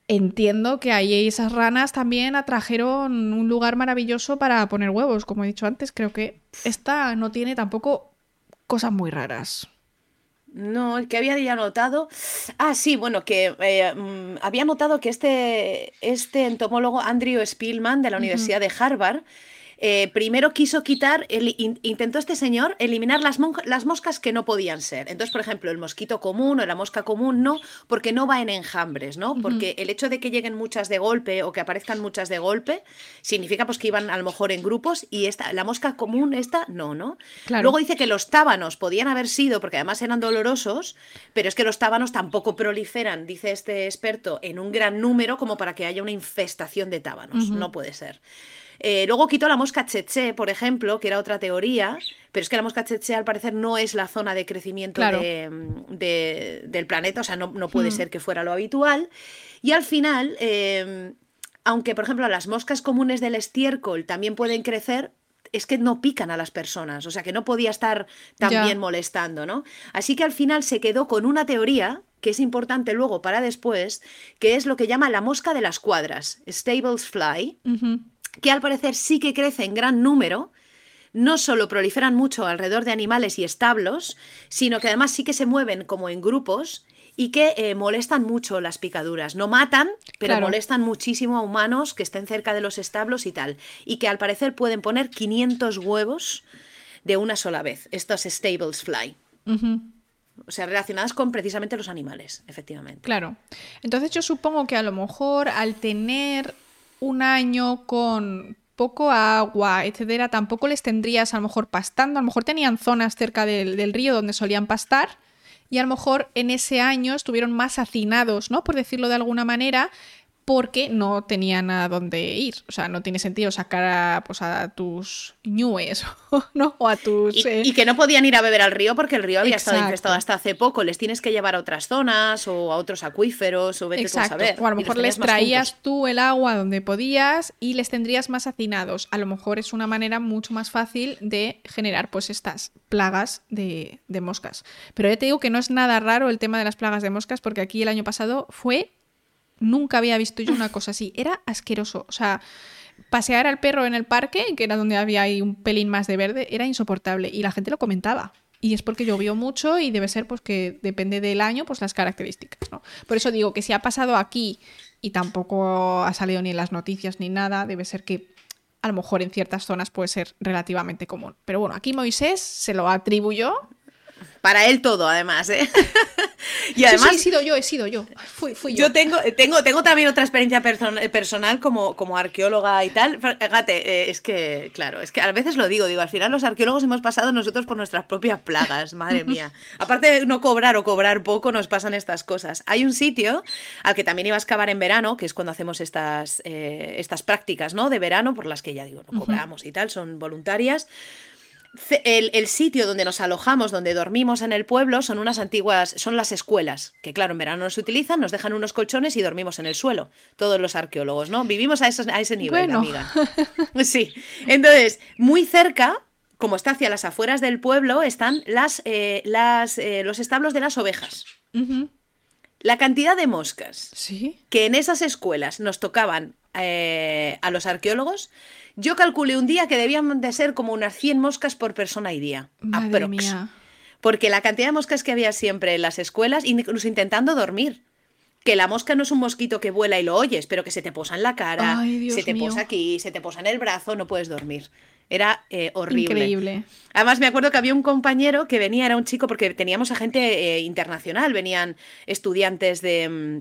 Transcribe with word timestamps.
Entiendo 0.06 0.80
que 0.80 0.92
ahí 0.92 1.26
esas 1.26 1.52
ranas 1.52 1.92
también 1.92 2.36
atrajeron 2.36 3.32
un 3.32 3.48
lugar 3.48 3.76
maravilloso 3.76 4.38
para 4.38 4.68
poner 4.68 4.90
huevos. 4.90 5.24
Como 5.24 5.44
he 5.44 5.46
dicho 5.46 5.64
antes, 5.64 5.90
creo 5.90 6.12
que 6.12 6.42
esta 6.62 7.16
no 7.16 7.32
tiene 7.32 7.54
tampoco 7.54 8.12
cosas 8.66 8.92
muy 8.92 9.10
raras. 9.10 9.66
No, 10.52 10.98
el 10.98 11.08
que 11.08 11.16
había 11.16 11.38
ya 11.38 11.56
notado. 11.56 12.10
Ah, 12.58 12.74
sí, 12.74 12.96
bueno, 12.96 13.24
que 13.24 13.56
eh, 13.60 13.94
mm, 13.94 14.40
había 14.42 14.66
notado 14.66 15.00
que 15.00 15.08
este, 15.08 15.94
este 16.02 16.44
entomólogo 16.44 17.00
Andrew 17.00 17.40
Spielman 17.46 18.02
de 18.02 18.10
la 18.10 18.18
Universidad 18.18 18.60
de 18.60 18.70
Harvard 18.78 19.22
eh, 19.80 20.10
primero 20.12 20.52
quiso 20.52 20.82
quitar, 20.82 21.24
el, 21.28 21.54
intentó 21.56 22.18
este 22.18 22.34
señor 22.34 22.74
eliminar 22.80 23.20
las, 23.20 23.38
las, 23.64 23.86
moscas 23.86 24.18
que 24.18 24.32
no 24.32 24.44
podían 24.44 24.80
ser. 24.80 25.08
Entonces, 25.08 25.30
por 25.30 25.40
ejemplo, 25.40 25.70
el 25.70 25.78
mosquito 25.78 26.20
común 26.20 26.58
o 26.58 26.66
la 26.66 26.74
mosca 26.74 27.04
común 27.04 27.44
no, 27.44 27.60
porque 27.86 28.12
no 28.12 28.26
va 28.26 28.40
en 28.40 28.48
enjambres, 28.48 29.18
¿no? 29.18 29.36
Porque 29.36 29.76
el 29.78 29.88
hecho 29.88 30.08
de 30.08 30.18
que 30.18 30.32
lleguen 30.32 30.54
muchas 30.54 30.88
de 30.88 30.98
golpe 30.98 31.44
o 31.44 31.52
que 31.52 31.60
aparezcan 31.60 32.00
muchas 32.00 32.28
de 32.28 32.38
golpe 32.38 32.82
significa 33.22 33.66
pues 33.66 33.78
que 33.78 33.86
iban 33.86 34.10
a 34.10 34.18
lo 34.18 34.24
mejor 34.24 34.50
en 34.50 34.62
grupos 34.62 35.06
y 35.10 35.26
esta, 35.26 35.52
la 35.52 35.62
mosca 35.62 35.96
común 35.96 36.34
esta 36.34 36.64
no, 36.68 36.94
¿no? 36.94 37.16
Luego 37.48 37.78
dice 37.78 37.96
que 37.96 38.08
los 38.08 38.30
tábanos 38.30 38.76
podían 38.76 39.06
haber 39.06 39.28
sido, 39.28 39.60
porque 39.60 39.76
además 39.76 40.02
eran 40.02 40.18
dolorosos, 40.18 40.96
pero 41.34 41.48
es 41.48 41.54
que 41.54 41.62
los 41.62 41.78
tábanos 41.78 42.10
tampoco 42.10 42.56
proliferan, 42.56 43.26
dice 43.26 43.52
este 43.52 43.84
experto, 43.84 44.40
en 44.42 44.58
un 44.58 44.72
gran 44.72 45.00
número 45.00 45.36
como 45.36 45.56
para 45.56 45.76
que 45.76 45.86
haya 45.86 46.02
una 46.02 46.10
infestación 46.10 46.90
de 46.90 46.98
tábanos. 46.98 47.50
No 47.50 47.70
puede 47.70 47.92
ser. 47.92 48.20
Eh, 48.80 49.06
luego 49.06 49.26
quitó 49.26 49.48
la 49.48 49.56
mosca 49.56 49.86
cheche, 49.86 50.34
por 50.34 50.50
ejemplo, 50.50 51.00
que 51.00 51.08
era 51.08 51.18
otra 51.18 51.38
teoría, 51.38 51.98
pero 52.32 52.42
es 52.42 52.48
que 52.48 52.56
la 52.56 52.62
mosca 52.62 52.84
cheche 52.84 53.14
al 53.14 53.24
parecer 53.24 53.54
no 53.54 53.78
es 53.78 53.94
la 53.94 54.06
zona 54.06 54.34
de 54.34 54.46
crecimiento 54.46 55.00
del 55.00 56.86
planeta, 56.86 57.22
o 57.22 57.24
sea, 57.24 57.36
no, 57.36 57.68
puede 57.68 57.88
hmm. 57.88 57.92
ser 57.92 58.10
que 58.10 58.20
fuera 58.20 58.44
lo 58.44 58.52
habitual. 58.52 59.08
Y 59.62 59.72
al 59.72 59.82
final, 59.82 60.36
em, 60.38 61.14
aunque 61.64 61.94
por 61.94 62.04
ejemplo 62.04 62.28
las 62.28 62.46
moscas 62.46 62.82
comunes 62.82 63.20
del 63.20 63.34
estiércol 63.34 64.04
también 64.04 64.34
pueden 64.34 64.62
crecer, 64.62 65.10
es 65.52 65.66
que 65.66 65.78
no 65.78 66.00
pican 66.00 66.30
a 66.30 66.36
las 66.36 66.50
personas, 66.50 67.06
o 67.06 67.10
sea 67.10 67.22
que 67.22 67.32
no 67.32 67.44
podía 67.44 67.70
estar 67.70 68.06
también 68.38 68.78
molestando, 68.78 69.46
¿no? 69.46 69.64
Así 69.92 70.14
que 70.14 70.24
al 70.24 70.32
final 70.32 70.62
se 70.62 70.80
quedó 70.80 71.08
con 71.08 71.24
una 71.24 71.46
teoría 71.46 72.02
que 72.20 72.30
es 72.30 72.40
importante 72.40 72.92
luego 72.92 73.22
para 73.22 73.40
después, 73.40 74.02
que 74.38 74.56
es 74.56 74.66
lo 74.66 74.76
que 74.76 74.86
llama 74.86 75.10
la 75.10 75.20
mosca 75.20 75.54
de 75.54 75.60
las 75.60 75.78
cuadras, 75.78 76.42
Stables 76.48 77.06
Fly, 77.06 77.58
que 78.40 78.50
al 78.50 78.60
parecer 78.60 78.94
sí 78.94 79.18
que 79.18 79.34
crece 79.34 79.64
en 79.64 79.74
gran 79.74 80.02
número, 80.02 80.52
no 81.12 81.38
solo 81.38 81.68
proliferan 81.68 82.14
mucho 82.14 82.46
alrededor 82.46 82.84
de 82.84 82.92
animales 82.92 83.38
y 83.38 83.44
establos, 83.44 84.16
sino 84.48 84.78
que 84.80 84.88
además 84.88 85.10
sí 85.10 85.24
que 85.24 85.32
se 85.32 85.46
mueven 85.46 85.84
como 85.84 86.08
en 86.08 86.20
grupos 86.20 86.84
y 87.16 87.30
que 87.30 87.54
eh, 87.56 87.74
molestan 87.74 88.22
mucho 88.22 88.60
las 88.60 88.78
picaduras. 88.78 89.34
No 89.34 89.48
matan, 89.48 89.88
pero 90.18 90.32
Claro. 90.34 90.46
molestan 90.46 90.82
muchísimo 90.82 91.36
a 91.36 91.40
humanos 91.40 91.94
que 91.94 92.04
estén 92.04 92.26
cerca 92.28 92.54
de 92.54 92.60
los 92.60 92.78
establos 92.78 93.26
y 93.26 93.32
tal. 93.32 93.56
Y 93.84 93.96
que 93.96 94.06
al 94.06 94.18
parecer 94.18 94.54
pueden 94.54 94.82
poner 94.82 95.10
500 95.10 95.78
huevos 95.78 96.44
de 97.02 97.16
una 97.16 97.34
sola 97.34 97.62
vez. 97.62 97.88
Estos 97.90 98.22
stables 98.22 98.82
fly. 98.84 99.16
O 100.46 100.50
sea, 100.52 100.66
relacionadas 100.66 101.12
con 101.14 101.32
precisamente 101.32 101.76
los 101.76 101.88
animales, 101.88 102.44
efectivamente. 102.46 103.00
Claro. 103.02 103.34
Entonces 103.82 104.10
yo 104.12 104.22
supongo 104.22 104.66
que 104.68 104.76
a 104.76 104.82
lo 104.84 104.92
mejor 104.92 105.48
al 105.48 105.74
tener 105.74 106.54
un 107.00 107.22
año 107.22 107.86
con 107.86 108.56
poco 108.76 109.10
agua, 109.10 109.84
etcétera, 109.84 110.28
tampoco 110.28 110.68
les 110.68 110.82
tendrías 110.82 111.34
a 111.34 111.38
lo 111.38 111.42
mejor 111.42 111.68
pastando. 111.68 112.18
A 112.18 112.22
lo 112.22 112.26
mejor 112.26 112.44
tenían 112.44 112.78
zonas 112.78 113.16
cerca 113.16 113.44
del, 113.44 113.76
del 113.76 113.92
río 113.92 114.14
donde 114.14 114.32
solían 114.32 114.66
pastar 114.66 115.08
y 115.70 115.78
a 115.78 115.82
lo 115.82 115.88
mejor 115.88 116.30
en 116.34 116.50
ese 116.50 116.80
año 116.80 117.14
estuvieron 117.14 117.52
más 117.52 117.78
hacinados, 117.78 118.50
¿no? 118.50 118.64
Por 118.64 118.74
decirlo 118.74 119.08
de 119.08 119.16
alguna 119.16 119.44
manera, 119.44 119.90
porque 120.48 120.88
no 120.88 121.24
tenían 121.24 121.70
a 121.70 121.90
dónde 121.90 122.22
ir. 122.22 122.54
O 122.70 122.72
sea, 122.72 122.88
no 122.88 123.02
tiene 123.02 123.18
sentido 123.18 123.50
sacar 123.50 123.84
a, 123.84 124.24
pues, 124.24 124.40
a 124.40 124.70
tus 124.70 125.34
ñues, 125.44 126.06
¿no? 126.54 126.74
O 126.78 126.88
a 126.88 126.96
tus... 126.96 127.36
Y, 127.36 127.46
eh, 127.46 127.62
y 127.66 127.74
que 127.74 127.84
no 127.84 127.96
podían 127.96 128.24
ir 128.24 128.34
a 128.34 128.40
beber 128.40 128.62
al 128.62 128.70
río 128.70 128.94
porque 128.94 129.16
el 129.16 129.24
río 129.24 129.40
había 129.40 129.56
estado 129.56 129.76
Exacto. 129.76 129.90
infestado 129.90 130.14
hasta 130.14 130.32
hace 130.32 130.54
poco. 130.54 130.84
Les 130.84 130.96
tienes 130.96 131.20
que 131.20 131.32
llevar 131.32 131.54
a 131.54 131.58
otras 131.58 131.86
zonas 131.86 132.48
o 132.48 132.72
a 132.72 132.76
otros 132.78 133.04
acuíferos 133.04 133.82
o 133.82 133.90
vete 133.90 134.08
tú 134.08 134.18
a 134.18 134.22
Exacto. 134.22 134.42
saber. 134.42 134.56
O 134.58 134.66
a 134.66 134.70
lo 134.70 134.76
mejor 134.76 134.96
les 134.96 135.18
traías 135.18 135.76
tú 135.82 136.06
el 136.06 136.18
agua 136.18 136.54
donde 136.54 136.80
podías 136.80 137.52
y 137.60 137.74
les 137.74 137.90
tendrías 137.90 138.30
más 138.30 138.46
hacinados. 138.46 139.08
A 139.10 139.18
lo 139.18 139.26
mejor 139.26 139.58
es 139.58 139.74
una 139.74 139.86
manera 139.86 140.18
mucho 140.18 140.54
más 140.54 140.70
fácil 140.70 141.18
de 141.20 141.60
generar 141.66 142.08
pues 142.08 142.30
estas 142.30 142.72
plagas 142.88 143.42
de, 143.50 144.00
de 144.08 144.22
moscas. 144.22 144.64
Pero 144.94 145.10
ya 145.10 145.16
te 145.18 145.26
digo 145.26 145.40
que 145.40 145.50
no 145.50 145.58
es 145.58 145.68
nada 145.68 146.00
raro 146.00 146.30
el 146.30 146.38
tema 146.38 146.58
de 146.58 146.64
las 146.64 146.76
plagas 146.76 147.02
de 147.02 147.10
moscas 147.10 147.42
porque 147.42 147.60
aquí 147.60 147.82
el 147.82 147.88
año 147.88 148.02
pasado 148.02 148.46
fue... 148.48 148.92
Nunca 149.60 149.98
había 149.98 150.18
visto 150.18 150.42
yo 150.42 150.52
una 150.52 150.68
cosa 150.68 150.92
así. 150.92 151.12
Era 151.16 151.40
asqueroso. 151.46 152.06
O 152.08 152.12
sea, 152.12 152.40
pasear 153.10 153.46
al 153.46 153.60
perro 153.60 153.86
en 153.86 153.94
el 153.94 154.04
parque, 154.04 154.44
que 154.56 154.64
era 154.64 154.76
donde 154.76 154.96
había 154.96 155.22
ahí 155.22 155.40
un 155.40 155.54
pelín 155.54 155.88
más 155.88 156.06
de 156.06 156.16
verde, 156.16 156.48
era 156.50 156.66
insoportable. 156.66 157.30
Y 157.32 157.42
la 157.42 157.52
gente 157.52 157.70
lo 157.70 157.78
comentaba. 157.78 158.32
Y 158.60 158.74
es 158.74 158.82
porque 158.82 159.04
llovió 159.04 159.36
mucho 159.36 159.78
y 159.78 159.90
debe 159.90 160.08
ser 160.08 160.26
pues 160.26 160.40
que 160.40 160.80
depende 160.82 161.20
del 161.20 161.40
año, 161.40 161.64
pues 161.64 161.80
las 161.80 161.94
características, 161.94 162.72
¿no? 162.72 162.82
Por 163.06 163.16
eso 163.16 163.30
digo 163.30 163.52
que 163.52 163.62
si 163.62 163.72
ha 163.72 163.80
pasado 163.80 164.16
aquí 164.16 164.58
y 165.00 165.10
tampoco 165.10 166.02
ha 166.02 166.12
salido 166.12 166.42
ni 166.42 166.50
en 166.50 166.56
las 166.56 166.72
noticias 166.72 167.20
ni 167.20 167.28
nada, 167.28 167.66
debe 167.66 167.84
ser 167.84 168.04
que 168.04 168.34
a 168.82 168.88
lo 168.88 168.94
mejor 168.94 169.22
en 169.22 169.30
ciertas 169.30 169.64
zonas 169.64 169.90
puede 169.90 170.08
ser 170.08 170.34
relativamente 170.40 171.06
común. 171.06 171.36
Pero 171.44 171.60
bueno, 171.60 171.74
aquí 171.74 171.92
Moisés 171.92 172.40
se 172.40 172.74
lo 172.74 172.88
atribuyó. 172.88 173.54
Para 174.40 174.66
él 174.66 174.80
todo, 174.82 175.08
además, 175.08 175.50
¿eh? 175.50 175.68
y 176.76 176.84
además, 176.84 177.10
sí, 177.10 177.16
he 177.16 177.18
sido 177.18 177.40
yo, 177.42 177.56
he 177.56 177.62
sido 177.62 177.86
yo. 177.86 178.06
Fui, 178.34 178.54
fui 178.54 178.74
yo. 178.74 178.86
Yo 178.86 178.92
tengo, 178.92 179.16
tengo, 179.36 179.62
tengo 179.62 179.82
también 179.82 180.08
otra 180.08 180.22
experiencia 180.22 180.62
person- 180.62 181.10
personal 181.10 181.60
como, 181.60 181.96
como 181.96 182.16
arqueóloga 182.16 182.84
y 182.84 182.90
tal. 182.90 183.18
Fíjate, 183.20 184.04
eh, 184.04 184.10
es 184.10 184.20
que, 184.20 184.70
claro, 184.74 185.00
es 185.00 185.10
que 185.12 185.20
a 185.20 185.32
veces 185.32 185.56
lo 185.56 185.66
digo, 185.68 185.86
digo, 185.86 186.00
al 186.00 186.08
final 186.08 186.30
los 186.30 186.44
arqueólogos 186.44 186.84
hemos 186.84 187.00
pasado 187.00 187.32
nosotros 187.32 187.66
por 187.66 187.76
nuestras 187.76 188.04
propias 188.04 188.40
plagas, 188.40 188.94
madre 188.94 189.24
mía. 189.24 189.52
Aparte 189.78 190.10
de 190.10 190.26
no 190.26 190.40
cobrar 190.40 190.76
o 190.76 190.84
cobrar 190.84 191.22
poco, 191.22 191.50
nos 191.52 191.66
pasan 191.68 191.94
estas 191.94 192.22
cosas. 192.24 192.62
Hay 192.66 192.84
un 192.84 192.92
sitio 192.92 193.42
al 193.82 193.94
que 193.94 194.04
también 194.04 194.26
iba 194.26 194.36
a 194.36 194.38
excavar 194.38 194.70
en 194.70 194.78
verano, 194.78 195.16
que 195.16 195.26
es 195.26 195.34
cuando 195.34 195.52
hacemos 195.52 195.80
estas, 195.80 196.42
eh, 196.44 196.94
estas 196.98 197.22
prácticas, 197.22 197.74
¿no? 197.74 197.90
De 197.90 197.98
verano, 197.98 198.34
por 198.34 198.46
las 198.46 198.62
que 198.62 198.74
ya 198.74 198.84
digo, 198.84 199.04
no 199.10 199.20
cobramos 199.20 199.64
y 199.64 199.72
tal, 199.72 199.90
son 199.90 200.18
voluntarias. 200.18 200.86
El, 202.04 202.30
el 202.34 202.46
sitio 202.46 202.86
donde 202.86 203.04
nos 203.04 203.20
alojamos, 203.20 203.70
donde 203.70 203.94
dormimos 203.94 204.42
en 204.42 204.52
el 204.52 204.64
pueblo, 204.66 205.02
son 205.02 205.18
unas 205.18 205.38
antiguas, 205.38 205.94
son 205.96 206.16
las 206.16 206.32
escuelas, 206.32 206.92
que 207.02 207.12
claro, 207.12 207.32
en 207.32 207.38
verano 207.38 207.64
no 207.64 207.70
se 207.70 207.80
utilizan, 207.80 208.20
nos 208.20 208.30
dejan 208.32 208.52
unos 208.52 208.72
colchones 208.72 209.16
y 209.16 209.22
dormimos 209.22 209.58
en 209.58 209.66
el 209.66 209.74
suelo, 209.74 210.10
todos 210.36 210.60
los 210.60 210.74
arqueólogos, 210.76 211.30
¿no? 211.30 211.44
Vivimos 211.44 211.80
a, 211.82 211.88
esos- 211.88 212.08
a 212.08 212.20
ese 212.20 212.36
nivel, 212.36 212.66
Bueno. 212.66 212.78
amiga. 212.80 213.10
Sí, 213.84 214.12
entonces, 214.46 214.98
muy 215.16 215.44
cerca, 215.46 216.02
como 216.36 216.56
está 216.56 216.70
hacia 216.72 216.90
las 216.90 217.04
afueras 217.04 217.40
del 217.40 217.60
pueblo, 217.60 218.02
están 218.02 218.42
las, 218.46 218.82
eh, 218.84 219.22
las, 219.24 219.78
eh, 219.78 220.02
los 220.04 220.18
establos 220.18 220.52
de 220.54 220.60
las 220.60 220.78
ovejas. 220.78 221.24
La 222.60 222.76
cantidad 222.76 223.16
de 223.16 223.26
moscas 223.26 223.90
Sí. 223.94 224.44
que 224.50 224.66
en 224.66 224.74
esas 224.74 225.00
escuelas 225.02 225.60
nos 225.60 225.78
tocaban 225.80 226.34
eh, 226.58 227.38
a 227.42 227.50
los 227.50 227.66
arqueólogos, 227.66 228.30
yo 228.76 228.94
calculé 228.96 229.36
un 229.36 229.46
día 229.46 229.66
que 229.66 229.76
debían 229.76 230.20
de 230.20 230.32
ser 230.32 230.54
como 230.54 230.72
unas 230.72 230.94
100 230.96 231.18
moscas 231.18 231.56
por 231.56 231.74
persona 231.74 232.12
y 232.12 232.20
día. 232.20 232.48
Madre 232.60 233.04
aprox. 233.04 233.10
mía. 233.10 233.48
Porque 234.00 234.30
la 234.30 234.40
cantidad 234.40 234.68
de 234.68 234.72
moscas 234.72 235.02
que 235.02 235.12
había 235.12 235.32
siempre 235.32 235.74
en 235.74 235.82
las 235.82 235.98
escuelas, 235.98 236.44
incluso 236.44 236.86
intentando 236.86 237.34
dormir. 237.34 237.82
Que 238.44 238.54
la 238.54 238.68
mosca 238.68 238.94
no 238.94 239.02
es 239.02 239.10
un 239.10 239.18
mosquito 239.18 239.60
que 239.60 239.72
vuela 239.72 239.98
y 239.98 240.04
lo 240.04 240.14
oyes, 240.14 240.46
pero 240.46 240.62
que 240.62 240.70
se 240.70 240.80
te 240.80 240.92
posa 240.92 241.16
en 241.16 241.24
la 241.24 241.34
cara, 241.34 241.80
Ay, 241.80 242.10
se 242.10 242.22
te 242.22 242.34
mío. 242.34 242.46
posa 242.46 242.60
aquí, 242.60 243.00
se 243.00 243.10
te 243.10 243.20
posa 243.20 243.40
en 243.40 243.46
el 243.48 243.58
brazo, 243.58 243.96
no 243.96 244.06
puedes 244.06 244.28
dormir. 244.28 244.70
Era 245.10 245.44
eh, 245.50 245.70
horrible. 245.74 246.02
Increíble. 246.14 246.62
Además, 246.94 247.18
me 247.18 247.26
acuerdo 247.26 247.50
que 247.50 247.58
había 247.58 247.74
un 247.74 247.82
compañero 247.82 248.46
que 248.46 248.58
venía, 248.60 248.86
era 248.86 248.96
un 248.96 249.04
chico, 249.04 249.26
porque 249.26 249.52
teníamos 249.54 249.90
a 249.90 249.96
gente 249.96 250.56
eh, 250.56 250.60
internacional, 250.60 251.32
venían 251.32 251.76
estudiantes 252.06 252.80
de, 252.80 253.08
mm, 253.08 253.40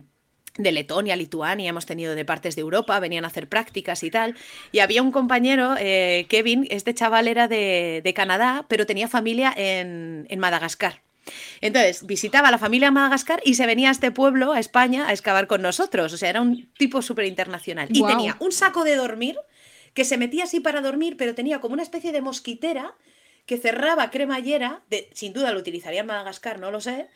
de 0.57 0.71
Letonia, 0.71 1.15
Lituania, 1.15 1.69
hemos 1.69 1.85
tenido 1.85 2.15
de 2.15 2.25
partes 2.25 2.55
de 2.55 2.61
Europa, 2.61 2.99
venían 2.99 3.25
a 3.25 3.27
hacer 3.27 3.47
prácticas 3.47 4.03
y 4.03 4.11
tal. 4.11 4.35
Y 4.71 4.79
había 4.79 5.01
un 5.01 5.11
compañero, 5.11 5.75
eh, 5.79 6.25
Kevin, 6.29 6.67
este 6.69 6.93
chaval 6.93 7.27
era 7.27 7.47
de, 7.47 8.01
de 8.03 8.13
Canadá, 8.13 8.65
pero 8.67 8.85
tenía 8.85 9.07
familia 9.07 9.53
en, 9.55 10.25
en 10.29 10.39
Madagascar. 10.39 11.01
Entonces, 11.61 12.05
visitaba 12.05 12.47
a 12.47 12.51
la 12.51 12.57
familia 12.57 12.87
en 12.87 12.93
Madagascar 12.93 13.41
y 13.43 13.55
se 13.55 13.65
venía 13.65 13.89
a 13.89 13.91
este 13.91 14.11
pueblo, 14.11 14.53
a 14.53 14.59
España, 14.59 15.07
a 15.07 15.11
excavar 15.11 15.47
con 15.47 15.61
nosotros. 15.61 16.13
O 16.13 16.17
sea, 16.17 16.29
era 16.29 16.41
un 16.41 16.71
tipo 16.73 17.01
súper 17.01 17.25
internacional. 17.25 17.89
Y 17.91 18.03
tenía 18.03 18.37
un 18.39 18.51
saco 18.51 18.83
de 18.83 18.95
dormir 18.95 19.37
que 19.93 20.05
se 20.05 20.17
metía 20.17 20.43
así 20.43 20.59
para 20.59 20.81
dormir, 20.81 21.17
pero 21.17 21.35
tenía 21.35 21.59
como 21.59 21.73
una 21.73 21.83
especie 21.83 22.11
de 22.11 22.21
mosquitera 22.21 22.93
que 23.47 23.57
cerraba 23.57 24.11
cremallera, 24.11 24.83
de, 24.89 25.09
sin 25.13 25.33
duda 25.33 25.51
lo 25.51 25.59
utilizaría 25.59 26.01
en 26.01 26.05
Madagascar, 26.05 26.59
no 26.59 26.69
lo 26.69 26.81
sé, 26.81 27.07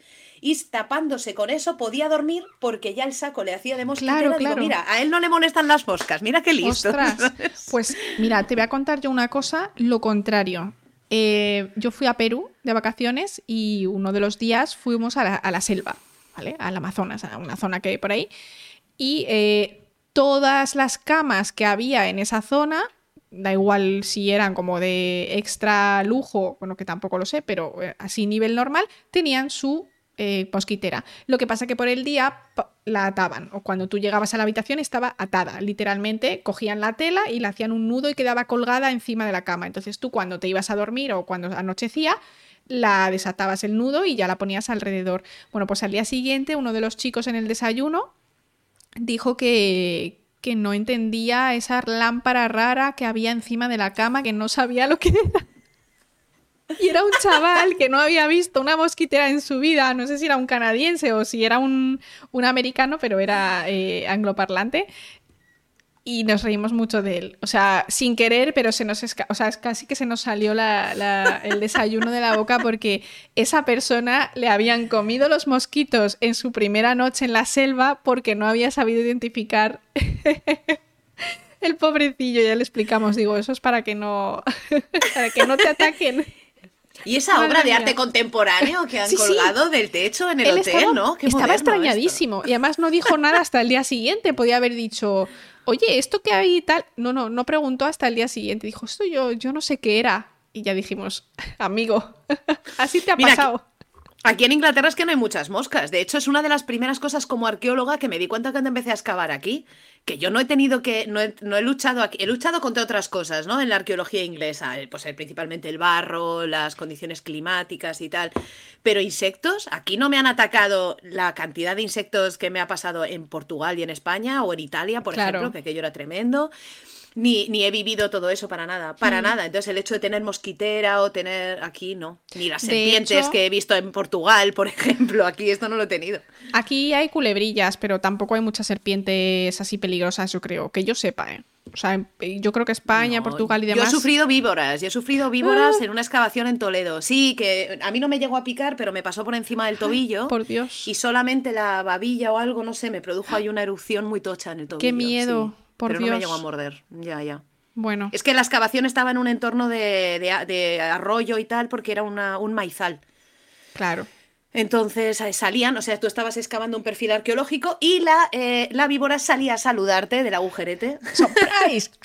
y 0.42 0.56
tapándose 0.66 1.36
con 1.36 1.52
eso 1.52 1.78
podía 1.78 2.10
dormir 2.10 2.44
porque 2.60 2.94
ya 2.96 3.04
el 3.04 3.14
saco 3.14 3.44
le 3.44 3.54
hacía 3.54 3.78
de 3.78 3.86
mosquitera. 3.86 4.18
Claro, 4.18 4.38
Digo, 4.38 4.40
claro. 4.40 4.62
mira, 4.62 4.84
a 4.88 5.02
él 5.02 5.12
no 5.12 5.20
le 5.20 5.30
molestan 5.30 5.68
las 5.68 5.88
moscas, 5.88 6.22
mira 6.24 6.42
qué 6.42 6.54
listo. 6.54 6.90
Ostras. 6.90 7.18
Pues 7.72 7.96
mira, 8.18 8.46
te 8.46 8.56
voy 8.56 8.64
a 8.64 8.68
contar 8.68 9.00
yo 9.00 9.10
una 9.10 9.28
cosa, 9.30 9.72
lo 9.78 10.02
contrario. 10.02 10.74
Eh, 11.10 11.72
yo 11.76 11.92
fui 11.92 12.08
a 12.08 12.16
Perú 12.16 12.50
de 12.64 12.74
vacaciones 12.74 13.42
y 13.46 13.86
uno 13.86 14.12
de 14.12 14.20
los 14.20 14.40
días 14.40 14.76
fuimos 14.76 15.16
a 15.16 15.24
la, 15.24 15.36
a 15.36 15.52
la 15.52 15.62
selva, 15.62 15.96
¿vale? 16.36 16.56
Al 16.60 16.76
Amazonas, 16.76 17.24
a 17.24 17.38
una 17.38 17.56
zona 17.56 17.80
que 17.80 17.90
hay 17.90 17.98
por 17.98 18.12
ahí. 18.12 18.28
Y 18.98 19.26
eh, 19.30 19.84
todas 20.14 20.76
las 20.76 20.98
camas 20.98 21.52
que 21.52 21.66
había 21.66 22.08
en 22.10 22.20
esa 22.20 22.42
zona, 22.42 22.82
da 23.30 23.52
igual 23.52 24.04
si 24.04 24.32
eran 24.32 24.54
como 24.54 24.80
de 24.80 25.38
extra 25.38 26.04
lujo, 26.04 26.58
bueno, 26.60 26.76
que 26.76 26.86
tampoco 26.86 27.18
lo 27.18 27.26
sé, 27.26 27.42
pero 27.42 27.82
eh, 27.82 27.96
así 28.00 28.26
nivel 28.26 28.56
normal, 28.56 28.86
tenían 29.12 29.50
su 29.50 29.88
eh, 30.18 30.50
mosquitera. 30.54 31.06
Lo 31.26 31.38
que 31.38 31.48
pasa 31.48 31.68
que 31.68 31.76
por 31.76 31.88
el 31.88 32.04
día 32.04 32.38
la 32.86 33.06
ataban, 33.06 33.50
o 33.54 33.62
cuando 33.62 33.88
tú 33.88 33.98
llegabas 33.98 34.34
a 34.34 34.38
la 34.38 34.44
habitación 34.44 34.80
estaba 34.80 35.16
atada, 35.18 35.62
literalmente 35.62 36.44
cogían 36.44 36.80
la 36.80 36.94
tela 36.94 37.22
y 37.32 37.40
le 37.40 37.48
hacían 37.48 37.72
un 37.72 37.88
nudo 37.88 38.10
y 38.10 38.14
quedaba 38.14 38.46
colgada 38.46 38.92
encima 38.92 39.26
de 39.26 39.32
la 39.32 39.44
cama. 39.44 39.68
Entonces 39.68 40.00
tú 40.00 40.12
cuando 40.12 40.40
te 40.40 40.48
ibas 40.48 40.70
a 40.70 40.76
dormir 40.76 41.14
o 41.14 41.26
cuando 41.26 41.48
anochecía, 41.56 42.18
la 42.68 43.10
desatabas 43.12 43.64
el 43.64 43.78
nudo 43.78 44.06
y 44.06 44.16
ya 44.16 44.28
la 44.28 44.38
ponías 44.38 44.70
alrededor. 44.70 45.24
Bueno, 45.52 45.68
pues 45.68 45.84
al 45.84 45.92
día 45.92 46.06
siguiente 46.06 46.56
uno 46.56 46.74
de 46.74 46.82
los 46.82 46.98
chicos 46.98 47.28
en 47.28 47.36
el 47.36 47.48
desayuno 47.48 48.14
dijo 48.96 49.38
que, 49.38 50.22
que 50.42 50.56
no 50.56 50.74
entendía 50.74 51.54
esa 51.56 51.82
lámpara 51.86 52.48
rara 52.48 52.94
que 52.94 53.06
había 53.06 53.32
encima 53.32 53.68
de 53.70 53.78
la 53.78 53.94
cama, 53.94 54.24
que 54.24 54.34
no 54.34 54.50
sabía 54.50 54.88
lo 54.88 55.00
que 55.00 55.10
era. 55.10 55.48
Y 56.80 56.90
era 56.90 57.04
un 57.04 57.12
chaval 57.22 57.76
que 57.78 57.90
no 57.90 58.00
había 58.00 58.28
visto 58.28 58.62
una 58.62 58.78
mosquitera 58.78 59.30
en 59.30 59.42
su 59.42 59.60
vida, 59.60 59.94
no 59.94 60.08
sé 60.08 60.18
si 60.18 60.26
era 60.26 60.38
un 60.38 60.48
canadiense 60.48 61.14
o 61.14 61.26
si 61.26 61.44
era 61.46 61.60
un, 61.60 62.00
un 62.32 62.46
americano, 62.46 62.98
pero 63.00 63.20
era 63.20 63.64
eh, 63.68 64.08
angloparlante. 64.08 64.88
Y 66.04 66.24
nos 66.24 66.42
reímos 66.42 66.74
mucho 66.74 67.04
de 67.04 67.20
él. 67.20 67.38
O 67.44 67.48
sea, 67.48 67.86
sin 67.88 68.16
querer, 68.16 68.56
pero 68.56 68.72
se 68.72 68.86
nos 68.86 69.04
o 69.04 69.36
sea, 69.36 69.52
casi 69.52 69.86
que 69.86 69.94
se 69.96 70.08
nos 70.08 70.22
salió 70.22 70.56
la- 70.56 70.96
la- 70.96 71.40
el 71.44 71.60
desayuno 71.60 72.10
de 72.10 72.20
la 72.22 72.36
boca 72.36 72.58
porque 72.58 73.04
esa 73.36 73.66
persona 73.66 74.32
le 74.34 74.48
habían 74.50 74.88
comido 74.88 75.30
los 75.30 75.46
mosquitos 75.46 76.18
en 76.20 76.34
su 76.34 76.52
primera 76.52 76.96
noche 76.96 77.26
en 77.26 77.34
la 77.34 77.46
selva 77.46 78.00
porque 78.04 78.34
no 78.34 78.48
había 78.48 78.72
sabido 78.72 79.00
identificar 79.00 79.80
el 81.62 81.76
pobrecillo. 81.76 82.42
Ya 82.42 82.56
le 82.56 82.64
explicamos, 82.64 83.16
digo, 83.16 83.38
eso 83.38 83.52
es 83.52 83.60
para 83.60 83.84
que 83.84 83.94
no, 83.94 84.44
para 85.14 85.30
que 85.30 85.46
no 85.46 85.56
te 85.58 85.68
ataquen. 85.68 86.26
Y 87.06 87.16
esa 87.18 87.36
Madre 87.36 87.48
obra 87.50 87.60
de 87.60 87.66
mía. 87.66 87.78
arte 87.78 87.96
contemporáneo 87.96 88.86
que 88.88 89.00
han 89.00 89.10
Sí, 89.10 89.18
sí. 89.18 89.24
colgado 89.28 89.70
del 89.70 89.90
techo 89.92 90.30
en 90.30 90.40
el 90.40 90.48
Él 90.48 90.60
hotel, 90.60 90.76
estaba, 90.76 90.94
¿no? 90.94 91.16
Qué 91.16 91.28
estaba 91.28 91.54
esto. 91.56 91.72
extrañadísimo 91.72 92.44
y 92.46 92.52
además 92.52 92.80
no 92.80 92.90
dijo 92.92 93.18
nada 93.18 93.40
hasta 93.42 93.62
el 93.62 93.70
día 93.70 93.84
siguiente. 93.84 94.34
Podía 94.34 94.58
haber 94.58 94.74
dicho, 94.76 95.28
oye, 95.66 95.98
¿esto 95.98 96.22
qué 96.22 96.34
hay 96.34 96.58
y 96.58 96.62
tal? 96.62 96.86
No, 96.98 97.14
no, 97.14 97.30
no 97.30 97.46
preguntó 97.46 97.86
hasta 97.86 98.08
el 98.08 98.16
día 98.16 98.28
siguiente. 98.28 98.68
Dijo, 98.68 98.86
esto 98.86 99.04
yo, 99.06 99.32
yo 99.32 99.54
no 99.54 99.62
sé 99.62 99.78
qué 99.80 100.00
era. 100.00 100.28
Y 100.54 100.64
ya 100.64 100.74
dijimos, 100.74 101.28
amigo, 101.58 102.14
así 102.78 103.00
te 103.02 103.12
ha 103.12 103.16
Mira, 103.16 103.30
pasado. 103.36 103.66
Aquí 104.24 104.46
en 104.46 104.52
Inglaterra 104.52 104.88
es 104.88 104.96
que 104.96 105.04
no 105.04 105.10
hay 105.12 105.18
muchas 105.18 105.50
moscas. 105.50 105.90
De 105.90 106.00
hecho, 106.00 106.20
es 106.20 106.28
una 106.28 106.44
de 106.44 106.50
las 106.50 106.62
primeras 106.62 107.00
cosas 107.00 107.26
como 107.26 107.48
arqueóloga 107.48 107.98
que 107.98 108.08
me 108.08 108.20
di 108.20 108.28
cuenta 108.28 108.52
cuando 108.52 108.68
empecé 108.68 108.92
a 108.92 108.94
excavar 108.94 109.32
aquí. 109.32 109.66
Que 110.06 110.20
yo 110.20 110.30
no 110.30 110.40
he 110.40 110.46
tenido 110.46 110.84
que. 110.84 111.08
No 111.08 111.20
he, 111.20 111.34
no 111.42 111.58
he 111.58 111.62
luchado 111.64 112.04
aquí. 112.04 112.18
He 112.22 112.28
luchado 112.28 112.62
contra 112.62 112.84
otras 112.84 113.10
cosas, 113.10 113.48
¿no? 113.48 113.60
En 113.60 113.70
la 113.70 113.78
arqueología 113.78 114.24
inglesa. 114.24 114.76
Pues 114.92 115.04
principalmente 115.16 115.70
el 115.70 115.80
barro, 115.80 116.46
las 116.46 116.76
condiciones 116.76 117.24
climáticas 117.24 118.00
y 118.02 118.10
tal. 118.10 118.32
Pero 118.84 119.02
insectos, 119.02 119.68
aquí 119.72 119.98
no 119.98 120.08
me 120.08 120.18
han 120.18 120.28
atacado 120.28 120.98
la 121.02 121.34
cantidad 121.34 121.76
de 121.76 121.82
insectos 121.82 122.38
que 122.38 122.52
me 122.52 122.60
ha 122.60 122.68
pasado 122.68 123.06
en 123.06 123.28
Portugal 123.28 123.80
y 123.80 123.84
en 123.84 123.90
España 123.90 124.44
o 124.44 124.54
en 124.54 124.60
Italia, 124.60 125.02
por 125.02 125.16
Claro. 125.16 125.40
ejemplo, 125.40 125.52
que 125.52 125.60
aquello 125.60 125.80
era 125.80 125.94
tremendo. 125.94 126.52
Ni, 127.14 127.50
ni 127.50 127.66
he 127.66 127.72
vivido 127.72 128.10
todo 128.10 128.30
eso 128.30 128.48
para 128.48 128.66
nada, 128.66 128.96
para 128.96 129.20
Mm. 129.20 129.24
nada. 129.24 129.46
Entonces 129.46 129.68
el 129.70 129.78
hecho 129.78 129.94
de 129.94 130.00
tener 130.00 130.24
mosquitera 130.24 131.02
o 131.02 131.12
tener 131.12 131.62
aquí 131.64 131.94
no. 131.96 132.20
Ni 132.36 132.48
las 132.48 132.62
De 132.62 132.68
serpientes 132.70 133.18
hecho- 133.20 133.32
que 133.32 133.46
he 133.46 133.50
visto 133.50 133.76
en 133.76 133.92
Portugal, 133.92 134.54
por 134.54 134.68
ejemplo, 135.20 135.26
aquí 135.26 135.50
esto 135.50 135.68
no 135.68 135.76
lo 135.76 135.84
he 135.84 135.88
tenido. 135.88 136.22
Aquí 136.54 136.94
hay 136.94 137.10
culebrillas, 137.10 137.76
pero 137.78 138.00
tampoco 138.00 138.36
hay 138.36 138.42
muchas 138.42 138.68
serpientes 138.68 139.60
así 139.60 139.78
peligrosas, 139.78 140.32
yo 140.32 140.40
creo, 140.42 140.70
que 140.72 140.84
yo 140.84 140.96
sepa, 140.96 141.34
¿eh? 141.34 141.44
O 141.74 141.78
sea, 141.78 142.04
yo 142.20 142.52
creo 142.52 142.66
que 142.66 142.72
España, 142.74 143.20
No, 143.20 143.24
Portugal 143.24 143.64
y 143.64 143.68
Yo 143.68 143.76
demás. 143.76 143.90
he 143.90 143.92
sufrido 143.92 144.28
víboras, 144.28 144.82
yo 144.82 144.88
he 144.88 144.92
sufrido 144.92 145.30
víboras 145.30 145.78
Ah. 145.80 145.84
en 145.86 145.92
una 145.92 146.02
excavación 146.02 146.48
en 146.48 146.60
Toledo. 146.60 147.02
Sí, 147.02 147.36
que 147.38 147.80
a 147.82 147.92
mí 147.92 148.00
no 148.02 148.08
me 148.10 148.20
llegó 148.20 148.36
a 148.36 148.44
picar, 148.44 148.76
pero 148.76 148.92
me 148.92 149.04
pasó 149.04 149.24
por 149.24 149.36
encima 149.36 149.68
del 149.68 149.78
tobillo. 149.78 150.28
por 150.28 150.46
Dios. 150.46 150.88
Y 150.88 150.96
solamente 150.96 151.52
la 151.54 151.82
babilla 151.84 152.34
o 152.34 152.38
algo, 152.40 152.64
no 152.64 152.74
sé, 152.74 152.90
me 152.90 153.00
produjo 153.00 153.36
ahí 153.36 153.48
una 153.48 153.64
erupción 153.64 154.06
muy 154.06 154.20
tocha 154.22 154.52
en 154.52 154.62
el 154.62 154.68
tobillo. 154.68 154.80
Qué 154.82 154.92
miedo, 154.92 155.54
sí. 155.58 155.61
Por 155.82 155.92
pero 155.92 156.06
no 156.06 156.14
me 156.14 156.20
llegó 156.20 156.34
a 156.34 156.38
morder. 156.38 156.84
Ya, 156.92 157.22
ya. 157.24 157.42
Bueno, 157.74 158.10
Es 158.14 158.22
que 158.24 158.34
la 158.34 158.42
excavación 158.42 158.86
estaba 158.86 159.12
en 159.12 159.18
un 159.18 159.28
entorno 159.28 159.68
de, 159.68 160.20
de- 160.20 160.46
de 160.46 160.82
arroyo 160.82 161.38
y 161.38 161.46
tal, 161.46 161.68
porque 161.70 161.92
era 161.92 162.04
una- 162.04 162.38
un 162.38 162.54
maizal. 162.54 163.00
claro. 163.74 164.06
Entonces 164.54 165.22
eh, 165.22 165.32
salían, 165.32 165.78
o 165.78 165.82
sea, 165.82 165.98
tú 165.98 166.08
estabas 166.08 166.36
excavando 166.36 166.76
un 166.76 166.84
perfil 166.84 167.12
arqueológico 167.14 167.78
y 167.80 168.02
la, 168.02 168.28
eh, 168.34 168.68
la 168.72 168.86
víbora 168.90 169.18
salía 169.18 169.54
a 169.54 169.58
saludarte 169.58 170.24
del 170.24 170.34
agujerete. 170.34 171.00
¡Surprise! 171.14 171.90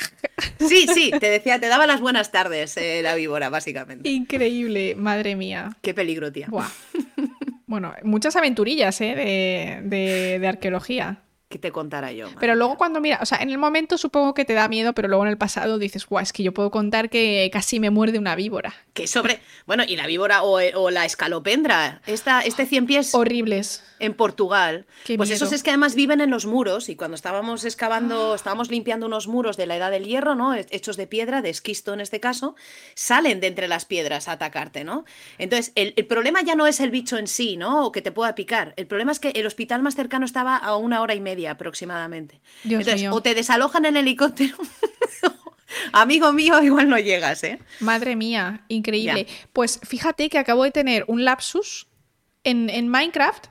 Sí, 0.61 0.87
sí, 0.93 1.11
te 1.19 1.31
decía, 1.31 1.59
te 1.59 1.67
daba 1.67 1.87
las 1.87 2.01
buenas 2.01 2.31
tardes 2.31 2.77
eh, 2.77 3.01
la 3.03 3.15
víbora, 3.15 3.49
básicamente. 3.49 4.09
Increíble, 4.09 4.95
madre 4.95 5.35
mía. 5.35 5.71
Qué 5.83 5.93
peligro, 5.95 6.31
tía. 6.31 6.47
Buah. 6.49 6.69
Bueno, 7.69 7.93
muchas 8.05 8.37
aventurillas, 8.37 9.01
¿eh? 9.01 9.15
De, 9.17 9.81
de- 9.97 10.39
de 10.39 10.47
arqueología. 10.49 11.19
¿Qué 11.57 11.61
te 11.61 11.73
contara 11.73 12.13
yo? 12.13 12.29
Pero 12.39 12.55
luego 12.55 12.77
cuando 12.77 13.01
mira, 13.01 13.19
o 13.23 13.25
sea, 13.25 13.39
en 13.39 13.49
el 13.49 13.57
momento 13.57 13.97
supongo 13.97 14.35
que 14.35 14.45
te 14.45 14.53
da 14.53 14.69
miedo, 14.69 14.93
pero 14.93 15.09
luego 15.09 15.25
en 15.25 15.31
el 15.31 15.39
pasado 15.39 15.79
dices, 15.79 16.05
guau, 16.07 16.23
es 16.23 16.35
que 16.35 16.43
yo 16.43 16.53
puedo 16.53 16.71
contar 16.71 17.09
que 17.09 17.49
casi 17.51 17.81
me 17.81 17.89
muerde 17.89 18.19
una 18.19 18.37
víbora. 18.37 18.75
Que 18.93 19.07
sobre. 19.07 19.41
Bueno, 19.65 19.83
y 19.89 19.97
la 19.97 20.07
víbora 20.07 20.43
o, 20.43 20.59
o 20.75 20.91
la 20.91 21.07
escalopendra. 21.07 22.03
Esta, 22.07 22.43
este 22.43 22.67
cien 22.67 22.85
pies 22.85 23.15
Horribles. 23.15 23.83
En 23.99 24.15
Portugal. 24.15 24.87
Qué 25.05 25.17
pues 25.17 25.29
miedo. 25.29 25.37
esos 25.37 25.53
es 25.53 25.63
que 25.63 25.71
además 25.71 25.95
viven 25.95 26.21
en 26.21 26.31
los 26.31 26.47
muros. 26.47 26.89
Y 26.89 26.97
cuando 26.97 27.15
estábamos 27.15 27.65
excavando, 27.65 28.35
estábamos 28.35 28.71
limpiando 28.71 29.07
unos 29.07 29.27
muros 29.29 29.57
de 29.57 29.67
la 29.67 29.77
edad 29.77 29.91
del 29.91 30.05
hierro, 30.05 30.35
¿no? 30.35 30.55
Hechos 30.55 30.97
de 30.97 31.07
piedra, 31.07 31.43
de 31.43 31.51
esquisto 31.51 31.95
en 31.95 32.01
este 32.01 32.21
caso, 32.21 32.57
salen 32.95 33.41
de 33.41 33.47
entre 33.47 33.69
las 33.69 33.85
piedras 33.85 34.29
a 34.29 34.33
atacarte, 34.33 34.85
¿no? 34.85 35.05
Entonces, 35.39 35.73
el, 35.75 35.95
el 35.97 36.07
problema 36.07 36.43
ya 36.43 36.55
no 36.55 36.67
es 36.67 36.81
el 36.81 36.91
bicho 36.91 37.19
en 37.19 37.27
sí, 37.27 37.57
¿no? 37.57 37.87
O 37.87 37.93
que 37.93 38.03
te 38.03 38.13
pueda 38.13 38.35
picar. 38.35 38.75
El 38.77 38.87
problema 38.87 39.13
es 39.13 39.19
que 39.19 39.31
el 39.31 39.47
hospital 39.47 39.83
más 39.83 39.95
cercano 39.95 40.27
estaba 40.27 40.57
a 40.57 40.77
una 40.77 41.01
hora 41.01 41.15
y 41.15 41.21
media 41.21 41.53
aproximadamente. 41.53 42.41
Dios 42.65 42.81
Entonces, 42.81 43.03
mío. 43.03 43.15
o 43.15 43.23
te 43.23 43.35
desalojan 43.35 43.85
en 43.85 43.97
helicóptero. 43.97 44.57
Amigo 45.93 46.33
mío, 46.33 46.63
igual 46.63 46.89
no 46.89 46.99
llegas, 46.99 47.43
¿eh? 47.45 47.59
Madre 47.81 48.17
mía, 48.17 48.65
increíble. 48.69 49.27
Ya. 49.29 49.49
Pues 49.53 49.81
fíjate 49.83 50.29
que 50.29 50.39
acabo 50.39 50.65
de 50.65 50.71
tener 50.71 51.05
un 51.09 51.25
lapsus 51.25 51.89
en, 52.45 52.71
en 52.71 52.89
Minecraft. 52.89 53.47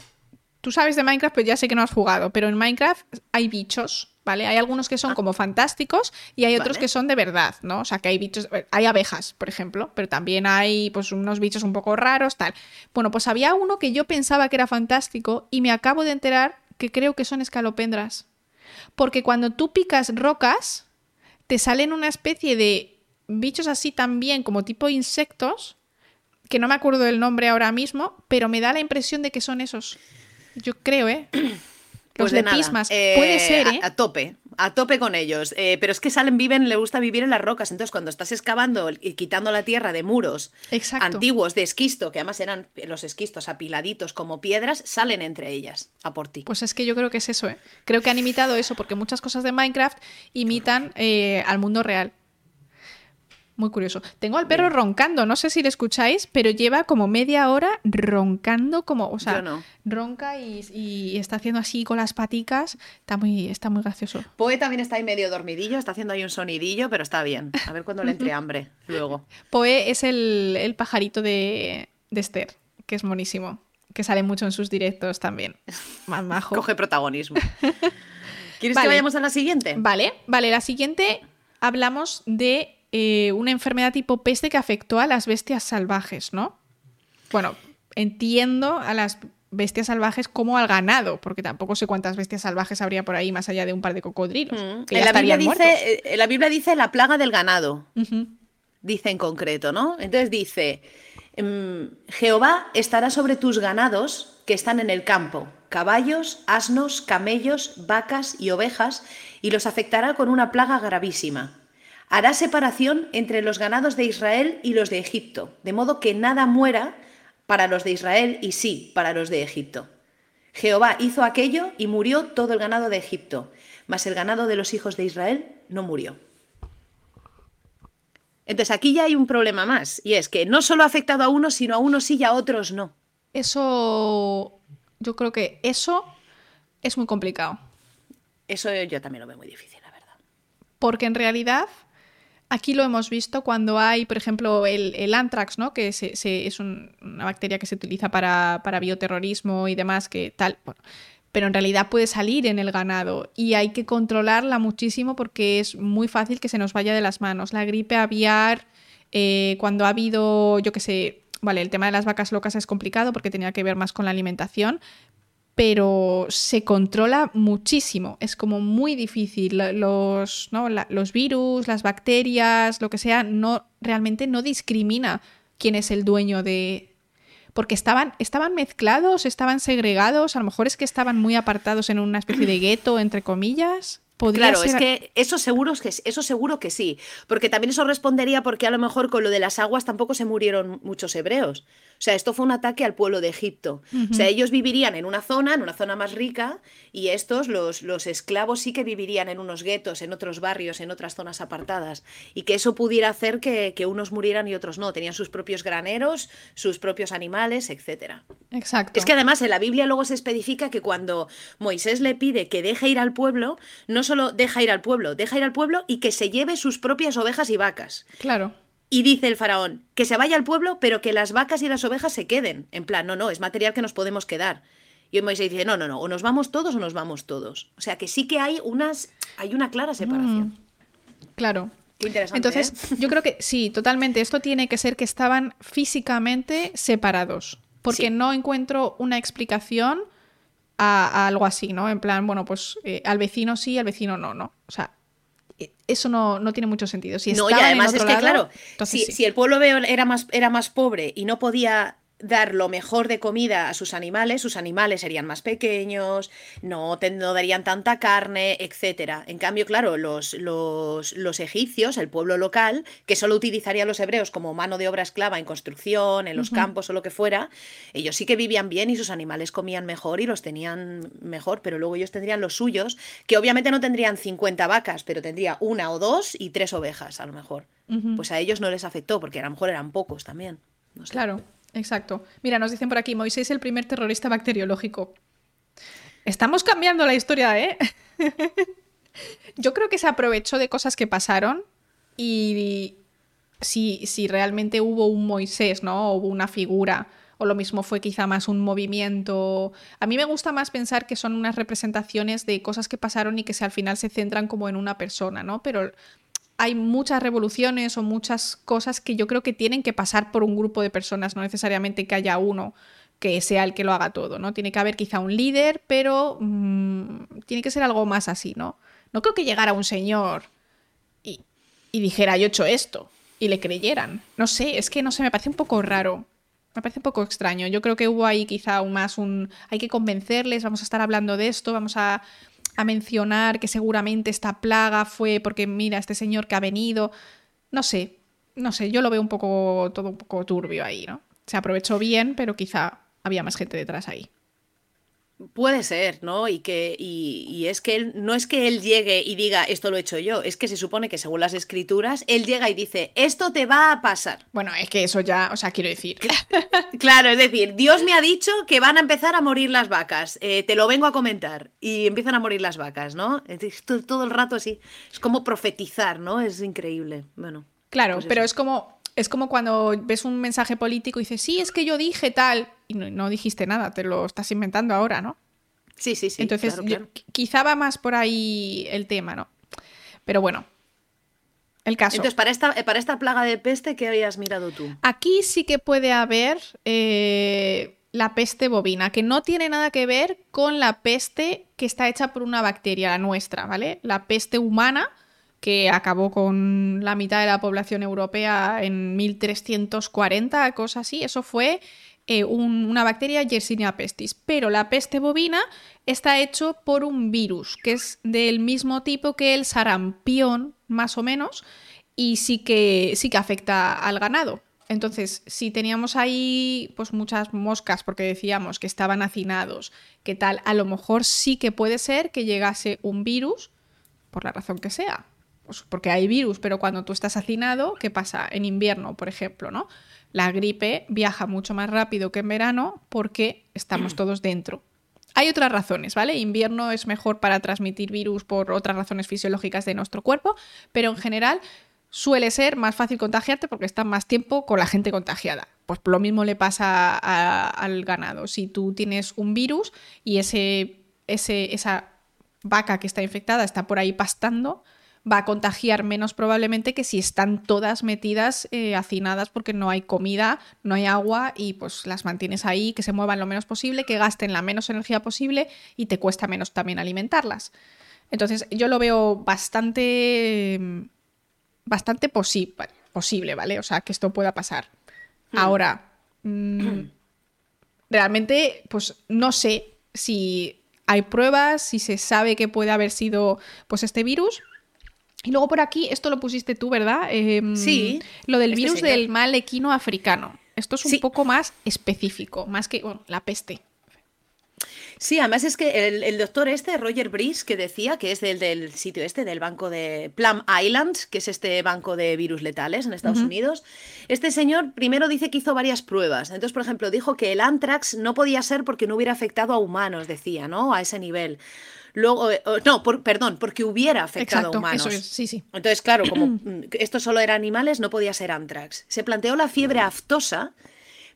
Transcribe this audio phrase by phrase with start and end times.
[0.66, 3.48] Tú sabes de Minecraft, pero ya sé que no has jugado, pero en Minecraft hay
[3.50, 4.48] bichos, ¿vale?
[4.48, 6.80] Hay algunos que son como fantásticos y hay otros Vale.
[6.80, 7.82] que son de verdad, ¿no?
[7.82, 11.62] O sea, que hay bichos, hay abejas, por ejemplo, pero también hay pues unos bichos
[11.62, 12.56] un poco raros, tal.
[12.96, 16.58] Bueno, pues había uno que yo pensaba que era fantástico y me acabo de enterar
[16.80, 18.26] que creo que son escalopendras.
[18.96, 20.88] Porque cuando tú picas rocas,
[21.46, 25.78] te salen una especie de bichos así también, como tipo insectos,
[26.50, 29.42] que no me acuerdo del nombre ahora mismo, pero me da la impresión de que
[29.42, 30.00] son esos.
[30.56, 31.28] Yo creo, ¿eh?
[32.18, 32.56] Los Pues de nada.
[32.56, 32.88] lepismas.
[32.92, 33.80] Eh, Puede ser, ¿eh?
[33.84, 35.54] A, a tope, a tope con ellos.
[35.58, 37.72] Eh, pero es que salen, viven, le gusta vivir en las rocas.
[37.72, 41.06] Entonces, cuando estás excavando y quitando la tierra de muros Exacto.
[41.06, 46.14] antiguos de esquisto, que además eran los esquistos apiladitos como piedras, salen entre ellas a
[46.14, 46.44] por ti.
[46.46, 47.58] Pues es que yo creo que es eso, ¿eh?
[47.84, 49.98] Creo que han imitado eso, porque muchas cosas de Minecraft
[50.32, 52.14] imitan eh, al mundo real.
[53.58, 54.02] Muy curioso.
[54.20, 58.84] Tengo al perro roncando, no sé si le escucháis, pero lleva como media hora roncando
[58.84, 59.64] como, o sea, no.
[59.86, 62.78] ronca y, y está haciendo así con las paticas.
[63.00, 64.24] Está muy, está muy gracioso.
[64.36, 67.52] Poe también está ahí medio dormidillo, está haciendo ahí un sonidillo, pero está bien.
[67.66, 69.26] A ver cuándo le entre hambre luego.
[69.50, 72.50] Poe es el, el pajarito de, de Esther,
[72.86, 73.62] que es monísimo,
[73.94, 75.56] que sale mucho en sus directos también.
[76.08, 76.56] Más majo.
[76.56, 77.38] Coge protagonismo.
[78.60, 78.86] ¿Quieres Vale.
[78.86, 79.76] que vayamos a la siguiente?
[79.78, 81.22] Vale, vale, la siguiente
[81.62, 86.58] hablamos de eh, una enfermedad tipo peste que afectó a las bestias salvajes, ¿no?
[87.32, 87.56] Bueno,
[87.96, 89.18] entiendo a las
[89.52, 93.50] bestias salvajes como al ganado, porque tampoco sé cuántas bestias salvajes habría por ahí más
[93.50, 94.60] allá de un par de cocodrilos.
[94.62, 94.86] Mm.
[94.86, 97.86] que En la, Biblia dice, eh, la Biblia dice la plaga del ganado.
[98.82, 99.96] Dice en concreto, ¿no?
[100.00, 100.82] Entonces dice,
[101.36, 108.36] em, Jehová estará sobre tus ganados que están en el campo, caballos, asnos, camellos, vacas
[108.40, 109.04] y ovejas,
[109.42, 111.65] y los afectará con una plaga gravísima.
[112.10, 116.46] Hará separación entre los ganados de Israel y los de Egipto, de modo que nada
[116.46, 116.96] muera
[117.46, 119.88] para los de Israel y sí para los de Egipto.
[120.54, 123.52] Jehová hizo aquello y murió todo el ganado de Egipto,
[123.88, 126.18] mas el ganado de los hijos de Israel no murió.
[128.46, 131.30] Entonces aquí ya hay un problema más, y es que no solo ha afectado a
[131.30, 132.94] unos, sino a unos sí y a otros no.
[133.34, 134.62] Eso,
[135.00, 136.06] yo creo que eso
[136.82, 137.60] es muy complicado,
[138.48, 140.14] Eso yo también lo veo muy difícil, la verdad.
[140.78, 141.68] porque en realidad
[142.50, 145.74] aquí lo hemos visto cuando hay, por ejemplo, el, el anthrax, ¿no?
[145.74, 150.58] Que es un- una bacteria que se utiliza para, para bioterrorismo y demás, que tal,
[151.32, 155.76] pero en realidad puede salir en el ganado y hay que controlarla muchísimo porque es
[155.76, 157.52] muy fácil que se nos vaya de las manos.
[157.52, 158.68] La gripe aviar,
[159.12, 162.66] eh, cuando ha habido, yo qué sé, vale, el tema de las vacas locas es
[162.66, 164.80] complicado porque tenía que ver más con la alimentación,
[165.56, 168.18] pero se controla muchísimo.
[168.20, 169.58] Es como muy difícil.
[169.80, 170.68] Los, ¿no?
[170.70, 175.22] La- los virus, las bacterias, lo que sea, no realmente no discrimina
[175.58, 176.94] quién es el dueño de.
[177.54, 182.00] porque estaban, estaban mezclados, estaban segregados, a lo mejor es que estaban muy apartados en
[182.00, 184.02] una especie de gueto, entre comillas.
[184.40, 188.66] Claro, es que eso seguro, que eso seguro que sí, porque también eso respondería porque
[188.68, 191.66] a lo mejor con lo de las aguas tampoco se murieron muchos hebreos.
[191.98, 193.82] O sea, esto fue un ataque al pueblo de Egipto.
[194.12, 196.60] O sea, ellos vivirían en una zona, en una zona más rica,
[196.92, 200.92] y estos, los, los esclavos, sí que vivirían en unos guetos, en otros barrios, en
[200.92, 202.04] otras zonas apartadas.
[202.34, 204.94] Y que eso pudiera hacer que, que unos murieran y otros no.
[204.94, 208.22] Tenían sus propios graneros, sus propios animales, etc.
[208.52, 209.00] Exacto.
[209.00, 211.28] Es que además en la Biblia luego se especifica que cuando
[211.60, 213.58] Moisés le pide que deje ir al pueblo,
[213.88, 216.78] no solo deja ir al pueblo, deja ir al pueblo y que se lleve sus
[216.78, 218.06] propias ovejas y vacas.
[218.20, 218.54] Claro.
[218.90, 221.84] Y dice el faraón, que se vaya al pueblo, pero que las vacas y las
[221.84, 222.68] ovejas se queden.
[222.72, 224.64] En plan, no, no, es material que nos podemos quedar.
[225.12, 227.72] Y Moisés dice, no, no, no, o nos vamos todos o nos vamos todos.
[227.78, 230.48] O sea que sí que hay unas, hay una clara separación.
[230.48, 230.58] Mm,
[231.36, 231.72] claro.
[232.00, 232.38] Qué interesante.
[232.38, 232.96] Entonces, ¿eh?
[233.00, 234.22] yo creo que sí, totalmente.
[234.22, 237.60] Esto tiene que ser que estaban físicamente separados.
[237.82, 240.02] Porque no encuentro una explicación
[240.78, 241.88] a, algo así, ¿no?
[241.88, 244.54] En plan, bueno, pues eh, al vecino sí, al vecino no, ¿no?
[244.68, 244.92] O sea,
[245.88, 247.20] eso no, no, tiene mucho sentido.
[247.20, 248.50] Si no, y además es que, claro,
[248.86, 253.08] si, si, el pueblo era más, era más pobre y no podía dar lo mejor
[253.08, 256.32] de comida a sus animales, sus animales serían más pequeños,
[256.62, 259.24] no, darían tanta carne, etc.
[259.28, 264.00] En cambio, claro, los, los, los, egipcios, el pueblo local, que solo utilizaría a los
[264.00, 267.50] hebreos como mano de obra esclava en construcción, en los campos o lo que fuera,
[267.94, 271.80] ellos sí que vivían bien y sus animales comían mejor y los tenían mejor, pero
[271.80, 272.98] luego ellos tendrían los suyos,
[273.28, 277.26] que obviamente no tendrían 50 vacas, pero tendría una o dos y tres ovejas a
[277.26, 277.66] lo mejor.
[278.16, 280.58] Pues a ellos no les afectó, porque a lo mejor eran pocos también.
[281.10, 281.42] Claro.
[281.76, 282.24] Exacto.
[282.42, 285.14] Mira, nos dicen por aquí, Moisés el primer terrorista bacteriológico.
[286.24, 287.78] Estamos cambiando la historia, ¿eh?
[289.58, 291.64] Yo creo que se aprovechó de cosas que pasaron
[292.18, 292.96] y
[293.62, 296.14] si, si realmente hubo un Moisés, ¿no?
[296.14, 297.08] hubo una figura,
[297.38, 299.74] o lo mismo fue quizá más un movimiento.
[300.00, 303.44] A mí me gusta más pensar que son unas representaciones de cosas que pasaron y
[303.44, 305.62] que se, al final se centran como en una persona, ¿no?
[305.62, 305.92] Pero
[306.58, 310.56] hay muchas revoluciones o muchas cosas que yo creo que tienen que pasar por un
[310.56, 312.74] grupo de personas, no necesariamente que haya uno
[313.20, 314.54] que sea el que lo haga todo, ¿no?
[314.54, 318.78] Tiene que haber quizá un líder, pero mm, tiene que ser algo más así, ¿no?
[319.14, 320.44] No creo que llegara un señor
[321.24, 321.40] y,
[321.92, 323.10] y dijera, yo he hecho esto,
[323.40, 324.22] y le creyeran.
[324.38, 326.26] No sé, es que no sé, me parece un poco raro.
[326.74, 327.68] Me parece un poco extraño.
[327.68, 329.50] Yo creo que hubo ahí quizá aún más un...
[329.70, 332.22] Hay que convencerles, vamos a estar hablando de esto, vamos a
[332.76, 337.12] a mencionar que seguramente esta plaga fue porque mira este señor que ha venido.
[337.72, 338.20] No sé,
[338.56, 341.22] no sé, yo lo veo un poco todo un poco turbio ahí, ¿no?
[341.46, 344.30] Se aprovechó bien, pero quizá había más gente detrás ahí.
[345.54, 346.48] Puede ser, ¿no?
[346.48, 349.98] Y que y, es que él, no es que él llegue y diga esto lo
[349.98, 353.12] he hecho yo, es que se supone que según las escrituras él llega y dice
[353.16, 354.46] esto te va a pasar.
[354.54, 356.20] Bueno, es que eso ya, o sea, quiero decir.
[357.00, 360.38] claro, es decir, Dios me ha dicho que van a empezar a morir las vacas,
[360.42, 363.44] eh, te lo vengo a comentar y empiezan a morir las vacas, ¿no?
[363.84, 364.80] Todo, todo el rato así,
[365.12, 366.40] es como profetizar, ¿no?
[366.40, 367.26] Es increíble.
[367.36, 367.66] Bueno.
[367.90, 371.60] Claro, pues pero es como es como cuando ves un mensaje político y dices, sí,
[371.60, 375.38] es que yo dije tal, y no, dijiste nada, te lo estás inventando ahora, ¿no?
[375.96, 376.42] Sí, sí, sí.
[376.42, 376.80] Entonces,
[377.32, 379.48] quizá va más por ahí el tema, ¿no?
[380.26, 380.66] Pero bueno,
[381.86, 382.18] el caso.
[382.18, 384.96] Entonces, para esta, para esta plaga de peste, ¿qué habías mirado tú?
[385.02, 390.40] Aquí sí que puede haber eh, la peste bovina, que no tiene nada que ver
[390.52, 394.00] con la peste que está hecha por una bacteria, la nuestra, ¿vale?
[394.02, 395.12] La peste humana
[395.60, 401.24] que acabó con la mitad de la población europea en 1340, cosas así.
[401.24, 401.82] Eso fue
[402.28, 404.34] eh, una bacteria Yersinia pestis.
[404.34, 405.62] Pero la peste bovina
[406.06, 411.24] está hecho por un virus que es del mismo tipo que el sarampión, más o
[411.24, 411.64] menos,
[412.16, 414.62] y sí que, sí que afecta al ganado.
[414.88, 419.92] Entonces, si teníamos ahí pues muchas moscas porque decíamos que estaban hacinados,
[420.24, 423.72] que tal, a lo mejor sí que puede ser que llegase un virus,
[424.30, 425.26] por la razón que sea,
[425.66, 428.48] pues porque hay virus, pero cuando tú estás hacinado, ¿qué pasa?
[428.52, 429.88] En invierno, por ejemplo, ¿no?
[430.36, 434.84] La gripe viaja mucho más rápido que en verano porque estamos todos dentro.
[435.34, 436.36] Hay otras razones, ¿vale?
[436.36, 440.58] Invierno es mejor para transmitir virus por otras razones fisiológicas de nuestro cuerpo,
[440.92, 441.62] pero en general
[442.10, 445.70] suele ser más fácil contagiarte porque estás más tiempo con la gente contagiada.
[445.86, 448.48] Pues lo mismo le pasa al ganado.
[448.48, 449.94] Si tú tienes un virus
[450.26, 452.10] y ese, ese, esa
[452.62, 454.84] vaca que está infectada está por ahí pastando,
[455.30, 460.02] va a contagiar menos probablemente que si están todas metidas, eh, hacinadas porque no hay
[460.02, 464.06] comida, no hay agua y pues las mantienes ahí, que se muevan lo menos posible,
[464.06, 467.72] que gasten la menos energía posible y te cuesta menos también alimentarlas.
[468.30, 470.80] Entonces yo lo veo bastante,
[471.86, 473.80] bastante posible, ¿vale?
[473.80, 474.90] O sea, que esto pueda pasar.
[475.52, 475.58] Hmm.
[475.58, 476.12] Ahora,
[476.44, 477.02] mm,
[478.12, 484.04] realmente, pues no sé si hay pruebas, si se sabe que puede haber sido pues
[484.04, 484.62] este virus.
[485.46, 487.28] Y luego por aquí, esto lo pusiste tú, ¿verdad?
[487.30, 488.20] Em, sí.
[488.48, 490.60] Lo del virus del mal equino africano.
[490.76, 493.82] Esto es un poco más específico, más que bueno, la peste.
[495.18, 498.92] Sí, además es que el, doctor este, Roger Brice, que decía que es del, del,
[498.92, 503.14] sitio este, del banco de Plum Island, que es este banco de virus letales en
[503.14, 503.84] Estados Unidos,
[504.28, 506.50] este señor primero dice que hizo varias pruebas.
[506.50, 509.78] Entonces, por ejemplo, dijo que el anthrax no podía ser porque no hubiera afectado a
[509.78, 510.94] humanos, decía, ¿no?
[510.94, 511.60] A ese nivel.
[512.16, 515.14] Luego, eh, no, perdón, porque hubiera afectado a humanos.
[515.14, 515.64] sí, sí.
[515.74, 516.60] Entonces, claro, como
[516.92, 519.06] esto solo era animales, no podía ser anthrax.
[519.10, 520.74] Se planteó la fiebre aftosa,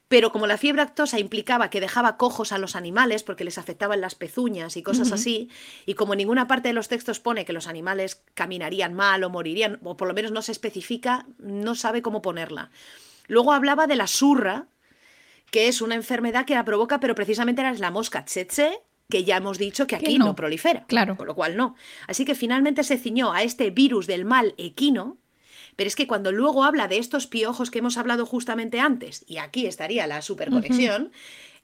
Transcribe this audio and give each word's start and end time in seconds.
pero 0.07 0.31
como 0.31 0.47
la 0.47 0.57
fiebre 0.57 0.81
actosa 0.81 1.19
implicaba 1.19 1.69
que 1.69 1.81
dejaba 1.81 2.15
cojos 2.15 2.53
a 2.53 2.57
los 2.57 2.77
animales 2.77 3.23
porque 3.23 3.43
les 3.43 3.57
afectaban 3.57 3.99
las 3.99 4.15
pezuñas 4.15 4.77
y 4.77 4.81
cosas 4.81 5.11
así, 5.11 5.49
y 5.85 5.95
como 5.95 6.14
en 6.14 6.19
ninguna 6.19 6.47
parte 6.47 6.69
de 6.69 6.73
los 6.73 6.88
textos 6.88 7.19
pone 7.19 7.43
que 7.43 7.53
los 7.53 7.68
animales 7.68 8.23
caminarían 8.34 8.93
mal 8.93 9.23
o 9.23 9.30
morirían, 9.30 9.80
o 9.84 9.97
por 9.97 10.07
lo 10.07 10.14
menos 10.14 10.31
no 10.31 10.41
se 10.41 10.53
especifica, 10.53 11.27
no 11.38 11.76
sabe 11.76 12.01
cómo 12.01 12.22
ponerla. 12.22 12.72
Luego 13.27 13.51
hablaba 13.51 13.85
de 13.85 13.97
la 13.97 14.07
surra, 14.07 14.68
que 15.51 15.68
es 15.68 15.81
una 15.81 15.95
enfermedad 15.95 16.45
que 16.45 16.56
la 16.56 16.65
provoca, 16.65 16.99
pero 16.99 17.15
precisamente 17.15 17.61
era 17.61 17.73
la 17.73 17.91
mosca 17.91 18.23
tsetse, 18.23 18.80
que 19.10 19.23
ya 19.23 19.38
hemos 19.38 19.57
dicho 19.57 19.88
que 19.88 19.95
aquí 19.95 20.19
no. 20.19 20.36
prolifera. 20.36 20.86
Claro. 20.88 21.18
Con 21.18 21.27
lo 21.27 21.36
cual 21.36 21.57
no. 21.57 21.76
Así 22.07 22.26
que 22.26 22.36
finalmente 22.36 22.84
se 22.84 22.98
ciñó 22.98 23.34
a 23.34 23.44
este 23.44 23.72
virus 23.72 24.06
del 24.06 24.23
mal 24.23 24.53
equino, 24.57 25.18
pero 25.76 25.88
es 25.88 25.95
que 25.95 26.07
cuando 26.07 26.31
luego 26.31 26.64
habla 26.64 26.88
de 26.88 26.99
estos 26.99 27.26
piojos 27.26 27.72
que 27.72 27.80
hemos 27.80 27.98
hablado 27.98 28.26
justamente 28.26 28.80
antes, 28.80 29.26
y 29.27 29.38
aquí 29.38 29.65
estaría 29.65 30.06
la 30.06 30.22
superconexión, 30.22 31.11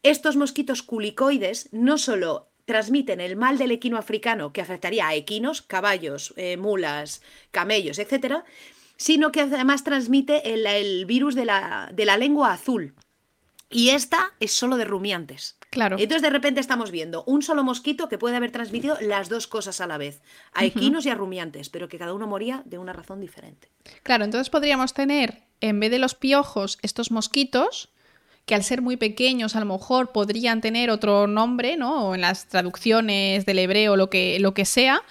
estos 0.02 0.36
mosquitos 0.36 0.82
culicoides 0.82 1.70
no 1.72 1.98
solo 1.98 2.50
transmiten 2.66 3.22
el 3.22 3.36
mal 3.36 3.60
del 3.60 3.72
equino 3.72 3.98
africano 3.98 4.52
que 4.52 4.62
afectaría 4.62 5.08
a 5.08 5.14
equinos, 5.14 5.62
caballos, 5.62 6.34
eh, 6.38 6.58
mulas, 6.58 7.22
camellos, 7.52 8.00
etc., 8.00 8.38
sino 8.98 9.32
que 9.32 9.42
además 9.42 9.84
transmite 9.84 10.54
el, 10.54 11.06
virus 11.06 11.36
de 11.36 11.46
la, 11.46 11.92
de 11.94 12.06
la 12.06 12.18
lengua 12.18 12.54
azul. 12.54 12.96
Y 13.76 13.90
esta 13.90 14.32
es 14.40 14.54
solo 14.54 14.78
de 14.78 14.86
rumiantes. 14.86 15.58
Claro. 15.70 15.98
Entonces 16.00 16.22
de 16.22 16.30
repente 16.30 16.62
estamos 16.62 16.92
viendo 16.92 17.26
un 17.26 17.42
solo 17.42 17.62
mosquito 17.62 18.08
que 18.08 18.18
puede 18.18 18.38
haber 18.38 18.50
transmitido 18.50 18.98
las 19.02 19.28
dos 19.28 19.48
cosas 19.48 19.82
a 19.82 19.88
la 19.88 19.98
vez, 19.98 20.22
a 20.54 20.64
equinos 20.64 21.06
y 21.06 21.10
a 21.10 21.16
rumiantes, 21.16 21.68
pero 21.68 21.90
que 21.90 21.98
cada 21.98 22.14
uno 22.14 22.26
moría 22.26 22.64
de 22.64 22.78
una 22.78 22.94
razón 22.94 23.20
diferente. 23.20 23.68
Claro, 24.02 24.24
entonces 24.24 24.50
podríamos 24.50 24.94
tener, 24.94 25.44
en 25.60 25.82
vez 25.82 25.92
de 25.92 26.00
los 26.00 26.16
piojos, 26.16 26.78
estos 26.84 27.12
mosquitos, 27.12 27.90
que 28.46 28.56
al 28.56 28.64
ser 28.64 28.82
muy 28.82 28.96
pequeños 28.96 29.58
a 29.58 29.60
lo 29.60 29.66
mejor 29.66 30.14
podrían 30.14 30.62
tener 30.62 30.90
otro 30.90 31.28
nombre, 31.28 31.76
¿no? 31.76 32.08
O 32.08 32.16
en 32.16 32.22
las 32.22 32.48
traducciones 32.48 33.46
del 33.46 33.60
hebreo, 33.60 33.98
lo 33.98 34.10
que, 34.10 34.40
lo 34.40 34.54
que 34.54 34.64
sea, 34.64 35.04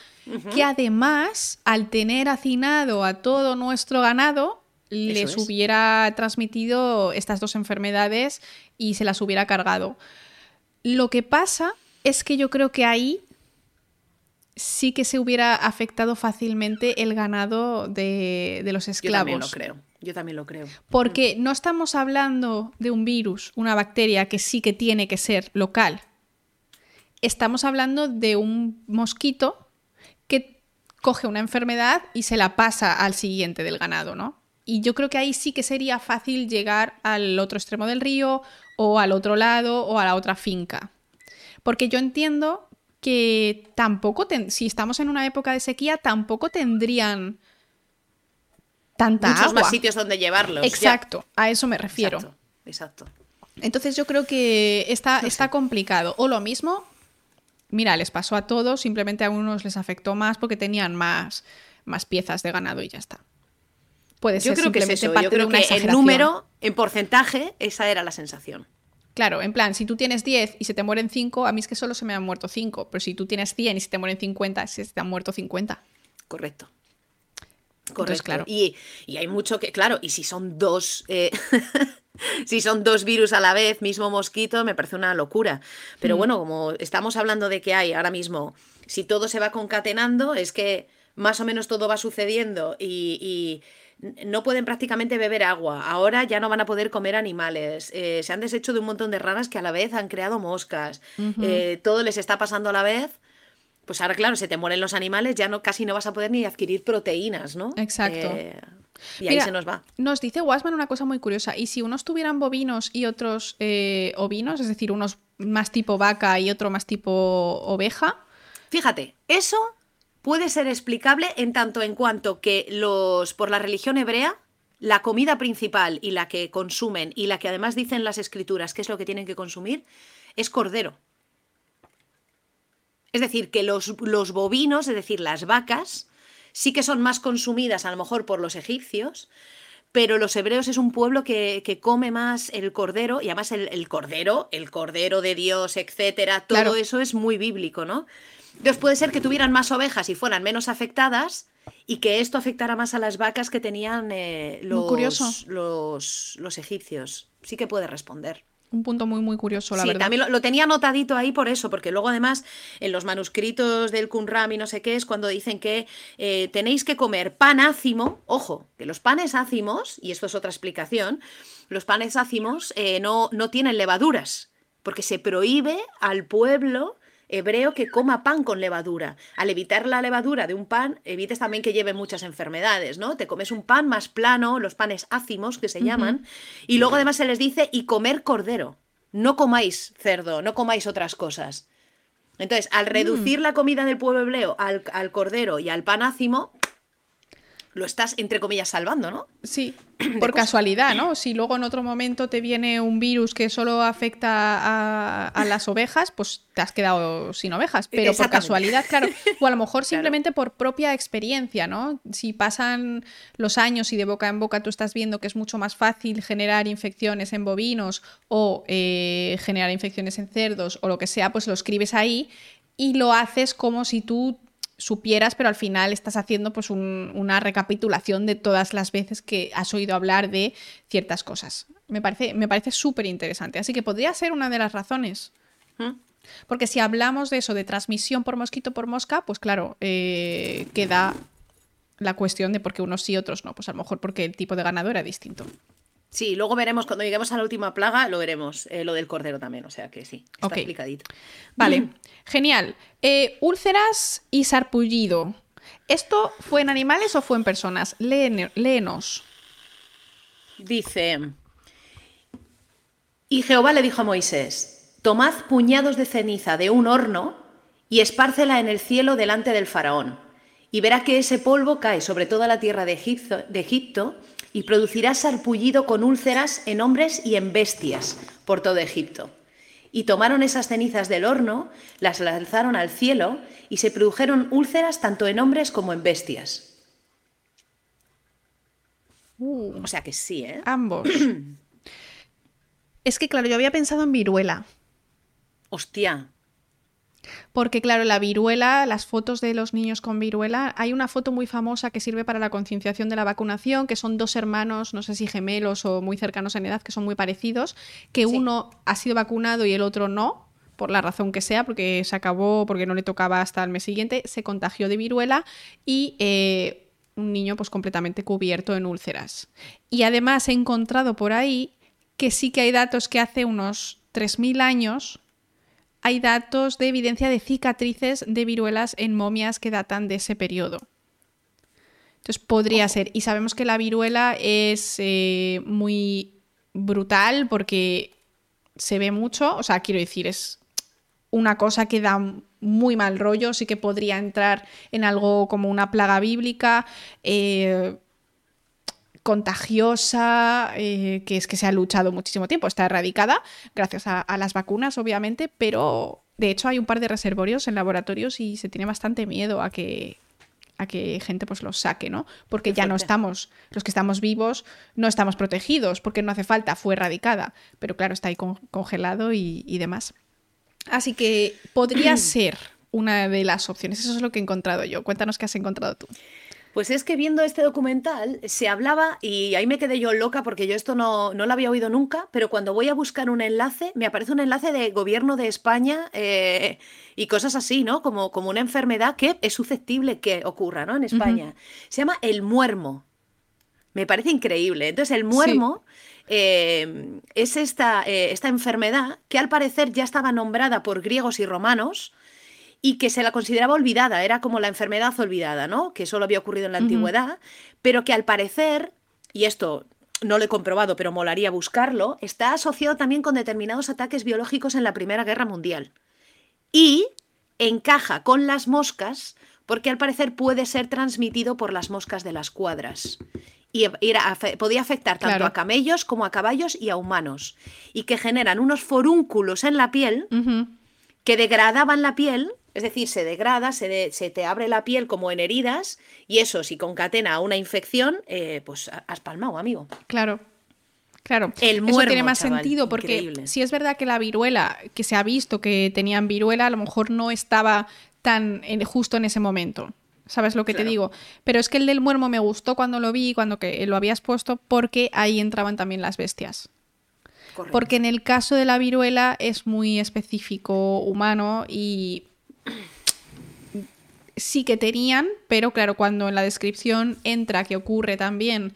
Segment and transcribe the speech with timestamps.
[0.54, 4.63] que además, al tener hacinado a todo nuestro ganado,
[4.94, 8.40] les hubiera transmitido estas dos enfermedades
[8.78, 9.98] y se las hubiera cargado.
[10.82, 13.20] Lo que pasa es que yo creo que ahí
[14.56, 19.26] sí que se hubiera afectado fácilmente el ganado de, los esclavos.
[19.26, 19.76] Yo también lo creo.
[20.00, 20.68] Yo también lo creo.
[20.90, 25.50] Porque no estamos hablando de un virus, una bacteria que sí que tiene que ser
[25.54, 26.02] local.
[27.22, 29.70] Estamos hablando de un mosquito
[30.26, 30.62] que
[31.00, 34.43] coge una enfermedad y se la pasa al siguiente del ganado, ¿no?
[34.64, 38.42] Y yo creo que ahí sí que sería fácil llegar al otro extremo del río
[38.76, 40.90] o al otro lado o a la otra finca.
[41.62, 42.68] Porque yo entiendo
[43.00, 47.38] que tampoco, si estamos en una época de sequía, tampoco tendrían
[48.96, 50.64] tanta Muchos más sitios donde llevarlos.
[50.64, 52.34] Exacto, a eso me refiero.
[52.64, 53.04] Exacto.
[53.60, 56.14] Entonces yo creo que está, está complicado.
[56.18, 56.84] O lo mismo,
[57.68, 61.44] mira, les pasó a todos, simplemente a unos les afectó más porque tenían más,
[61.84, 63.20] más piezas de ganado y ya está.
[64.24, 65.12] Puede Yo creo que es eso.
[65.20, 68.66] Yo creo que en número, en porcentaje, esa era la sensación.
[69.12, 71.68] Claro, en plan, si tú tienes 10 y se te mueren 5, a mí es
[71.68, 72.88] que solo se me han muerto 5.
[72.90, 75.82] Pero si tú tienes 100 y se te mueren 50, se te han muerto 50.
[76.26, 76.70] Correcto.
[77.92, 78.24] Correcto.
[78.24, 78.44] claro.
[78.46, 78.76] Y,
[79.14, 81.30] hay mucho que, claro, y si son dos, eh,
[82.46, 85.60] si son dos virus a la vez, mismo mosquito, me parece una locura.
[86.00, 86.18] Pero mm.
[86.18, 88.54] bueno, como estamos hablando de que hay ahora mismo,
[88.86, 93.62] si todo se va concatenando, es que más o menos todo va sucediendo y
[93.98, 98.32] no pueden prácticamente beber agua, ahora ya no van a poder comer animales, eh, se
[98.32, 101.00] han deshecho de un montón de ranas que a la vez han creado moscas,
[101.40, 103.18] eh, todo les está pasando a la vez.
[103.84, 106.30] Pues ahora, claro, se te mueren los animales, ya no, casi no vas a poder
[106.30, 107.74] ni adquirir proteínas, ¿no?
[107.76, 108.28] Exacto.
[108.32, 108.58] Eh,
[109.20, 109.82] y ahí se nos va.
[109.98, 111.54] Nos dice Wasman una cosa muy curiosa.
[111.54, 113.56] ¿Y si unos tuvieran bovinos y otros
[114.16, 118.24] ovinos, es decir, unos más tipo vaca y otro más tipo oveja?
[118.70, 119.58] Fíjate, eso
[120.24, 124.38] puede ser explicable en tanto en cuanto que los por la religión hebrea
[124.80, 128.80] la comida principal y la que consumen y la que además dicen las escrituras que
[128.80, 129.84] es lo que tienen que consumir
[130.34, 130.98] es cordero.
[133.12, 136.08] Es decir, que los, los bovinos, es decir, las vacas,
[136.52, 139.28] sí que son más consumidas a lo mejor por los egipcios,
[139.92, 144.48] pero los hebreos es un pueblo que, come más el cordero, y además el, cordero,
[144.52, 148.06] el cordero de Dios, etcétera, todo eso es muy bíblico, ¿no?
[148.56, 151.48] Entonces puede ser que tuvieran más ovejas y fueran menos afectadas
[151.86, 157.28] y que esto afectara más a las vacas que tenían eh, los, los, los, egipcios.
[157.42, 158.44] Sí que puede responder.
[158.70, 160.00] Un punto muy, muy curioso, la sí, verdad.
[160.00, 162.44] También lo, tenía anotadito ahí por eso, porque luego además
[162.80, 165.86] en los manuscritos del Qumran y no sé qué es cuando dicen que
[166.18, 170.50] eh, tenéis que comer pan ácimo, ojo, que los panes ácimos, y esto es otra
[170.50, 171.20] explicación,
[171.68, 174.50] los panes ácimos eh, no, no tienen levaduras,
[174.82, 176.96] porque se prohíbe al pueblo
[177.28, 179.16] hebreo que coma pan con levadura.
[179.36, 183.16] Al evitar la levadura de un pan, evites también que lleve muchas enfermedades, ¿no?
[183.16, 186.26] Te comes un pan más plano, los panes ácimos que se llaman,
[186.66, 188.76] y luego además se les dice y comer cordero.
[189.12, 191.68] no comáis cerdo, no comáis otras cosas.
[192.38, 193.42] Entonces, al reducir Mm.
[193.42, 196.50] la comida del pueblo hebreo al, al cordero y al pan ácimo,
[197.74, 199.26] lo estás, entre comillas, salvando, ¿no?
[199.42, 199.74] Sí,
[200.20, 201.14] por casualidad, ¿no?
[201.14, 205.66] Si luego en otro momento te viene un virus que solo afecta a, a las
[205.68, 207.88] ovejas, pues te has quedado sin ovejas.
[207.88, 209.08] Pero por casualidad, claro.
[209.40, 209.84] O a lo mejor Claro.
[209.86, 212.00] simplemente por propia experiencia, ¿no?
[212.12, 213.04] Si pasan
[213.36, 216.22] los años y de boca en boca tú estás viendo que es mucho más fácil
[216.22, 221.46] generar infecciones en bovinos o eh, generar infecciones en cerdos o lo que sea, pues
[221.48, 222.30] lo escribes ahí
[222.76, 224.38] y lo haces como si tú
[224.76, 229.50] supieras, pero al final estás haciendo pues un- una recapitulación de todas las veces que
[229.54, 230.52] has oído hablar de
[230.90, 231.66] ciertas cosas.
[231.86, 233.58] Me parece, me parece súper interesante.
[233.58, 235.32] Así que podría ser una de las razones.
[235.78, 235.90] ¿Mm?
[236.46, 241.14] Porque si hablamos de eso, de transmisión por mosquito por mosca, pues claro, eh, queda
[241.98, 243.54] la cuestión de por qué unos sí y otros no.
[243.54, 245.46] Pues a lo mejor porque el tipo de ganado era distinto.
[246.14, 249.40] Sí, luego veremos, cuando lleguemos a la última plaga, lo veremos, eh, lo del cordero
[249.40, 251.04] también, o sea que sí, está explicadito.
[251.56, 251.88] Vale,
[252.24, 252.76] genial.
[253.02, 255.34] Eh, úlceras y sarpullido.
[255.88, 257.96] ¿Esto fue en animales o fue en personas?
[257.98, 259.24] Léene- léenos.
[260.58, 261.18] Dice,
[263.28, 267.36] y Jehová le dijo a Moisés, tomad puñados de ceniza de un horno
[267.88, 270.20] y espárcela en el cielo delante del faraón,
[270.70, 274.14] y verá que ese polvo cae sobre toda la tierra de Egipto, de Egipto
[274.54, 279.28] y producirá sarpullido con úlceras en hombres y en bestias por todo Egipto.
[279.90, 285.26] Y tomaron esas cenizas del horno, las lanzaron al cielo, y se produjeron úlceras tanto
[285.26, 286.78] en hombres como en bestias.
[289.38, 290.62] Uh, O sea que sí, ¿eh?
[290.64, 291.08] ambos.
[293.04, 294.66] es que, claro, yo había pensado en viruela.
[295.68, 296.28] Hostia,
[297.52, 301.46] Porque, claro, la viruela, las fotos de los niños con viruela, hay una foto muy
[301.46, 305.14] famosa que sirve para la concienciación de la vacunación, que son dos hermanos, no sé
[305.14, 307.76] si gemelos o muy cercanos en edad, que son muy parecidos,
[308.12, 308.34] que Sí.
[308.36, 312.16] uno ha sido vacunado y el otro no, por la razón que sea, porque se
[312.16, 315.44] acabó, porque no le tocaba hasta el mes siguiente, se contagió de viruela
[315.86, 319.46] y eh, un niño pues completamente cubierto en úlceras.
[319.88, 321.74] Y además he encontrado por ahí
[322.16, 325.20] que sí que hay datos que hace unos 3.000 años
[326.04, 330.78] hay datos de evidencia de cicatrices de viruelas en momias que datan de ese periodo.
[332.18, 333.10] Entonces podría ser.
[333.14, 336.34] Y sabemos que la viruela es eh, muy
[336.74, 338.12] brutal porque
[338.76, 339.56] se ve mucho.
[339.56, 340.58] O sea, quiero decir, es
[341.30, 343.54] una cosa que da muy mal rollo.
[343.54, 346.84] Sí que podría entrar en algo como una plaga bíblica.
[347.22, 347.96] eh,
[349.24, 353.42] contagiosa, eh, que es que se ha luchado muchísimo tiempo, está erradicada
[353.74, 357.74] gracias a, a las vacunas, obviamente, pero de hecho hay un par de reservorios en
[357.74, 360.18] laboratorios y se tiene bastante miedo a que
[360.76, 362.26] a que gente pues los saque, ¿no?
[362.48, 364.64] Porque Qué ya no estamos, los que estamos vivos,
[364.96, 369.32] no estamos protegidos, porque no hace falta, fue erradicada, pero claro, está ahí con- congelado
[369.32, 370.14] y, y demás.
[370.90, 372.58] Así que podría ser
[372.90, 375.04] una de las opciones, eso es lo que he encontrado yo.
[375.04, 376.08] Cuéntanos qué has encontrado tú.
[376.74, 380.66] Pues es que viendo este documental se hablaba, y ahí me quedé yo loca porque
[380.66, 383.92] yo esto no, no lo había oído nunca, pero cuando voy a buscar un enlace,
[383.94, 386.80] me aparece un enlace de gobierno de España eh,
[387.14, 388.02] y cosas así, ¿no?
[388.02, 390.96] Como, como una enfermedad que es susceptible que ocurra, ¿no?
[390.96, 391.54] En España.
[391.88, 393.04] Se llama el muermo.
[393.92, 394.88] Me parece increíble.
[394.88, 395.84] Entonces, el muermo
[396.26, 401.46] eh, es esta, eh, esta enfermedad que al parecer ya estaba nombrada por griegos y
[401.46, 402.12] romanos
[402.86, 405.94] y que se la consideraba olvidada, era como la enfermedad olvidada, ¿no?
[405.94, 407.38] Que solo había ocurrido en la antigüedad,
[407.80, 408.92] pero que al parecer,
[409.32, 409.86] y esto
[410.20, 414.84] no lo he comprobado, pero molaría buscarlo, está asociado también con determinados ataques biológicos en
[414.84, 415.92] la Primera Guerra Mundial.
[416.72, 417.06] Y
[417.58, 419.34] encaja con las moscas
[419.64, 423.18] porque al parecer puede ser transmitido por las moscas de las cuadras.
[423.72, 425.46] Y era- afe- podía afectar tanto Claro.
[425.46, 427.56] a camellos como a caballos y a humanos.
[427.94, 430.28] Y que generan unos forúnculos en la piel
[431.24, 435.06] que degradaban la piel, es decir, se degrada, se, de- se te abre la piel
[435.06, 439.86] como en heridas, y eso si concatena una infección, eh, pues ha- has palmado, amigo.
[440.06, 440.40] Claro.
[441.22, 443.46] Claro, El eso muermo, tiene más chaval, sentido porque increíble.
[443.46, 446.76] si es verdad que la viruela, que se ha visto que tenían viruela, a lo
[446.76, 447.86] mejor no estaba
[448.20, 449.94] tan en- justo en ese momento.
[450.26, 451.12] ¿Sabes lo que te digo?
[451.42, 454.20] Pero es que el del muermo me gustó cuando lo vi, cuando que lo habías
[454.20, 456.68] puesto, porque ahí entraban también las bestias.
[457.70, 462.24] Porque en el caso de la viruela es muy específico humano y
[464.36, 468.74] sí que tenían, pero claro, cuando en la descripción entra que ocurre también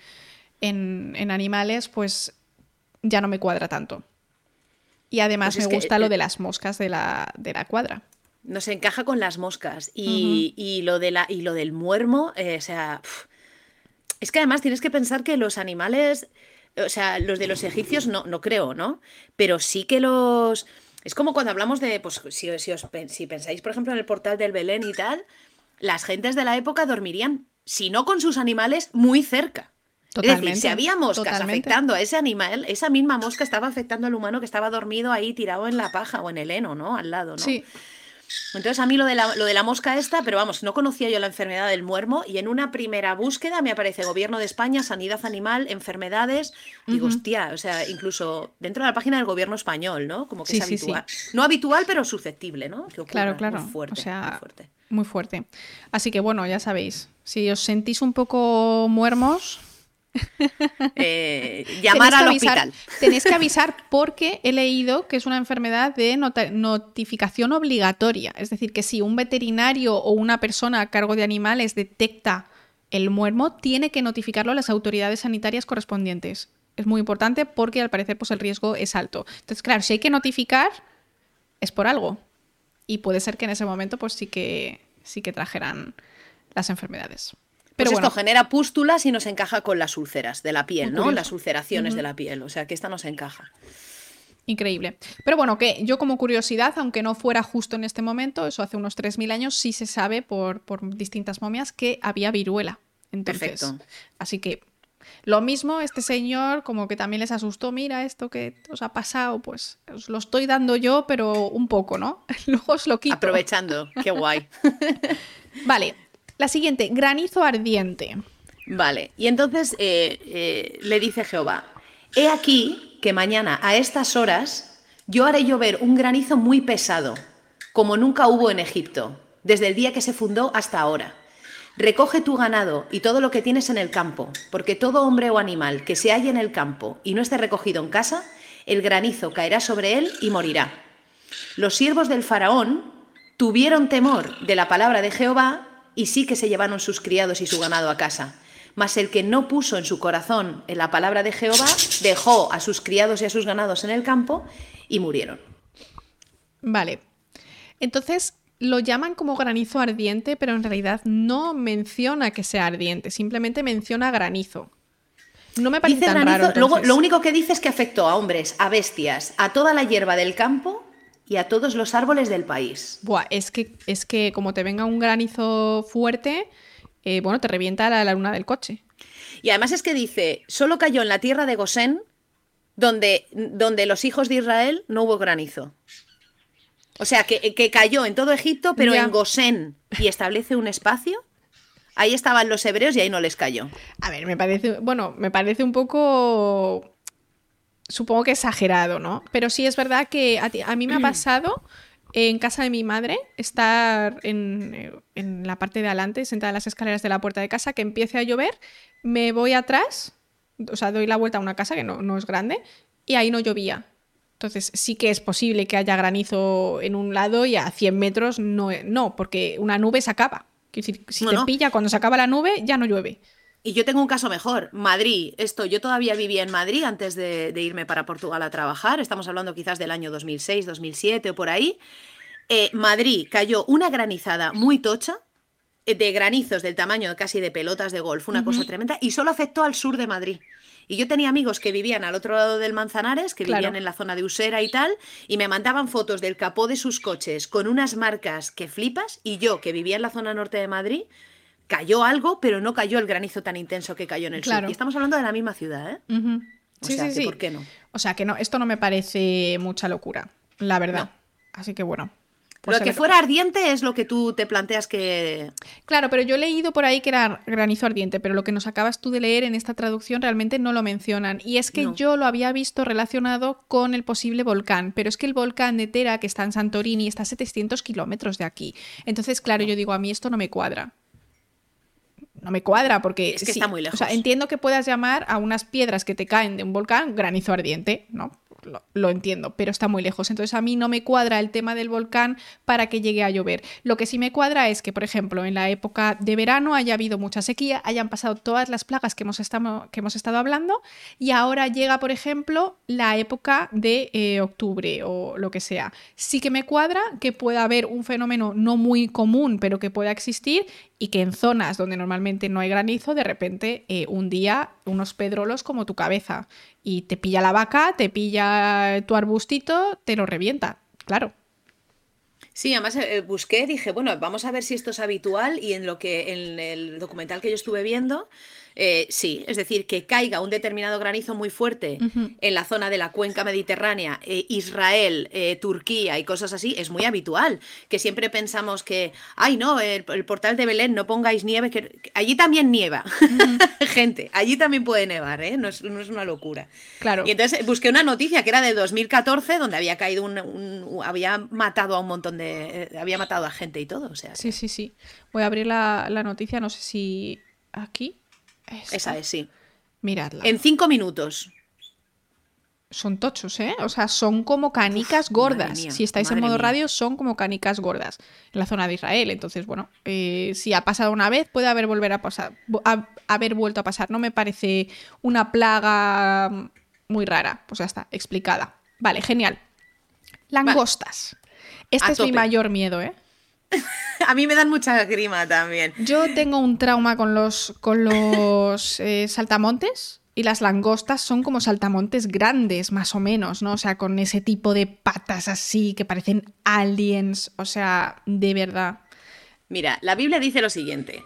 [0.61, 2.33] en, en animales, pues
[3.03, 4.03] ya no me cuadra tanto.
[5.11, 7.65] Y además Pues es me que, gusta lo de las moscas de la, de la
[7.65, 8.03] cuadra.
[8.43, 9.91] Nos encaja con las moscas.
[9.95, 13.01] Y, y lo, de la, y lo del muermo, eh, o sea,
[14.21, 16.29] es que además tienes que pensar que los animales
[16.85, 19.01] o sea, los de los egipcios no, no creo, ¿no?
[19.37, 20.67] Pero sí que los...
[21.09, 24.05] Es como cuando hablamos de, pues si, si, os, si pensáis, por ejemplo, en el
[24.05, 25.25] portal del Belén y tal,
[25.79, 29.73] las gentes de la época dormirían, si no con sus animales, muy cerca.
[30.23, 34.15] Es decir, si había moscas afectando a ese animal, esa misma mosca estaba afectando al
[34.15, 36.99] humano que estaba dormido ahí tirado en la paja o en el heno, ¿no?
[36.99, 37.43] Al lado, ¿no?
[37.43, 37.65] Sí.
[38.55, 41.09] Entonces a mí lo de, la, lo de la mosca esta, pero vamos, no conocía
[41.11, 44.83] yo la enfermedad del muermo y en una primera búsqueda me aparece Gobierno de España,
[44.83, 46.53] Sanidad Animal, Enfermedades.
[46.87, 50.29] Digo, hostia, o sea, incluso dentro de la página del Gobierno español, ¿no?
[50.29, 51.05] Como que es habitual.
[51.33, 52.89] No habitual, pero susceptible, ¿no?
[53.07, 53.61] claro, claro.
[53.61, 54.69] Muy fuerte, o sea, muy fuerte.
[54.91, 55.45] Muy fuerte.
[55.93, 59.61] Así que bueno, ya sabéis, si os sentís un poco muermos,
[60.97, 62.73] eh, llamar al hospital.
[63.01, 68.33] Tenéis que avisar porque he leído que es una enfermedad de notificación obligatoria.
[68.37, 72.47] Es decir, que si un veterinario o una persona a cargo de animales detecta
[72.91, 76.49] el muermo, tiene que notificarlo a las autoridades sanitarias correspondientes.
[76.77, 79.27] Es muy importante porque al parecer pues, el riesgo es alto.
[79.41, 80.71] Entonces, claro, si hay que notificar,
[81.61, 82.19] es por algo.
[82.87, 85.95] Y puede ser que en ese momento pues sí que, sí que trajeran
[86.55, 87.37] las enfermedades.
[87.79, 91.13] Pero pues esto genera pústulas y nos encaja con las úlceras de la piel, ¿no?
[91.13, 92.43] Las ulceraciones de la piel.
[92.43, 93.53] O sea que esta nos encaja.
[94.47, 94.99] Increíble.
[95.25, 98.77] Pero bueno, que yo como curiosidad, aunque no fuera justo en este momento, eso hace
[98.77, 100.61] unos 3.000 años, sí se sabe por,
[100.97, 102.81] distintas momias que había viruela.
[103.25, 103.79] Perfecto.
[104.19, 104.61] Así que
[105.23, 109.39] lo mismo, este señor como que también les asustó, mira esto que os ha pasado,
[109.39, 112.25] pues os lo estoy dando yo, pero un poco, ¿no?
[112.47, 113.15] Luego os lo quito.
[113.15, 114.49] Aprovechando, qué guay.
[115.65, 115.95] vale,
[116.39, 118.17] la siguiente, granizo ardiente.
[118.67, 121.65] Vale, y entonces eh, eh, le dice Jehová,
[122.15, 127.15] he aquí que mañana a estas horas yo haré llover un granizo muy pesado,
[127.73, 131.15] como nunca hubo en Egipto, desde el día que se fundó hasta ahora.
[131.77, 135.39] Recoge tu ganado y todo lo que tienes en el campo, porque todo hombre o
[135.39, 138.25] animal que se halle en el campo y no esté recogido en casa,
[138.67, 140.73] el granizo caerá sobre él y morirá.
[141.57, 142.93] Los siervos del faraón
[143.37, 145.68] tuvieron temor de la palabra de Jehová
[145.99, 148.37] y sí que se llevaron sus criados y su ganado a casa.
[148.77, 151.67] Mas el que no puso en su corazón en la palabra de Jehová,
[152.03, 154.45] dejó a sus criados y a sus ganados en el campo
[154.87, 155.41] y murieron.
[156.63, 157.01] Vale.
[157.81, 163.65] Entonces lo llaman como granizo ardiente, pero en realidad no menciona que sea ardiente, simplemente
[163.65, 164.71] menciona granizo.
[165.57, 166.53] No me parece tan raro.
[166.55, 169.83] Luego, lo único que dice es que afectó a hombres, a bestias, a toda la
[169.83, 170.88] hierba del campo
[171.29, 173.01] y a todos los árboles del país.
[173.03, 176.49] Buah, es que, es que como te venga un granizo fuerte,
[177.05, 178.83] eh, bueno, te revienta la, luna del coche.
[179.43, 182.03] Y además es que dice, solo cayó en la tierra de Gosén,
[182.77, 185.75] donde, donde los hijos de Israel no hubo granizo.
[186.99, 191.25] O sea, que, cayó en todo Egipto, pero en Gosén, y establece un espacio.
[191.95, 193.69] Ahí estaban los hebreos y ahí no les cayó.
[194.01, 196.98] A ver, me parece, bueno, me parece un poco
[197.89, 199.25] supongo que exagerado, ¿no?
[199.33, 201.63] Pero sí es verdad que a, mí me ha pasado
[202.13, 207.03] en casa de mi madre estar en, la parte de adelante, sentada en las escaleras
[207.03, 208.59] de la puerta de casa, que empiece a llover,
[209.03, 210.13] me voy atrás,
[210.71, 212.63] o sea, doy la vuelta a una casa que no, es grande,
[213.07, 213.87] y ahí no llovía.
[214.35, 218.39] Entonces sí que es posible que haya granizo en un lado y a 100 metros
[218.39, 220.47] no, no porque una nube se acaba.
[220.73, 223.21] decir, si te pilla cuando se acaba la nube, ya no llueve.
[223.69, 224.71] Y yo tengo un caso mejor.
[224.73, 228.99] Madrid, esto, yo todavía vivía en Madrid antes de, irme para Portugal a trabajar.
[228.99, 231.79] Estamos hablando quizás del año 2006, 2007 o por ahí.
[232.49, 235.19] Eh, Madrid cayó una granizada muy tocha,
[235.85, 239.31] eh, de granizos del tamaño casi de pelotas de golf, una cosa tremenda, y solo
[239.31, 240.41] afectó al sur de Madrid.
[240.87, 243.93] Y yo tenía amigos que vivían al otro lado del Manzanares, que vivían en la
[243.93, 244.93] zona de Usera y tal,
[245.27, 249.37] y me mandaban fotos del capó de sus coches con unas marcas que flipas, y
[249.37, 251.03] yo, que vivía en la zona norte de Madrid,
[251.69, 254.65] cayó algo, pero no cayó el granizo tan intenso que cayó en el sur.
[254.67, 255.99] Y estamos hablando de la misma ciudad, ¿eh?
[256.81, 257.25] sí, sí, sí.
[257.25, 257.65] ¿Por qué no?
[257.93, 261.11] O sea que no, esto no me parece mucha locura, la verdad.
[261.53, 262.11] Así que bueno.
[262.61, 265.53] Pues lo que fuera ardiente es lo que tú te planteas que.
[265.85, 268.67] Claro, pero yo he leído por ahí que era granizo ardiente, pero lo que nos
[268.67, 271.41] acabas tú de leer en esta traducción realmente no lo mencionan.
[271.45, 275.27] Y es que yo lo había visto relacionado con el posible volcán, pero es que
[275.27, 278.75] el volcán de Tera, que está en Santorini, está a 700 kilómetros de aquí.
[279.07, 280.93] Entonces, claro, yo digo, a mí esto no me cuadra
[282.43, 284.01] no me cuadra porque es que está muy lejos.
[284.01, 287.15] O sea, entiendo que puedas llamar a unas piedras que te caen de un volcán
[287.15, 288.33] granizo ardiente, ¿no?
[288.95, 290.31] Lo, entiendo, pero está muy lejos.
[290.31, 293.63] Entonces a mí no me cuadra el tema del volcán para que llegue a llover.
[293.83, 296.95] Lo que sí me cuadra es que, por ejemplo, en la época de verano haya
[296.95, 300.83] habido mucha sequía, hayan pasado todas las plagas que hemos, estado, hablando
[301.19, 305.93] y ahora llega, por ejemplo, la época de eh, octubre o lo que sea.
[306.17, 310.11] Sí que me cuadra que pueda haber un fenómeno no muy común, pero que pueda
[310.11, 310.67] existir
[310.99, 315.15] y que en zonas donde normalmente no hay granizo, de repente eh, un día unos
[315.15, 316.49] pedrolos como tu cabeza
[316.89, 321.35] y te pilla la vaca, te pilla tu arbustito, te lo revienta, claro.
[322.55, 325.85] Sí, además eh, busqué, dije, bueno, vamos a ver si esto es habitual y en
[325.85, 328.31] lo que en el documental que yo estuve viendo
[328.81, 331.99] eh, sí, es decir, que caiga un determinado granizo muy fuerte
[332.41, 336.89] en la zona de la cuenca mediterránea, eh, Israel, eh, Turquía y cosas así, es
[336.89, 337.59] muy habitual.
[337.89, 342.37] Que siempre pensamos que, ay, no, el, portal de Belén, no pongáis nieve, que allí
[342.37, 343.03] también nieva.
[343.81, 345.57] Gente, allí también puede nevar, ¿eh?
[345.57, 346.69] No es, una locura.
[347.01, 347.25] Claro.
[347.27, 351.03] Y entonces busqué una noticia que era de 2014, donde había caído un.
[351.05, 352.97] había matado a un montón de.
[352.97, 354.09] había matado a gente y todo.
[354.09, 354.95] O sea, sí, sí, sí.
[355.33, 357.41] Voy a abrir la, la noticia, no sé si.
[357.73, 358.21] Aquí.
[358.91, 359.49] Esa es, sí.
[360.01, 360.45] Miradla.
[360.45, 361.51] En cinco minutos.
[362.91, 363.75] Son tochos, ¿eh?
[363.81, 365.79] O sea, son como canicas gordas.
[365.79, 368.19] si estáis en modo radio, son como canicas gordas
[368.53, 369.31] en la zona de Israel.
[369.31, 372.55] Entonces, bueno, eh, si ha pasado una vez, puede haber, volver a pasar,
[373.27, 374.11] haber vuelto a pasar.
[374.11, 374.89] No me parece
[375.21, 376.71] una plaga
[377.09, 377.65] muy rara.
[377.67, 378.77] Pues ya está, explicada.
[379.01, 379.59] Vale, genial.
[380.49, 381.37] Langostas.
[381.91, 383.15] Este es mi mayor miedo, ¿eh?
[384.27, 385.93] A mí me dan mucha grima también.
[385.99, 391.61] Yo tengo un trauma con los, con los eh, saltamontes y las langostas son como
[391.61, 393.73] saltamontes grandes, más o menos, ¿no?
[393.73, 397.53] O sea, con ese tipo de patas así que parecen aliens.
[397.57, 399.01] O sea, de verdad.
[399.69, 401.25] Mira, la Biblia dice lo siguiente.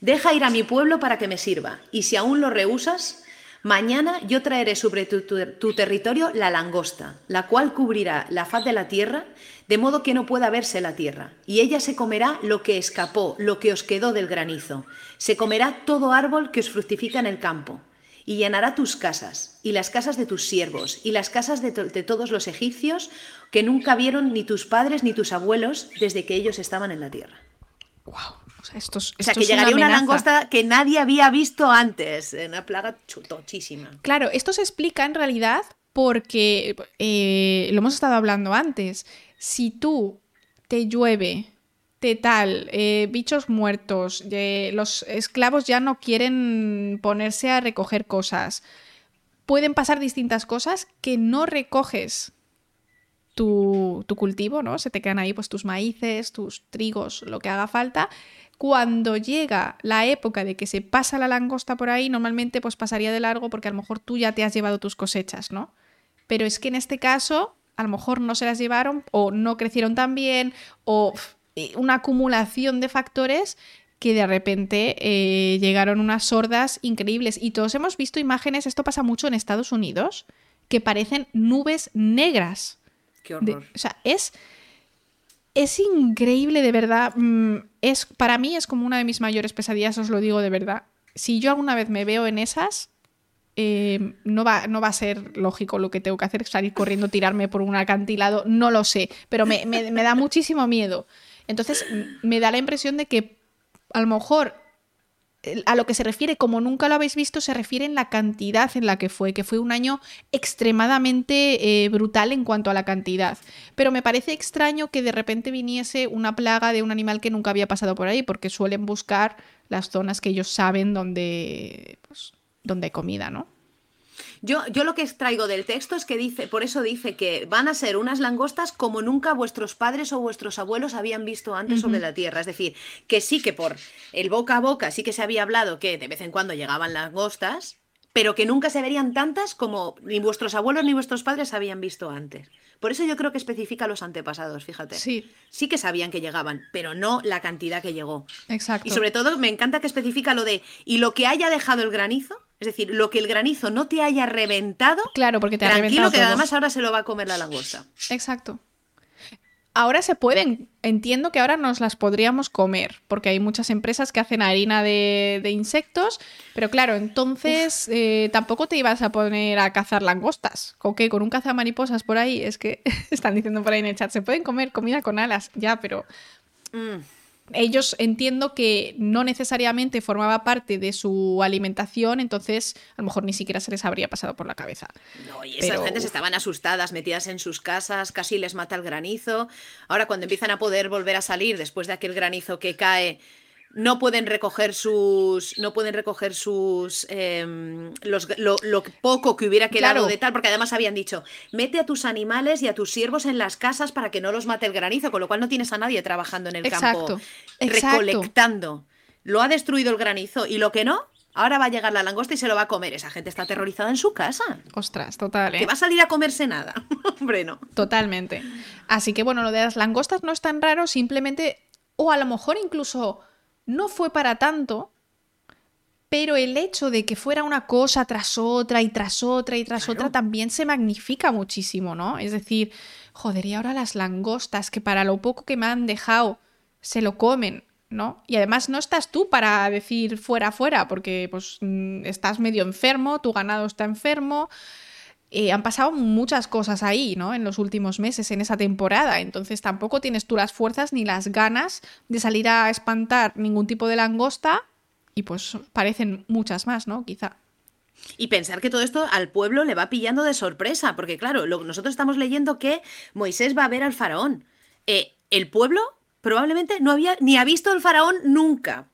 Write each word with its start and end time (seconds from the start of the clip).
Deja 0.00 0.34
ir 0.34 0.44
a 0.44 0.50
mi 0.50 0.64
pueblo 0.64 0.98
para 1.00 1.16
que 1.16 1.28
me 1.28 1.38
sirva, 1.38 1.80
y 1.92 2.02
si 2.02 2.16
aún 2.16 2.40
lo 2.40 2.50
rehusas, 2.50 3.21
mañana 3.62 4.20
yo 4.26 4.42
traeré 4.42 4.76
sobre 4.76 5.06
tu, 5.06 5.74
territorio 5.74 6.30
la 6.34 6.50
langosta, 6.50 7.20
la 7.28 7.46
cual 7.46 7.72
cubrirá 7.74 8.26
la 8.28 8.44
faz 8.44 8.64
de 8.64 8.72
la 8.72 8.88
tierra 8.88 9.24
de 9.68 9.78
modo 9.78 10.02
que 10.02 10.14
no 10.14 10.26
pueda 10.26 10.50
verse 10.50 10.80
la 10.80 10.96
tierra, 10.96 11.32
y 11.46 11.60
ella 11.60 11.80
se 11.80 11.96
comerá 11.96 12.38
lo 12.42 12.62
que 12.62 12.78
escapó, 12.78 13.36
lo 13.38 13.58
que 13.58 13.72
os 13.72 13.82
quedó 13.82 14.12
del 14.12 14.26
granizo, 14.26 14.84
se 15.16 15.36
comerá 15.36 15.84
todo 15.86 16.12
árbol 16.12 16.50
que 16.50 16.60
os 16.60 16.68
fructifica 16.68 17.20
en 17.20 17.26
el 17.26 17.38
campo, 17.38 17.80
y 18.24 18.36
llenará 18.36 18.74
tus 18.74 18.96
casas, 18.96 19.58
y 19.62 19.72
las 19.72 19.90
casas 19.90 20.16
de 20.16 20.26
tus 20.26 20.46
siervos, 20.46 21.00
y 21.04 21.12
las 21.12 21.30
casas 21.30 21.62
de, 21.62 21.72
todos 22.02 22.30
los 22.30 22.48
egipcios, 22.48 23.10
que 23.50 23.62
nunca 23.62 23.94
vieron 23.94 24.32
ni 24.32 24.44
tus 24.44 24.66
padres 24.66 25.02
ni 25.02 25.12
tus 25.12 25.32
abuelos 25.32 25.88
desde 25.98 26.24
que 26.24 26.34
ellos 26.34 26.58
estaban 26.58 26.90
en 26.90 27.00
la 27.00 27.10
tierra. 27.10 27.40
O 28.62 28.64
sea, 28.64 28.78
esto 28.78 29.00
o 29.00 29.22
sea 29.22 29.34
que 29.34 29.44
llegaría 29.44 29.74
una, 29.74 29.88
langosta 29.88 30.48
que 30.48 30.62
nadie 30.62 31.00
había 31.00 31.30
visto 31.30 31.68
antes, 31.68 32.34
una 32.46 32.64
plaga 32.64 32.96
chutochísima. 33.08 33.90
Claro, 34.02 34.30
esto 34.30 34.52
se 34.52 34.62
explica 34.62 35.04
en 35.04 35.14
realidad 35.14 35.62
porque 35.92 36.76
eh, 37.00 37.68
lo 37.72 37.78
hemos 37.78 37.94
estado 37.94 38.14
hablando 38.14 38.54
antes 38.54 39.04
si 39.36 39.72
tú 39.72 40.20
te 40.68 40.86
llueve, 40.86 41.46
te 41.98 42.14
tal, 42.14 42.68
eh, 42.72 43.08
bichos 43.10 43.48
muertos, 43.48 44.24
los 44.72 45.02
esclavos 45.08 45.64
ya 45.64 45.80
no 45.80 45.98
quieren 45.98 47.00
ponerse 47.02 47.50
a 47.50 47.60
recoger 47.60 48.06
cosas, 48.06 48.62
pueden 49.44 49.74
pasar 49.74 49.98
distintas 49.98 50.46
cosas 50.46 50.86
que 51.00 51.18
no 51.18 51.46
recoges 51.46 52.32
tu, 53.34 54.04
tu, 54.06 54.14
cultivo, 54.14 54.62
¿no? 54.62 54.78
Se 54.78 54.90
te 54.90 55.02
quedan 55.02 55.18
ahí 55.18 55.32
pues 55.32 55.48
tus 55.48 55.64
maíces, 55.64 56.32
tus 56.32 56.62
trigos, 56.70 57.22
lo 57.22 57.40
que 57.40 57.48
haga 57.48 57.66
falta. 57.66 58.08
Cuando 58.58 59.16
llega 59.16 59.76
la 59.82 60.06
época 60.06 60.44
de 60.44 60.56
que 60.56 60.66
se 60.66 60.80
pasa 60.80 61.18
la 61.18 61.28
langosta 61.28 61.76
por 61.76 61.90
ahí, 61.90 62.08
normalmente 62.08 62.60
pues 62.60 62.76
pasaría 62.76 63.12
de 63.12 63.20
largo 63.20 63.50
porque 63.50 63.68
a 63.68 63.72
lo 63.72 63.78
mejor 63.78 63.98
tú 63.98 64.18
ya 64.18 64.32
te 64.32 64.44
has 64.44 64.54
llevado 64.54 64.78
tus 64.78 64.94
cosechas, 64.94 65.50
¿no? 65.50 65.74
Pero 66.26 66.46
es 66.46 66.58
que 66.58 66.68
en 66.68 66.76
este 66.76 66.98
caso 66.98 67.56
a 67.76 67.82
lo 67.82 67.88
mejor 67.88 68.20
no 68.20 68.34
se 68.34 68.44
las 68.44 68.58
llevaron 68.58 69.04
o 69.10 69.30
no 69.30 69.56
crecieron 69.56 69.94
tan 69.94 70.14
bien 70.14 70.52
o 70.84 71.12
una 71.76 71.94
acumulación 71.94 72.80
de 72.80 72.88
factores 72.88 73.56
que 73.98 74.14
de 74.14 74.26
repente 74.26 74.96
eh, 74.98 75.58
llegaron 75.60 76.00
unas 76.00 76.24
sordas 76.24 76.80
increíbles. 76.82 77.38
Y 77.40 77.52
todos 77.52 77.74
hemos 77.74 77.96
visto 77.96 78.18
imágenes, 78.18 78.66
esto 78.66 78.82
pasa 78.82 79.02
mucho 79.02 79.28
en 79.28 79.34
Estados 79.34 79.70
Unidos, 79.70 80.26
que 80.68 80.80
parecen 80.80 81.28
nubes 81.32 81.90
negras. 81.94 82.78
Qué 83.22 83.36
horror. 83.36 83.64
o 83.72 83.78
sea, 83.78 83.96
es, 84.02 84.32
es 85.54 85.78
increíble 85.78 86.62
de 86.62 86.72
verdad. 86.72 87.14
Mm, 87.16 87.56
es, 87.82 88.06
para 88.06 88.38
mí 88.38 88.56
es 88.56 88.66
como 88.66 88.86
una 88.86 88.98
de 88.98 89.04
mis 89.04 89.20
mayores 89.20 89.52
pesadillas, 89.52 89.98
os 89.98 90.10
lo 90.10 90.20
digo 90.20 90.40
de 90.40 90.50
verdad. 90.50 90.84
Si 91.14 91.40
yo 91.40 91.50
alguna 91.50 91.74
vez 91.74 91.90
me 91.90 92.04
veo 92.04 92.26
en 92.26 92.38
esas, 92.38 92.90
eh, 93.54 94.14
no, 94.24 94.44
va, 94.44 94.66
no 94.66 94.80
va 94.80 94.88
a 94.88 94.92
ser 94.92 95.36
lógico 95.36 95.78
lo 95.78 95.90
que 95.90 96.00
tengo 96.00 96.16
que 96.16 96.24
hacer, 96.24 96.46
salir 96.46 96.72
corriendo, 96.72 97.08
tirarme 97.08 97.48
por 97.48 97.60
un 97.60 97.76
acantilado, 97.76 98.44
no 98.46 98.70
lo 98.70 98.82
sé, 98.84 99.10
pero 99.28 99.44
me, 99.44 99.92
da 99.92 100.14
muchísimo 100.14 100.66
miedo. 100.66 101.06
Entonces, 101.48 101.84
me 102.22 102.40
da 102.40 102.50
la 102.50 102.58
impresión 102.58 102.96
de 102.96 103.06
que 103.06 103.36
a 103.92 104.00
lo 104.00 104.06
mejor 104.06 104.54
a 105.66 105.74
lo 105.74 105.86
que 105.86 105.94
se 105.94 106.04
refiere, 106.04 106.36
como 106.36 106.60
nunca 106.60 106.88
lo 106.88 106.94
habéis 106.94 107.16
visto, 107.16 107.40
se 107.40 107.52
refiere 107.52 107.84
en 107.84 107.94
la 107.94 108.08
cantidad 108.08 108.70
en 108.76 108.86
la 108.86 108.96
que 108.96 109.08
fue, 109.08 109.32
que 109.32 109.42
fue 109.42 109.58
un 109.58 109.72
año 109.72 110.00
extremadamente 110.30 111.84
eh, 111.84 111.88
brutal 111.88 112.32
en 112.32 112.44
cuanto 112.44 112.70
a 112.70 112.74
la 112.74 112.84
cantidad. 112.84 113.36
Pero 113.74 113.90
me 113.90 114.02
parece 114.02 114.32
extraño 114.32 114.88
que 114.88 115.02
de 115.02 115.12
repente 115.12 115.50
viniese 115.50 116.06
una 116.06 116.36
plaga 116.36 116.72
de 116.72 116.82
un 116.82 116.92
animal 116.92 117.20
que 117.20 117.30
nunca 117.30 117.50
había 117.50 117.66
pasado 117.66 117.94
por 117.94 118.06
ahí, 118.06 118.22
porque 118.22 118.50
suelen 118.50 118.86
buscar 118.86 119.36
las 119.68 119.90
zonas 119.90 120.20
que 120.20 120.30
ellos 120.30 120.48
saben 120.48 120.94
donde, 120.94 121.98
pues, 122.06 122.32
donde 122.62 122.86
hay 122.86 122.90
comida, 122.90 123.30
¿no? 123.30 123.46
Yo, 124.40 124.66
yo, 124.68 124.84
lo 124.84 124.94
que 124.94 125.02
extraigo 125.02 125.46
del 125.46 125.64
texto 125.64 125.96
es 125.96 126.04
que 126.04 126.16
dice, 126.16 126.48
por 126.48 126.62
eso 126.62 126.82
dice 126.82 127.16
que 127.16 127.46
van 127.46 127.68
a 127.68 127.74
ser 127.74 127.96
unas 127.96 128.20
langostas 128.20 128.72
como 128.72 129.02
nunca 129.02 129.34
vuestros 129.34 129.74
padres 129.74 130.12
o 130.12 130.20
vuestros 130.20 130.58
abuelos 130.58 130.94
habían 130.94 131.24
visto 131.24 131.54
antes 131.54 131.80
sobre 131.80 132.00
la 132.00 132.14
tierra. 132.14 132.40
Es 132.40 132.46
decir, 132.46 132.74
que 133.06 133.20
sí 133.20 133.40
que 133.40 133.52
por 133.52 133.76
el 134.12 134.30
boca 134.30 134.56
a 134.56 134.60
boca 134.60 134.90
sí 134.90 135.02
que 135.02 135.12
se 135.12 135.22
había 135.22 135.42
hablado 135.42 135.78
que 135.78 135.98
de 135.98 136.08
vez 136.08 136.20
en 136.20 136.30
cuando 136.30 136.54
llegaban 136.54 136.92
langostas, 136.92 137.78
pero 138.12 138.34
que 138.34 138.46
nunca 138.46 138.70
se 138.70 138.82
verían 138.82 139.12
tantas 139.12 139.54
como 139.54 139.96
ni 140.02 140.20
vuestros 140.20 140.54
abuelos 140.54 140.84
ni 140.84 140.92
vuestros 140.92 141.22
padres 141.22 141.54
habían 141.54 141.80
visto 141.80 142.10
antes. 142.10 142.48
Por 142.82 142.90
eso 142.90 143.04
yo 143.04 143.16
creo 143.16 143.30
que 143.30 143.38
especifica 143.38 143.86
los 143.86 144.02
antepasados, 144.02 144.64
fíjate. 144.64 144.96
Sí. 144.96 145.30
Sí 145.50 145.68
que 145.68 145.78
sabían 145.78 146.10
que 146.10 146.20
llegaban, 146.20 146.62
pero 146.72 146.94
no 146.94 147.20
la 147.22 147.40
cantidad 147.40 147.80
que 147.80 147.94
llegó. 147.94 148.26
Exacto. 148.48 148.88
Y 148.88 148.90
sobre 148.90 149.12
todo 149.12 149.38
me 149.38 149.48
encanta 149.48 149.78
que 149.78 149.86
especifica 149.86 150.34
lo 150.34 150.44
de 150.44 150.62
y 150.84 150.98
lo 150.98 151.14
que 151.14 151.28
haya 151.28 151.48
dejado 151.48 151.82
el 151.82 151.90
granizo, 151.90 152.36
es 152.62 152.66
decir, 152.66 152.90
lo 152.90 153.10
que 153.10 153.18
el 153.18 153.26
granizo 153.26 153.70
no 153.70 153.88
te 153.88 154.02
haya 154.02 154.24
reventado. 154.26 155.02
Claro, 155.14 155.40
porque 155.40 155.58
te 155.58 155.66
ha 155.66 155.74
reventado. 155.74 156.12
que 156.12 156.20
además 156.20 156.52
ahora 156.52 156.70
se 156.70 156.80
lo 156.80 156.92
va 156.92 156.98
a 156.98 157.02
comer 157.02 157.26
la 157.26 157.36
langosta. 157.36 157.86
Exacto. 158.08 158.60
Ahora 159.74 160.00
se 160.02 160.14
pueden, 160.14 160.68
entiendo 160.82 161.32
que 161.32 161.40
ahora 161.40 161.56
nos 161.56 161.80
las 161.80 161.96
podríamos 161.96 162.50
comer, 162.50 163.02
porque 163.08 163.30
hay 163.30 163.40
muchas 163.40 163.68
empresas 163.70 164.12
que 164.12 164.20
hacen 164.20 164.42
harina 164.42 164.82
de, 164.82 165.42
insectos, 165.46 166.20
pero 166.54 166.70
claro, 166.70 166.94
entonces 166.94 167.88
eh, 167.88 168.28
tampoco 168.32 168.68
te 168.68 168.76
ibas 168.76 169.02
a 169.02 169.10
poner 169.10 169.58
a 169.58 169.72
cazar 169.72 170.02
langostas. 170.02 170.74
¿Con 170.78 170.94
qué? 170.94 171.08
¿Con 171.08 171.22
un 171.22 171.30
cazamariposas 171.30 172.04
por 172.04 172.18
ahí? 172.18 172.42
Es 172.42 172.58
que 172.58 172.82
están 173.10 173.34
diciendo 173.34 173.64
por 173.64 173.72
ahí 173.72 173.80
en 173.80 173.86
el 173.86 173.96
chat, 173.96 174.10
se 174.12 174.22
pueden 174.22 174.44
comer 174.44 174.70
comida 174.70 175.02
con 175.02 175.18
alas, 175.18 175.50
ya, 175.54 175.80
pero... 175.80 176.04
Mm 176.72 177.00
ellos 177.54 177.96
entiendo 177.98 178.54
que 178.54 178.94
no 178.98 179.24
necesariamente 179.24 180.00
formaba 180.00 180.44
parte 180.44 180.78
de 180.78 180.92
su 180.92 181.42
alimentación, 181.42 182.20
entonces 182.20 182.74
a 182.96 183.02
lo 183.02 183.04
mejor 183.04 183.24
ni 183.24 183.32
siquiera 183.32 183.60
se 183.60 183.70
les 183.70 183.84
habría 183.84 184.08
pasado 184.08 184.36
por 184.36 184.46
la 184.46 184.54
cabeza. 184.54 184.88
No, 185.28 185.44
y 185.44 185.58
esas 185.58 185.82
gentes 185.82 186.04
estaban 186.04 186.34
asustadas, 186.34 186.92
metidas 186.92 187.26
en 187.26 187.38
sus 187.38 187.60
casas, 187.60 188.12
casi 188.12 188.38
les 188.38 188.54
mata 188.54 188.74
el 188.76 188.82
granizo. 188.82 189.48
Ahora 189.88 190.06
cuando 190.06 190.24
empiezan 190.24 190.50
a 190.50 190.58
poder 190.58 190.88
volver 190.88 191.16
a 191.16 191.22
salir 191.22 191.58
después 191.58 191.86
de 191.86 191.94
aquel 191.94 192.14
granizo 192.14 192.58
que 192.58 192.76
cae 192.76 193.18
no 193.74 193.98
pueden 193.98 194.26
recoger 194.26 194.74
sus 194.74 195.58
no 195.58 195.72
pueden 195.72 195.94
recoger 195.94 196.34
sus 196.34 197.06
em, 197.08 197.92
lo, 198.02 198.82
poco 199.00 199.36
que 199.36 199.48
hubiera 199.48 199.68
quedado 199.68 200.06
de 200.06 200.18
tal 200.18 200.32
porque 200.32 200.48
además 200.48 200.72
habían 200.72 200.94
dicho 200.94 201.24
mete 201.52 201.80
a 201.80 201.86
tus 201.86 202.04
animales 202.04 202.62
y 202.62 202.68
a 202.68 202.74
tus 202.74 202.90
siervos 202.90 203.24
en 203.26 203.38
las 203.38 203.56
casas 203.56 203.92
para 203.92 204.10
que 204.10 204.20
no 204.20 204.30
los 204.30 204.46
mate 204.46 204.66
el 204.66 204.72
granizo 204.72 205.10
con 205.10 205.20
lo 205.20 205.28
cual 205.28 205.40
no 205.40 205.48
tienes 205.48 205.72
a 205.72 205.78
nadie 205.78 206.02
trabajando 206.02 206.50
en 206.50 206.56
el 206.56 206.70
campo 206.70 207.20
recolectando 207.60 208.84
lo 209.24 209.40
ha 209.40 209.48
destruido 209.48 209.90
el 209.90 209.96
granizo 209.96 210.46
y 210.46 210.58
lo 210.58 210.72
que 210.72 210.84
no, 210.84 211.06
ahora 211.34 211.58
va 211.58 211.66
a 211.66 211.68
llegar 211.68 211.92
la 211.92 212.02
langosta 212.02 212.34
y 212.34 212.36
se 212.36 212.48
lo 212.48 212.54
va 212.54 212.62
a 212.62 212.68
comer. 212.68 212.92
Esa 212.92 213.10
gente 213.10 213.30
está 213.30 213.42
aterrorizada 213.42 213.90
en 213.90 213.96
su 213.96 214.12
casa. 214.12 214.58
Ostras, 214.74 215.16
total. 215.16 215.54
¿eh? 215.54 215.58
Que 215.60 215.66
va 215.66 215.74
a 215.74 215.76
salir 215.76 216.00
a 216.00 216.08
comerse 216.08 216.46
nada. 216.46 216.74
Hombre, 217.20 217.44
no. 217.44 217.58
Totalmente. 217.74 218.42
Así 218.88 219.12
que 219.12 219.22
bueno, 219.22 219.42
lo 219.42 219.52
de 219.52 219.64
las 219.64 219.76
langostas 219.76 220.22
no 220.22 220.32
es 220.32 220.40
tan 220.40 220.60
raro, 220.60 220.86
simplemente, 220.86 221.58
o 221.96 222.10
a 222.10 222.16
lo 222.16 222.26
mejor 222.26 222.56
incluso 222.62 223.20
no 223.66 223.88
fue 223.88 224.10
para 224.10 224.36
tanto, 224.36 224.92
pero 226.08 226.36
el 226.36 226.56
hecho 226.58 226.90
de 226.90 227.06
que 227.06 227.16
fuera 227.16 227.42
una 227.42 227.66
cosa 227.66 228.04
tras 228.04 228.36
otra 228.36 228.82
y 228.82 228.90
tras 228.90 229.22
otra 229.22 229.56
y 229.56 229.64
tras 229.64 229.88
otra 229.88 230.12
también 230.12 230.50
se 230.50 230.66
magnifica 230.66 231.32
muchísimo, 231.32 231.94
¿no? 231.94 232.18
Es 232.18 232.32
decir, 232.32 232.70
joder, 233.14 233.46
y 233.46 233.54
ahora 233.54 233.72
las 233.72 233.94
langostas, 233.94 234.70
que 234.70 234.82
para 234.82 235.04
lo 235.04 235.16
poco 235.18 235.46
que 235.46 235.56
me 235.56 235.64
han 235.64 235.86
dejado, 235.86 236.38
se 236.82 237.00
lo 237.00 237.16
comen, 237.16 237.64
¿no? 237.88 238.22
Y 238.26 238.36
además 238.36 238.68
no 238.68 238.78
estás 238.78 239.10
tú 239.10 239.30
para 239.30 239.70
decir 239.70 240.18
fuera, 240.18 240.52
fuera, 240.52 240.86
porque 240.86 241.28
pues 241.30 241.56
mm, 241.62 242.04
estás 242.04 242.40
medio 242.40 242.62
enfermo, 242.62 243.20
tu 243.20 243.32
ganado 243.32 243.64
está 243.64 243.84
enfermo. 243.84 244.50
Eh, 245.34 245.50
han 245.50 245.62
pasado 245.62 245.92
muchas 245.92 246.46
cosas 246.46 246.82
ahí, 246.82 247.16
¿no? 247.16 247.32
En 247.32 247.42
los 247.42 247.58
últimos 247.58 247.98
meses, 247.98 248.30
en 248.30 248.42
esa 248.42 248.58
temporada. 248.58 249.20
Entonces 249.20 249.62
tampoco 249.62 250.02
tienes 250.02 250.26
tú 250.26 250.36
las 250.36 250.52
fuerzas 250.52 250.92
ni 250.92 251.06
las 251.06 251.28
ganas 251.28 251.80
de 252.08 252.20
salir 252.20 252.48
a 252.48 252.68
espantar 252.68 253.32
ningún 253.34 253.66
tipo 253.66 253.88
de 253.88 253.96
langosta 253.96 254.64
y 255.14 255.22
pues 255.22 255.56
parecen 255.72 256.26
muchas 256.28 256.66
más, 256.66 256.86
¿no? 256.86 257.06
Quizá. 257.06 257.36
Y 258.18 258.26
pensar 258.26 258.60
que 258.60 258.68
todo 258.68 258.82
esto 258.82 259.06
al 259.10 259.30
pueblo 259.30 259.64
le 259.64 259.74
va 259.74 259.88
pillando 259.88 260.22
de 260.22 260.34
sorpresa, 260.34 260.96
porque 260.96 261.16
claro, 261.16 261.46
lo, 261.46 261.64
nosotros 261.64 261.92
estamos 261.92 262.18
leyendo 262.18 262.58
que 262.58 262.82
Moisés 263.14 263.56
va 263.56 263.64
a 263.64 263.68
ver 263.68 263.82
al 263.82 263.94
faraón. 263.94 264.44
Eh, 264.86 265.14
el 265.30 265.48
pueblo 265.48 265.80
probablemente 266.20 266.78
no 266.80 266.92
había 266.92 267.16
ni 267.20 267.38
ha 267.38 267.44
visto 267.44 267.72
al 267.72 267.80
faraón 267.80 268.16
nunca, 268.24 268.88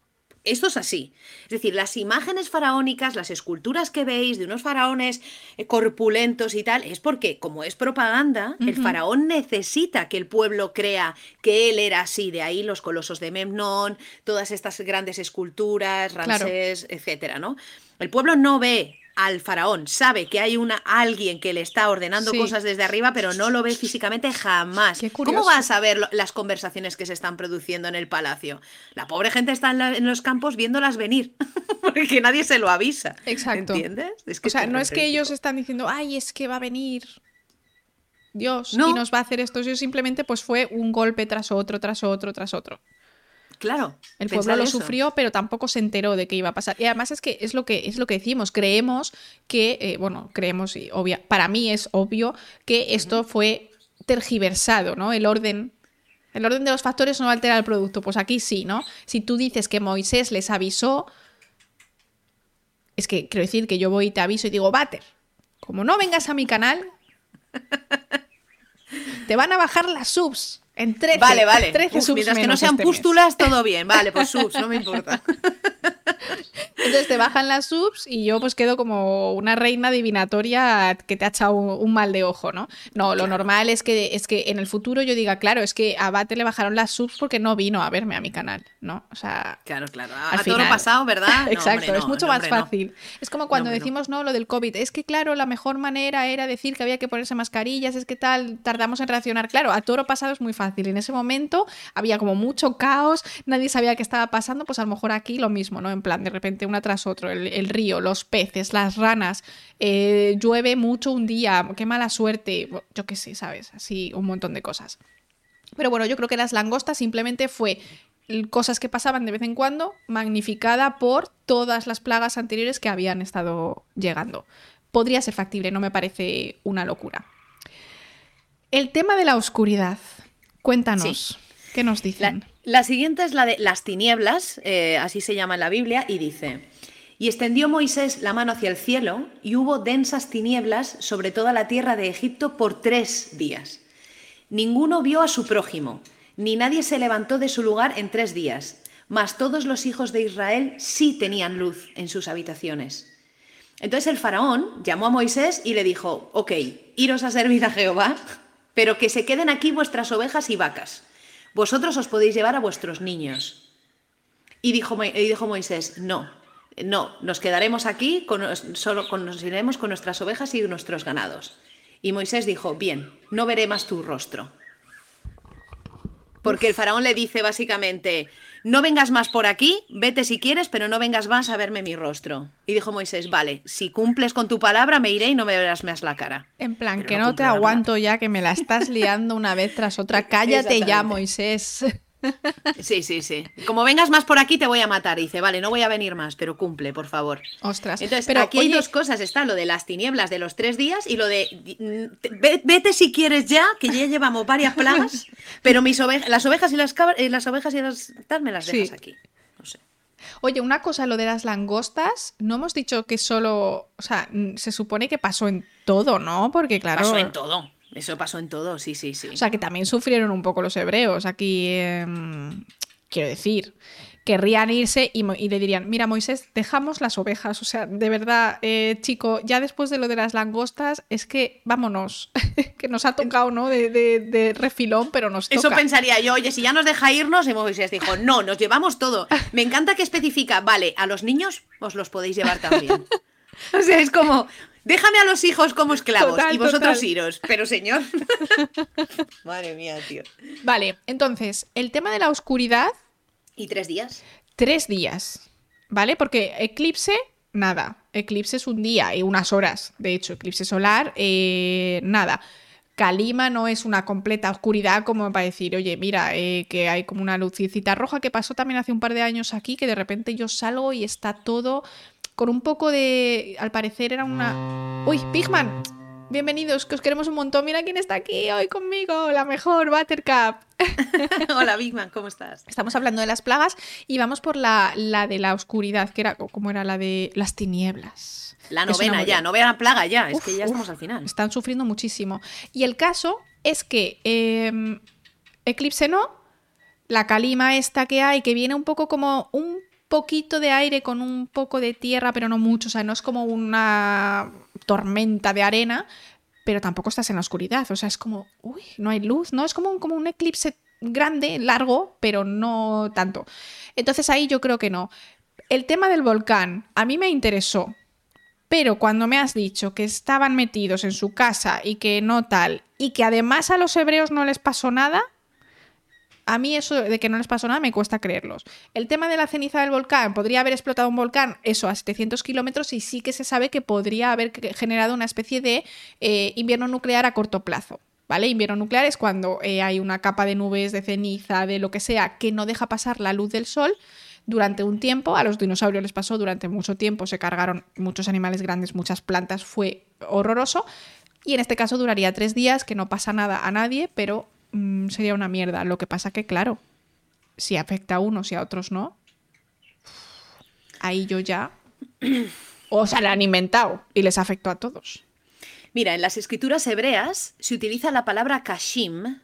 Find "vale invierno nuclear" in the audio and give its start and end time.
338.28-339.06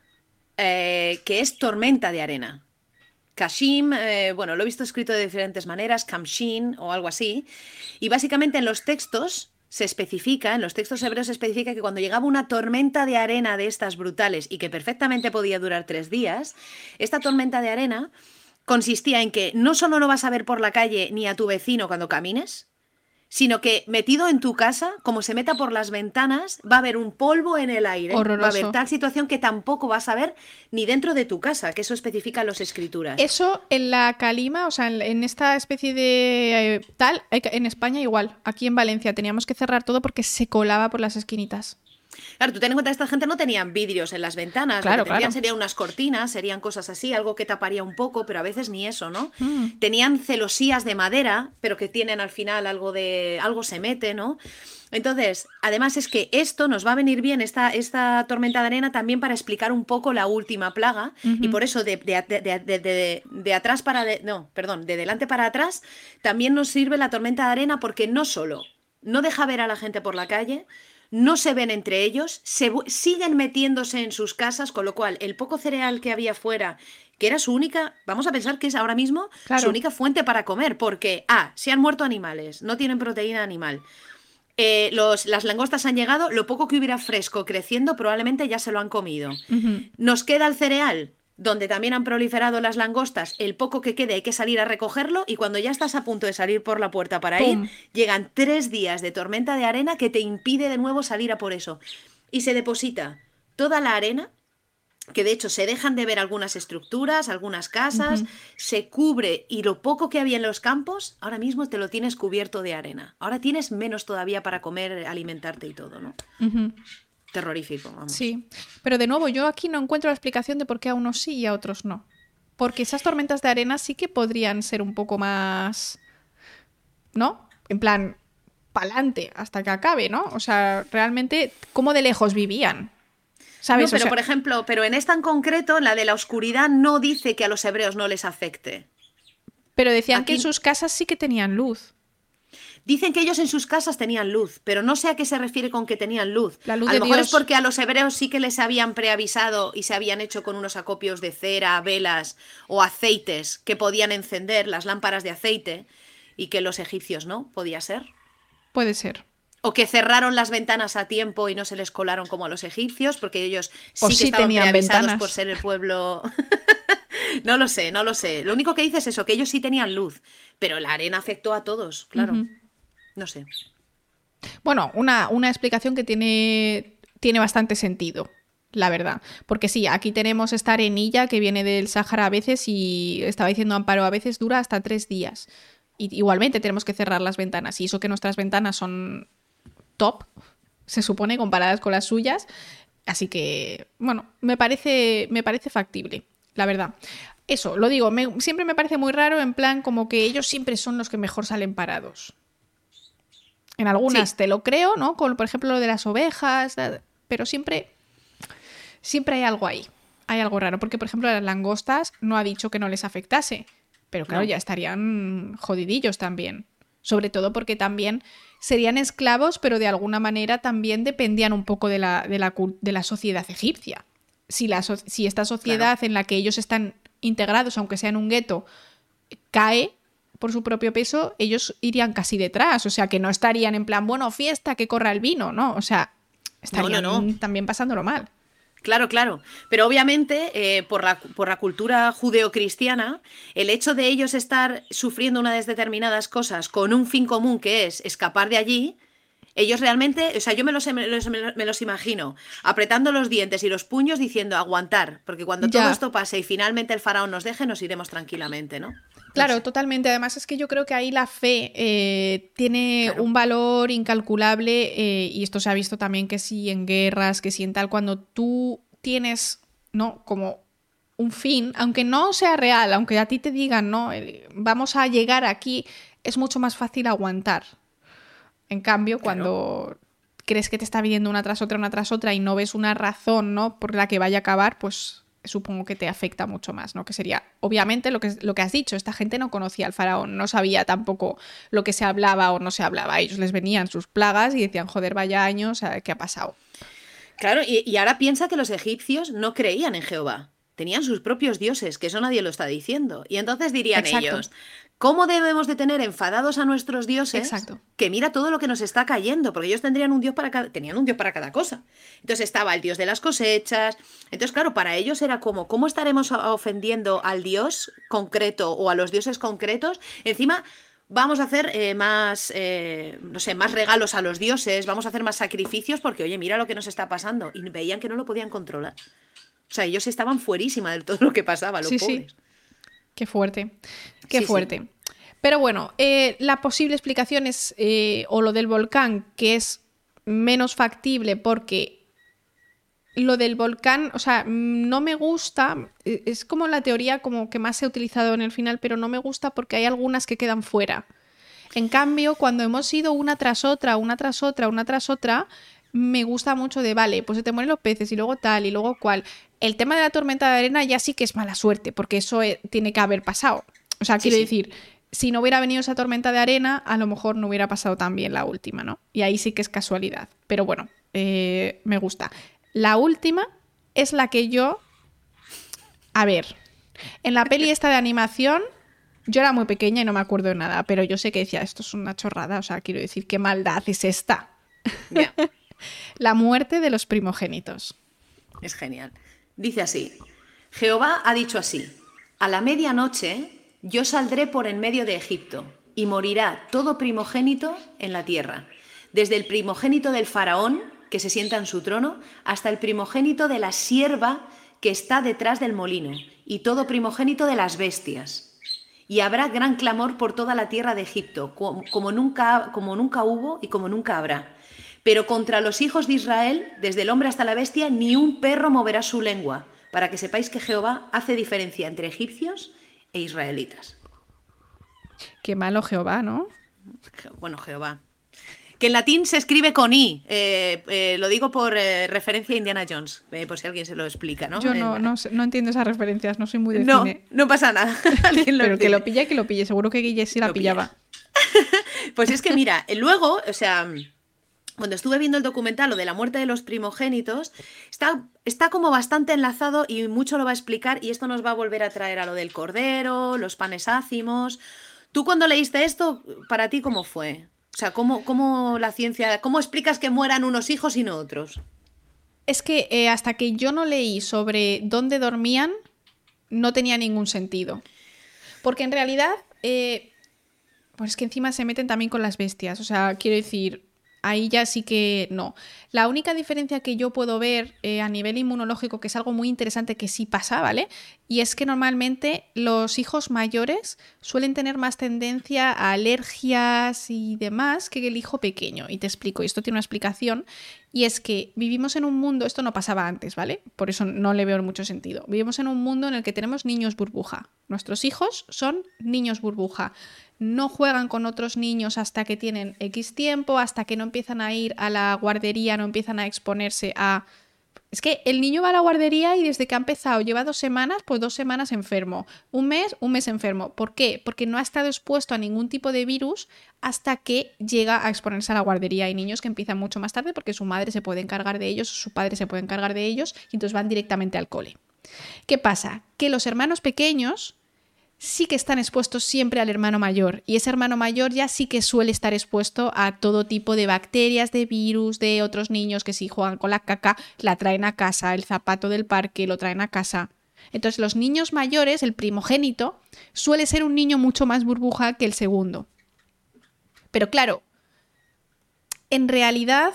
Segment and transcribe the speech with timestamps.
[0.57, 2.65] eh, que es tormenta de arena.
[3.35, 7.47] Kashim, eh, bueno, lo he visto escrito de diferentes maneras, kamshin o algo así.
[7.99, 12.01] Y básicamente en los textos se especifica, en los textos hebreos se especifica que cuando
[12.01, 16.55] llegaba una tormenta de arena de estas brutales y que perfectamente podía durar tres días,
[17.01, 18.13] esta tormenta de arena
[18.67, 21.49] consistía en que no solo no vas a ver por la calle ni a tu
[21.49, 22.69] vecino cuando camines,
[23.35, 26.97] sino que metido en tu casa, como se meta por las ventanas, va a haber
[26.97, 28.15] un polvo en el aire.
[28.15, 30.37] Va a haber tal situación que tampoco vas a ver
[30.71, 33.21] ni dentro de tu casa, que eso especifican los escrituras.
[33.21, 38.37] Eso en la calima, o sea, en, esta especie de eh, tal, en España igual.
[38.45, 41.79] Aquí en Valencia teníamos que cerrar todo porque se colaba por las esquinitas.
[42.37, 44.99] Claro, tú ten en cuenta que esta gente no tenían vidrios en las ventanas, claro,
[44.99, 48.39] lo que tenían serían unas cortinas, serían cosas así, algo que taparía un poco, pero
[48.39, 49.33] a veces ni eso, ¿no?
[49.39, 49.79] Mm.
[49.79, 53.39] Tenían celosías de madera, pero que tienen al final algo de.
[53.43, 54.39] algo se mete, ¿no?
[54.91, 58.93] Entonces, además es que esto nos va a venir bien, esta, esta tormenta de arena,
[58.93, 61.15] también para explicar un poco la última plaga.
[61.25, 64.05] Y por eso de, de, de, atrás para...
[64.23, 65.83] no, perdón, de delante para atrás,
[66.23, 68.63] también nos sirve la tormenta de arena porque no solo
[69.05, 70.67] no deja ver a la gente por la calle,
[71.15, 75.37] no se ven entre ellos, se siguen metiéndose en sus casas, con lo cual el
[75.37, 76.77] poco cereal que había fuera,
[77.19, 79.31] que era su única, vamos a pensar que es ahora mismo
[79.61, 83.81] su única fuente para comer, porque, ah, se han muerto animales, no tienen proteína animal.
[84.57, 88.73] Eh, los, las langostas han llegado, lo poco que hubiera fresco creciendo probablemente ya se
[88.73, 89.31] lo han comido.
[89.97, 94.23] Nos queda el cereal, donde también han proliferado las langostas, el poco que quede hay
[94.23, 97.21] que salir a recogerlo y cuando ya estás a punto de salir por la puerta
[97.21, 101.33] para ir, llegan tres días de tormenta de arena que te impide de nuevo salir
[101.33, 101.81] a por eso.
[102.31, 103.19] Y se deposita
[103.57, 104.31] toda la arena,
[105.13, 108.25] que de hecho se dejan de ver algunas estructuras, algunas casas,
[108.57, 112.17] se cubre y lo poco que había en los campos, ahora mismo te lo tienes
[112.17, 113.15] cubierto de arena.
[113.19, 116.15] Ahora tienes menos todavía para comer, alimentarte y todo, ¿no?
[117.35, 117.93] Terrorífico.
[117.95, 118.13] Vamos.
[118.13, 118.49] Sí,
[118.83, 121.35] pero de nuevo, yo aquí no encuentro la explicación de por qué a unos sí
[121.35, 122.07] y a otros no.
[122.57, 125.99] Porque esas tormentas de arena sí que podrían ser un poco más.
[127.13, 127.47] ¿No?
[127.69, 128.17] En plan,
[128.73, 130.25] pa'lante hasta que acabe, ¿no?
[130.33, 132.91] O sea, realmente, ¿cómo de lejos vivían?
[133.61, 133.93] ¿Sabes?
[133.93, 137.35] No, pero por ejemplo, pero en esta en concreto, la de la oscuridad no dice
[137.35, 138.87] que a los hebreos no les afecte.
[139.75, 141.94] Pero decían que en sus casas sí que tenían luz.
[142.85, 145.71] Dicen que ellos en sus casas tenían luz, pero no sé a qué se refiere
[145.71, 146.59] con que tenían luz.
[146.65, 147.29] La luz a lo mejor Dios.
[147.29, 150.55] es porque a los hebreos sí que les habían preavisado y se habían hecho con
[150.55, 152.37] unos acopios de cera, velas
[152.69, 155.87] o aceites que podían encender las lámparas de aceite
[156.37, 158.05] y que los egipcios no, podía ser.
[158.73, 159.25] Puede ser.
[159.63, 162.65] O que cerraron las ventanas a tiempo y no se les colaron como a los
[162.65, 165.19] egipcios, porque ellos sí O que sí estaban tenían preavisados ventanas.
[165.19, 166.23] por ser el pueblo.
[167.45, 168.45] no lo sé, no lo sé.
[168.45, 170.21] Lo único que dice es eso, que ellos sí tenían luz,
[170.59, 172.47] pero la arena afectó a todos, claro.
[173.15, 173.47] No sé.
[174.63, 178.31] Bueno, una, una explicación que tiene, tiene bastante sentido,
[178.73, 179.23] la verdad.
[179.47, 183.75] Porque sí, aquí tenemos esta arenilla que viene del Sáhara a veces y estaba diciendo
[183.75, 185.49] Amparo, a veces dura hasta tres días.
[185.97, 187.81] Y igualmente tenemos que cerrar las ventanas.
[187.81, 189.29] Y eso que nuestras ventanas son
[189.97, 190.25] top,
[190.87, 192.47] se supone, comparadas con las suyas.
[193.07, 196.25] Así que, bueno, me parece, me parece factible,
[196.55, 196.95] la verdad.
[197.47, 200.77] Eso, lo digo, me- siempre me parece muy raro, en plan, como que ellos siempre
[200.77, 202.35] son los que mejor salen parados.
[203.77, 204.37] En algunas Sí.
[204.37, 205.17] te lo creo, ¿no?
[205.17, 206.77] Con, por ejemplo, lo de las ovejas,
[207.29, 207.91] pero siempre,
[209.03, 209.87] siempre hay algo ahí.
[210.27, 213.67] Hay algo raro, porque, por ejemplo, las langostas no ha dicho que no les afectase,
[214.11, 214.49] pero claro, No.
[214.49, 216.67] ya estarían jodidillos también.
[217.03, 218.23] Sobre todo porque también
[218.61, 222.93] serían esclavos, pero de alguna manera también dependían un poco de la, de la, de
[222.93, 224.07] la sociedad egipcia.
[224.49, 228.31] Si, la si esta sociedad en la que ellos están integrados, aunque sea en un
[228.31, 228.65] gueto,
[229.51, 229.95] cae
[230.45, 232.85] por su propio peso, ellos irían casi detrás.
[232.85, 235.73] O sea, que no estarían en plan, bueno, fiesta, que corra el vino, ¿no?
[235.73, 236.13] O sea,
[236.61, 237.35] estarían no, no.
[237.39, 238.29] también pasándolo mal.
[238.83, 239.41] Claro, claro.
[239.71, 243.23] Pero obviamente, eh, por, la, por la cultura judeocristiana,
[243.55, 248.03] el hecho de ellos estar sufriendo unas determinadas cosas con un fin común que es
[248.05, 248.99] escapar de allí,
[249.55, 253.63] ellos realmente, o sea, yo me los, me los, me los imagino apretando los dientes
[253.63, 255.81] y los puños diciendo aguantar, porque cuando Ya.
[255.85, 258.93] todo esto pase y finalmente el faraón nos deje, nos iremos tranquilamente, ¿no?
[259.35, 260.09] Claro, totalmente.
[260.09, 263.25] Además es que yo creo que ahí la fe eh, tiene Claro.
[263.25, 267.51] un valor incalculable eh, y esto se ha visto también que si en guerras, que
[267.51, 269.61] si en tal, cuando tú tienes,
[269.93, 270.25] ¿no?
[270.25, 270.61] Como
[271.17, 274.11] un fin, aunque no sea real, aunque a ti te digan, no,
[274.55, 275.85] vamos a llegar aquí,
[276.23, 277.65] es mucho más fácil aguantar.
[278.69, 279.99] En cambio, cuando
[280.47, 282.95] crees que te está viniendo una tras otra, una tras otra y no ves una
[282.95, 283.79] razón, ¿no?
[283.79, 287.05] Por la que vaya a acabar, pues supongo que te afecta mucho más, ¿no?
[287.05, 290.37] Que sería, obviamente, lo que, lo que has dicho, esta gente no conocía al faraón,
[290.37, 291.39] no sabía tampoco
[291.71, 293.21] lo que se hablaba o no se hablaba.
[293.21, 296.57] Ellos les venían sus plagas y decían, joder, vaya años, ¿qué ha pasado?
[297.39, 300.51] Claro, y, y ahora piensa que los egipcios no creían en Jehová.
[300.77, 303.25] Tenían sus propios dioses, que eso nadie lo está diciendo.
[303.29, 304.27] Y entonces dirían Exacto.
[304.27, 304.51] ellos,
[304.99, 307.43] ¿cómo debemos de tener enfadados a nuestros dioses?
[307.53, 307.81] Exacto.
[307.97, 310.71] Que mira todo lo que nos está cayendo, porque ellos tendrían un dios para cada,
[310.71, 311.83] tenían un dios para cada cosa.
[312.21, 313.97] Entonces estaba el dios de las cosechas.
[314.31, 319.11] Entonces, claro, para ellos era como, ¿cómo estaremos ofendiendo al dios concreto o a los
[319.13, 320.01] dioses concretos?
[320.25, 320.65] Encima,
[321.09, 325.11] vamos a hacer eh, más, eh, no sé, más regalos a los dioses, vamos a
[325.11, 327.51] hacer más sacrificios, porque, oye, mira lo que nos está pasando.
[327.53, 328.95] Y veían que no lo podían controlar.
[329.71, 332.07] O sea, ellos estaban fuerísima de todo lo que pasaba, los Sí, sí.
[332.21, 332.37] pobres.
[333.15, 333.71] Qué fuerte,
[334.29, 334.47] qué Sí, sí.
[334.47, 334.89] fuerte.
[335.41, 339.81] Pero bueno, eh, la posible explicación es, eh, o lo del volcán, que es
[340.25, 342.07] menos factible porque
[343.15, 347.59] lo del volcán, o sea, no me gusta, eh, es como la teoría como que
[347.59, 350.63] más ha utilizado en el final, pero no me gusta porque hay algunas que quedan
[350.63, 351.07] fuera.
[351.75, 355.47] En cambio, cuando hemos ido una tras otra, una tras otra, una tras otra,
[355.93, 358.71] me gusta mucho de, vale, pues se te mueren los peces y luego tal y
[358.71, 359.25] luego cual.
[359.61, 362.43] El tema de la tormenta de arena ya sí que es mala suerte, porque eso
[362.43, 363.65] eh, tiene que haber pasado.
[364.05, 364.43] O sea, Sí, quiero sí.
[364.43, 364.73] decir,
[365.11, 368.15] si no hubiera venido esa tormenta de arena, a lo mejor no hubiera pasado tan
[368.15, 368.99] bien la última, ¿no?
[369.15, 370.29] Y ahí sí que es casualidad.
[370.47, 372.31] Pero bueno, eh, me gusta.
[372.75, 373.49] La última
[373.95, 374.81] es la que yo...
[376.13, 376.45] A ver,
[377.23, 378.63] en la peli esta de animación,
[379.27, 381.63] yo era muy pequeña y no me acuerdo de nada, pero yo sé que decía,
[381.63, 384.51] esto es una chorrada, o sea, quiero decir, ¿qué maldad es esta?
[386.19, 387.97] La muerte de los primogénitos.
[388.63, 389.13] Es genial.
[389.57, 390.19] Dice así,
[390.71, 391.91] Jehová ha dicho así,
[392.39, 393.51] a la medianoche
[393.87, 398.67] yo saldré por en medio de Egipto y morirá todo primogénito en la tierra,
[399.13, 403.59] desde el primogénito del faraón que se sienta en su trono hasta el primogénito de
[403.59, 404.49] la sierva
[404.81, 406.17] que está detrás del molino
[406.47, 408.59] y todo primogénito de las bestias.
[409.07, 413.23] Y habrá gran clamor por toda la tierra de Egipto, co- como nunca, como nunca
[413.23, 414.57] hubo y como nunca habrá.
[415.03, 418.71] Pero contra los hijos de Israel, desde el hombre hasta la bestia, ni un perro
[418.71, 422.73] moverá su lengua, para que sepáis que Jehová hace diferencia entre egipcios
[423.15, 423.97] e israelitas.
[425.43, 426.49] Qué malo Jehová, ¿no?
[427.41, 428.01] Bueno, Jehová.
[428.79, 430.25] Que en latín se escribe con I.
[430.29, 434.05] eh, eh, lo digo por eh, referencia a Indiana Jones, por si alguien se lo
[434.05, 434.61] explica, ¿no?
[434.61, 437.25] Yo no, no, no entiendo esas referencias, no soy muy de no, cine.
[437.31, 437.97] no pasa nada.
[438.45, 439.65] Pero que lo pille, que lo pille.
[439.65, 440.73] Seguro que Guille sí la Lo pilla.
[440.73, 440.97] pillaba.
[442.15, 443.89] Pues es que mira, luego, o sea,
[444.77, 447.53] cuando estuve viendo el documental lo de la muerte de los primogénitos,
[447.91, 451.51] está, está como bastante enlazado y mucho lo va a explicar y esto nos va
[451.51, 454.59] a volver a traer a lo del cordero, los panes ácimos.
[455.13, 457.47] ¿Tú cuando leíste esto, para ti cómo fue?
[457.75, 461.61] O sea, ¿cómo, cómo la ciencia, cómo explicas que mueran unos hijos y no otros?
[462.47, 465.73] Es que eh, hasta que yo no leí sobre dónde dormían,
[466.51, 467.83] no tenía ningún sentido.
[468.63, 470.13] Porque en realidad, eh,
[470.97, 472.81] pues que encima se meten también con las bestias.
[472.81, 473.84] O sea, quiero decir,
[474.25, 475.55] ahí ya sí que no.
[475.91, 479.49] La única diferencia que yo puedo ver eh, a nivel inmunológico, que es algo muy
[479.49, 480.89] interesante que sí pasa, ¿vale?
[481.29, 487.91] Y es que normalmente los hijos mayores suelen tener más tendencia a alergias y demás
[487.91, 488.87] que el hijo pequeño.
[488.89, 490.47] Y te explico, y esto tiene una explicación,
[490.93, 493.63] y es que vivimos en un mundo, esto no pasaba antes, ¿vale?
[493.77, 495.25] Por eso no le veo mucho sentido.
[495.29, 497.51] Vivimos en un mundo en el que tenemos niños burbuja.
[497.69, 499.93] Nuestros hijos son niños burbuja
[500.39, 504.53] no juegan con otros niños hasta que tienen X tiempo, hasta que no empiezan a
[504.53, 507.27] ir a la guardería, no empiezan a exponerse a...
[507.91, 510.57] Es que el niño va a la guardería y desde que ha empezado lleva dos
[510.57, 512.27] semanas, pues dos semanas enfermo.
[512.51, 513.73] Un mes, un mes enfermo.
[513.75, 514.21] ¿Por qué?
[514.25, 516.49] Porque no ha estado expuesto a ningún tipo de virus
[516.81, 519.05] hasta que llega a exponerse a la guardería.
[519.05, 521.89] Hay niños que empiezan mucho más tarde porque su madre se puede encargar de ellos,
[521.89, 524.77] su padre se puede encargar de ellos y entonces van directamente al cole.
[525.47, 526.03] ¿Qué pasa?
[526.17, 527.55] Que los hermanos pequeños
[528.19, 531.83] sí que están expuestos siempre al hermano mayor y ese hermano mayor ya sí que
[531.83, 536.29] suele estar expuesto a todo tipo de bacterias, de virus, de otros niños que si
[536.29, 539.89] juegan con la caca la traen a casa, el zapato del parque lo traen a
[539.89, 540.31] casa.
[540.73, 542.99] Entonces los niños mayores, el primogénito,
[543.33, 545.87] suele ser un niño mucho más burbuja que el segundo.
[547.11, 547.63] Pero claro,
[549.11, 549.93] en realidad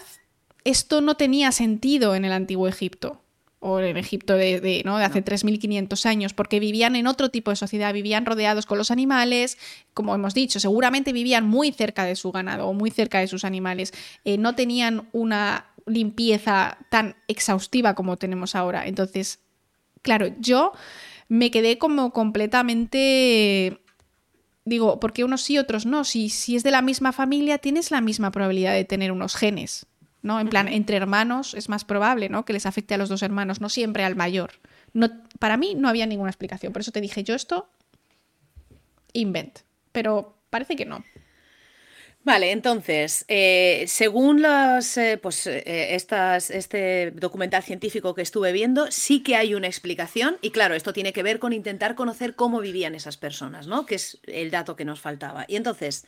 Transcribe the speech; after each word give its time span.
esto 0.63 1.01
no 1.01 1.15
tenía 1.15 1.51
sentido 1.51 2.15
en 2.15 2.25
el 2.25 2.31
antiguo 2.31 2.67
Egipto 2.67 3.21
o 3.59 3.79
en 3.79 3.97
Egipto 3.97 4.35
de, 4.35 4.81
¿no? 4.85 4.97
de 4.97 5.03
hace 5.03 5.23
3.500 5.23 6.05
años, 6.05 6.33
porque 6.33 6.59
vivían 6.59 6.95
en 6.95 7.07
otro 7.07 7.29
tipo 7.29 7.51
de 7.51 7.57
sociedad, 7.57 7.93
vivían 7.93 8.25
rodeados 8.25 8.65
con 8.65 8.77
los 8.77 8.89
animales, 8.89 9.57
como 9.93 10.15
hemos 10.15 10.33
dicho, 10.33 10.59
seguramente 10.59 11.11
vivían 11.11 11.45
muy 11.45 11.71
cerca 11.71 12.05
de 12.05 12.15
su 12.15 12.31
ganado 12.31 12.67
o 12.67 12.73
muy 12.73 12.89
cerca 12.89 13.19
de 13.19 13.27
sus 13.27 13.43
animales, 13.43 13.93
eh, 14.23 14.37
no 14.37 14.55
tenían 14.55 15.09
una 15.11 15.65
limpieza 15.85 16.77
tan 16.89 17.15
exhaustiva 17.27 17.95
como 17.95 18.17
tenemos 18.17 18.55
ahora. 18.55 18.87
Entonces, 18.87 19.39
claro, 20.01 20.27
yo 20.39 20.71
me 21.27 21.51
quedé 21.51 21.77
como 21.77 22.11
completamente... 22.11 23.81
Digo, 24.65 24.99
porque 24.99 25.23
unos 25.23 25.41
sí, 25.41 25.57
otros 25.57 25.87
no. 25.87 26.03
Si, 26.03 26.29
si 26.29 26.55
es 26.55 26.61
de 26.61 26.69
la 26.69 26.83
misma 26.83 27.11
familia, 27.11 27.57
tienes 27.57 27.89
la 27.89 28.01
misma 28.01 28.29
probabilidad 28.29 28.73
de 28.73 28.85
tener 28.85 29.11
unos 29.11 29.35
genes. 29.35 29.87
¿No? 30.21 30.39
En 30.39 30.49
plan, 30.49 30.67
entre 30.67 30.97
hermanos 30.97 31.53
es 31.53 31.69
más 31.69 31.85
probable, 31.85 32.29
¿no? 32.29 32.45
Que 32.45 32.53
les 32.53 32.65
afecte 32.65 32.93
a 32.93 32.97
los 32.97 33.09
dos 33.09 33.23
hermanos, 33.23 33.61
no 33.61 33.69
siempre 33.69 34.03
al 34.03 34.15
mayor. 34.15 34.51
No, 34.93 35.09
para 35.39 35.57
mí 35.57 35.75
no 35.75 35.89
había 35.89 36.05
ninguna 36.05 36.29
explicación. 36.29 36.73
Por 36.73 36.81
eso 36.81 36.91
te 36.91 37.01
dije 37.01 37.23
yo 37.23 37.35
esto, 37.35 37.69
invent. 39.13 39.59
Pero 39.91 40.37
parece 40.49 40.75
que 40.75 40.85
no. 40.85 41.03
Vale, 42.23 42.51
entonces, 42.51 43.23
eh, 43.29 43.85
según 43.87 44.43
eh, 44.45 45.17
pues, 45.21 45.47
eh, 45.47 45.95
estas, 45.95 46.51
este 46.51 47.11
documental 47.11 47.63
científico 47.63 48.13
que 48.13 48.21
estuve 48.21 48.51
viendo, 48.51 48.91
sí 48.91 49.23
que 49.23 49.37
hay 49.37 49.55
una 49.55 49.67
explicación 49.67 50.37
y 50.41 50.51
claro, 50.51 50.75
esto 50.75 50.91
tiene 50.91 51.13
que 51.13 51.23
ver 51.23 51.39
con 51.39 51.53
intentar 51.53 51.95
conocer 51.95 52.35
cómo 52.35 52.59
vivían 52.59 52.93
esas 52.93 53.15
personas, 53.15 53.67
¿no? 53.67 53.85
Que 53.85 53.95
es 53.95 54.19
el 54.27 54.51
dato 54.51 54.75
que 54.75 54.85
nos 54.85 54.99
faltaba. 54.99 55.45
Y 55.47 55.55
entonces, 55.55 56.05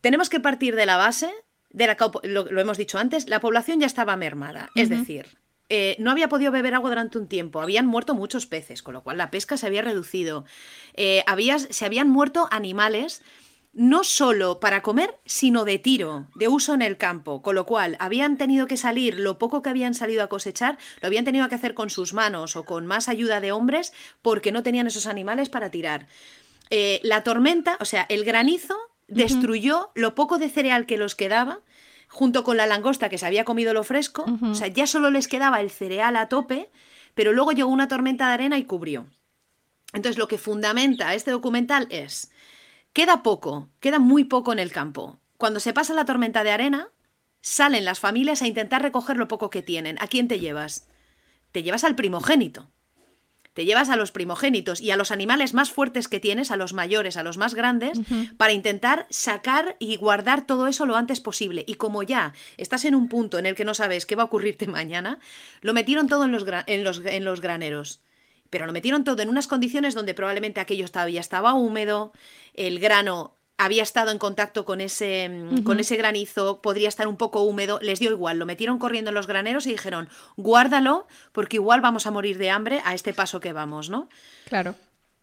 tenemos 0.00 0.30
que 0.30 0.38
partir 0.38 0.76
de 0.76 0.86
la 0.86 0.96
base 0.96 1.30
de 1.70 1.86
la, 1.86 1.96
lo, 2.24 2.60
hemos 2.60 2.78
dicho 2.78 2.98
antes, 2.98 3.28
la 3.28 3.40
población 3.40 3.80
ya 3.80 3.86
estaba 3.86 4.16
mermada. 4.16 4.70
Es 4.74 4.88
decir, 4.88 5.26
eh, 5.68 5.96
no 5.98 6.10
había 6.10 6.28
podido 6.28 6.50
beber 6.50 6.74
agua 6.74 6.90
durante 6.90 7.18
un 7.18 7.28
tiempo, 7.28 7.60
habían 7.60 7.86
muerto 7.86 8.14
muchos 8.14 8.46
peces, 8.46 8.82
con 8.82 8.94
lo 8.94 9.02
cual 9.02 9.18
la 9.18 9.30
pesca 9.30 9.56
se 9.56 9.66
había 9.66 9.82
reducido. 9.82 10.44
Eh, 10.94 11.24
se 11.70 11.84
habían 11.84 12.10
muerto 12.10 12.48
animales 12.50 13.22
no 13.72 14.02
solo 14.02 14.58
para 14.58 14.82
comer, 14.82 15.20
sino 15.24 15.64
de 15.64 15.78
tiro, 15.78 16.26
de 16.34 16.48
uso 16.48 16.74
en 16.74 16.82
el 16.82 16.96
campo, 16.96 17.40
con 17.40 17.54
lo 17.54 17.66
cual 17.66 17.96
habían 18.00 18.36
tenido 18.36 18.66
que 18.66 18.76
salir, 18.76 19.20
lo 19.20 19.38
poco 19.38 19.62
que 19.62 19.70
habían 19.70 19.94
salido 19.94 20.24
a 20.24 20.28
cosechar, 20.28 20.76
lo 21.00 21.06
habían 21.06 21.24
tenido 21.24 21.48
que 21.48 21.54
hacer 21.54 21.74
con 21.74 21.88
sus 21.88 22.12
manos 22.12 22.56
o 22.56 22.64
con 22.64 22.86
más 22.86 23.08
ayuda 23.08 23.40
de 23.40 23.52
hombres 23.52 23.92
porque 24.22 24.50
no 24.50 24.64
tenían 24.64 24.88
esos 24.88 25.06
animales 25.06 25.48
para 25.50 25.70
tirar. 25.70 26.08
Eh, 26.70 27.00
la 27.04 27.22
tormenta, 27.22 27.76
o 27.80 27.84
sea, 27.84 28.06
el 28.08 28.24
granizo 28.24 28.76
destruyó 29.10 29.90
lo 29.94 30.14
poco 30.14 30.38
de 30.38 30.48
cereal 30.48 30.86
que 30.86 30.96
los 30.96 31.14
quedaba, 31.14 31.60
junto 32.08 32.42
con 32.42 32.56
la 32.56 32.66
langosta 32.66 33.08
que 33.08 33.18
se 33.18 33.26
había 33.26 33.44
comido 33.44 33.74
lo 33.74 33.84
fresco. 33.84 34.24
O 34.42 34.54
sea, 34.54 34.68
ya 34.68 34.86
solo 34.86 35.10
les 35.10 35.28
quedaba 35.28 35.60
el 35.60 35.70
cereal 35.70 36.16
a 36.16 36.28
tope, 36.28 36.70
pero 37.14 37.32
luego 37.32 37.52
llegó 37.52 37.70
una 37.70 37.88
tormenta 37.88 38.28
de 38.28 38.34
arena 38.34 38.58
y 38.58 38.64
cubrió. 38.64 39.06
Entonces, 39.92 40.18
lo 40.18 40.28
que 40.28 40.38
fundamenta 40.38 41.14
este 41.14 41.32
documental 41.32 41.86
es, 41.90 42.30
queda 42.92 43.22
poco, 43.22 43.68
queda 43.80 43.98
muy 43.98 44.24
poco 44.24 44.52
en 44.52 44.58
el 44.58 44.72
campo. 44.72 45.18
Cuando 45.36 45.60
se 45.60 45.72
pasa 45.72 45.94
la 45.94 46.04
tormenta 46.04 46.44
de 46.44 46.52
arena, 46.52 46.88
salen 47.40 47.84
las 47.84 47.98
familias 47.98 48.42
a 48.42 48.46
intentar 48.46 48.82
recoger 48.82 49.16
lo 49.16 49.28
poco 49.28 49.50
que 49.50 49.62
tienen. 49.62 49.96
¿A 50.00 50.06
quién 50.06 50.28
te 50.28 50.38
llevas? 50.38 50.86
Te 51.52 51.62
llevas 51.62 51.84
al 51.84 51.96
primogénito. 51.96 52.68
Te 53.52 53.64
llevas 53.64 53.88
a 53.88 53.96
los 53.96 54.12
primogénitos 54.12 54.80
y 54.80 54.90
a 54.90 54.96
los 54.96 55.10
animales 55.10 55.54
más 55.54 55.72
fuertes 55.72 56.06
que 56.06 56.20
tienes, 56.20 56.50
a 56.50 56.56
los 56.56 56.72
mayores, 56.72 57.16
a 57.16 57.22
los 57.22 57.36
más 57.36 57.54
grandes, 57.54 57.98
para 58.36 58.52
intentar 58.52 59.06
sacar 59.10 59.76
y 59.78 59.96
guardar 59.96 60.46
todo 60.46 60.68
eso 60.68 60.86
lo 60.86 60.96
antes 60.96 61.20
posible. 61.20 61.64
Y 61.66 61.74
como 61.74 62.02
ya 62.02 62.32
estás 62.56 62.84
en 62.84 62.94
un 62.94 63.08
punto 63.08 63.38
en 63.38 63.46
el 63.46 63.56
que 63.56 63.64
no 63.64 63.74
sabes 63.74 64.06
qué 64.06 64.14
va 64.16 64.22
a 64.22 64.26
ocurrirte 64.26 64.66
mañana, 64.68 65.18
lo 65.60 65.74
metieron 65.74 66.08
todo 66.08 66.24
en 66.24 66.32
los, 66.32 66.44
en 66.66 66.84
los, 66.84 67.02
en 67.04 67.24
los 67.24 67.40
graneros. 67.40 68.00
Pero 68.50 68.66
lo 68.66 68.72
metieron 68.72 69.04
todo 69.04 69.22
en 69.22 69.28
unas 69.28 69.46
condiciones 69.46 69.94
donde 69.94 70.14
probablemente 70.14 70.60
aquello 70.60 70.86
todavía 70.88 71.20
estaba 71.20 71.54
húmedo, 71.54 72.12
el 72.54 72.80
grano 72.80 73.39
había 73.60 73.82
estado 73.82 74.10
en 74.10 74.18
contacto 74.18 74.64
con 74.64 74.80
ese, 74.80 75.28
mm, 75.28 75.64
con 75.64 75.80
ese 75.80 75.96
granizo, 75.96 76.62
podría 76.62 76.88
estar 76.88 77.06
un 77.06 77.18
poco 77.18 77.42
húmedo, 77.42 77.78
les 77.82 77.98
dio 77.98 78.10
igual, 78.10 78.38
lo 78.38 78.46
metieron 78.46 78.78
corriendo 78.78 79.10
en 79.10 79.14
los 79.14 79.26
graneros 79.26 79.66
y 79.66 79.72
dijeron, 79.72 80.08
guárdalo 80.38 81.06
porque 81.32 81.56
igual 81.56 81.82
vamos 81.82 82.06
a 82.06 82.10
morir 82.10 82.38
de 82.38 82.48
hambre 82.48 82.80
a 82.86 82.94
este 82.94 83.12
paso 83.12 83.38
que 83.38 83.52
vamos, 83.52 83.90
¿no? 83.90 84.08
Claro. 84.46 84.76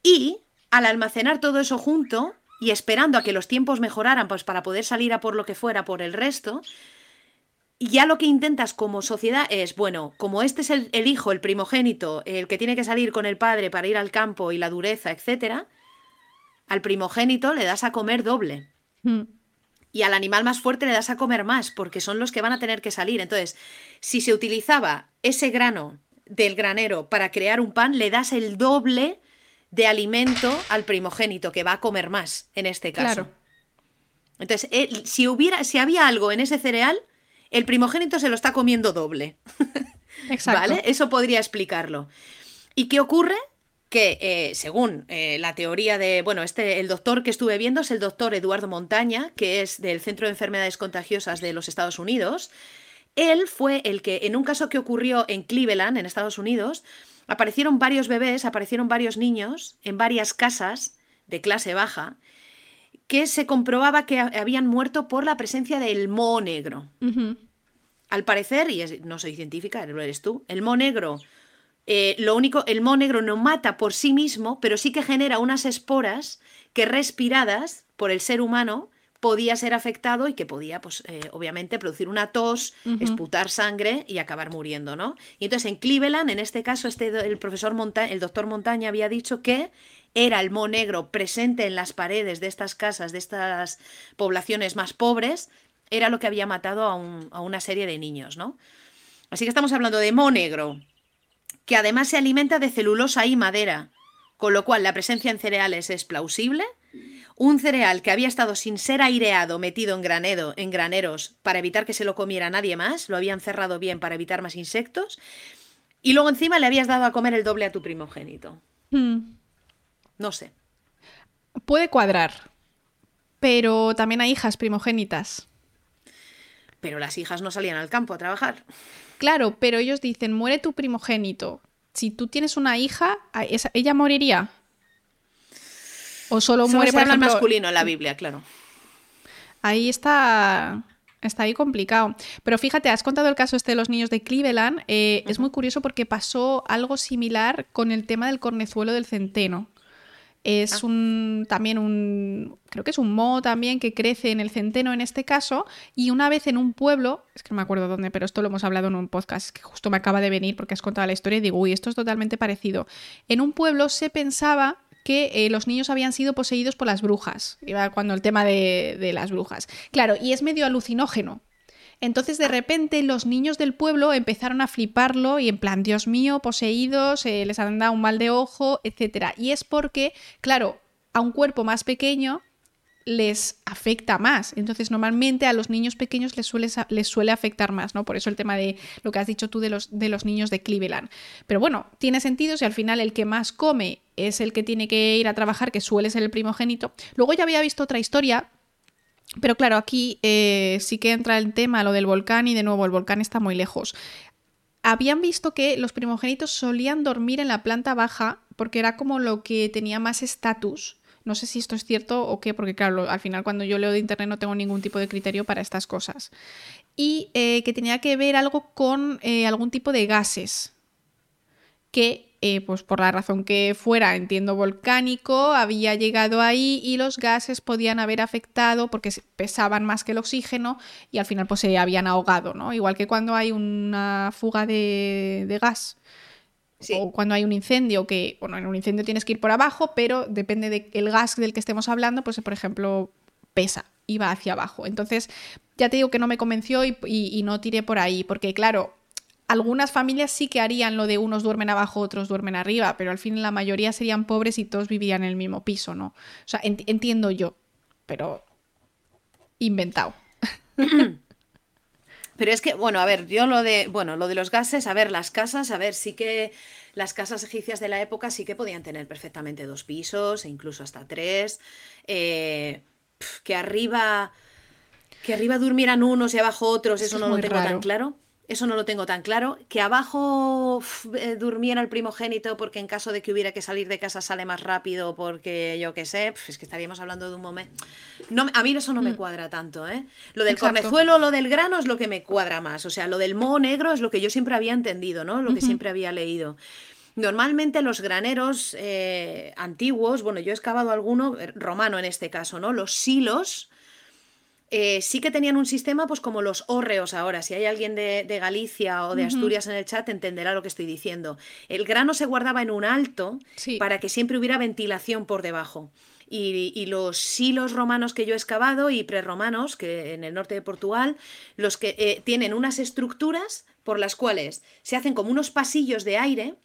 Y 0.03 0.37
al 0.69 0.85
almacenar 0.85 1.39
todo 1.39 1.59
eso 1.59 1.79
junto 1.79 2.35
y 2.61 2.69
esperando 2.69 3.17
a 3.17 3.23
que 3.23 3.33
los 3.33 3.47
tiempos 3.47 3.79
mejoraran 3.79 4.27
pues 4.27 4.43
para 4.43 4.61
poder 4.61 4.83
salir 4.83 5.13
a 5.13 5.19
por 5.19 5.35
lo 5.35 5.43
que 5.43 5.55
fuera 5.55 5.83
por 5.83 6.03
el 6.03 6.13
resto, 6.13 6.61
ya 7.79 8.05
lo 8.05 8.19
que 8.19 8.27
intentas 8.27 8.75
como 8.75 9.01
sociedad 9.01 9.47
es, 9.49 9.75
bueno, 9.75 10.13
como 10.17 10.43
este 10.43 10.61
es 10.61 10.69
el, 10.69 10.89
el 10.91 11.07
hijo, 11.07 11.31
el 11.31 11.41
primogénito, 11.41 12.21
el 12.25 12.47
que 12.47 12.59
tiene 12.59 12.75
que 12.75 12.83
salir 12.83 13.11
con 13.11 13.25
el 13.25 13.37
padre 13.37 13.71
para 13.71 13.87
ir 13.87 13.97
al 13.97 14.11
campo 14.11 14.51
y 14.51 14.59
la 14.59 14.69
dureza, 14.69 15.09
etcétera, 15.09 15.65
al 16.67 16.81
primogénito 16.81 17.53
le 17.53 17.65
das 17.65 17.83
a 17.83 17.91
comer 17.91 18.23
doble. 18.23 18.73
Hmm. 19.03 19.23
Y 19.91 20.03
al 20.03 20.13
animal 20.13 20.43
más 20.43 20.61
fuerte 20.61 20.85
le 20.85 20.91
das 20.91 21.09
a 21.09 21.17
comer 21.17 21.43
más, 21.43 21.71
porque 21.71 22.01
son 22.01 22.19
los 22.19 22.31
que 22.31 22.41
van 22.41 22.51
a 22.51 22.59
tener 22.59 22.81
que 22.81 22.91
salir. 22.91 23.21
Entonces, 23.21 23.55
si 23.99 24.21
se 24.21 24.33
utilizaba 24.33 25.09
ese 25.23 25.49
grano 25.49 25.99
del 26.25 26.55
granero 26.55 27.09
para 27.09 27.31
crear 27.31 27.59
un 27.61 27.71
pan, 27.71 27.97
le 27.97 28.09
das 28.09 28.33
el 28.33 28.57
doble 28.57 29.19
de 29.71 29.87
alimento 29.87 30.55
al 30.69 30.83
primogénito, 30.83 31.51
que 31.51 31.63
va 31.63 31.73
a 31.73 31.79
comer 31.79 32.09
más, 32.09 32.49
en 32.53 32.65
este 32.65 32.93
caso. 32.93 33.27
Entonces, 34.39 34.69
si, 35.05 35.27
hubiera, 35.27 35.63
si 35.63 35.77
había 35.77 36.07
algo 36.07 36.31
en 36.31 36.41
ese 36.41 36.59
cereal, 36.59 36.99
el 37.49 37.65
primogénito 37.65 38.19
se 38.19 38.29
lo 38.29 38.35
está 38.35 38.53
comiendo 38.53 38.93
doble. 38.93 39.37
Exacto. 40.29 40.61
¿Vale? 40.61 40.81
Eso 40.85 41.09
podría 41.09 41.39
explicarlo. 41.39 42.07
¿Y 42.75 42.87
qué 42.87 42.99
ocurre? 42.99 43.35
Que 43.89 44.17
eh, 44.21 44.55
según 44.55 45.05
eh, 45.07 45.37
la 45.39 45.55
teoría 45.55 45.97
de, 45.97 46.21
bueno, 46.21 46.43
este, 46.43 46.79
el 46.79 46.87
doctor 46.87 47.23
que 47.23 47.29
estuve 47.29 47.57
viendo 47.57 47.81
es 47.81 47.91
el 47.91 47.99
doctor 47.99 48.33
Eduardo 48.33 48.67
Montaña, 48.67 49.31
que 49.35 49.61
es 49.61 49.79
del 49.81 50.01
Centro 50.01 50.27
de 50.27 50.31
Enfermedades 50.31 50.77
Contagiosas 50.77 51.39
de 51.39 51.53
los 51.53 51.69
Estados 51.69 51.99
Unidos. 51.99 52.51
Él 53.15 53.47
fue 53.47 53.81
el 53.85 54.01
que, 54.01 54.21
en 54.23 54.35
un 54.35 54.43
caso 54.43 54.69
que 54.69 54.77
ocurrió 54.77 55.25
en 55.27 55.43
Cleveland, 55.43 55.97
en 55.97 56.05
Estados 56.05 56.37
Unidos, 56.37 56.83
aparecieron 57.27 57.79
varios 57.79 58.07
bebés, 58.07 58.45
aparecieron 58.45 58.87
varios 58.89 59.17
niños 59.17 59.77
en 59.83 59.97
varias 59.97 60.33
casas 60.33 60.97
de 61.25 61.41
clase 61.41 61.73
baja, 61.73 62.17
que 63.07 63.25
se 63.25 63.45
comprobaba 63.45 64.05
que 64.05 64.19
habían 64.19 64.67
muerto 64.67 65.07
por 65.07 65.23
la 65.23 65.37
presencia 65.37 65.79
del 65.79 66.09
moho 66.09 66.41
negro. 66.41 66.89
Al 68.09 68.23
parecer, 68.25 68.69
y 68.69 68.83
no 69.03 69.17
soy 69.17 69.35
científica, 69.35 69.85
lo 69.85 70.01
eres 70.01 70.21
tú, 70.21 70.43
el 70.49 70.61
moho 70.61 70.75
negro 70.75 71.19
eh, 71.87 72.15
lo 72.19 72.35
único, 72.35 72.65
el 72.67 72.81
moho 72.81 72.97
negro 72.97 73.21
no 73.21 73.37
mata 73.37 73.77
por 73.77 73.93
sí 73.93 74.13
mismo, 74.13 74.59
pero 74.59 74.77
sí 74.77 74.91
que 74.91 75.03
genera 75.03 75.39
unas 75.39 75.65
esporas 75.65 76.41
que 76.73 76.85
respiradas 76.85 77.85
por 77.95 78.11
el 78.11 78.19
ser 78.19 78.41
humano 78.41 78.89
podía 79.21 79.55
ser 79.55 79.73
afectado 79.73 80.27
y 80.27 80.33
que 80.33 80.45
podía, 80.45 80.79
pues, 80.81 81.01
eh, 81.07 81.21
obviamente, 81.31 81.79
producir 81.79 82.07
una 82.07 82.27
tos, 82.27 82.75
esputar 82.99 83.49
sangre 83.49 84.05
y 84.07 84.19
acabar 84.19 84.51
muriendo, 84.51 84.95
¿no? 84.95 85.15
Y 85.39 85.45
entonces 85.45 85.71
en 85.71 85.77
Cleveland, 85.77 86.29
en 86.29 86.39
este 86.39 86.61
caso, 86.61 86.87
este, 86.87 87.07
el 87.07 87.39
profesor 87.39 87.73
Montaña, 87.73 88.11
el 88.13 88.19
doctor 88.19 88.45
Montaña 88.45 88.89
había 88.89 89.09
dicho 89.09 89.41
que 89.41 89.71
era 90.13 90.39
el 90.39 90.51
moho 90.51 90.67
negro 90.67 91.09
presente 91.09 91.65
en 91.65 91.75
las 91.75 91.93
paredes 91.93 92.39
de 92.41 92.47
estas 92.47 92.75
casas, 92.75 93.11
de 93.11 93.17
estas 93.17 93.79
poblaciones 94.17 94.75
más 94.75 94.93
pobres, 94.93 95.49
era 95.89 96.09
lo 96.09 96.19
que 96.19 96.27
había 96.27 96.45
matado 96.45 96.83
a, 96.83 96.93
a 97.31 97.41
una 97.41 97.61
serie 97.61 97.87
de 97.87 97.97
niños, 97.97 98.37
¿no? 98.37 98.57
Así 99.29 99.45
que 99.45 99.49
estamos 99.49 99.73
hablando 99.73 99.97
de 99.97 100.11
moho 100.11 100.31
negro, 100.31 100.79
que 101.67 101.75
además 101.75 102.07
se 102.07 102.17
alimenta 102.17 102.57
de 102.57 102.71
celulosa 102.71 103.27
y 103.27 103.35
madera, 103.35 103.91
con 104.37 104.53
lo 104.53 104.63
cual 104.65 104.83
la 104.83 104.93
presencia 104.93 105.29
en 105.29 105.37
cereales 105.37 105.89
es 105.89 106.05
plausible. 106.05 106.63
Un 107.35 107.59
cereal 107.59 108.01
que 108.01 108.09
había 108.09 108.29
estado 108.29 108.55
sin 108.55 108.79
ser 108.79 109.01
aireado, 109.01 109.59
metido 109.59 109.93
en, 109.93 110.01
granedo, 110.01 110.53
en 110.55 110.71
graneros 110.71 111.35
para 111.43 111.59
evitar 111.59 111.85
que 111.85 111.93
se 111.93 112.05
lo 112.05 112.15
comiera 112.15 112.49
nadie 112.49 112.77
más, 112.77 113.09
lo 113.09 113.17
habían 113.17 113.41
cerrado 113.41 113.77
bien 113.79 113.99
para 113.99 114.15
evitar 114.15 114.41
más 114.41 114.55
insectos, 114.55 115.19
y 116.01 116.13
luego 116.13 116.29
encima 116.29 116.57
le 116.57 116.65
habías 116.65 116.87
dado 116.87 117.03
a 117.03 117.11
comer 117.11 117.33
el 117.33 117.43
doble 117.43 117.65
a 117.65 117.71
tu 117.71 117.81
primogénito. 117.81 118.59
Hmm. 118.89 119.33
No 120.17 120.31
sé. 120.31 120.51
Puede 121.65 121.89
cuadrar, 121.89 122.49
pero 123.41 123.93
también 123.93 124.21
hay 124.21 124.31
hijas 124.31 124.55
primogénitas. 124.55 125.46
Pero 126.79 126.99
las 126.99 127.17
hijas 127.17 127.41
no 127.41 127.51
salían 127.51 127.77
al 127.77 127.89
campo 127.89 128.13
a 128.13 128.17
trabajar. 128.17 128.63
Claro, 129.17 129.57
pero 129.59 129.77
ellos 129.77 130.01
dicen, 130.01 130.33
muere 130.33 130.59
tu 130.59 130.73
primogénito. 130.73 131.61
Si 131.93 132.11
tú 132.11 132.27
tienes 132.27 132.57
una 132.57 132.77
hija, 132.77 133.17
¿ella 133.73 133.93
moriría? 133.93 134.49
O 136.29 136.41
solo, 136.41 136.67
muere 136.67 136.91
por 136.91 137.01
ejemplo... 137.01 137.27
masculino 137.27 137.67
en 137.67 137.73
la 137.73 137.83
Biblia, 137.83 138.15
claro. 138.15 138.43
Ahí 139.61 139.89
está 139.89 140.83
Está 141.21 141.43
ahí 141.43 141.53
complicado. 141.53 142.15
Pero 142.43 142.57
fíjate, 142.57 142.89
has 142.89 143.01
contado 143.01 143.27
el 143.27 143.35
caso 143.35 143.55
este 143.55 143.71
de 143.71 143.75
los 143.75 143.89
niños 143.89 144.09
de 144.09 144.21
Cleveland. 144.21 144.83
Eh, 144.87 145.23
es 145.27 145.39
muy 145.39 145.49
curioso 145.49 145.81
porque 145.81 146.05
pasó 146.05 146.63
algo 146.67 146.95
similar 146.97 147.65
con 147.71 147.91
el 147.91 148.05
tema 148.05 148.27
del 148.27 148.39
cornezuelo 148.39 148.93
del 148.93 149.05
centeno. 149.05 149.67
Es 150.43 150.83
ah. 150.83 150.87
un 150.87 151.45
también 151.47 151.77
un 151.77 152.57
creo 152.69 152.83
que 152.83 152.91
es 152.91 152.97
un 152.97 153.11
moho 153.13 153.41
también 153.41 153.79
que 153.79 153.93
crece 153.93 154.31
en 154.31 154.39
el 154.39 154.49
centeno 154.49 154.93
en 154.93 155.01
este 155.01 155.25
caso 155.25 155.65
y 155.95 156.09
una 156.09 156.29
vez 156.29 156.47
en 156.47 156.57
un 156.57 156.73
pueblo, 156.73 157.25
es 157.35 157.43
que 157.43 157.49
no 157.51 157.57
me 157.57 157.61
acuerdo 157.61 157.87
dónde, 157.87 158.11
pero 158.11 158.25
esto 158.25 158.41
lo 158.41 158.47
hemos 158.47 158.63
hablado 158.63 158.87
en 158.87 158.95
un 158.95 159.07
podcast 159.07 159.49
que 159.49 159.61
justo 159.61 159.89
me 159.89 159.97
acaba 159.97 160.21
de 160.21 160.29
venir 160.29 160.55
porque 160.55 160.73
has 160.73 160.81
contado 160.81 161.07
la 161.07 161.13
historia 161.13 161.37
y 161.37 161.41
digo, 161.41 161.57
uy, 161.57 161.73
esto 161.73 161.89
es 161.89 161.95
totalmente 161.95 162.37
parecido. 162.37 162.87
En 163.27 163.41
un 163.41 163.53
pueblo 163.53 163.89
se 163.89 164.09
pensaba 164.09 164.77
que 165.03 165.45
eh, 165.45 165.49
los 165.49 165.67
niños 165.67 165.89
habían 165.89 166.11
sido 166.11 166.33
poseídos 166.33 166.75
por 166.75 166.85
las 166.85 167.01
brujas, 167.01 167.57
iba 167.65 167.89
cuando 167.91 168.13
el 168.13 168.21
tema 168.21 168.43
de, 168.43 168.97
de 168.99 169.13
las 169.13 169.31
brujas. 169.31 169.67
Claro, 169.91 170.15
y 170.21 170.33
es 170.33 170.41
medio 170.43 170.65
alucinógeno, 170.65 171.41
entonces 171.99 172.37
de 172.37 172.47
repente 172.47 173.01
los 173.03 173.25
niños 173.25 173.57
del 173.57 173.73
pueblo 173.73 174.13
empezaron 174.13 174.61
a 174.61 174.67
fliparlo 174.67 175.39
y 175.39 175.49
en 175.49 175.57
plan, 175.57 175.83
Dios 175.83 176.07
mío, 176.07 176.39
poseídos, 176.39 177.25
eh, 177.25 177.45
les 177.45 177.59
han 177.59 177.79
dado 177.79 177.93
un 177.93 178.01
mal 178.01 178.19
de 178.19 178.29
ojo, 178.29 178.79
etc. 178.83 179.33
Y 179.37 179.51
es 179.51 179.63
porque, 179.63 180.13
claro, 180.41 180.79
a 181.13 181.21
un 181.21 181.31
cuerpo 181.31 181.63
más 181.63 181.83
pequeño 181.83 182.41
les 183.07 183.61
afecta 183.65 184.17
más. 184.17 184.53
Entonces, 184.57 184.91
normalmente 184.91 185.45
a 185.45 185.53
los 185.53 185.69
niños 185.69 185.95
pequeños 185.95 186.35
les 186.35 186.45
suele, 186.45 186.67
les 186.89 187.07
suele 187.07 187.31
afectar 187.31 187.71
más, 187.71 187.95
¿no? 187.95 188.03
Por 188.03 188.17
eso 188.17 188.29
el 188.29 188.35
tema 188.35 188.57
de 188.57 188.77
lo 189.01 189.13
que 189.13 189.19
has 189.19 189.27
dicho 189.27 189.49
tú 189.49 189.61
de 189.61 189.69
los, 189.69 189.97
de 189.97 190.09
los 190.09 190.25
niños 190.25 190.49
de 190.49 190.61
Cleveland. 190.61 191.09
Pero 191.47 191.61
bueno, 191.61 191.87
tiene 191.99 192.19
sentido 192.19 192.57
si 192.57 192.65
al 192.65 192.73
final 192.73 192.99
el 192.99 193.13
que 193.13 193.23
más 193.23 193.53
come 193.53 194.01
es 194.17 194.41
el 194.41 194.51
que 194.51 194.61
tiene 194.61 194.89
que 194.89 195.17
ir 195.17 195.27
a 195.29 195.33
trabajar, 195.33 195.71
que 195.71 195.79
suele 195.79 196.09
ser 196.09 196.21
el 196.21 196.29
primogénito. 196.29 196.91
Luego 197.15 197.33
ya 197.33 197.43
había 197.43 197.61
visto 197.61 197.83
otra 197.83 197.97
historia 197.97 198.49
pero 199.41 199.55
claro, 199.55 199.75
aquí 199.77 200.19
eh, 200.23 200.77
sí 200.81 200.97
que 200.97 201.11
entra 201.11 201.37
el 201.37 201.53
tema, 201.53 201.83
lo 201.83 201.91
del 201.91 202.05
volcán, 202.05 202.47
y 202.47 202.55
de 202.55 202.63
nuevo, 202.63 202.85
el 202.85 202.91
volcán 202.91 203.21
está 203.21 203.39
muy 203.39 203.55
lejos. 203.55 203.95
Habían 204.83 205.21
visto 205.21 205.53
que 205.53 205.77
los 205.77 205.93
primogénitos 205.93 206.51
solían 206.51 207.03
dormir 207.03 207.39
en 207.39 207.47
la 207.47 207.63
planta 207.63 207.93
baja 207.93 208.39
porque 208.55 208.79
era 208.79 208.95
como 208.95 209.19
lo 209.19 209.43
que 209.43 209.69
tenía 209.69 209.99
más 209.99 210.23
estatus. 210.23 210.97
No 211.25 211.35
sé 211.35 211.45
si 211.45 211.59
esto 211.59 211.75
es 211.75 211.83
cierto 211.83 212.25
o 212.25 212.39
qué, 212.39 212.53
porque 212.53 212.73
claro, 212.73 213.09
al 213.09 213.19
final 213.19 213.43
cuando 213.43 213.65
yo 213.65 213.77
leo 213.77 213.91
de 213.91 213.99
internet 213.99 214.29
no 214.29 214.39
tengo 214.39 214.55
ningún 214.55 214.81
tipo 214.81 214.97
de 214.97 215.09
criterio 215.09 215.43
para 215.43 215.61
estas 215.61 215.87
cosas. 215.87 216.31
Y 216.95 217.29
eh, 217.33 217.63
que 217.63 217.73
tenía 217.73 217.99
que 217.99 218.15
ver 218.15 218.35
algo 218.37 218.71
con 218.73 219.19
eh, 219.21 219.45
algún 219.45 219.71
tipo 219.71 219.91
de 219.91 220.05
gases 220.05 220.73
que 221.91 222.26
eh, 222.41 222.61
pues 222.61 222.83
por 222.83 222.99
la 222.99 223.11
razón 223.11 223.43
que 223.43 223.75
fuera, 223.75 224.15
entiendo 224.15 224.55
volcánico, 224.55 225.53
había 225.53 225.95
llegado 225.95 226.39
ahí 226.39 226.79
y 226.83 226.97
los 226.97 227.17
gases 227.17 227.61
podían 227.61 227.99
haber 227.99 228.21
afectado 228.21 228.89
porque 228.89 229.11
pesaban 229.35 229.85
más 229.85 230.03
que 230.03 230.11
el 230.11 230.19
oxígeno 230.19 230.77
y 231.11 231.17
al 231.17 231.25
final 231.25 231.47
pues 231.47 231.61
se 231.61 231.75
habían 231.79 232.05
ahogado, 232.05 232.53
¿no? 232.53 232.73
Igual 232.73 232.95
que 232.95 233.07
cuando 233.07 233.33
hay 233.33 233.51
una 233.51 234.31
fuga 234.33 234.67
de, 234.67 235.57
gas. 235.59 235.97
O 236.93 237.11
cuando 237.11 237.33
hay 237.33 237.43
un 237.43 237.53
incendio, 237.53 238.05
que, 238.05 238.37
bueno, 238.39 238.55
en 238.59 238.67
un 238.67 238.75
incendio 238.75 239.03
tienes 239.03 239.25
que 239.25 239.33
ir 239.33 239.39
por 239.39 239.49
abajo, 239.49 239.93
pero 239.95 240.27
depende 240.27 240.69
del 240.69 241.09
gas 241.09 241.37
del 241.37 241.53
que 241.53 241.59
estemos 241.59 241.89
hablando, 241.89 242.23
pues 242.23 242.39
por 242.39 242.53
ejemplo, 242.53 243.09
pesa, 243.55 243.85
iba 244.05 244.29
hacia 244.29 244.53
abajo. 244.53 244.85
Entonces, 244.85 245.27
ya 245.75 245.89
te 245.89 245.97
digo 245.97 246.11
que 246.11 246.19
no 246.19 246.27
me 246.27 246.37
convenció 246.37 246.83
y 246.85 247.41
no 247.43 247.61
tiré 247.61 247.81
por 247.81 247.97
ahí, 247.97 248.23
porque 248.23 248.53
claro, 248.53 248.96
algunas 249.47 249.91
familias 249.91 250.31
sí 250.31 250.47
que 250.47 250.59
harían 250.59 250.97
lo 250.97 251.07
de 251.07 251.17
unos 251.17 251.43
duermen 251.43 251.69
abajo, 251.69 252.01
otros 252.01 252.27
duermen 252.27 252.55
arriba, 252.55 252.97
pero 252.97 253.11
al 253.11 253.17
fin 253.17 253.41
la 253.41 253.51
mayoría 253.51 253.93
serían 253.93 254.25
pobres 254.25 254.59
y 254.59 254.65
todos 254.65 254.87
vivirían 254.87 255.23
en 255.23 255.29
el 255.29 255.35
mismo 255.35 255.63
piso, 255.63 255.95
¿no? 255.95 256.07
O 256.07 256.13
sea, 256.47 256.59
entiendo 256.63 257.31
yo, 257.31 257.55
pero 258.05 258.43
inventado. 259.59 260.13
Pero 262.37 262.51
es 262.51 262.61
que, 262.61 262.75
bueno, 262.75 262.99
a 262.99 263.05
ver, 263.05 263.25
yo 263.25 263.47
lo 263.47 263.63
de, 263.63 263.87
bueno, 263.87 264.15
lo 264.15 264.27
de 264.27 264.35
los 264.35 264.51
gases, 264.51 264.85
a 264.85 264.93
ver, 264.93 265.09
las 265.09 265.31
casas, 265.31 265.71
a 265.71 265.79
ver, 265.79 265.95
sí 265.95 266.13
que 266.13 266.53
las 266.93 267.15
casas 267.15 267.43
egipcias 267.43 267.79
de 267.79 267.87
la 267.87 267.99
época 267.99 268.29
sí 268.29 268.45
que 268.45 268.55
podían 268.55 268.83
tener 268.83 269.07
perfectamente 269.07 269.65
dos 269.65 269.83
pisos 269.83 270.45
e 270.45 270.49
incluso 270.49 270.83
hasta 270.83 271.07
tres. 271.07 271.59
Eh, 272.05 272.83
que 273.43 273.55
arriba, 273.55 274.33
que 275.23 275.33
arriba 275.33 275.57
durmieran 275.57 276.03
unos 276.03 276.35
y 276.35 276.37
abajo 276.37 276.67
otros, 276.67 277.01
eso, 277.01 277.17
no 277.17 277.27
lo 277.27 277.39
tengo 277.39 277.55
tan 277.55 277.79
claro. 277.79 278.15
Eso 278.47 278.65
no 278.65 278.75
lo 278.75 278.85
tengo 278.85 279.05
tan 279.05 279.23
claro. 279.23 279.57
Que 279.67 279.81
abajo 279.81 280.81
eh, 281.15 281.35
durmiera 281.35 281.81
el 281.81 281.89
primogénito 281.89 282.55
porque 282.55 282.79
en 282.79 282.87
caso 282.87 283.11
de 283.11 283.21
que 283.21 283.33
hubiera 283.33 283.51
que 283.51 283.61
salir 283.61 283.89
de 283.89 283.99
casa 283.99 284.21
sale 284.21 284.45
más 284.45 284.61
rápido 284.61 285.15
porque 285.15 285.77
yo 285.81 285.93
qué 285.93 286.05
sé, 286.05 286.33
es 286.47 286.57
que 286.57 286.65
estaríamos 286.65 287.01
hablando 287.01 287.29
de 287.29 287.35
un 287.35 287.41
momento... 287.41 287.85
No, 288.29 288.47
a 288.53 288.63
mí 288.63 288.75
eso 288.75 288.93
no 288.93 289.01
me 289.01 289.11
mm. 289.11 289.15
cuadra 289.15 289.49
tanto, 289.49 289.87
¿eh? 289.87 290.05
Lo 290.33 290.45
del 290.45 290.57
cornezuelo, 290.57 291.19
lo 291.19 291.31
del 291.31 291.49
grano 291.49 291.77
es 291.77 291.87
lo 291.87 291.97
que 291.97 292.07
me 292.07 292.23
cuadra 292.23 292.61
más. 292.61 292.85
O 292.85 292.89
sea, 292.89 293.07
lo 293.07 293.17
del 293.17 293.35
moho 293.35 293.59
negro 293.59 293.91
es 293.91 293.99
lo 293.99 294.11
que 294.11 294.21
yo 294.21 294.29
siempre 294.29 294.55
había 294.55 294.73
entendido, 294.73 295.25
¿no? 295.25 295.41
Lo 295.41 295.53
que 295.53 295.61
siempre 295.61 295.89
había 295.89 296.11
leído. 296.13 296.55
Normalmente 297.15 297.81
los 297.81 297.99
graneros 297.99 298.75
eh, 298.79 299.51
antiguos, 299.57 300.21
bueno, 300.21 300.39
yo 300.39 300.51
he 300.51 300.53
excavado 300.53 300.91
alguno, 300.91 301.37
eh, 301.39 301.51
romano 301.55 301.97
en 301.99 302.05
este 302.05 302.29
caso, 302.29 302.59
¿no? 302.59 302.73
Los 302.73 302.93
silos 302.93 303.69
eh, 304.69 305.01
sí 305.01 305.21
que 305.21 305.31
tenían 305.31 305.55
un 305.55 305.65
sistema, 305.65 306.07
pues 306.07 306.19
como 306.19 306.41
los 306.41 306.65
hórreos 306.67 307.13
ahora. 307.13 307.41
Si 307.41 307.53
hay 307.53 307.65
alguien 307.65 307.95
de, 307.95 308.25
Galicia 308.39 309.07
o 309.07 309.15
de 309.15 309.23
Asturias 309.23 309.67
en 309.67 309.75
el 309.75 309.85
chat, 309.85 310.09
entenderá 310.09 310.53
lo 310.53 310.61
que 310.61 310.67
estoy 310.67 310.85
diciendo. 310.85 311.37
El 311.69 311.85
grano 311.85 312.13
se 312.13 312.25
guardaba 312.25 312.61
en 312.61 312.71
un 312.71 312.83
alto 312.83 313.39
para 313.79 313.99
que 313.99 314.09
siempre 314.09 314.37
hubiera 314.37 314.57
ventilación 314.57 315.25
por 315.25 315.41
debajo. 315.41 315.91
Y, 316.29 316.85
los 316.87 317.17
silos 317.17 317.71
romanos 317.71 318.13
que 318.13 318.25
yo 318.25 318.33
he 318.33 318.37
excavado 318.37 318.89
y 318.89 319.03
prerromanos, 319.03 319.77
que 319.77 320.13
en 320.13 320.25
el 320.25 320.33
norte 320.33 320.55
de 320.55 320.61
Portugal, 320.61 321.15
los 321.55 321.77
que 321.77 321.95
eh, 321.97 322.21
tienen 322.25 322.53
unas 322.53 322.79
estructuras 322.79 323.65
por 323.83 323.99
las 323.99 324.17
cuales 324.17 324.63
se 324.81 324.97
hacen 324.97 325.13
como 325.13 325.31
unos 325.31 325.49
pasillos 325.49 326.03
de 326.03 326.17
aire 326.17 326.55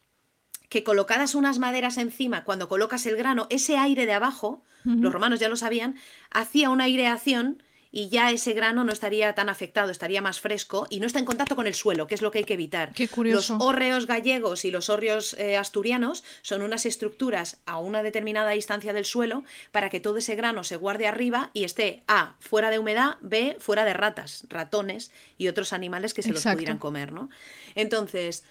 que 0.68 0.82
colocadas 0.82 1.36
unas 1.36 1.58
maderas 1.58 1.98
encima, 1.98 2.44
cuando 2.44 2.68
colocas 2.68 3.06
el 3.06 3.16
grano, 3.16 3.46
ese 3.50 3.76
aire 3.76 4.06
de 4.06 4.14
abajo, 4.14 4.64
los 4.84 5.12
romanos 5.12 5.38
ya 5.38 5.48
lo 5.48 5.54
sabían, 5.54 5.96
hacía 6.30 6.70
una 6.70 6.84
aireación 6.84 7.62
y 7.92 8.08
ya 8.08 8.30
ese 8.30 8.54
grano 8.54 8.84
no 8.84 8.92
estaría 8.92 9.34
tan 9.34 9.50
afectado, 9.50 9.90
estaría 9.90 10.22
más 10.22 10.40
fresco 10.40 10.86
y 10.88 10.98
no 10.98 11.06
está 11.06 11.18
en 11.18 11.26
contacto 11.26 11.54
con 11.54 11.66
el 11.66 11.74
suelo, 11.74 12.06
que 12.06 12.14
es 12.14 12.22
lo 12.22 12.30
que 12.30 12.38
hay 12.38 12.44
que 12.44 12.54
evitar. 12.54 12.92
Qué 12.94 13.06
curioso. 13.06 13.54
Los 13.54 13.62
hórreos 13.62 14.06
gallegos 14.06 14.64
y 14.64 14.70
los 14.70 14.88
hórreos 14.88 15.34
eh, 15.34 15.58
asturianos 15.58 16.24
son 16.40 16.62
unas 16.62 16.86
estructuras 16.86 17.58
a 17.66 17.78
una 17.78 18.02
determinada 18.02 18.50
distancia 18.50 18.94
del 18.94 19.04
suelo 19.04 19.44
para 19.70 19.90
que 19.90 20.00
todo 20.00 20.16
ese 20.16 20.34
grano 20.34 20.64
se 20.64 20.76
guarde 20.76 21.06
arriba 21.06 21.50
y 21.52 21.64
esté 21.64 22.02
A, 22.08 22.34
fuera 22.40 22.70
de 22.70 22.78
humedad, 22.78 23.18
B, 23.20 23.56
fuera 23.60 23.84
de 23.84 23.92
ratas, 23.92 24.46
ratones 24.48 25.12
y 25.36 25.48
otros 25.48 25.74
animales 25.74 26.14
que 26.14 26.22
se 26.22 26.32
los 26.32 26.42
pudieran 26.42 26.78
comer, 26.78 27.12
¿no? 27.12 27.28
Entonces, 27.74 28.44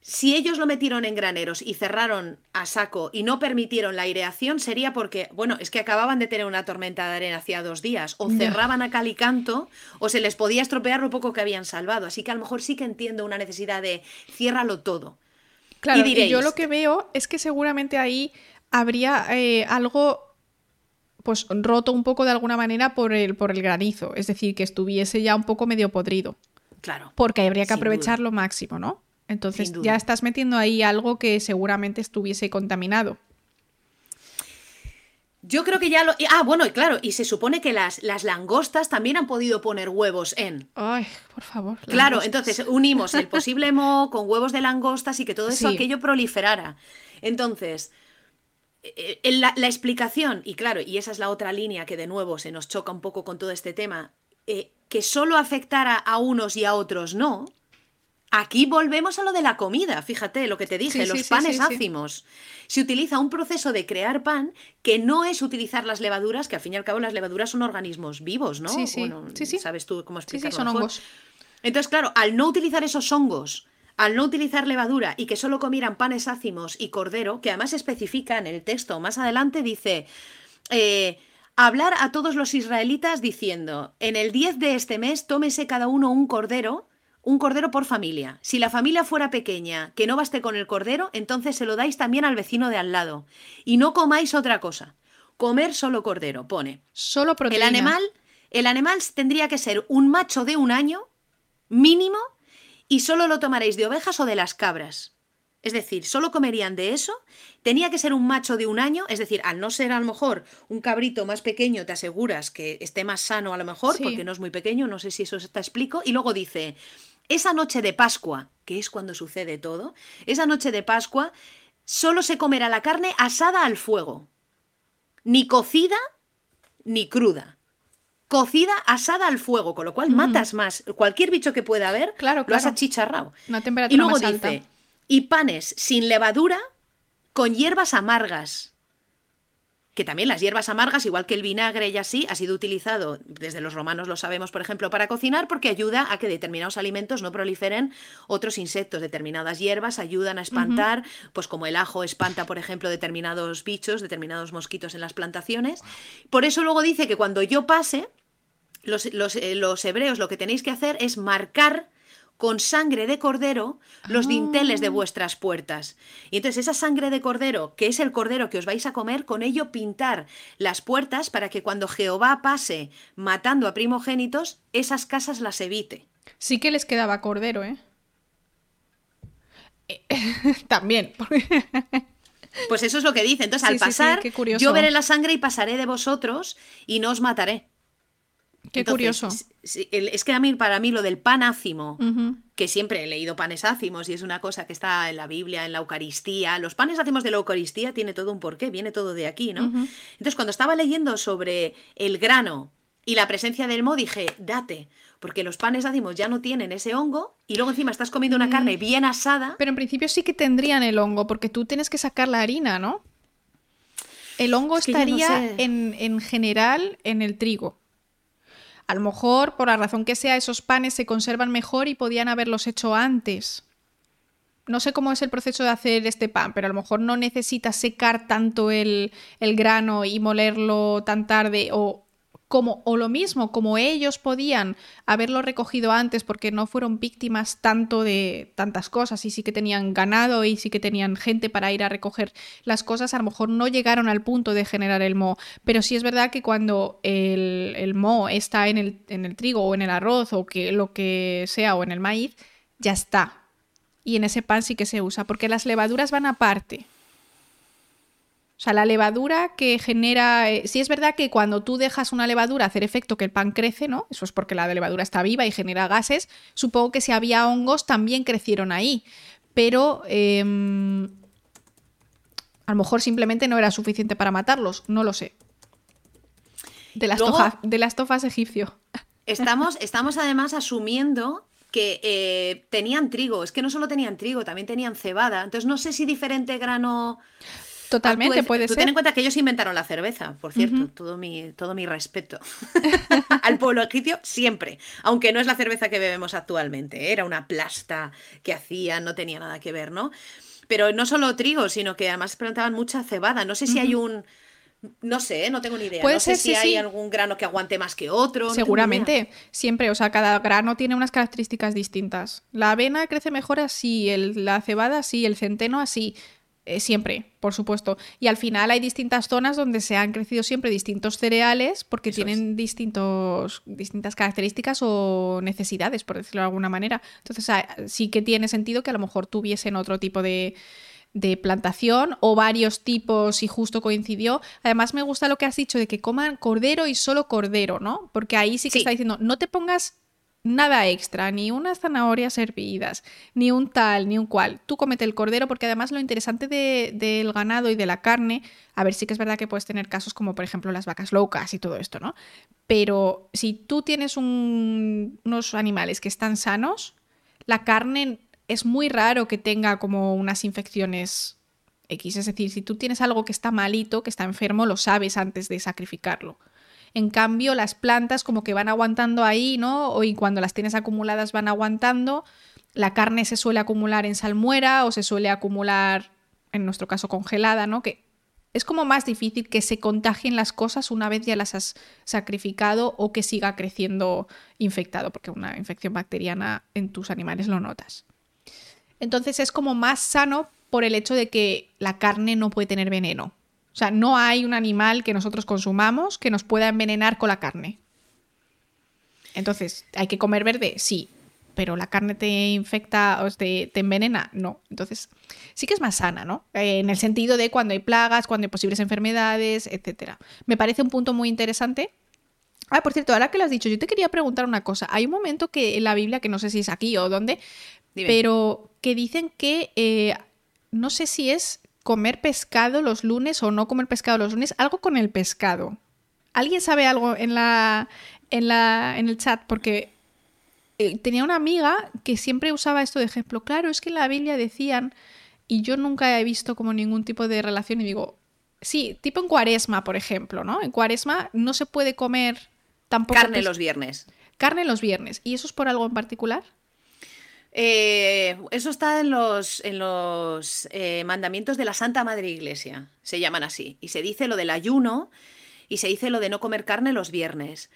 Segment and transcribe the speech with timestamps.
[0.00, 4.60] si ellos lo metieron en graneros y cerraron a saco y no permitieron la aireación,
[4.60, 8.14] sería porque, bueno, es que acababan de tener una tormenta de arena hacía dos días,
[8.18, 9.68] o cerraban a cal y canto,
[9.98, 12.06] o se les podía estropear lo poco que habían salvado.
[12.06, 15.18] Así que a lo mejor sí que entiendo una necesidad de ciérralo todo.
[15.80, 18.32] Claro, y, yo lo que veo es que seguramente ahí
[18.70, 20.20] habría eh, algo
[21.22, 24.62] pues roto un poco de alguna manera por el, por el granizo, es decir, que
[24.62, 26.36] estuviese ya un poco medio podrido.
[26.80, 27.12] Claro.
[27.14, 29.02] Porque habría que aprovechar lo máximo, ¿no?
[29.28, 33.18] Entonces ya estás metiendo ahí algo que seguramente estuviese contaminado.
[35.42, 36.12] Yo creo que ya lo.
[36.30, 39.88] Ah, bueno, y claro, y se supone que las, las langostas también han podido poner
[39.88, 40.68] huevos en.
[40.74, 41.78] Ay, por favor.
[41.86, 46.00] Claro, entonces unimos el posible mo con huevos de langostas y que todo eso aquello
[46.00, 46.76] proliferara.
[47.22, 47.92] Entonces,
[48.82, 52.38] eh, eh, la, explicación, y claro, y esa es la otra línea que de nuevo
[52.38, 54.12] se nos choca un poco con todo este tema,
[54.46, 57.46] eh, que solo afectara a unos y a otros no,
[58.30, 62.26] Aquí volvemos a lo de la comida, fíjate lo que te dije, los panes ácimos.
[62.66, 66.60] Se utiliza un proceso de crear pan que no es utilizar las levaduras, que al
[66.60, 68.68] fin y al cabo las levaduras son organismos vivos, ¿no?
[68.68, 69.10] Sí, sí.
[69.46, 70.50] sí, Sabes tú cómo explicarlo.
[70.50, 71.00] Sí, son hongos.
[71.62, 73.66] Entonces, claro, al no utilizar esos hongos,
[73.96, 78.36] al no utilizar levadura y que solo comieran panes ácimos y cordero, que además especifica
[78.36, 80.06] en el texto más adelante, dice.
[80.70, 81.18] Eh,
[81.56, 86.10] hablar a todos los israelitas diciendo, en el 10 de este mes tómese cada uno
[86.10, 86.86] un cordero
[87.22, 88.38] un cordero por familia.
[88.42, 91.96] Si la familia fuera pequeña, que no baste con el cordero, entonces se lo dais
[91.96, 93.26] también al vecino de al lado.
[93.64, 94.94] Y no comáis otra cosa.
[95.36, 96.80] Comer solo cordero, pone.
[96.92, 97.68] Solo proteína.
[97.68, 98.02] El animal,
[98.50, 101.08] el animal tendría que ser un macho de un año,
[101.68, 102.18] mínimo,
[102.88, 105.14] y solo lo tomaréis de ovejas o de las cabras.
[105.60, 107.12] Es decir, solo comerían de eso.
[107.62, 110.06] Tenía que ser un macho de un año, es decir, al no ser a lo
[110.06, 114.24] mejor un cabrito más pequeño, te aseguras que esté más sano a lo mejor, porque
[114.24, 116.00] no es muy pequeño, no sé si eso te explico.
[116.04, 116.76] Y luego dice,
[117.28, 119.94] esa noche de Pascua, que es cuando sucede todo,
[120.26, 121.32] esa noche de Pascua
[121.84, 124.28] solo se comerá la carne asada al fuego,
[125.24, 125.96] ni cocida
[126.84, 127.56] ni cruda.
[128.28, 130.84] Cocida, asada al fuego, con lo cual matas más.
[130.96, 133.32] Cualquier bicho que pueda haber, claro, lo has achicharrado.
[133.48, 134.50] Una temperatura y luego más alta.
[134.50, 134.66] dice,
[135.06, 136.58] y panes sin levadura
[137.32, 138.74] con hierbas amargas
[139.98, 143.60] que también las hierbas amargas, igual que el vinagre y así, ha sido utilizado, desde
[143.60, 147.32] los romanos lo sabemos, por ejemplo, para cocinar, porque ayuda a que determinados alimentos no
[147.32, 147.92] proliferen
[148.28, 149.00] otros insectos.
[149.00, 151.02] Determinadas hierbas ayudan a espantar,
[151.32, 155.80] pues como el ajo espanta, por ejemplo, determinados bichos, determinados mosquitos en las plantaciones.
[156.30, 158.08] Por eso luego dice que cuando yo pase,
[158.84, 161.88] los, los, eh, los hebreos lo que tenéis que hacer es marcar
[162.38, 164.90] con sangre de cordero los dinteles de ah.
[164.90, 165.96] vuestras puertas.
[166.30, 169.26] Y entonces esa sangre de cordero, que es el cordero que os vais a comer,
[169.26, 170.26] con ello pintar
[170.56, 176.06] las puertas para que cuando Jehová pase matando a primogénitos, esas casas las evite.
[176.38, 177.76] Sí que les quedaba cordero, ¿eh?
[180.68, 181.14] También.
[182.68, 183.44] pues eso es lo que dice.
[183.44, 184.20] Entonces, al pasar,
[184.58, 187.66] yo veré la sangre y pasaré de vosotros y no os mataré.
[188.72, 189.28] Qué curioso.
[189.62, 191.98] Es que a mí, para mí lo del pan ácimo,
[192.54, 195.64] que siempre he leído panes ácimos y es una cosa que está en la Biblia,
[195.64, 199.14] en la Eucaristía, los panes ácimos de la Eucaristía tiene todo un porqué, viene todo
[199.14, 199.64] de aquí, ¿no?
[199.64, 202.72] Entonces cuando estaba leyendo sobre el grano
[203.04, 204.88] y la presencia del mo, dije, date,
[205.20, 208.50] porque los panes ácimos ya no tienen ese hongo y luego encima estás comiendo una
[208.50, 208.80] carne mm.
[208.80, 209.56] bien asada.
[209.58, 212.78] Pero en principio sí que tendrían el hongo, porque tú tienes que sacar la harina,
[212.78, 213.02] ¿no?
[214.38, 217.80] El hongo estaría en, en general en el trigo.
[218.88, 222.26] A lo mejor, por la razón que sea, esos panes se conservan mejor y podían
[222.26, 223.64] haberlos hecho antes.
[224.66, 227.16] No sé cómo es el proceso de hacer este pan, pero a lo mejor no
[227.16, 232.07] necesitas secar tanto el, el grano y molerlo tan tarde o
[232.48, 238.02] como, o lo mismo, como ellos podían haberlo recogido antes porque no fueron víctimas tanto
[238.02, 241.82] de tantas cosas y sí que tenían ganado y sí que tenían gente para ir
[241.82, 242.32] a recoger
[242.64, 245.36] las cosas, a lo mejor no llegaron al punto de generar el mo.
[245.64, 249.62] Pero sí es verdad que cuando el, el mo está en el, en el trigo
[249.62, 252.34] o en el arroz o que lo que sea o en el maíz,
[252.78, 253.42] ya está.
[254.04, 256.86] Y en ese pan sí que se usa, porque las levaduras van aparte.
[258.58, 260.50] O sea, la levadura que genera.
[260.50, 263.52] Eh, sí, es verdad que cuando tú dejas una levadura hacer efecto que el pan
[263.52, 264.08] crece, ¿no?
[264.10, 266.28] Eso es porque la levadura está viva y genera gases.
[266.54, 269.04] Supongo que si había hongos también crecieron ahí.
[269.54, 270.02] Pero.
[270.08, 271.04] Em,
[272.66, 275.34] a lo mejor simplemente no era suficiente para matarlos, no lo sé.
[276.94, 278.76] De las, Luego- tofa- de las tofas egipcio.
[279.24, 283.44] Estamos, estamos además asumiendo que eh, tenían trigo.
[283.44, 285.44] Es que no solo tenían trigo, también tenían cebada.
[285.44, 287.18] Entonces no sé si diferente grano.
[287.88, 288.80] Totalmente, puede tú ser.
[288.82, 290.88] Ten en cuenta que ellos inventaron la cerveza, por cierto.
[290.88, 292.38] Todo, mi, todo mi respeto
[293.42, 294.78] al pueblo egipcio, siempre.
[295.02, 297.08] Aunque no es la cerveza que bebemos actualmente.
[297.08, 297.12] ¿eh?
[297.12, 300.10] Era una plasta que hacían, no tenía nada que ver, ¿no?
[300.66, 303.44] Pero no solo trigo, sino que además plantaban mucha cebada.
[303.44, 304.24] No sé si hay un.
[305.00, 305.50] No sé, ¿eh?
[305.50, 306.02] no tengo ni idea.
[306.02, 306.76] Puede no sé ser, si sí, hay sí.
[306.76, 308.48] algún grano que aguante más que otro.
[308.48, 308.54] no.
[308.54, 312.44] Seguramente, siempre, o sea, cada grano tiene unas características distintas.
[312.52, 316.14] La avena crece mejor así, el- la cebada así, el centeno así,
[316.68, 317.96] eh, siempre, por supuesto.
[318.20, 322.16] Y al final hay distintas zonas donde se han crecido siempre distintos cereales porque Eso
[322.16, 327.02] tienen distintos, distintas características o necesidades, por decirlo de alguna manera.
[327.18, 330.54] Entonces ah, sí que tiene sentido que a lo mejor tuviesen otro tipo de
[331.14, 334.42] de plantación o varios tipos y justo coincidió.
[334.62, 338.10] Además me gusta lo que has dicho de que coman cordero y solo cordero, ¿no?
[338.12, 338.78] Porque ahí sí que Sí.
[338.80, 339.94] está diciendo, no te pongas
[340.48, 343.04] nada extra, ni unas zanahorias hervidas,
[343.34, 344.60] ni un tal, ni un cual.
[344.66, 348.42] Tú comete el cordero porque además lo interesante de- del ganado y de la carne,
[348.74, 351.12] a ver, sí que es verdad que puedes tener casos como por ejemplo las vacas
[351.12, 352.14] locas y todo esto, ¿no?
[352.66, 356.94] Pero si tú tienes un- unos animales que están sanos,
[357.46, 358.18] la carne
[358.48, 361.36] es muy raro que tenga como unas infecciones
[361.88, 362.16] X.
[362.16, 365.48] Es decir, si tú tienes algo que está malito, que está enfermo, lo sabes antes
[365.48, 366.38] de sacrificarlo.
[366.98, 370.02] En cambio, las plantas como que van aguantando ahí, ¿no?
[370.02, 372.24] Y cuando las tienes acumuladas van aguantando.
[372.74, 376.10] La carne se suele acumular en salmuera o se suele acumular,
[376.50, 377.84] en nuestro caso, congelada, ¿no?
[377.84, 378.02] Que
[378.52, 382.96] es como más difícil que se contagien las cosas una vez ya las has sacrificado
[382.98, 384.26] o que siga creciendo
[384.58, 388.06] infectado, porque una infección bacteriana en tus animales lo notas.
[388.98, 392.90] Entonces es como más sano por el hecho de que la carne no puede tener
[392.90, 393.37] veneno.
[393.78, 397.38] O sea, no hay un animal que nosotros consumamos que nos pueda envenenar con la
[397.38, 397.78] carne.
[399.34, 400.74] Entonces, ¿hay que comer verde?
[400.78, 401.10] Sí.
[401.54, 404.30] Pero la carne te infecta o te, te envenena?
[404.32, 404.60] No.
[404.68, 405.08] Entonces,
[405.54, 406.44] sí que es más sana, ¿no?
[406.54, 410.14] Eh, en el sentido de cuando hay plagas, cuando hay posibles enfermedades, etc.
[410.46, 411.94] Me parece un punto muy interesante.
[412.70, 414.88] Ah, por cierto, ahora que lo has dicho, yo te quería preguntar una cosa.
[414.90, 417.38] Hay un momento que en la Biblia, que no sé si es aquí o dónde,
[417.94, 418.08] Dime.
[418.08, 420.16] pero que dicen que eh,
[420.72, 424.76] no sé si es comer pescado los lunes o no comer pescado los lunes, algo
[424.76, 425.78] con el pescado.
[426.34, 427.88] ¿Alguien sabe algo en la
[428.30, 429.40] en la en el chat?
[429.46, 429.94] Porque
[430.76, 433.42] eh, tenía una amiga que siempre usaba esto de ejemplo.
[433.42, 434.94] Claro, es que en la Biblia decían
[435.46, 438.18] y yo nunca he visto como ningún tipo de relación y digo,
[438.60, 440.60] sí, tipo en Cuaresma, por ejemplo, ¿no?
[440.60, 442.50] En Cuaresma no se puede comer
[442.90, 444.08] tampoco Carne los viernes.
[444.36, 445.22] carne los viernes.
[445.24, 446.42] ¿Y eso es por algo en particular?
[447.60, 453.18] Eh, eso está en los, en los eh, mandamientos de la Santa Madre Iglesia, se
[453.18, 453.78] llaman así.
[453.80, 455.10] Y se dice lo del ayuno
[455.68, 457.68] y se dice lo de no comer carne los viernes.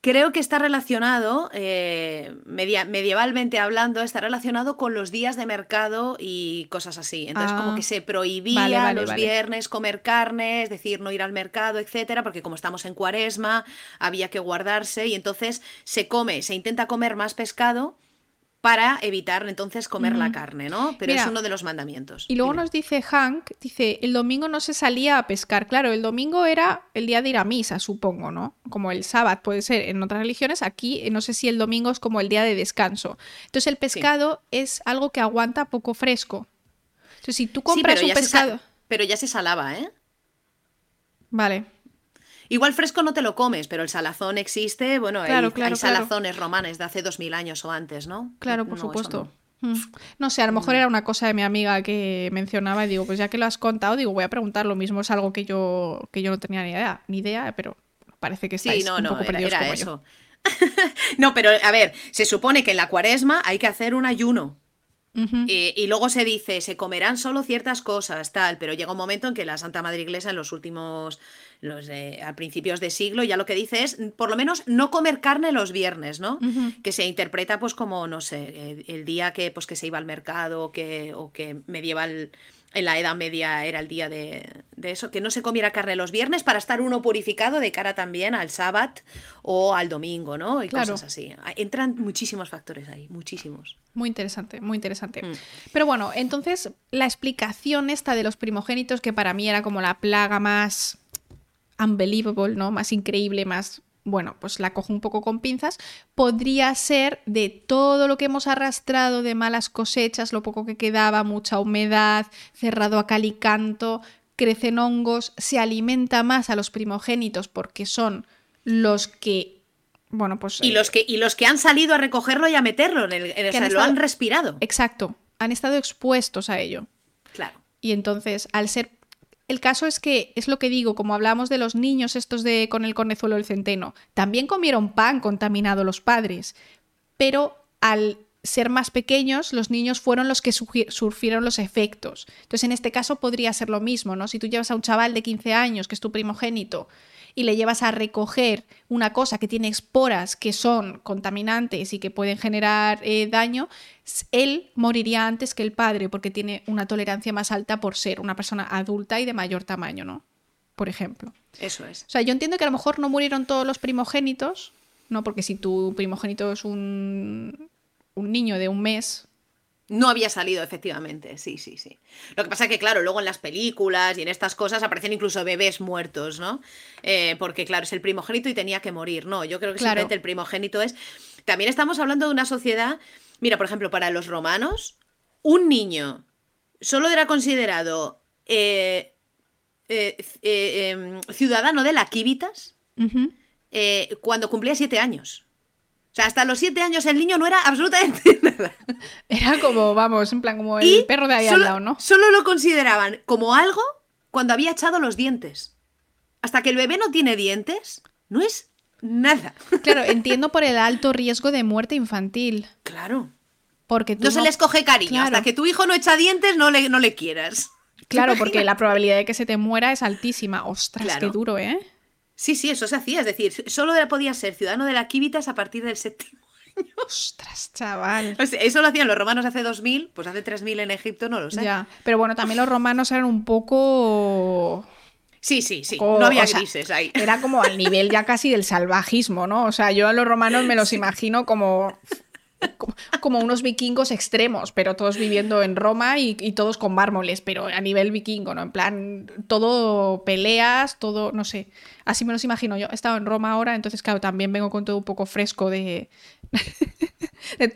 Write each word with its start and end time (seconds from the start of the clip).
Creo 0.00 0.32
que 0.32 0.40
está 0.40 0.58
relacionado, 0.58 1.48
eh, 1.54 2.34
media- 2.44 2.84
medievalmente 2.84 3.60
hablando, 3.60 4.02
está 4.02 4.18
relacionado 4.20 4.76
con 4.76 4.92
los 4.94 5.12
días 5.12 5.36
de 5.36 5.46
mercado 5.46 6.16
y 6.18 6.66
cosas 6.70 6.98
así. 6.98 7.26
Entonces, 7.28 7.52
Ah. 7.54 7.58
como 7.62 7.76
que 7.76 7.84
se 7.84 8.02
prohibía 8.02 8.62
Vale, 8.62 8.76
vale, 8.76 9.00
los 9.02 9.10
vale. 9.10 9.22
viernes 9.22 9.68
comer 9.68 10.02
carne, 10.02 10.64
es 10.64 10.70
decir, 10.70 10.98
no 10.98 11.12
ir 11.12 11.22
al 11.22 11.30
mercado, 11.30 11.78
etcétera, 11.78 12.24
porque 12.24 12.42
como 12.42 12.56
estamos 12.56 12.84
en 12.86 12.94
cuaresma, 12.94 13.64
había 14.00 14.28
que 14.30 14.40
guardarse 14.40 15.06
y 15.06 15.14
entonces 15.14 15.62
se 15.84 16.08
come, 16.08 16.42
se 16.42 16.56
intenta 16.56 16.88
comer 16.88 17.14
más 17.14 17.34
pescado 17.34 17.96
para 18.62 19.00
evitar 19.02 19.48
entonces 19.48 19.88
comer 19.88 20.14
la 20.14 20.30
carne, 20.30 20.70
¿no? 20.70 20.94
Pero 20.96 21.12
Mira, 21.12 21.24
es 21.24 21.28
uno 21.28 21.42
de 21.42 21.48
los 21.48 21.64
mandamientos. 21.64 22.26
Y 22.28 22.36
luego 22.36 22.54
nos 22.54 22.70
dice 22.70 23.02
Hank, 23.02 23.50
dice, 23.60 23.98
el 24.02 24.12
domingo 24.12 24.46
no 24.46 24.60
se 24.60 24.72
salía 24.72 25.18
a 25.18 25.26
pescar. 25.26 25.66
Claro, 25.66 25.92
el 25.92 26.00
domingo 26.00 26.46
era 26.46 26.82
el 26.94 27.06
día 27.06 27.22
de 27.22 27.30
ir 27.30 27.38
a 27.38 27.44
misa, 27.44 27.80
supongo, 27.80 28.30
¿no? 28.30 28.54
Como 28.70 28.92
el 28.92 29.02
sábado 29.02 29.40
puede 29.42 29.62
ser 29.62 29.88
en 29.88 30.00
otras 30.00 30.20
religiones, 30.20 30.62
aquí 30.62 31.00
eh, 31.02 31.10
no 31.10 31.20
sé 31.20 31.34
si 31.34 31.48
el 31.48 31.58
domingo 31.58 31.90
es 31.90 31.98
como 31.98 32.20
el 32.20 32.28
día 32.28 32.44
de 32.44 32.54
descanso. 32.54 33.18
Entonces 33.46 33.66
el 33.66 33.78
pescado 33.78 34.42
es 34.52 34.80
algo 34.84 35.10
que 35.10 35.18
aguanta 35.18 35.64
poco 35.64 35.92
fresco. 35.92 36.46
Entonces 37.16 37.34
si 37.34 37.48
tú 37.48 37.62
compras 37.62 38.00
un 38.00 38.10
pescado... 38.10 38.60
pero 38.86 39.02
ya 39.02 39.16
se 39.16 39.26
salaba, 39.26 39.76
¿eh? 39.76 39.90
Vale, 41.30 41.64
Igual 42.52 42.74
fresco 42.74 43.02
no 43.02 43.14
te 43.14 43.22
lo 43.22 43.34
comes, 43.34 43.66
pero 43.68 43.82
el 43.82 43.88
salazón 43.88 44.36
existe. 44.38 44.98
Bueno, 44.98 45.20
hay- 45.20 45.28
Claro, 45.28 45.46
hay, 45.48 45.52
claro, 45.52 45.76
claro. 45.76 45.94
salazones 45.96 46.36
romanes 46.36 46.78
de 46.78 46.84
hace 46.84 47.02
dos 47.02 47.18
mil 47.18 47.32
años 47.34 47.64
o 47.64 47.70
antes, 47.72 48.06
¿no? 48.06 48.32
claro, 48.38 48.66
por 48.66 48.78
supuesto. 48.78 49.30
no. 49.62 49.70
Mm. 49.74 49.80
No 50.18 50.28
sé, 50.28 50.42
a 50.42 50.46
lo 50.48 50.52
mejor 50.52 50.74
era 50.74 50.86
una 50.88 51.04
cosa 51.04 51.28
de 51.28 51.34
mi 51.34 51.42
amiga 51.42 51.82
que 51.82 52.28
mencionaba 52.32 52.84
y 52.84 52.88
digo, 52.88 53.06
pues 53.06 53.18
ya 53.18 53.28
que 53.28 53.38
lo 53.38 53.46
has 53.46 53.58
contado, 53.58 53.96
digo, 53.96 54.12
voy 54.12 54.24
a 54.24 54.28
preguntar 54.28 54.66
lo 54.66 54.74
mismo, 54.74 55.00
es 55.02 55.10
algo 55.12 55.32
que 55.32 55.44
yo, 55.44 56.08
que 56.10 56.20
yo 56.20 56.30
no 56.32 56.38
tenía 56.40 56.62
ni 56.64 56.70
idea, 56.72 57.02
ni 57.06 57.18
idea, 57.18 57.54
pero 57.56 57.76
parece 58.18 58.48
que 58.48 58.56
estáis 58.56 58.82
Sí, 58.82 58.88
no, 58.90 58.96
un 58.96 59.04
no, 59.04 59.08
poco 59.10 59.22
era, 59.22 59.30
perdidos 59.32 59.52
era 59.52 59.60
como 59.60 59.74
yo. 59.74 59.82
eso. 59.82 60.02
no, 61.18 61.32
pero 61.32 61.50
a 61.62 61.70
ver, 61.70 61.92
se 62.10 62.24
supone 62.24 62.64
que 62.64 62.72
en 62.72 62.76
la 62.76 62.88
cuaresma 62.88 63.40
hay 63.44 63.58
que 63.58 63.66
hacer 63.68 63.94
un 63.94 64.04
ayuno. 64.04 64.58
Eh, 65.14 65.74
y 65.76 65.88
luego 65.88 66.08
se 66.08 66.24
dice, 66.24 66.62
se 66.62 66.78
comerán 66.78 67.18
solo 67.18 67.42
ciertas 67.42 67.82
cosas, 67.82 68.32
tal, 68.32 68.56
pero 68.56 68.72
llega 68.72 68.92
un 68.92 68.96
momento 68.96 69.28
en 69.28 69.34
que 69.34 69.44
la 69.44 69.58
Santa 69.58 69.82
Madre 69.82 70.00
Iglesia 70.00 70.30
en 70.30 70.36
los 70.36 70.52
últimos, 70.52 71.20
los 71.62 71.86
de- 71.86 72.20
a 72.22 72.36
principios 72.36 72.80
de 72.80 72.90
siglo, 72.90 73.22
ya 73.22 73.36
lo 73.38 73.46
que 73.46 73.54
dice 73.54 73.84
es, 73.84 73.96
por 74.16 74.28
lo 74.28 74.36
menos, 74.36 74.64
no 74.66 74.90
comer 74.90 75.20
carne 75.20 75.52
los 75.52 75.72
viernes, 75.72 76.20
¿no? 76.20 76.38
Que 76.82 76.92
se 76.92 77.06
interpreta 77.06 77.58
pues 77.58 77.72
como, 77.74 78.06
no 78.08 78.20
sé, 78.20 78.84
el 78.88 79.04
día 79.04 79.32
que, 79.32 79.50
pues, 79.50 79.66
que 79.66 79.76
se 79.76 79.86
iba 79.86 79.96
al 79.96 80.04
mercado 80.04 80.64
o 80.64 80.72
que, 80.72 81.14
o 81.14 81.32
que 81.32 81.56
medieval, 81.68 82.30
en 82.74 82.84
la 82.86 82.98
Edad 82.98 83.14
Media 83.14 83.64
era 83.66 83.78
el 83.80 83.86
día 83.86 84.08
de, 84.08 84.48
de 84.76 84.90
eso, 84.90 85.10
que 85.10 85.20
no 85.20 85.30
se 85.30 85.42
comiera 85.42 85.70
carne 85.72 85.94
los 85.94 86.10
viernes 86.10 86.42
para 86.42 86.58
estar 86.58 86.80
uno 86.80 87.00
purificado 87.02 87.60
de 87.60 87.70
cara 87.70 87.94
también 87.94 88.34
al 88.34 88.48
sábado 88.50 88.94
o 89.42 89.74
al 89.74 89.88
domingo, 89.88 90.38
¿no? 90.38 90.64
Y 90.64 90.68
Claro. 90.68 90.94
cosas 90.94 91.08
así. 91.12 91.32
Entran 91.56 91.94
muchísimos 91.96 92.48
factores 92.48 92.88
ahí, 92.88 93.06
muchísimos. 93.08 93.76
Muy 93.94 94.08
interesante, 94.08 94.60
muy 94.62 94.76
interesante. 94.78 95.22
Mm. 95.22 95.32
Pero 95.72 95.84
bueno, 95.86 96.10
entonces 96.14 96.70
la 96.90 97.04
explicación 97.04 97.88
esta 97.90 98.14
de 98.16 98.22
los 98.24 98.36
primogénitos, 98.36 99.00
que 99.02 99.12
para 99.12 99.32
mí 99.34 99.48
era 99.48 99.62
como 99.62 99.80
la 99.82 100.00
plaga 100.00 100.40
más 100.40 100.96
unbelievable, 101.78 102.54
¿no? 102.54 102.70
Más 102.70 102.92
increíble, 102.92 103.44
más. 103.44 103.82
Bueno, 104.04 104.36
pues 104.40 104.58
la 104.58 104.74
cojo 104.74 104.92
un 104.92 105.00
poco 105.00 105.20
con 105.20 105.40
pinzas. 105.40 105.78
Podría 106.14 106.74
ser 106.74 107.20
de 107.26 107.48
todo 107.48 108.08
lo 108.08 108.18
que 108.18 108.24
hemos 108.24 108.48
arrastrado 108.48 109.22
de 109.22 109.34
malas 109.34 109.70
cosechas, 109.70 110.32
lo 110.32 110.42
poco 110.42 110.66
que 110.66 110.76
quedaba, 110.76 111.22
mucha 111.22 111.60
humedad, 111.60 112.26
cerrado 112.52 112.98
a 112.98 113.06
cal 113.06 113.24
y 113.24 113.32
canto, 113.32 114.00
crecen 114.34 114.80
hongos, 114.80 115.34
se 115.36 115.60
alimenta 115.60 116.24
más 116.24 116.50
a 116.50 116.56
los 116.56 116.70
primogénitos 116.70 117.46
porque 117.46 117.86
son 117.86 118.26
los 118.64 119.06
que 119.06 119.62
bueno, 120.12 120.38
pues. 120.38 120.60
Y, 120.62 120.72
los 120.72 120.90
que, 120.90 121.04
y 121.08 121.16
los 121.16 121.34
que 121.34 121.46
han 121.46 121.56
salido 121.56 121.94
a 121.94 121.98
recogerlo 121.98 122.46
y 122.46 122.54
a 122.54 122.60
meterlo 122.60 123.06
en 123.06 123.12
el. 123.12 123.48
o 123.48 123.52
sea, 123.52 123.68
lo 123.70 123.80
han 123.80 123.96
respirado. 123.96 124.58
Exacto. 124.60 125.16
Han 125.38 125.52
estado 125.52 125.76
expuestos 125.76 126.50
a 126.50 126.60
ello. 126.60 126.86
Claro. 127.32 127.58
Y 127.80 127.92
entonces, 127.92 128.46
al 128.52 128.68
ser. 128.68 128.90
El 129.52 129.60
caso 129.60 129.86
es 129.86 130.00
que, 130.00 130.32
es 130.34 130.48
lo 130.48 130.58
que 130.58 130.70
digo, 130.70 130.94
como 130.94 131.14
hablamos 131.14 131.50
de 131.50 131.58
los 131.58 131.74
niños 131.74 132.16
estos 132.16 132.42
de 132.42 132.70
con 132.70 132.86
el 132.86 132.94
cornezuelo 132.94 133.36
del 133.36 133.44
centeno, 133.44 133.94
también 134.14 134.46
comieron 134.46 134.94
pan 134.94 135.20
contaminado 135.20 135.84
los 135.84 136.00
padres, 136.00 136.56
pero 137.18 137.54
al 137.82 138.16
ser 138.42 138.70
más 138.70 138.90
pequeños, 138.90 139.52
los 139.52 139.70
niños 139.70 140.00
fueron 140.00 140.26
los 140.26 140.40
que 140.40 140.52
sufrieron 140.52 141.44
los 141.44 141.58
efectos. 141.58 142.26
Entonces, 142.44 142.64
en 142.64 142.72
este 142.72 142.92
caso 142.92 143.16
podría 143.16 143.52
ser 143.52 143.68
lo 143.68 143.80
mismo, 143.80 144.16
¿no? 144.16 144.26
Si 144.26 144.38
tú 144.38 144.46
llevas 144.46 144.70
a 144.70 144.74
un 144.74 144.80
chaval 144.80 145.12
de 145.12 145.22
15 145.22 145.52
años, 145.52 145.86
que 145.86 145.96
es 145.96 146.00
tu 146.00 146.10
primogénito, 146.10 146.88
y 147.34 147.44
le 147.44 147.56
llevas 147.56 147.82
a 147.82 147.90
recoger 147.90 148.64
una 148.88 149.12
cosa 149.12 149.38
que 149.38 149.48
tiene 149.48 149.68
esporas 149.68 150.36
que 150.36 150.52
son 150.52 151.00
contaminantes 151.02 151.92
y 151.92 151.98
que 151.98 152.10
pueden 152.10 152.38
generar 152.38 153.00
eh, 153.02 153.28
daño, 153.28 153.68
él 154.32 154.70
moriría 154.74 155.26
antes 155.26 155.54
que 155.54 155.62
el 155.62 155.72
padre 155.72 156.08
porque 156.08 156.30
tiene 156.30 156.62
una 156.66 156.86
tolerancia 156.86 157.32
más 157.32 157.52
alta 157.52 157.80
por 157.80 157.96
ser 157.96 158.20
una 158.20 158.36
persona 158.36 158.66
adulta 158.70 159.20
y 159.20 159.24
de 159.24 159.32
mayor 159.32 159.64
tamaño, 159.64 160.04
¿no? 160.04 160.22
Por 160.76 160.88
ejemplo. 160.88 161.32
Eso 161.60 161.86
es. 161.86 162.02
O 162.02 162.10
sea, 162.10 162.22
yo 162.22 162.32
entiendo 162.32 162.56
que 162.56 162.64
a 162.64 162.66
lo 162.66 162.72
mejor 162.72 162.98
no 162.98 163.08
murieron 163.08 163.46
todos 163.46 163.66
los 163.66 163.78
primogénitos, 163.78 164.72
¿no? 165.08 165.22
Porque 165.22 165.42
si 165.42 165.54
tu 165.54 165.94
primogénito 165.94 166.52
es 166.52 166.64
un, 166.64 167.68
un 168.14 168.32
niño 168.32 168.58
de 168.58 168.68
un 168.68 168.80
mes, 168.80 169.28
no 169.92 170.08
había 170.08 170.30
salido, 170.30 170.62
efectivamente, 170.62 171.36
sí, 171.36 171.58
sí, 171.58 171.76
sí. 171.76 171.98
Lo 172.34 172.44
que 172.44 172.48
pasa 172.48 172.64
es 172.64 172.70
que, 172.70 172.78
claro, 172.78 173.02
luego 173.02 173.18
en 173.18 173.26
las 173.26 173.36
películas 173.36 174.16
y 174.16 174.22
en 174.22 174.28
estas 174.28 174.54
cosas 174.54 174.82
aparecen 174.82 175.12
incluso 175.12 175.44
bebés 175.44 175.82
muertos, 175.82 176.40
¿no? 176.40 176.62
Eh, 177.02 177.36
porque, 177.38 177.66
claro, 177.66 177.84
es 177.84 177.92
el 177.92 178.00
primogénito 178.00 178.48
y 178.48 178.54
tenía 178.54 178.80
que 178.80 178.90
morir. 178.90 179.26
No, 179.26 179.44
yo 179.44 179.60
creo 179.60 179.74
que 179.74 179.80
simplemente 179.80 180.14
el 180.14 180.22
primogénito 180.22 180.80
es... 180.80 180.94
También 181.44 181.68
estamos 181.68 181.98
hablando 181.98 182.24
de 182.26 182.32
una 182.32 182.46
sociedad... 182.46 183.00
Mira, 183.40 183.58
por 183.58 183.66
ejemplo, 183.66 183.90
para 183.90 184.10
los 184.10 184.28
romanos, 184.28 184.96
un 185.42 185.68
niño 185.68 186.24
solo 186.80 187.10
era 187.10 187.26
considerado 187.26 188.22
eh, 188.46 189.14
eh, 189.88 190.16
em, 190.40 191.20
ciudadano 191.34 191.84
de 191.84 191.92
la 191.92 192.06
Quívitas 192.06 192.76
cuando 194.22 194.48
cumplía 194.48 194.74
siete 194.74 194.98
años. 194.98 195.44
O 196.12 196.14
sea, 196.14 196.26
hasta 196.26 196.44
los 196.44 196.58
siete 196.58 196.82
años 196.82 197.06
el 197.06 197.16
niño 197.16 197.38
no 197.38 197.46
era 197.46 197.58
absolutamente 197.62 198.38
nada. 198.42 198.74
Era 199.30 199.58
como, 199.60 199.94
vamos, 199.94 200.30
en 200.34 200.42
plan, 200.42 200.58
como 200.58 200.78
el 200.78 201.06
perro 201.06 201.26
de 201.26 201.34
ahí 201.34 201.48
al 201.48 201.60
lado, 201.60 201.80
¿no? 201.80 201.96
Solo 201.98 202.30
lo 202.30 202.44
consideraban 202.44 203.22
como 203.24 203.54
algo 203.54 203.80
cuando 204.30 204.52
había 204.52 204.72
echado 204.72 205.00
los 205.00 205.16
dientes. 205.16 205.74
Hasta 206.42 206.62
que 206.62 206.68
el 206.68 206.76
bebé 206.76 206.98
no 206.98 207.10
tiene 207.10 207.34
dientes, 207.34 208.02
no 208.28 208.42
es 208.42 208.70
nada. 209.00 209.54
Claro, 209.82 210.02
entiendo 210.04 210.50
por 210.50 210.64
el 210.64 210.76
alto 210.76 211.14
riesgo 211.14 211.50
de 211.50 211.64
muerte 211.64 211.94
infantil. 211.94 212.66
Claro. 212.82 213.30
Porque 213.86 214.14
no, 214.14 214.30
se 214.30 214.42
les 214.42 214.58
coge 214.58 214.84
cariño. 214.84 215.22
Hasta 215.22 215.42
que 215.42 215.54
tu 215.54 215.64
hijo 215.64 215.86
no 215.86 215.94
echa 215.94 216.16
dientes, 216.18 216.58
no 216.58 216.70
le, 216.70 216.90
no 216.90 216.98
le 216.98 217.14
quieras. 217.14 217.70
Claro, 218.08 218.34
porque 218.36 218.64
la 218.64 218.76
probabilidad 218.76 219.16
de 219.16 219.24
que 219.24 219.32
se 219.32 219.46
te 219.46 219.56
muera 219.56 219.92
es 219.92 220.02
altísima. 220.02 220.66
Ostras, 220.66 221.16
qué 221.18 221.26
duro, 221.26 221.56
¿eh? 221.56 221.78
Sí, 222.42 222.56
sí, 222.56 222.70
eso 222.70 222.88
se 222.88 222.96
hacía. 222.96 223.20
Es 223.20 223.26
decir, 223.26 223.52
solo 223.68 223.92
podía 224.08 224.34
ser 224.34 224.54
ciudadano 224.54 224.84
de 224.84 224.92
la 224.92 225.06
Quívitas 225.06 225.46
a 225.46 225.54
partir 225.54 225.84
del 225.84 225.96
séptimo 225.96 226.40
año. 226.76 226.88
Ostras, 227.06 227.70
chaval. 227.72 228.36
eso 228.36 228.82
lo 228.82 228.88
hacían 228.88 229.06
los 229.06 229.16
romanos 229.16 229.46
hace 229.46 229.62
2000, 229.62 230.10
pues 230.12 230.26
hace 230.26 230.42
3000 230.42 230.80
en 230.80 230.90
Egipto 230.90 231.28
no 231.28 231.38
lo 231.38 231.52
sé. 231.52 231.62
Ya, 231.62 231.86
pero 232.02 232.18
bueno, 232.18 232.34
también 232.34 232.56
los 232.58 232.68
romanos 232.68 233.12
eran 233.12 233.26
un 233.26 233.44
poco... 233.44 234.84
Sí, 235.38 235.62
sí, 235.62 235.84
sí. 235.84 235.98
no 235.98 236.26
había 236.26 236.44
grises 236.44 236.90
ahí. 236.90 237.12
Era 237.14 237.40
como 237.40 237.62
al 237.62 237.78
nivel 237.78 238.10
ya 238.10 238.24
casi 238.24 238.50
del 238.50 238.64
salvajismo, 238.64 239.46
¿no? 239.46 239.66
O 239.66 239.72
sea, 239.72 239.92
yo 239.92 240.08
a 240.08 240.12
los 240.12 240.26
romanos 240.26 240.64
me 240.64 240.74
los 240.74 240.92
imagino 240.92 241.46
como 241.46 241.96
como 243.20 243.38
unos 243.38 243.62
vikingos 243.62 244.10
extremos, 244.10 244.72
pero 244.72 244.96
todos 244.96 245.16
viviendo 245.16 245.62
en 245.62 245.76
Roma 245.76 246.18
y, 246.18 246.34
todos 246.52 246.78
con 246.78 246.94
mármoles, 246.94 247.40
pero 247.40 247.66
a 247.66 247.80
nivel 247.80 248.10
vikingo, 248.10 248.54
¿no? 248.54 248.62
En 248.62 248.72
plan, 248.72 249.30
todo 249.46 250.24
peleas, 250.24 250.98
todo, 250.98 251.32
no 251.32 251.44
sé, 251.44 251.68
así 252.04 252.24
me 252.24 252.32
los 252.32 252.44
imagino 252.44 252.76
yo. 252.76 252.88
He 252.90 252.94
estado 252.94 253.16
en 253.16 253.26
Roma 253.26 253.52
ahora, 253.52 253.74
entonces, 253.74 254.02
claro, 254.02 254.20
también 254.20 254.52
vengo 254.52 254.70
con 254.70 254.84
todo 254.84 254.96
un 254.96 255.04
poco 255.04 255.26
fresco 255.26 255.70
de, 255.70 256.10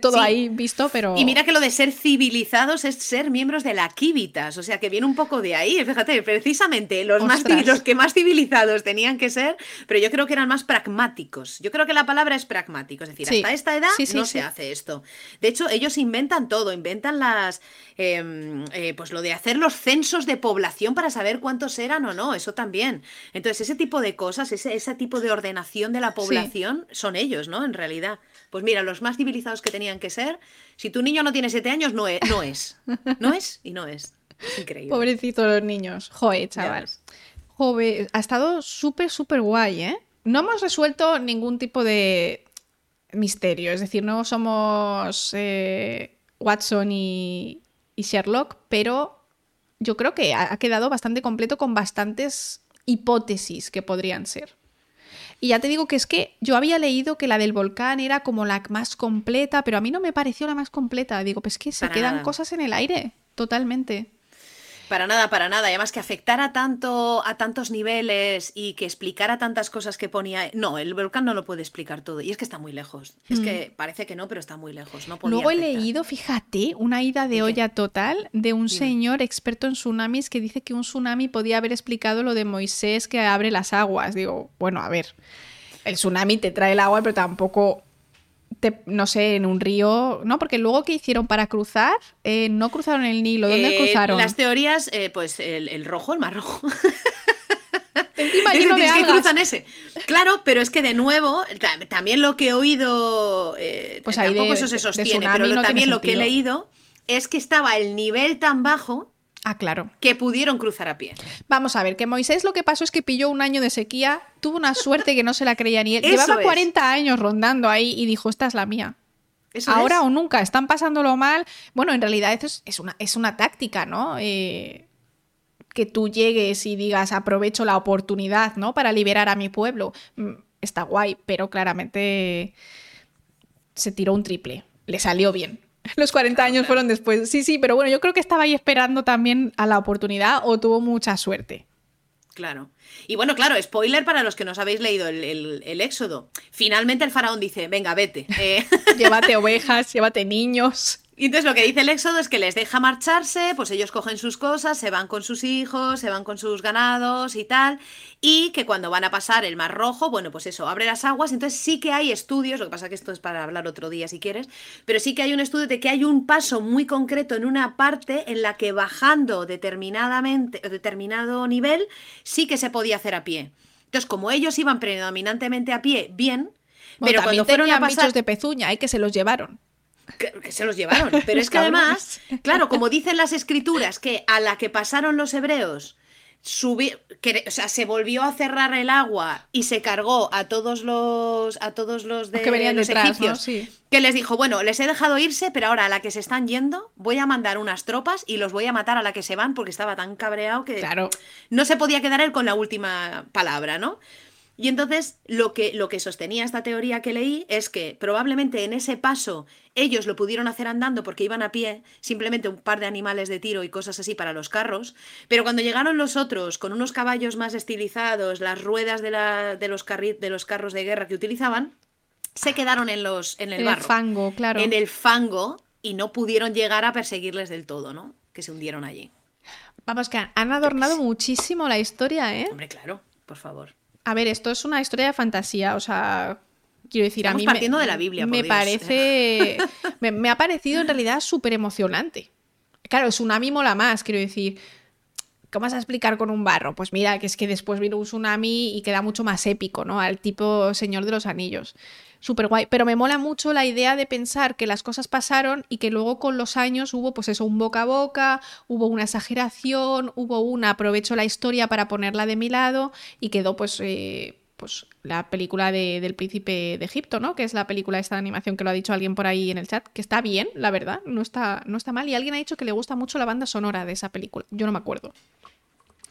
todo 0.00 0.20
ahí 0.20 0.48
visto, 0.48 0.88
pero... 0.88 1.14
Y 1.16 1.24
mira 1.24 1.44
que 1.44 1.52
lo 1.52 1.60
de 1.60 1.70
ser 1.70 1.92
civilizados 1.92 2.84
es 2.84 2.96
ser 2.96 3.30
miembros 3.30 3.64
de 3.64 3.74
la 3.74 3.88
Kivitas, 3.88 4.58
o 4.58 4.62
sea 4.62 4.80
que 4.80 4.88
viene 4.88 5.06
un 5.06 5.14
poco 5.14 5.42
de 5.42 5.54
ahí, 5.54 5.84
fíjate, 5.84 6.22
precisamente 6.22 7.04
los, 7.04 7.22
más, 7.22 7.44
los 7.64 7.82
que 7.82 7.94
más 7.94 8.14
civilizados 8.14 8.82
tenían 8.82 9.18
que 9.18 9.30
ser, 9.30 9.56
pero 9.86 10.00
yo 10.00 10.10
creo 10.10 10.26
que 10.26 10.32
eran 10.32 10.48
más 10.48 10.64
pragmáticos. 10.64 11.58
Yo 11.60 11.70
creo 11.70 11.86
que 11.86 11.94
la 11.94 12.06
palabra 12.06 12.36
es 12.36 12.46
pragmático, 12.46 13.04
es 13.04 13.10
decir, 13.10 13.28
hasta 13.28 13.52
esta 13.52 13.76
edad 13.76 13.88
no 14.14 14.24
se 14.24 14.40
hace 14.40 14.72
esto. 14.72 15.02
De 15.40 15.48
hecho, 15.48 15.68
ellos 15.68 15.98
inventan 15.98 16.48
todo, 16.48 16.72
inventan 16.72 17.18
las... 17.18 17.60
Em, 17.98 18.64
eh, 18.72 18.92
pues 18.94 19.10
lo 19.10 19.22
de 19.22 19.32
hacer 19.32 19.56
los 19.56 19.74
censos 19.74 20.26
de 20.26 20.36
población 20.36 20.94
para 20.94 21.08
saber 21.08 21.40
cuántos 21.40 21.78
eran 21.78 22.04
o 22.04 22.12
no, 22.12 22.34
eso 22.34 22.52
también. 22.52 23.02
Entonces, 23.32 23.62
ese 23.62 23.74
tipo 23.74 24.00
de 24.00 24.16
cosas, 24.16 24.52
ese, 24.52 24.74
ese 24.74 24.94
tipo 24.94 25.20
de 25.20 25.30
ordenación 25.30 25.92
de 25.92 26.00
la 26.00 26.14
población 26.14 26.86
son 26.90 27.16
ellos, 27.16 27.48
¿no? 27.48 27.64
En 27.64 27.72
realidad. 27.72 28.18
Pues 28.56 28.64
mira, 28.64 28.82
los 28.82 29.02
más 29.02 29.18
civilizados 29.18 29.60
que 29.60 29.70
tenían 29.70 29.98
que 29.98 30.08
ser, 30.08 30.40
si 30.76 30.88
tu 30.88 31.02
niño 31.02 31.22
no 31.22 31.30
tiene 31.30 31.50
siete 31.50 31.68
años, 31.68 31.92
no 31.92 32.08
es. 32.08 32.20
No 32.30 32.42
es, 32.42 32.78
no 33.20 33.34
es 33.34 33.60
y 33.62 33.72
no 33.72 33.86
es. 33.86 34.14
Es 34.40 34.58
increíble. 34.58 34.88
Pobrecitos 34.88 35.44
los 35.44 35.62
niños. 35.62 36.08
Joder, 36.08 36.48
chaval. 36.48 36.88
Joder, 37.48 38.08
ha 38.14 38.18
estado 38.18 38.62
súper, 38.62 39.10
súper 39.10 39.42
guay, 39.42 39.82
¿eh? 39.82 39.98
No 40.24 40.40
hemos 40.40 40.62
resuelto 40.62 41.18
ningún 41.18 41.58
tipo 41.58 41.84
de 41.84 42.44
misterio. 43.12 43.72
Es 43.72 43.80
decir, 43.80 44.02
no 44.02 44.24
somos 44.24 45.34
eh, 45.34 46.16
Watson 46.40 46.90
y, 46.92 47.60
y 47.94 48.02
Sherlock, 48.04 48.56
pero 48.70 49.20
yo 49.80 49.98
creo 49.98 50.14
que 50.14 50.32
ha 50.32 50.56
quedado 50.56 50.88
bastante 50.88 51.20
completo 51.20 51.58
con 51.58 51.74
bastantes 51.74 52.62
hipótesis 52.86 53.70
que 53.70 53.82
podrían 53.82 54.24
ser. 54.24 54.56
Y 55.40 55.48
ya 55.48 55.60
te 55.60 55.68
digo 55.68 55.86
que 55.86 55.96
es 55.96 56.06
que 56.06 56.36
yo 56.40 56.56
había 56.56 56.78
leído 56.78 57.18
que 57.18 57.26
la 57.26 57.38
del 57.38 57.52
volcán 57.52 58.00
era 58.00 58.20
como 58.20 58.46
la 58.46 58.62
más 58.68 58.96
completa, 58.96 59.62
pero 59.62 59.78
a 59.78 59.80
mí 59.80 59.90
no 59.90 60.00
me 60.00 60.12
pareció 60.12 60.46
la 60.46 60.54
más 60.54 60.70
completa. 60.70 61.22
Digo, 61.24 61.42
pues 61.42 61.58
que 61.58 61.72
se 61.72 61.90
quedan 61.90 62.22
cosas 62.22 62.52
en 62.52 62.60
el 62.60 62.72
aire, 62.72 63.12
totalmente. 63.34 64.15
Para 64.88 65.06
nada, 65.06 65.28
para 65.30 65.48
nada. 65.48 65.68
además 65.68 65.90
que 65.90 65.98
afectara 65.98 66.52
tanto 66.52 67.22
a 67.26 67.36
tantos 67.36 67.70
niveles 67.70 68.52
y 68.54 68.74
que 68.74 68.84
explicara 68.84 69.38
tantas 69.38 69.68
cosas 69.70 69.98
que 69.98 70.08
ponía. 70.08 70.50
No, 70.54 70.78
el 70.78 70.94
volcán 70.94 71.24
no 71.24 71.34
lo 71.34 71.44
puede 71.44 71.62
explicar 71.62 72.02
todo. 72.02 72.20
Y 72.20 72.30
es 72.30 72.36
que 72.36 72.44
está 72.44 72.58
muy 72.58 72.72
lejos. 72.72 73.14
Es 73.28 73.40
que 73.40 73.70
mm. 73.72 73.76
parece 73.76 74.06
que 74.06 74.14
no, 74.14 74.28
pero 74.28 74.38
está 74.38 74.56
muy 74.56 74.72
lejos. 74.72 75.08
No 75.08 75.18
Luego 75.24 75.50
he 75.50 75.56
leído, 75.56 76.04
fíjate, 76.04 76.74
una 76.76 77.02
ida 77.02 77.26
de 77.26 77.42
olla 77.42 77.68
total 77.68 78.28
de 78.32 78.52
un 78.52 78.68
señor 78.68 79.22
experto 79.22 79.66
en 79.66 79.72
tsunamis 79.72 80.30
que 80.30 80.40
dice 80.40 80.60
que 80.60 80.74
un 80.74 80.82
tsunami 80.82 81.28
podía 81.28 81.58
haber 81.58 81.72
explicado 81.72 82.22
lo 82.22 82.34
de 82.34 82.44
Moisés 82.44 83.08
que 83.08 83.20
abre 83.20 83.50
las 83.50 83.72
aguas. 83.72 84.14
Digo, 84.14 84.50
bueno, 84.58 84.80
a 84.80 84.88
ver. 84.88 85.14
El 85.84 85.94
tsunami 85.94 86.36
te 86.36 86.50
trae 86.50 86.72
el 86.72 86.80
agua, 86.80 87.02
pero 87.02 87.14
tampoco 87.14 87.85
no 88.86 89.06
sé, 89.06 89.36
en 89.36 89.46
un 89.46 89.60
río, 89.60 90.22
¿no? 90.24 90.38
Porque 90.38 90.58
luego 90.58 90.82
que 90.82 90.94
hicieron 90.94 91.26
para 91.26 91.46
cruzar, 91.46 91.96
eh, 92.24 92.48
no 92.50 92.70
cruzaron 92.70 93.04
el 93.04 93.22
Nilo, 93.22 93.48
¿dónde 93.48 93.76
eh, 93.76 93.78
cruzaron? 93.78 94.18
Las 94.18 94.34
teorías, 94.34 94.88
eh, 94.92 95.10
pues 95.10 95.38
el, 95.40 95.84
rojo, 95.84 96.14
el 96.14 96.18
más 96.18 96.34
rojo. 96.34 96.66
Encima 98.16 98.50
algas. 98.50 99.06
cruzan 99.06 99.38
ese. 99.38 99.66
Claro, 100.06 100.40
pero 100.44 100.60
es 100.60 100.70
que 100.70 100.82
de 100.82 100.94
nuevo, 100.94 101.42
también 101.88 102.22
lo 102.22 102.36
que 102.36 102.48
he 102.48 102.52
oído, 102.54 103.56
pues 104.04 104.16
tampoco 104.16 104.54
eso 104.54 104.68
se 104.68 104.78
sostiene, 104.78 105.28
pero 105.32 105.62
también 105.62 105.90
lo 105.90 106.00
que 106.00 106.12
he 106.12 106.16
leído 106.16 106.68
es 107.06 107.28
que 107.28 107.36
estaba 107.36 107.76
el 107.76 107.94
nivel 107.94 108.38
tan 108.38 108.62
bajo 108.62 109.12
Ah, 109.44 109.58
claro. 109.58 109.90
Que 110.00 110.14
pudieron 110.14 110.58
cruzar 110.58 110.88
a 110.88 110.98
pie. 110.98 111.14
Vamos 111.48 111.76
a 111.76 111.82
ver, 111.82 111.96
que 111.96 112.06
Moisés 112.06 112.42
lo 112.42 112.52
que 112.52 112.64
pasó 112.64 112.82
es 112.82 112.90
que 112.90 113.02
pilló 113.02 113.28
un 113.30 113.40
año 113.40 113.60
de 113.60 113.70
sequía, 113.70 114.22
tuvo 114.40 114.56
una 114.56 114.74
suerte 114.74 115.14
que 115.14 115.22
no 115.22 115.34
se 115.34 115.44
la 115.44 115.54
creía 115.54 115.84
ni 115.84 115.96
él. 115.96 116.02
Llevaba 116.02 116.42
40 116.42 116.90
años 116.90 117.18
rondando 117.18 117.68
ahí 117.68 117.94
y 117.96 118.06
dijo, 118.06 118.28
esta 118.28 118.46
es 118.46 118.54
la 118.54 118.66
mía. 118.66 118.96
Ahora 119.66 120.02
o 120.02 120.10
nunca, 120.10 120.40
están 120.40 120.66
pasándolo 120.66 121.16
mal. 121.16 121.46
Bueno, 121.74 121.92
en 121.92 122.00
realidad 122.00 122.32
eso 122.32 122.60
es, 122.64 122.80
una, 122.80 122.96
es 122.98 123.16
una 123.16 123.36
táctica, 123.36 123.86
¿no? 123.86 124.18
Eh, 124.18 124.86
que 125.72 125.86
tú 125.86 126.08
llegues 126.08 126.66
y 126.66 126.76
digas, 126.76 127.12
aprovecho 127.12 127.64
la 127.64 127.76
oportunidad, 127.76 128.56
¿no? 128.56 128.74
Para 128.74 128.92
liberar 128.92 129.28
a 129.28 129.36
mi 129.36 129.48
pueblo. 129.48 129.92
Mm, 130.16 130.32
está 130.60 130.82
guay, 130.82 131.16
pero 131.26 131.50
claramente 131.50 132.54
se 133.74 133.92
tiró 133.92 134.12
un 134.14 134.22
triple. 134.22 134.64
Le 134.86 134.98
salió 134.98 135.32
bien. 135.32 135.60
Los 135.96 136.12
40 136.12 136.42
años 136.42 136.66
fueron 136.66 136.88
después. 136.88 137.30
Sí, 137.30 137.44
sí, 137.44 137.58
pero 137.58 137.76
bueno, 137.76 137.90
yo 137.90 138.00
creo 138.00 138.14
que 138.14 138.20
estaba 138.20 138.44
ahí 138.44 138.54
esperando 138.54 139.04
también 139.04 139.52
a 139.56 139.66
la 139.66 139.78
oportunidad 139.78 140.40
o 140.44 140.58
tuvo 140.58 140.80
mucha 140.80 141.16
suerte. 141.16 141.66
Claro. 142.34 142.70
Y 143.06 143.16
bueno, 143.16 143.34
claro, 143.34 143.60
spoiler 143.62 144.04
para 144.04 144.22
los 144.22 144.36
que 144.36 144.44
no 144.44 144.52
habéis 144.54 144.80
leído 144.80 145.08
el, 145.08 145.80
Éxodo. 145.80 146.30
Finalmente 146.50 147.04
el 147.04 147.10
faraón 147.10 147.40
dice, 147.40 147.66
venga, 147.68 147.94
vete. 147.94 148.26
Eh". 148.38 148.66
llévate 148.98 149.36
ovejas, 149.36 149.92
llévate 149.92 150.24
niños. 150.26 151.00
Y 151.18 151.26
entonces 151.26 151.46
lo 151.46 151.54
que 151.54 151.64
dice 151.64 151.80
el 151.80 151.88
Éxodo 151.88 152.18
es 152.18 152.28
que 152.28 152.38
les 152.38 152.54
deja 152.54 152.78
marcharse, 152.78 153.54
pues 153.56 153.70
ellos 153.70 153.90
cogen 153.90 154.18
sus 154.18 154.36
cosas, 154.36 154.76
se 154.76 154.90
van 154.90 155.08
con 155.08 155.22
sus 155.22 155.44
hijos, 155.44 155.98
se 155.98 156.10
van 156.10 156.24
con 156.24 156.36
sus 156.36 156.60
ganados 156.60 157.36
y 157.36 157.44
tal, 157.44 157.78
y 158.20 158.50
que 158.50 158.66
cuando 158.66 158.90
van 158.90 159.02
a 159.02 159.10
pasar 159.10 159.46
el 159.46 159.56
Mar 159.56 159.74
Rojo, 159.74 160.10
bueno, 160.10 160.30
pues 160.30 160.46
eso, 160.46 160.68
abre 160.68 160.84
las 160.84 161.06
aguas, 161.06 161.32
entonces 161.32 161.58
sí 161.58 161.80
que 161.80 161.90
hay 161.90 162.12
estudios, 162.12 162.60
lo 162.60 162.66
que 162.66 162.72
pasa 162.72 162.90
que 162.90 162.94
esto 162.94 163.12
es 163.12 163.18
para 163.18 163.44
hablar 163.44 163.66
otro 163.66 163.88
día 163.88 164.08
si 164.08 164.20
quieres, 164.20 164.50
pero 164.84 165.00
sí 165.00 165.14
que 165.14 165.22
hay 165.22 165.32
un 165.32 165.40
estudio 165.40 165.66
de 165.66 165.80
que 165.80 165.88
hay 165.88 166.04
un 166.04 166.26
paso 166.26 166.60
muy 166.60 166.84
concreto 166.84 167.34
en 167.34 167.46
una 167.46 167.78
parte 167.78 168.30
en 168.30 168.42
la 168.42 168.58
que 168.58 168.72
bajando 168.72 169.46
determinadamente, 169.46 170.68
determinado 170.68 171.48
nivel, 171.48 171.86
sí 172.24 172.46
que 172.46 172.58
se 172.58 172.68
podía 172.68 172.96
hacer 172.96 173.14
a 173.14 173.24
pie. 173.24 173.52
Entonces, 173.86 174.04
como 174.04 174.30
ellos 174.30 174.58
iban 174.58 174.80
predominantemente 174.80 175.72
a 175.72 175.80
pie, 175.80 176.10
bien, 176.12 176.50
pero 177.00 177.22
cuando 177.22 177.46
fueron 177.46 177.70
a 177.70 177.80
pasar... 177.80 178.12
de 178.12 178.22
pezuña, 178.22 178.68
hay 178.68 178.76
que 178.76 178.88
se 178.88 178.98
los 178.98 179.12
llevaron. 179.12 179.58
Que, 180.18 180.52
se 180.52 180.64
los 180.64 180.76
llevaron. 180.76 181.10
Pero 181.26 181.40
es 181.40 181.50
que 181.50 181.58
además, 181.58 182.20
claro, 182.42 182.68
como 182.68 182.88
dicen 182.88 183.16
las 183.16 183.32
escrituras, 183.32 183.98
que 183.98 184.24
a 184.26 184.40
la 184.40 184.56
que 184.58 184.70
pasaron 184.70 185.16
los 185.16 185.34
hebreos, 185.34 185.96
que, 187.20 187.44
o 187.46 187.50
sea, 187.50 187.68
se 187.68 187.84
volvió 187.86 188.22
a 188.22 188.32
cerrar 188.32 188.72
el 188.74 188.88
agua 188.88 189.48
y 189.50 189.64
se 189.64 189.82
cargó 189.82 190.32
a 190.32 190.44
todos 190.44 190.82
los 190.82 191.58
a 191.60 191.72
todos 191.72 192.04
los 192.04 192.30
de 192.30 192.40
que 192.40 192.50
venían 192.52 192.76
los 192.76 192.86
detrás, 192.86 193.20
egipcios 193.20 193.68
que 193.90 194.00
les 194.00 194.14
dijo 194.14 194.36
bueno 194.36 194.62
les 194.62 194.78
he 194.78 194.86
dejado 194.86 195.18
irse 195.18 195.50
pero 195.50 195.66
ahora 195.68 195.86
a 195.86 195.88
la 195.88 196.00
que 196.00 196.12
se 196.12 196.20
están 196.20 196.46
yendo 196.46 196.92
voy 196.94 197.18
a 197.18 197.26
mandar 197.26 197.58
unas 197.58 197.84
tropas 197.84 198.22
y 198.28 198.36
los 198.36 198.52
voy 198.52 198.66
a 198.66 198.72
matar 198.72 198.96
a 198.96 199.02
la 199.02 199.12
que 199.12 199.24
se 199.24 199.34
van 199.34 199.54
porque 199.54 199.70
estaba 199.70 199.96
tan 199.96 200.14
cabreado 200.14 200.64
que 200.64 200.76
claro. 200.76 201.10
no 201.50 201.64
se 201.64 201.76
podía 201.76 202.00
quedar 202.00 202.20
él 202.20 202.30
con 202.30 202.46
la 202.46 202.54
última 202.54 203.26
palabra 203.32 203.78
no 203.78 203.98
y 204.56 204.68
entonces 204.68 205.18
lo 205.26 205.52
que, 205.52 205.72
lo 205.74 205.88
que 205.88 206.00
sostenía 206.00 206.44
esta 206.44 206.62
teoría 206.62 207.02
que 207.02 207.12
leí 207.12 207.44
es 207.48 207.68
que 207.68 207.96
probablemente 207.98 208.64
en 208.64 208.72
ese 208.72 208.96
paso 208.96 209.46
ellos 209.74 210.06
lo 210.06 210.16
pudieron 210.16 210.48
hacer 210.48 210.66
andando 210.66 211.02
porque 211.02 211.24
iban 211.24 211.42
a 211.42 211.52
pie, 211.52 211.82
simplemente 212.00 212.48
un 212.48 212.56
par 212.56 212.80
de 212.80 212.86
animales 212.86 213.28
de 213.28 213.38
tiro 213.38 213.62
y 213.62 213.68
cosas 213.68 214.00
así 214.00 214.14
para 214.14 214.32
los 214.32 214.48
carros, 214.48 214.94
pero 215.28 215.42
cuando 215.42 215.62
llegaron 215.62 215.98
los 215.98 216.16
otros 216.16 216.56
con 216.56 216.72
unos 216.72 216.92
caballos 216.92 217.36
más 217.36 217.52
estilizados, 217.52 218.40
las 218.40 218.62
ruedas 218.62 219.02
de, 219.02 219.10
la, 219.10 219.56
de, 219.56 219.68
los, 219.68 219.84
de 219.84 220.30
los 220.30 220.46
carros 220.46 220.72
de 220.72 220.84
guerra 220.84 221.06
que 221.06 221.14
utilizaban, 221.14 221.74
se 222.34 222.54
quedaron 222.54 222.88
en, 222.88 223.02
los, 223.02 223.38
en 223.38 223.52
el 223.52 223.60
en 223.60 223.66
barro. 223.66 223.80
El 223.80 223.86
fango, 223.86 224.34
claro. 224.34 224.60
En 224.60 224.72
el 224.72 224.86
fango 224.88 225.58
y 225.82 225.94
no 225.94 226.12
pudieron 226.12 226.54
llegar 226.54 226.84
a 226.84 226.92
perseguirles 226.92 227.48
del 227.48 227.66
todo, 227.66 227.92
¿no? 227.92 228.14
Que 228.32 228.42
se 228.42 228.52
hundieron 228.52 228.84
allí. 228.84 229.10
Vamos, 229.84 230.08
que 230.08 230.18
han 230.34 230.52
adornado 230.52 230.96
muchísimo 230.96 231.68
la 231.68 231.78
historia, 231.78 232.34
¿eh? 232.36 232.48
Hombre, 232.50 232.68
claro, 232.68 233.00
por 233.24 233.36
favor. 233.36 233.74
A 234.06 234.14
ver, 234.14 234.28
esto 234.28 234.52
es 234.52 234.64
una 234.64 234.80
historia 234.80 235.06
de 235.06 235.12
fantasía, 235.12 235.74
o 235.74 235.80
sea, 235.80 236.38
quiero 236.88 237.06
decir, 237.06 237.26
a 237.26 237.34
mí 237.34 237.44
partiendo 237.44 237.76
de 237.76 237.86
la 237.86 237.96
Biblia, 237.96 238.24
me 238.24 238.44
parece, 238.44 239.58
me, 239.98 240.30
ha 240.30 240.38
parecido 240.38 240.80
en 240.80 240.86
realidad 240.86 241.18
súper 241.18 241.52
emocionante. 241.52 242.30
Claro, 242.88 243.08
tsunami 243.08 243.50
mola 243.50 243.74
más, 243.74 244.04
quiero 244.04 244.20
decir. 244.20 244.60
¿Cómo 245.52 245.64
vas 245.64 245.74
a 245.74 245.76
explicar 245.76 246.16
con 246.18 246.30
un 246.30 246.44
barro? 246.44 246.74
Pues 246.74 246.92
mira, 246.92 247.18
que 247.18 247.26
es 247.26 247.36
que 247.36 247.46
después 247.46 247.80
vino 247.80 247.96
un 247.96 248.04
tsunami 248.04 248.76
y 248.76 248.82
queda 248.82 249.02
mucho 249.02 249.24
más 249.24 249.46
épico, 249.46 249.84
¿no? 249.84 250.00
Al 250.00 250.18
tipo 250.18 250.74
Señor 250.74 251.04
de 251.04 251.12
los 251.12 251.26
Anillos 251.26 251.74
súper 252.20 252.48
guay. 252.48 252.66
Pero 252.66 252.84
me 252.84 252.96
mola 252.96 253.18
mucho 253.18 253.52
la 253.52 253.64
idea 253.64 253.96
de 253.96 254.06
pensar 254.06 254.56
que 254.56 254.66
las 254.66 254.82
cosas 254.82 255.08
pasaron 255.08 255.64
y 255.68 255.78
que 255.78 255.90
luego 255.90 256.18
con 256.18 256.36
los 256.36 256.56
años 256.56 256.92
hubo, 256.94 257.14
pues 257.14 257.28
eso, 257.28 257.44
un 257.44 257.58
boca 257.58 257.82
a 257.82 257.84
boca, 257.84 258.40
hubo 258.68 258.86
una 258.86 259.04
exageración, 259.04 260.12
hubo 260.16 260.40
una, 260.40 260.70
aprovecho 260.70 261.16
la 261.16 261.24
historia 261.24 261.68
para 261.68 261.88
ponerla 261.88 262.26
de 262.26 262.36
mi 262.36 262.48
lado 262.48 262.92
y 263.20 263.30
quedó, 263.30 263.56
pues. 263.56 263.80
Eh, 263.80 264.40
pues 264.56 264.86
la 265.02 265.30
película 265.30 265.72
de, 265.72 266.00
del 266.00 266.14
príncipe 266.14 266.76
de 266.78 266.84
Egipto, 266.84 267.20
¿no? 267.20 267.34
Que 267.34 267.44
es 267.44 267.54
la 267.54 267.66
película 267.66 267.98
de 267.98 268.02
esta 268.02 268.16
animación 268.16 268.56
que 268.56 268.64
lo 268.64 268.70
ha 268.70 268.72
dicho 268.72 268.92
alguien 268.92 269.14
por 269.14 269.26
ahí 269.26 269.50
en 269.50 269.58
el 269.58 269.68
chat, 269.68 269.86
que 269.88 270.00
está 270.00 270.20
bien, 270.20 270.48
la 270.54 270.70
verdad, 270.70 271.00
no 271.06 271.22
está, 271.22 271.62
no 271.66 271.76
está 271.76 271.92
mal. 271.92 272.08
Y 272.08 272.14
alguien 272.14 272.34
ha 272.34 272.38
dicho 272.38 272.56
que 272.56 272.64
le 272.64 272.72
gusta 272.72 272.96
mucho 272.96 273.18
la 273.18 273.24
banda 273.24 273.46
sonora 273.46 273.84
de 273.84 273.92
esa 273.92 274.10
película. 274.10 274.46
Yo 274.50 274.66
no 274.66 274.72
me 274.72 274.78
acuerdo. 274.78 275.12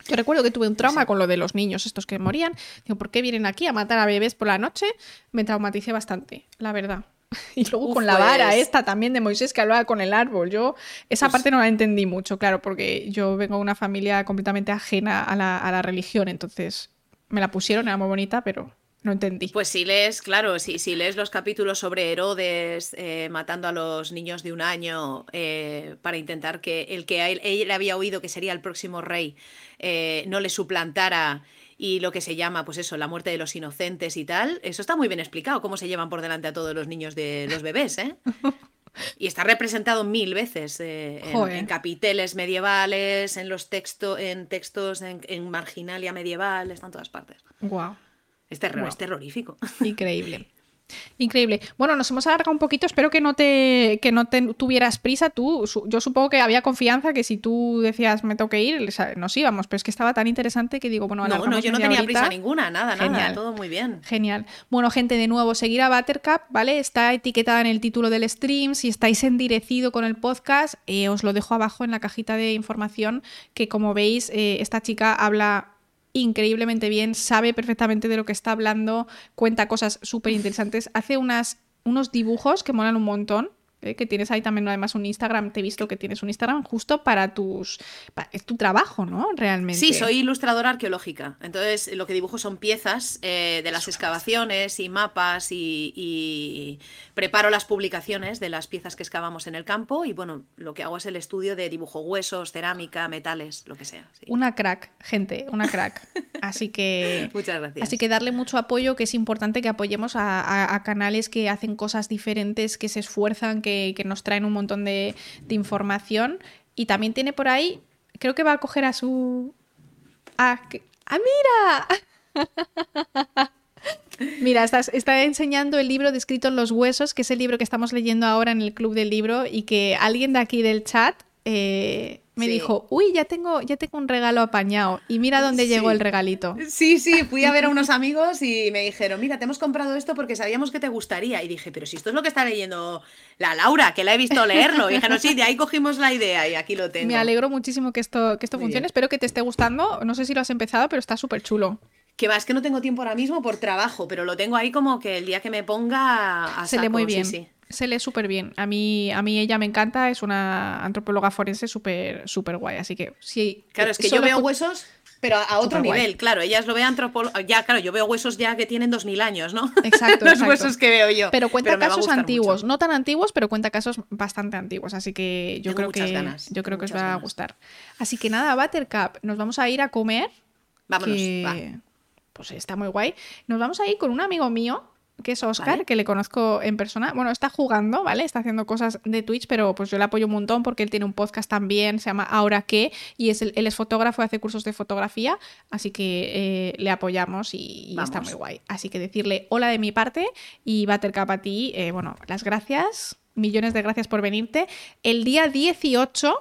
Yo 0.07 0.15
recuerdo 0.15 0.43
que 0.43 0.51
tuve 0.51 0.67
un 0.67 0.75
trauma 0.75 1.05
con 1.05 1.17
lo 1.17 1.25
de 1.25 1.37
los 1.37 1.55
niños 1.55 1.85
estos 1.85 2.05
que 2.05 2.19
morían. 2.19 2.53
Digo, 2.85 2.97
¿por 2.97 3.09
qué 3.09 3.21
vienen 3.21 3.45
aquí 3.45 3.65
a 3.65 3.73
matar 3.73 3.97
a 3.97 4.05
bebés 4.05 4.35
por 4.35 4.47
la 4.47 4.57
noche? 4.57 4.85
Me 5.31 5.43
traumaticé 5.43 5.91
bastante, 5.91 6.45
la 6.59 6.71
verdad. 6.71 7.05
Y 7.55 7.65
luego 7.69 7.93
con 7.93 8.05
la 8.05 8.17
vara 8.17 8.49
pues 8.49 8.59
esta 8.59 8.85
también 8.85 9.11
de 9.11 9.19
Moisés 9.19 9.51
que 9.51 9.61
hablaba 9.61 9.85
con 9.85 9.99
el 9.99 10.13
árbol. 10.13 10.51
Yo 10.51 10.75
esa 11.09 11.25
pues 11.25 11.33
parte 11.33 11.51
no 11.51 11.59
la 11.59 11.67
entendí 11.67 12.05
mucho, 12.05 12.37
claro, 12.37 12.61
porque 12.61 13.09
yo 13.09 13.35
vengo 13.35 13.55
de 13.55 13.61
una 13.61 13.75
familia 13.75 14.23
completamente 14.25 14.71
ajena 14.71 15.23
a 15.23 15.35
la, 15.35 15.57
a 15.57 15.71
la 15.71 15.81
religión, 15.81 16.27
entonces 16.27 16.91
me 17.29 17.41
la 17.41 17.51
pusieron, 17.51 17.87
era 17.87 17.97
muy 17.97 18.07
bonita, 18.07 18.43
pero 18.43 18.71
no 19.05 19.11
entendí. 19.11 19.49
Pues 19.49 19.67
si 19.67 19.85
lees, 19.85 20.21
claro, 20.21 20.57
si, 20.57 20.79
si 20.79 20.95
lees 20.95 21.15
los 21.15 21.29
capítulos 21.29 21.77
sobre 21.79 22.11
Herodes 22.11 22.95
eh, 22.97 23.29
matando 23.29 23.67
a 23.67 23.71
los 23.71 24.11
niños 24.11 24.41
de 24.41 24.51
un 24.51 24.61
año 24.61 25.25
eh, 25.31 25.95
para 26.01 26.17
intentar 26.17 26.59
que 26.59 26.87
el 26.89 27.05
que 27.05 27.39
él, 27.43 27.71
había 27.71 27.97
oído 27.97 28.19
que 28.19 28.29
sería 28.29 28.51
el 28.51 28.61
próximo 28.61 29.01
rey 29.01 29.35
eh, 29.77 30.25
no 30.27 30.39
le 30.39 30.49
suplantara 30.49 31.43
y 31.77 31.99
lo 31.99 32.11
que 32.11 32.21
se 32.21 32.35
llama, 32.35 32.65
pues 32.65 32.77
eso, 32.77 32.97
la 32.97 33.07
muerte 33.07 33.29
de 33.29 33.37
los 33.37 33.55
inocentes 33.55 34.17
y 34.17 34.25
tal, 34.25 34.59
eso 34.63 34.81
está 34.81 34.95
muy 34.95 35.07
bien 35.07 35.19
explicado, 35.19 35.61
cómo 35.61 35.77
se 35.77 35.87
llevan 35.87 36.09
por 36.09 36.21
delante 36.21 36.47
a 36.47 36.53
todos 36.53 36.73
los 36.73 36.87
niños 36.87 37.15
de 37.15 37.47
los 37.49 37.61
bebés, 37.61 37.97
¿eh? 37.97 38.15
Y 39.17 39.27
está 39.27 39.43
representado 39.43 40.03
mil 40.03 40.33
veces 40.33 40.79
en, 40.79 41.65
capiteles 41.65 42.35
medievales, 42.35 43.37
en 43.37 43.49
los 43.49 43.69
textos, 43.69 44.19
en 44.19 44.47
textos, 44.47 45.01
en, 45.01 45.21
en, 45.27 45.49
marginalia 45.49 46.13
medieval, 46.13 46.71
está 46.71 46.87
en 46.87 46.91
todas 46.91 47.09
partes. 47.09 47.43
Wow. 47.61 47.95
Es, 48.49 48.59
terror, 48.59 48.87
es 48.87 48.97
terrorífico. 48.97 49.57
Increíble. 49.81 50.47
Increíble. 51.17 51.61
Bueno, 51.77 51.95
nos 51.95 52.11
hemos 52.11 52.27
alargado 52.27 52.51
un 52.51 52.59
poquito. 52.59 52.85
Espero 52.85 53.09
que 53.09 53.21
no 53.21 53.33
te, 53.33 53.99
que 54.01 54.11
no 54.11 54.25
te 54.25 54.53
tuvieras 54.53 54.99
prisa. 54.99 55.29
Tú, 55.29 55.65
yo 55.87 56.01
supongo 56.01 56.29
que 56.29 56.41
había 56.41 56.61
confianza 56.61 57.13
que 57.13 57.23
si 57.23 57.37
tú 57.37 57.79
decías 57.81 58.23
me 58.23 58.35
tengo 58.35 58.49
que 58.49 58.61
ir, 58.61 58.93
nos 59.17 59.37
íbamos. 59.37 59.67
Pero 59.67 59.77
es 59.77 59.83
que 59.83 59.91
estaba 59.91 60.13
tan 60.13 60.27
interesante 60.27 60.79
que 60.79 60.89
digo, 60.89 61.07
bueno, 61.07 61.27
no, 61.27 61.45
no, 61.45 61.59
yo 61.59 61.71
no 61.71 61.79
tenía 61.79 62.03
prisa 62.03 62.29
ninguna, 62.29 62.69
nada, 62.69 62.95
nada. 62.95 63.33
Todo 63.33 63.53
muy 63.53 63.69
bien. 63.69 64.01
Genial. 64.03 64.45
Bueno, 64.69 64.89
gente, 64.91 65.15
de 65.15 65.27
nuevo, 65.27 65.55
seguir 65.55 65.81
a 65.81 65.89
Buttercup, 65.89 66.41
¿vale? 66.49 66.79
Está 66.79 67.13
etiquetada 67.13 67.61
en 67.61 67.67
el 67.67 67.79
título 67.79 68.09
del 68.09 68.29
stream. 68.29 68.75
Si 68.75 68.89
estáis 68.89 69.23
endirecido 69.23 69.91
con 69.91 70.05
el 70.05 70.15
podcast, 70.15 70.75
eh, 70.87 71.09
os 71.09 71.23
lo 71.23 71.33
dejo 71.33 71.55
abajo 71.55 71.83
en 71.83 71.91
la 71.91 71.99
cajita 71.99 72.35
de 72.35 72.53
información. 72.53 73.23
Que 73.53 73.67
como 73.67 73.93
veis, 73.93 74.29
eh, 74.29 74.57
esta 74.59 74.81
chica 74.81 75.13
habla 75.13 75.74
increíblemente 76.15 76.89
bien, 76.89 77.13
sabe 77.13 77.53
perfectamente 77.53 78.07
de 78.07 78.17
lo 78.17 78.25
que 78.25 78.31
está 78.31 78.51
hablando, 78.51 79.07
cuenta 79.35 79.67
cosas 79.67 79.99
súper 80.01 80.33
interesantes, 80.33 80.89
hace 80.93 81.17
unas, 81.17 81.59
unos 81.83 82.11
dibujos 82.11 82.63
que 82.63 82.73
molan 82.73 82.95
un 82.95 83.03
montón. 83.03 83.51
¿Eh? 83.81 83.95
que 83.95 84.05
tienes 84.05 84.31
ahí 84.31 84.41
también 84.41 84.67
además 84.67 84.95
un 84.95 85.05
Instagram, 85.05 85.51
te 85.51 85.59
he 85.59 85.63
visto 85.63 85.87
que 85.87 85.97
tienes 85.97 86.23
un 86.23 86.29
Instagram 86.29 86.63
justo 86.63 87.03
para 87.03 87.33
tus... 87.33 87.79
es 88.31 88.43
tu 88.43 88.57
trabajo, 88.57 89.05
¿no? 89.05 89.29
Realmente. 89.35 89.79
Sí, 89.79 89.93
soy 89.93 90.19
ilustradora 90.19 90.71
arqueológica, 90.71 91.37
entonces 91.41 91.95
lo 91.95 92.07
que 92.07 92.13
dibujo 92.13 92.37
son 92.37 92.57
piezas 92.57 93.19
eh, 93.21 93.61
de 93.63 93.71
las 93.71 93.87
excavaciones 93.87 94.79
y 94.79 94.89
mapas 94.89 95.47
y, 95.51 96.79
preparo 97.13 97.49
las 97.49 97.65
publicaciones 97.65 98.39
de 98.39 98.49
las 98.49 98.67
piezas 98.67 98.95
que 98.95 99.03
excavamos 99.03 99.47
en 99.47 99.55
el 99.55 99.63
campo 99.63 100.05
y 100.05 100.13
bueno, 100.13 100.43
lo 100.57 100.73
que 100.73 100.83
hago 100.83 100.97
es 100.97 101.05
el 101.05 101.15
estudio 101.15 101.55
de 101.55 101.69
dibujo 101.69 102.01
huesos, 102.01 102.51
cerámica, 102.51 103.07
metales, 103.07 103.63
lo 103.67 103.75
que 103.75 103.85
sea. 103.85 104.09
Una 104.27 104.55
crack, 104.55 104.91
gente, 105.01 105.45
una 105.49 105.67
crack. 105.69 106.05
Así 106.41 106.69
que... 106.69 107.29
Muchas 107.33 107.59
gracias. 107.59 107.87
Así 107.87 107.97
que 107.97 108.09
darle 108.09 108.31
mucho 108.31 108.57
apoyo, 108.57 108.95
que 108.95 109.03
es 109.03 109.13
importante 109.13 109.61
que 109.61 109.69
apoyemos 109.69 110.15
a 110.15 110.81
canales 110.83 111.29
que 111.29 111.49
hacen 111.49 111.75
cosas 111.75 112.09
diferentes, 112.09 112.77
que 112.77 112.89
se 112.89 112.99
esfuerzan, 112.99 113.61
que 113.65 114.03
nos 114.05 114.23
traen 114.23 114.45
un 114.45 114.53
montón 114.53 114.85
de, 114.85 115.15
información. 115.49 116.39
Y 116.75 116.85
también 116.85 117.13
tiene 117.13 117.33
por 117.33 117.47
ahí, 117.47 117.81
creo 118.19 118.35
que 118.35 118.43
va 118.43 118.53
a 118.53 118.57
coger 118.59 118.85
a 118.85 118.93
su... 118.93 119.53
¡Ah, 120.37 120.61
mira! 121.09 121.87
Mira, 124.39 124.63
está, 124.63 125.23
enseñando 125.23 125.77
el 125.77 125.87
libro 125.87 126.11
descrito 126.11 126.47
en 126.47 126.55
los 126.55 126.71
huesos, 126.71 127.13
que 127.13 127.23
es 127.23 127.31
el 127.31 127.39
libro 127.39 127.57
que 127.57 127.63
estamos 127.63 127.91
leyendo 127.91 128.25
ahora 128.25 128.51
en 128.51 128.61
el 128.61 128.73
club 128.73 128.93
del 128.93 129.09
libro 129.09 129.45
y 129.45 129.63
que 129.63 129.97
alguien 129.99 130.33
de 130.33 130.39
aquí 130.39 130.61
del 130.61 130.83
chat 130.83 131.15
eh, 131.45 132.21
me 132.33 132.47
dijo, 132.47 132.87
uy, 132.89 133.13
ya 133.13 133.23
tengo, 133.25 133.61
ya 133.61 133.77
tengo 133.77 133.97
un 133.97 134.07
regalo 134.07 134.41
apañado. 134.41 134.99
Y 135.07 135.19
mira 135.19 135.41
dónde 135.41 135.67
llegó 135.67 135.91
el 135.91 135.99
regalito. 135.99 136.57
Sí, 136.67 136.99
sí, 136.99 137.23
fui 137.23 137.45
a 137.45 137.51
ver 137.51 137.65
a 137.65 137.69
unos 137.69 137.89
amigos 137.89 138.41
y 138.41 138.71
me 138.71 138.81
dijeron, 138.81 139.21
mira, 139.21 139.37
te 139.37 139.45
hemos 139.45 139.59
comprado 139.59 139.95
esto 139.95 140.15
porque 140.15 140.35
sabíamos 140.35 140.71
que 140.71 140.79
te 140.79 140.89
gustaría. 140.89 141.41
Y 141.43 141.47
dije, 141.47 141.71
pero 141.71 141.85
si 141.85 141.95
esto 141.95 142.09
es 142.09 142.15
lo 142.15 142.23
que 142.23 142.27
está 142.27 142.43
leyendo 142.43 143.01
la 143.37 143.55
Laura, 143.55 143.93
que 143.93 144.03
la 144.03 144.13
he 144.13 144.17
visto 144.17 144.45
leerlo. 144.45 144.89
Y 144.89 144.95
dijeron, 144.95 145.19
sí, 145.19 145.33
de 145.33 145.43
ahí 145.43 145.55
cogimos 145.55 145.97
la 145.97 146.11
idea 146.11 146.47
y 146.49 146.55
aquí 146.55 146.75
lo 146.75 146.91
tengo. 146.91 147.07
Me 147.07 147.15
alegro 147.15 147.49
muchísimo 147.49 147.93
que 147.93 147.99
esto, 147.99 148.37
que 148.39 148.45
esto 148.45 148.59
funcione. 148.59 148.85
Espero 148.85 149.07
que 149.07 149.17
te 149.17 149.25
esté 149.25 149.41
gustando. 149.41 150.01
No 150.03 150.15
sé 150.15 150.25
si 150.25 150.33
lo 150.33 150.41
has 150.41 150.49
empezado, 150.49 150.89
pero 150.89 150.99
está 150.99 151.15
súper 151.15 151.41
chulo. 151.41 151.79
Que 152.17 152.27
va, 152.27 152.37
es 152.37 152.45
que 152.45 152.53
no 152.53 152.61
tengo 152.61 152.81
tiempo 152.81 153.01
ahora 153.01 153.13
mismo 153.13 153.41
por 153.41 153.57
trabajo, 153.57 154.07
pero 154.07 154.23
lo 154.25 154.37
tengo 154.37 154.55
ahí 154.55 154.71
como 154.71 154.99
que 154.99 155.17
el 155.17 155.25
día 155.25 155.41
que 155.41 155.49
me 155.49 155.63
ponga 155.63 156.61
a 156.61 156.65
Se 156.65 156.79
lee 156.79 156.89
muy 156.89 157.05
bien. 157.05 157.49
Se 157.69 157.87
lee 157.87 157.99
súper 157.99 158.27
bien. 158.27 158.53
A 158.57 158.65
mí, 158.65 159.11
a 159.11 159.21
mí 159.21 159.39
ella 159.39 159.57
me 159.57 159.65
encanta, 159.65 160.09
es 160.09 160.21
una 160.21 160.83
antropóloga 160.83 161.31
forense 161.31 161.67
súper 161.67 162.27
súper 162.27 162.57
guay. 162.57 162.77
Así 162.77 162.95
que 162.95 163.13
sí. 163.19 163.65
Claro, 163.71 163.91
es 163.91 163.97
que 163.97 164.07
solo 164.07 164.21
yo 164.21 164.25
veo 164.25 164.37
huesos, 164.37 164.85
pero 165.19 165.37
a 165.37 165.59
otro 165.59 165.79
nivel, 165.79 166.17
claro. 166.17 166.41
Ellas 166.41 166.67
lo 166.67 166.75
ven 166.75 166.83
antropólogo. 166.83 167.39
Ya, 167.39 167.63
claro, 167.63 167.79
yo 167.79 167.91
veo 167.91 168.05
huesos 168.05 168.37
ya 168.37 168.55
que 168.55 168.67
tienen 168.67 168.91
2000 168.91 169.21
años, 169.21 169.53
¿no? 169.53 169.71
Exacto, 169.83 170.25
Los 170.25 170.33
exacto. 170.33 170.49
huesos 170.49 170.77
que 170.77 170.89
veo 170.89 171.09
yo. 171.09 171.31
Pero 171.31 171.49
cuenta 171.49 171.79
casos 171.79 172.07
antiguos, 172.07 172.57
mucho. 172.57 172.67
no 172.67 172.77
tan 172.77 172.91
antiguos, 172.91 173.31
pero 173.31 173.49
cuenta 173.49 173.71
casos 173.71 173.99
bastante 174.09 174.57
antiguos. 174.57 174.93
Así 174.93 175.13
que 175.13 175.59
yo 175.63 175.73
Tengo 175.73 175.91
creo 175.91 176.07
que 176.07 176.13
ganas, 176.13 176.47
yo 176.49 176.61
creo 176.61 176.77
tengo 176.77 176.91
que 176.91 176.93
os 176.93 177.03
va 177.03 177.13
a 177.13 177.17
gustar. 177.17 177.55
Así 177.97 178.17
que 178.17 178.29
nada, 178.29 178.55
Buttercup, 178.55 179.17
nos 179.23 179.37
vamos 179.37 179.57
a 179.57 179.67
ir 179.69 179.81
a 179.81 179.89
comer. 179.89 180.29
Vámonos, 180.87 181.15
que, 181.15 181.43
va. 181.43 181.81
Pues 182.33 182.51
está 182.51 182.75
muy 182.75 182.89
guay. 182.89 183.15
Nos 183.47 183.59
vamos 183.59 183.79
a 183.79 183.87
ir 183.87 183.97
con 183.97 184.11
un 184.11 184.21
amigo 184.21 184.49
mío, 184.49 184.83
que 185.23 185.31
es 185.31 185.43
Oscar, 185.43 185.67
Vale. 185.69 185.85
que 185.85 185.95
le 185.95 186.03
conozco 186.03 186.61
en 186.61 186.77
persona. 186.77 187.13
Bueno, 187.13 187.31
está 187.31 187.49
jugando, 187.49 188.03
¿vale? 188.03 188.23
Está 188.23 188.39
haciendo 188.39 188.65
cosas 188.65 188.99
de 189.05 189.23
Twitch, 189.23 189.47
pero 189.47 189.73
pues 189.73 189.89
yo 189.89 189.97
le 189.97 190.03
apoyo 190.03 190.25
un 190.25 190.33
montón 190.33 190.61
porque 190.61 190.83
él 190.83 190.89
tiene 190.89 191.05
un 191.05 191.13
podcast 191.13 191.49
también, 191.49 191.99
se 191.99 192.09
llama 192.09 192.23
Ahora 192.23 192.61
qué, 192.63 192.91
y 193.17 193.29
es 193.29 193.41
el- 193.41 193.53
él 193.55 193.65
es 193.65 193.75
fotógrafo, 193.75 194.21
hace 194.21 194.39
cursos 194.39 194.63
de 194.63 194.73
fotografía, 194.73 195.39
así 195.71 195.91
que 195.91 196.31
eh, 196.33 196.73
le 196.77 196.89
apoyamos 196.89 197.53
y, 197.53 197.93
y 197.93 197.97
está 197.99 198.21
muy 198.21 198.33
guay. 198.33 198.61
Así 198.67 198.89
que 198.89 198.99
decirle 198.99 199.47
hola 199.49 199.67
de 199.69 199.79
mi 199.79 199.91
parte 199.91 200.27
y 200.63 200.85
Buttercup 200.85 201.29
a 201.31 201.37
ti, 201.41 201.71
eh, 201.75 201.91
bueno, 201.91 202.15
las 202.27 202.43
gracias, 202.43 203.15
millones 203.35 203.73
de 203.73 203.81
gracias 203.81 204.07
por 204.07 204.21
venirte. 204.21 204.67
El 205.03 205.23
día 205.23 205.47
18 205.47 206.35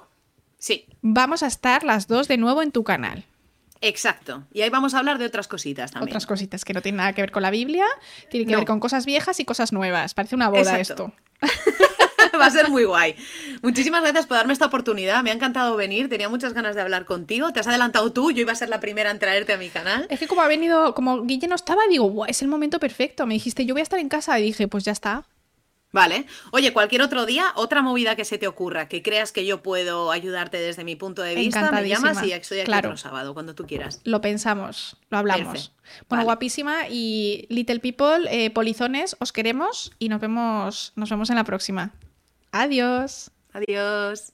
Sí, 0.57 0.85
vamos 1.01 1.43
a 1.43 1.47
estar 1.47 1.83
las 1.83 2.07
dos 2.07 2.27
de 2.27 2.37
nuevo 2.37 2.63
en 2.63 2.71
tu 2.71 2.83
canal. 2.83 3.23
Exacto. 3.81 4.43
Y 4.53 4.61
ahí 4.61 4.69
vamos 4.69 4.93
a 4.93 4.99
hablar 4.99 5.17
de 5.17 5.25
otras 5.25 5.47
cositas 5.47 5.91
también. 5.91 6.09
Otras 6.09 6.25
cositas 6.25 6.65
que 6.65 6.73
no 6.73 6.81
tienen 6.81 6.97
nada 6.97 7.13
que 7.13 7.21
ver 7.21 7.31
con 7.31 7.41
la 7.43 7.51
Biblia, 7.51 7.85
tienen 8.29 8.47
que 8.47 8.53
No. 8.53 8.59
ver 8.59 8.67
con 8.67 8.79
cosas 8.79 9.05
viejas 9.05 9.39
y 9.39 9.45
cosas 9.45 9.71
nuevas. 9.73 10.13
Parece 10.13 10.35
una 10.35 10.49
boda 10.49 10.77
Exacto. 10.79 11.11
esto. 11.41 11.55
Va 12.39 12.47
a 12.47 12.49
ser 12.51 12.69
muy 12.69 12.83
guay. 12.83 13.15
Muchísimas 13.61 14.01
gracias 14.01 14.25
por 14.25 14.35
darme 14.35 14.51
esta 14.51 14.65
oportunidad. 14.65 15.23
Me 15.23 15.31
ha 15.31 15.33
encantado 15.33 15.75
venir. 15.77 16.09
Tenía 16.09 16.27
muchas 16.27 16.51
ganas 16.53 16.75
de 16.75 16.81
hablar 16.81 17.05
contigo. 17.05 17.53
Te 17.53 17.61
has 17.61 17.67
adelantado 17.67 18.11
tú. 18.11 18.31
Yo 18.31 18.41
iba 18.41 18.51
a 18.51 18.55
ser 18.55 18.67
la 18.67 18.81
primera 18.81 19.09
en 19.11 19.19
traerte 19.19 19.53
a 19.53 19.57
mi 19.57 19.69
canal. 19.69 20.05
Es 20.09 20.19
que 20.19 20.27
como 20.27 20.41
ha 20.41 20.47
venido, 20.47 20.93
como 20.95 21.23
Guille 21.23 21.47
no 21.47 21.55
estaba, 21.55 21.81
digo, 21.89 22.09
"Buah, 22.09 22.27
es 22.27 22.41
el 22.41 22.49
momento 22.49 22.77
perfecto. 22.79 23.25
Me 23.25 23.35
dijiste, 23.35 23.65
yo 23.65 23.73
voy 23.73 23.79
a 23.79 23.83
estar 23.83 23.99
en 23.99 24.09
casa 24.09 24.37
y 24.39 24.43
dije, 24.43 24.67
pues 24.67 24.83
ya 24.83 24.91
está. 24.91 25.23
Vale. 25.95 26.25
Oye, 26.51 26.73
cualquier 26.73 27.01
otro 27.01 27.25
día, 27.25 27.53
otra 27.55 27.81
movida 27.81 28.15
que 28.17 28.25
se 28.25 28.37
te 28.37 28.47
ocurra, 28.47 28.89
que 28.89 29.01
creas 29.01 29.31
que 29.31 29.45
yo 29.45 29.63
puedo 29.63 30.11
ayudarte 30.11 30.57
desde 30.57 30.83
mi 30.83 30.95
punto 30.97 31.21
de 31.21 31.35
vista, 31.35 31.71
me 31.71 31.87
llamas 31.87 32.21
y 32.23 32.33
estoy 32.33 32.59
aquí 32.59 32.65
Claro. 32.65 32.89
otro 32.89 32.97
sábado, 32.97 33.33
cuando 33.33 33.55
tú 33.55 33.65
quieras. 33.65 34.01
Lo 34.03 34.19
pensamos, 34.19 34.97
lo 35.09 35.17
hablamos. 35.17 35.71
Bueno, 35.83 36.05
Vale. 36.09 36.23
guapísima 36.25 36.89
y 36.89 37.47
Little 37.49 37.79
People, 37.79 38.27
eh, 38.29 38.49
polizones, 38.51 39.15
os 39.19 39.31
queremos 39.31 39.93
y 39.97 40.09
nos 40.09 40.19
vemos, 40.19 40.91
nos 40.97 41.09
vemos 41.09 41.29
en 41.29 41.37
la 41.37 41.45
próxima. 41.45 41.93
Adiós. 42.51 43.31
Adiós. 43.53 44.33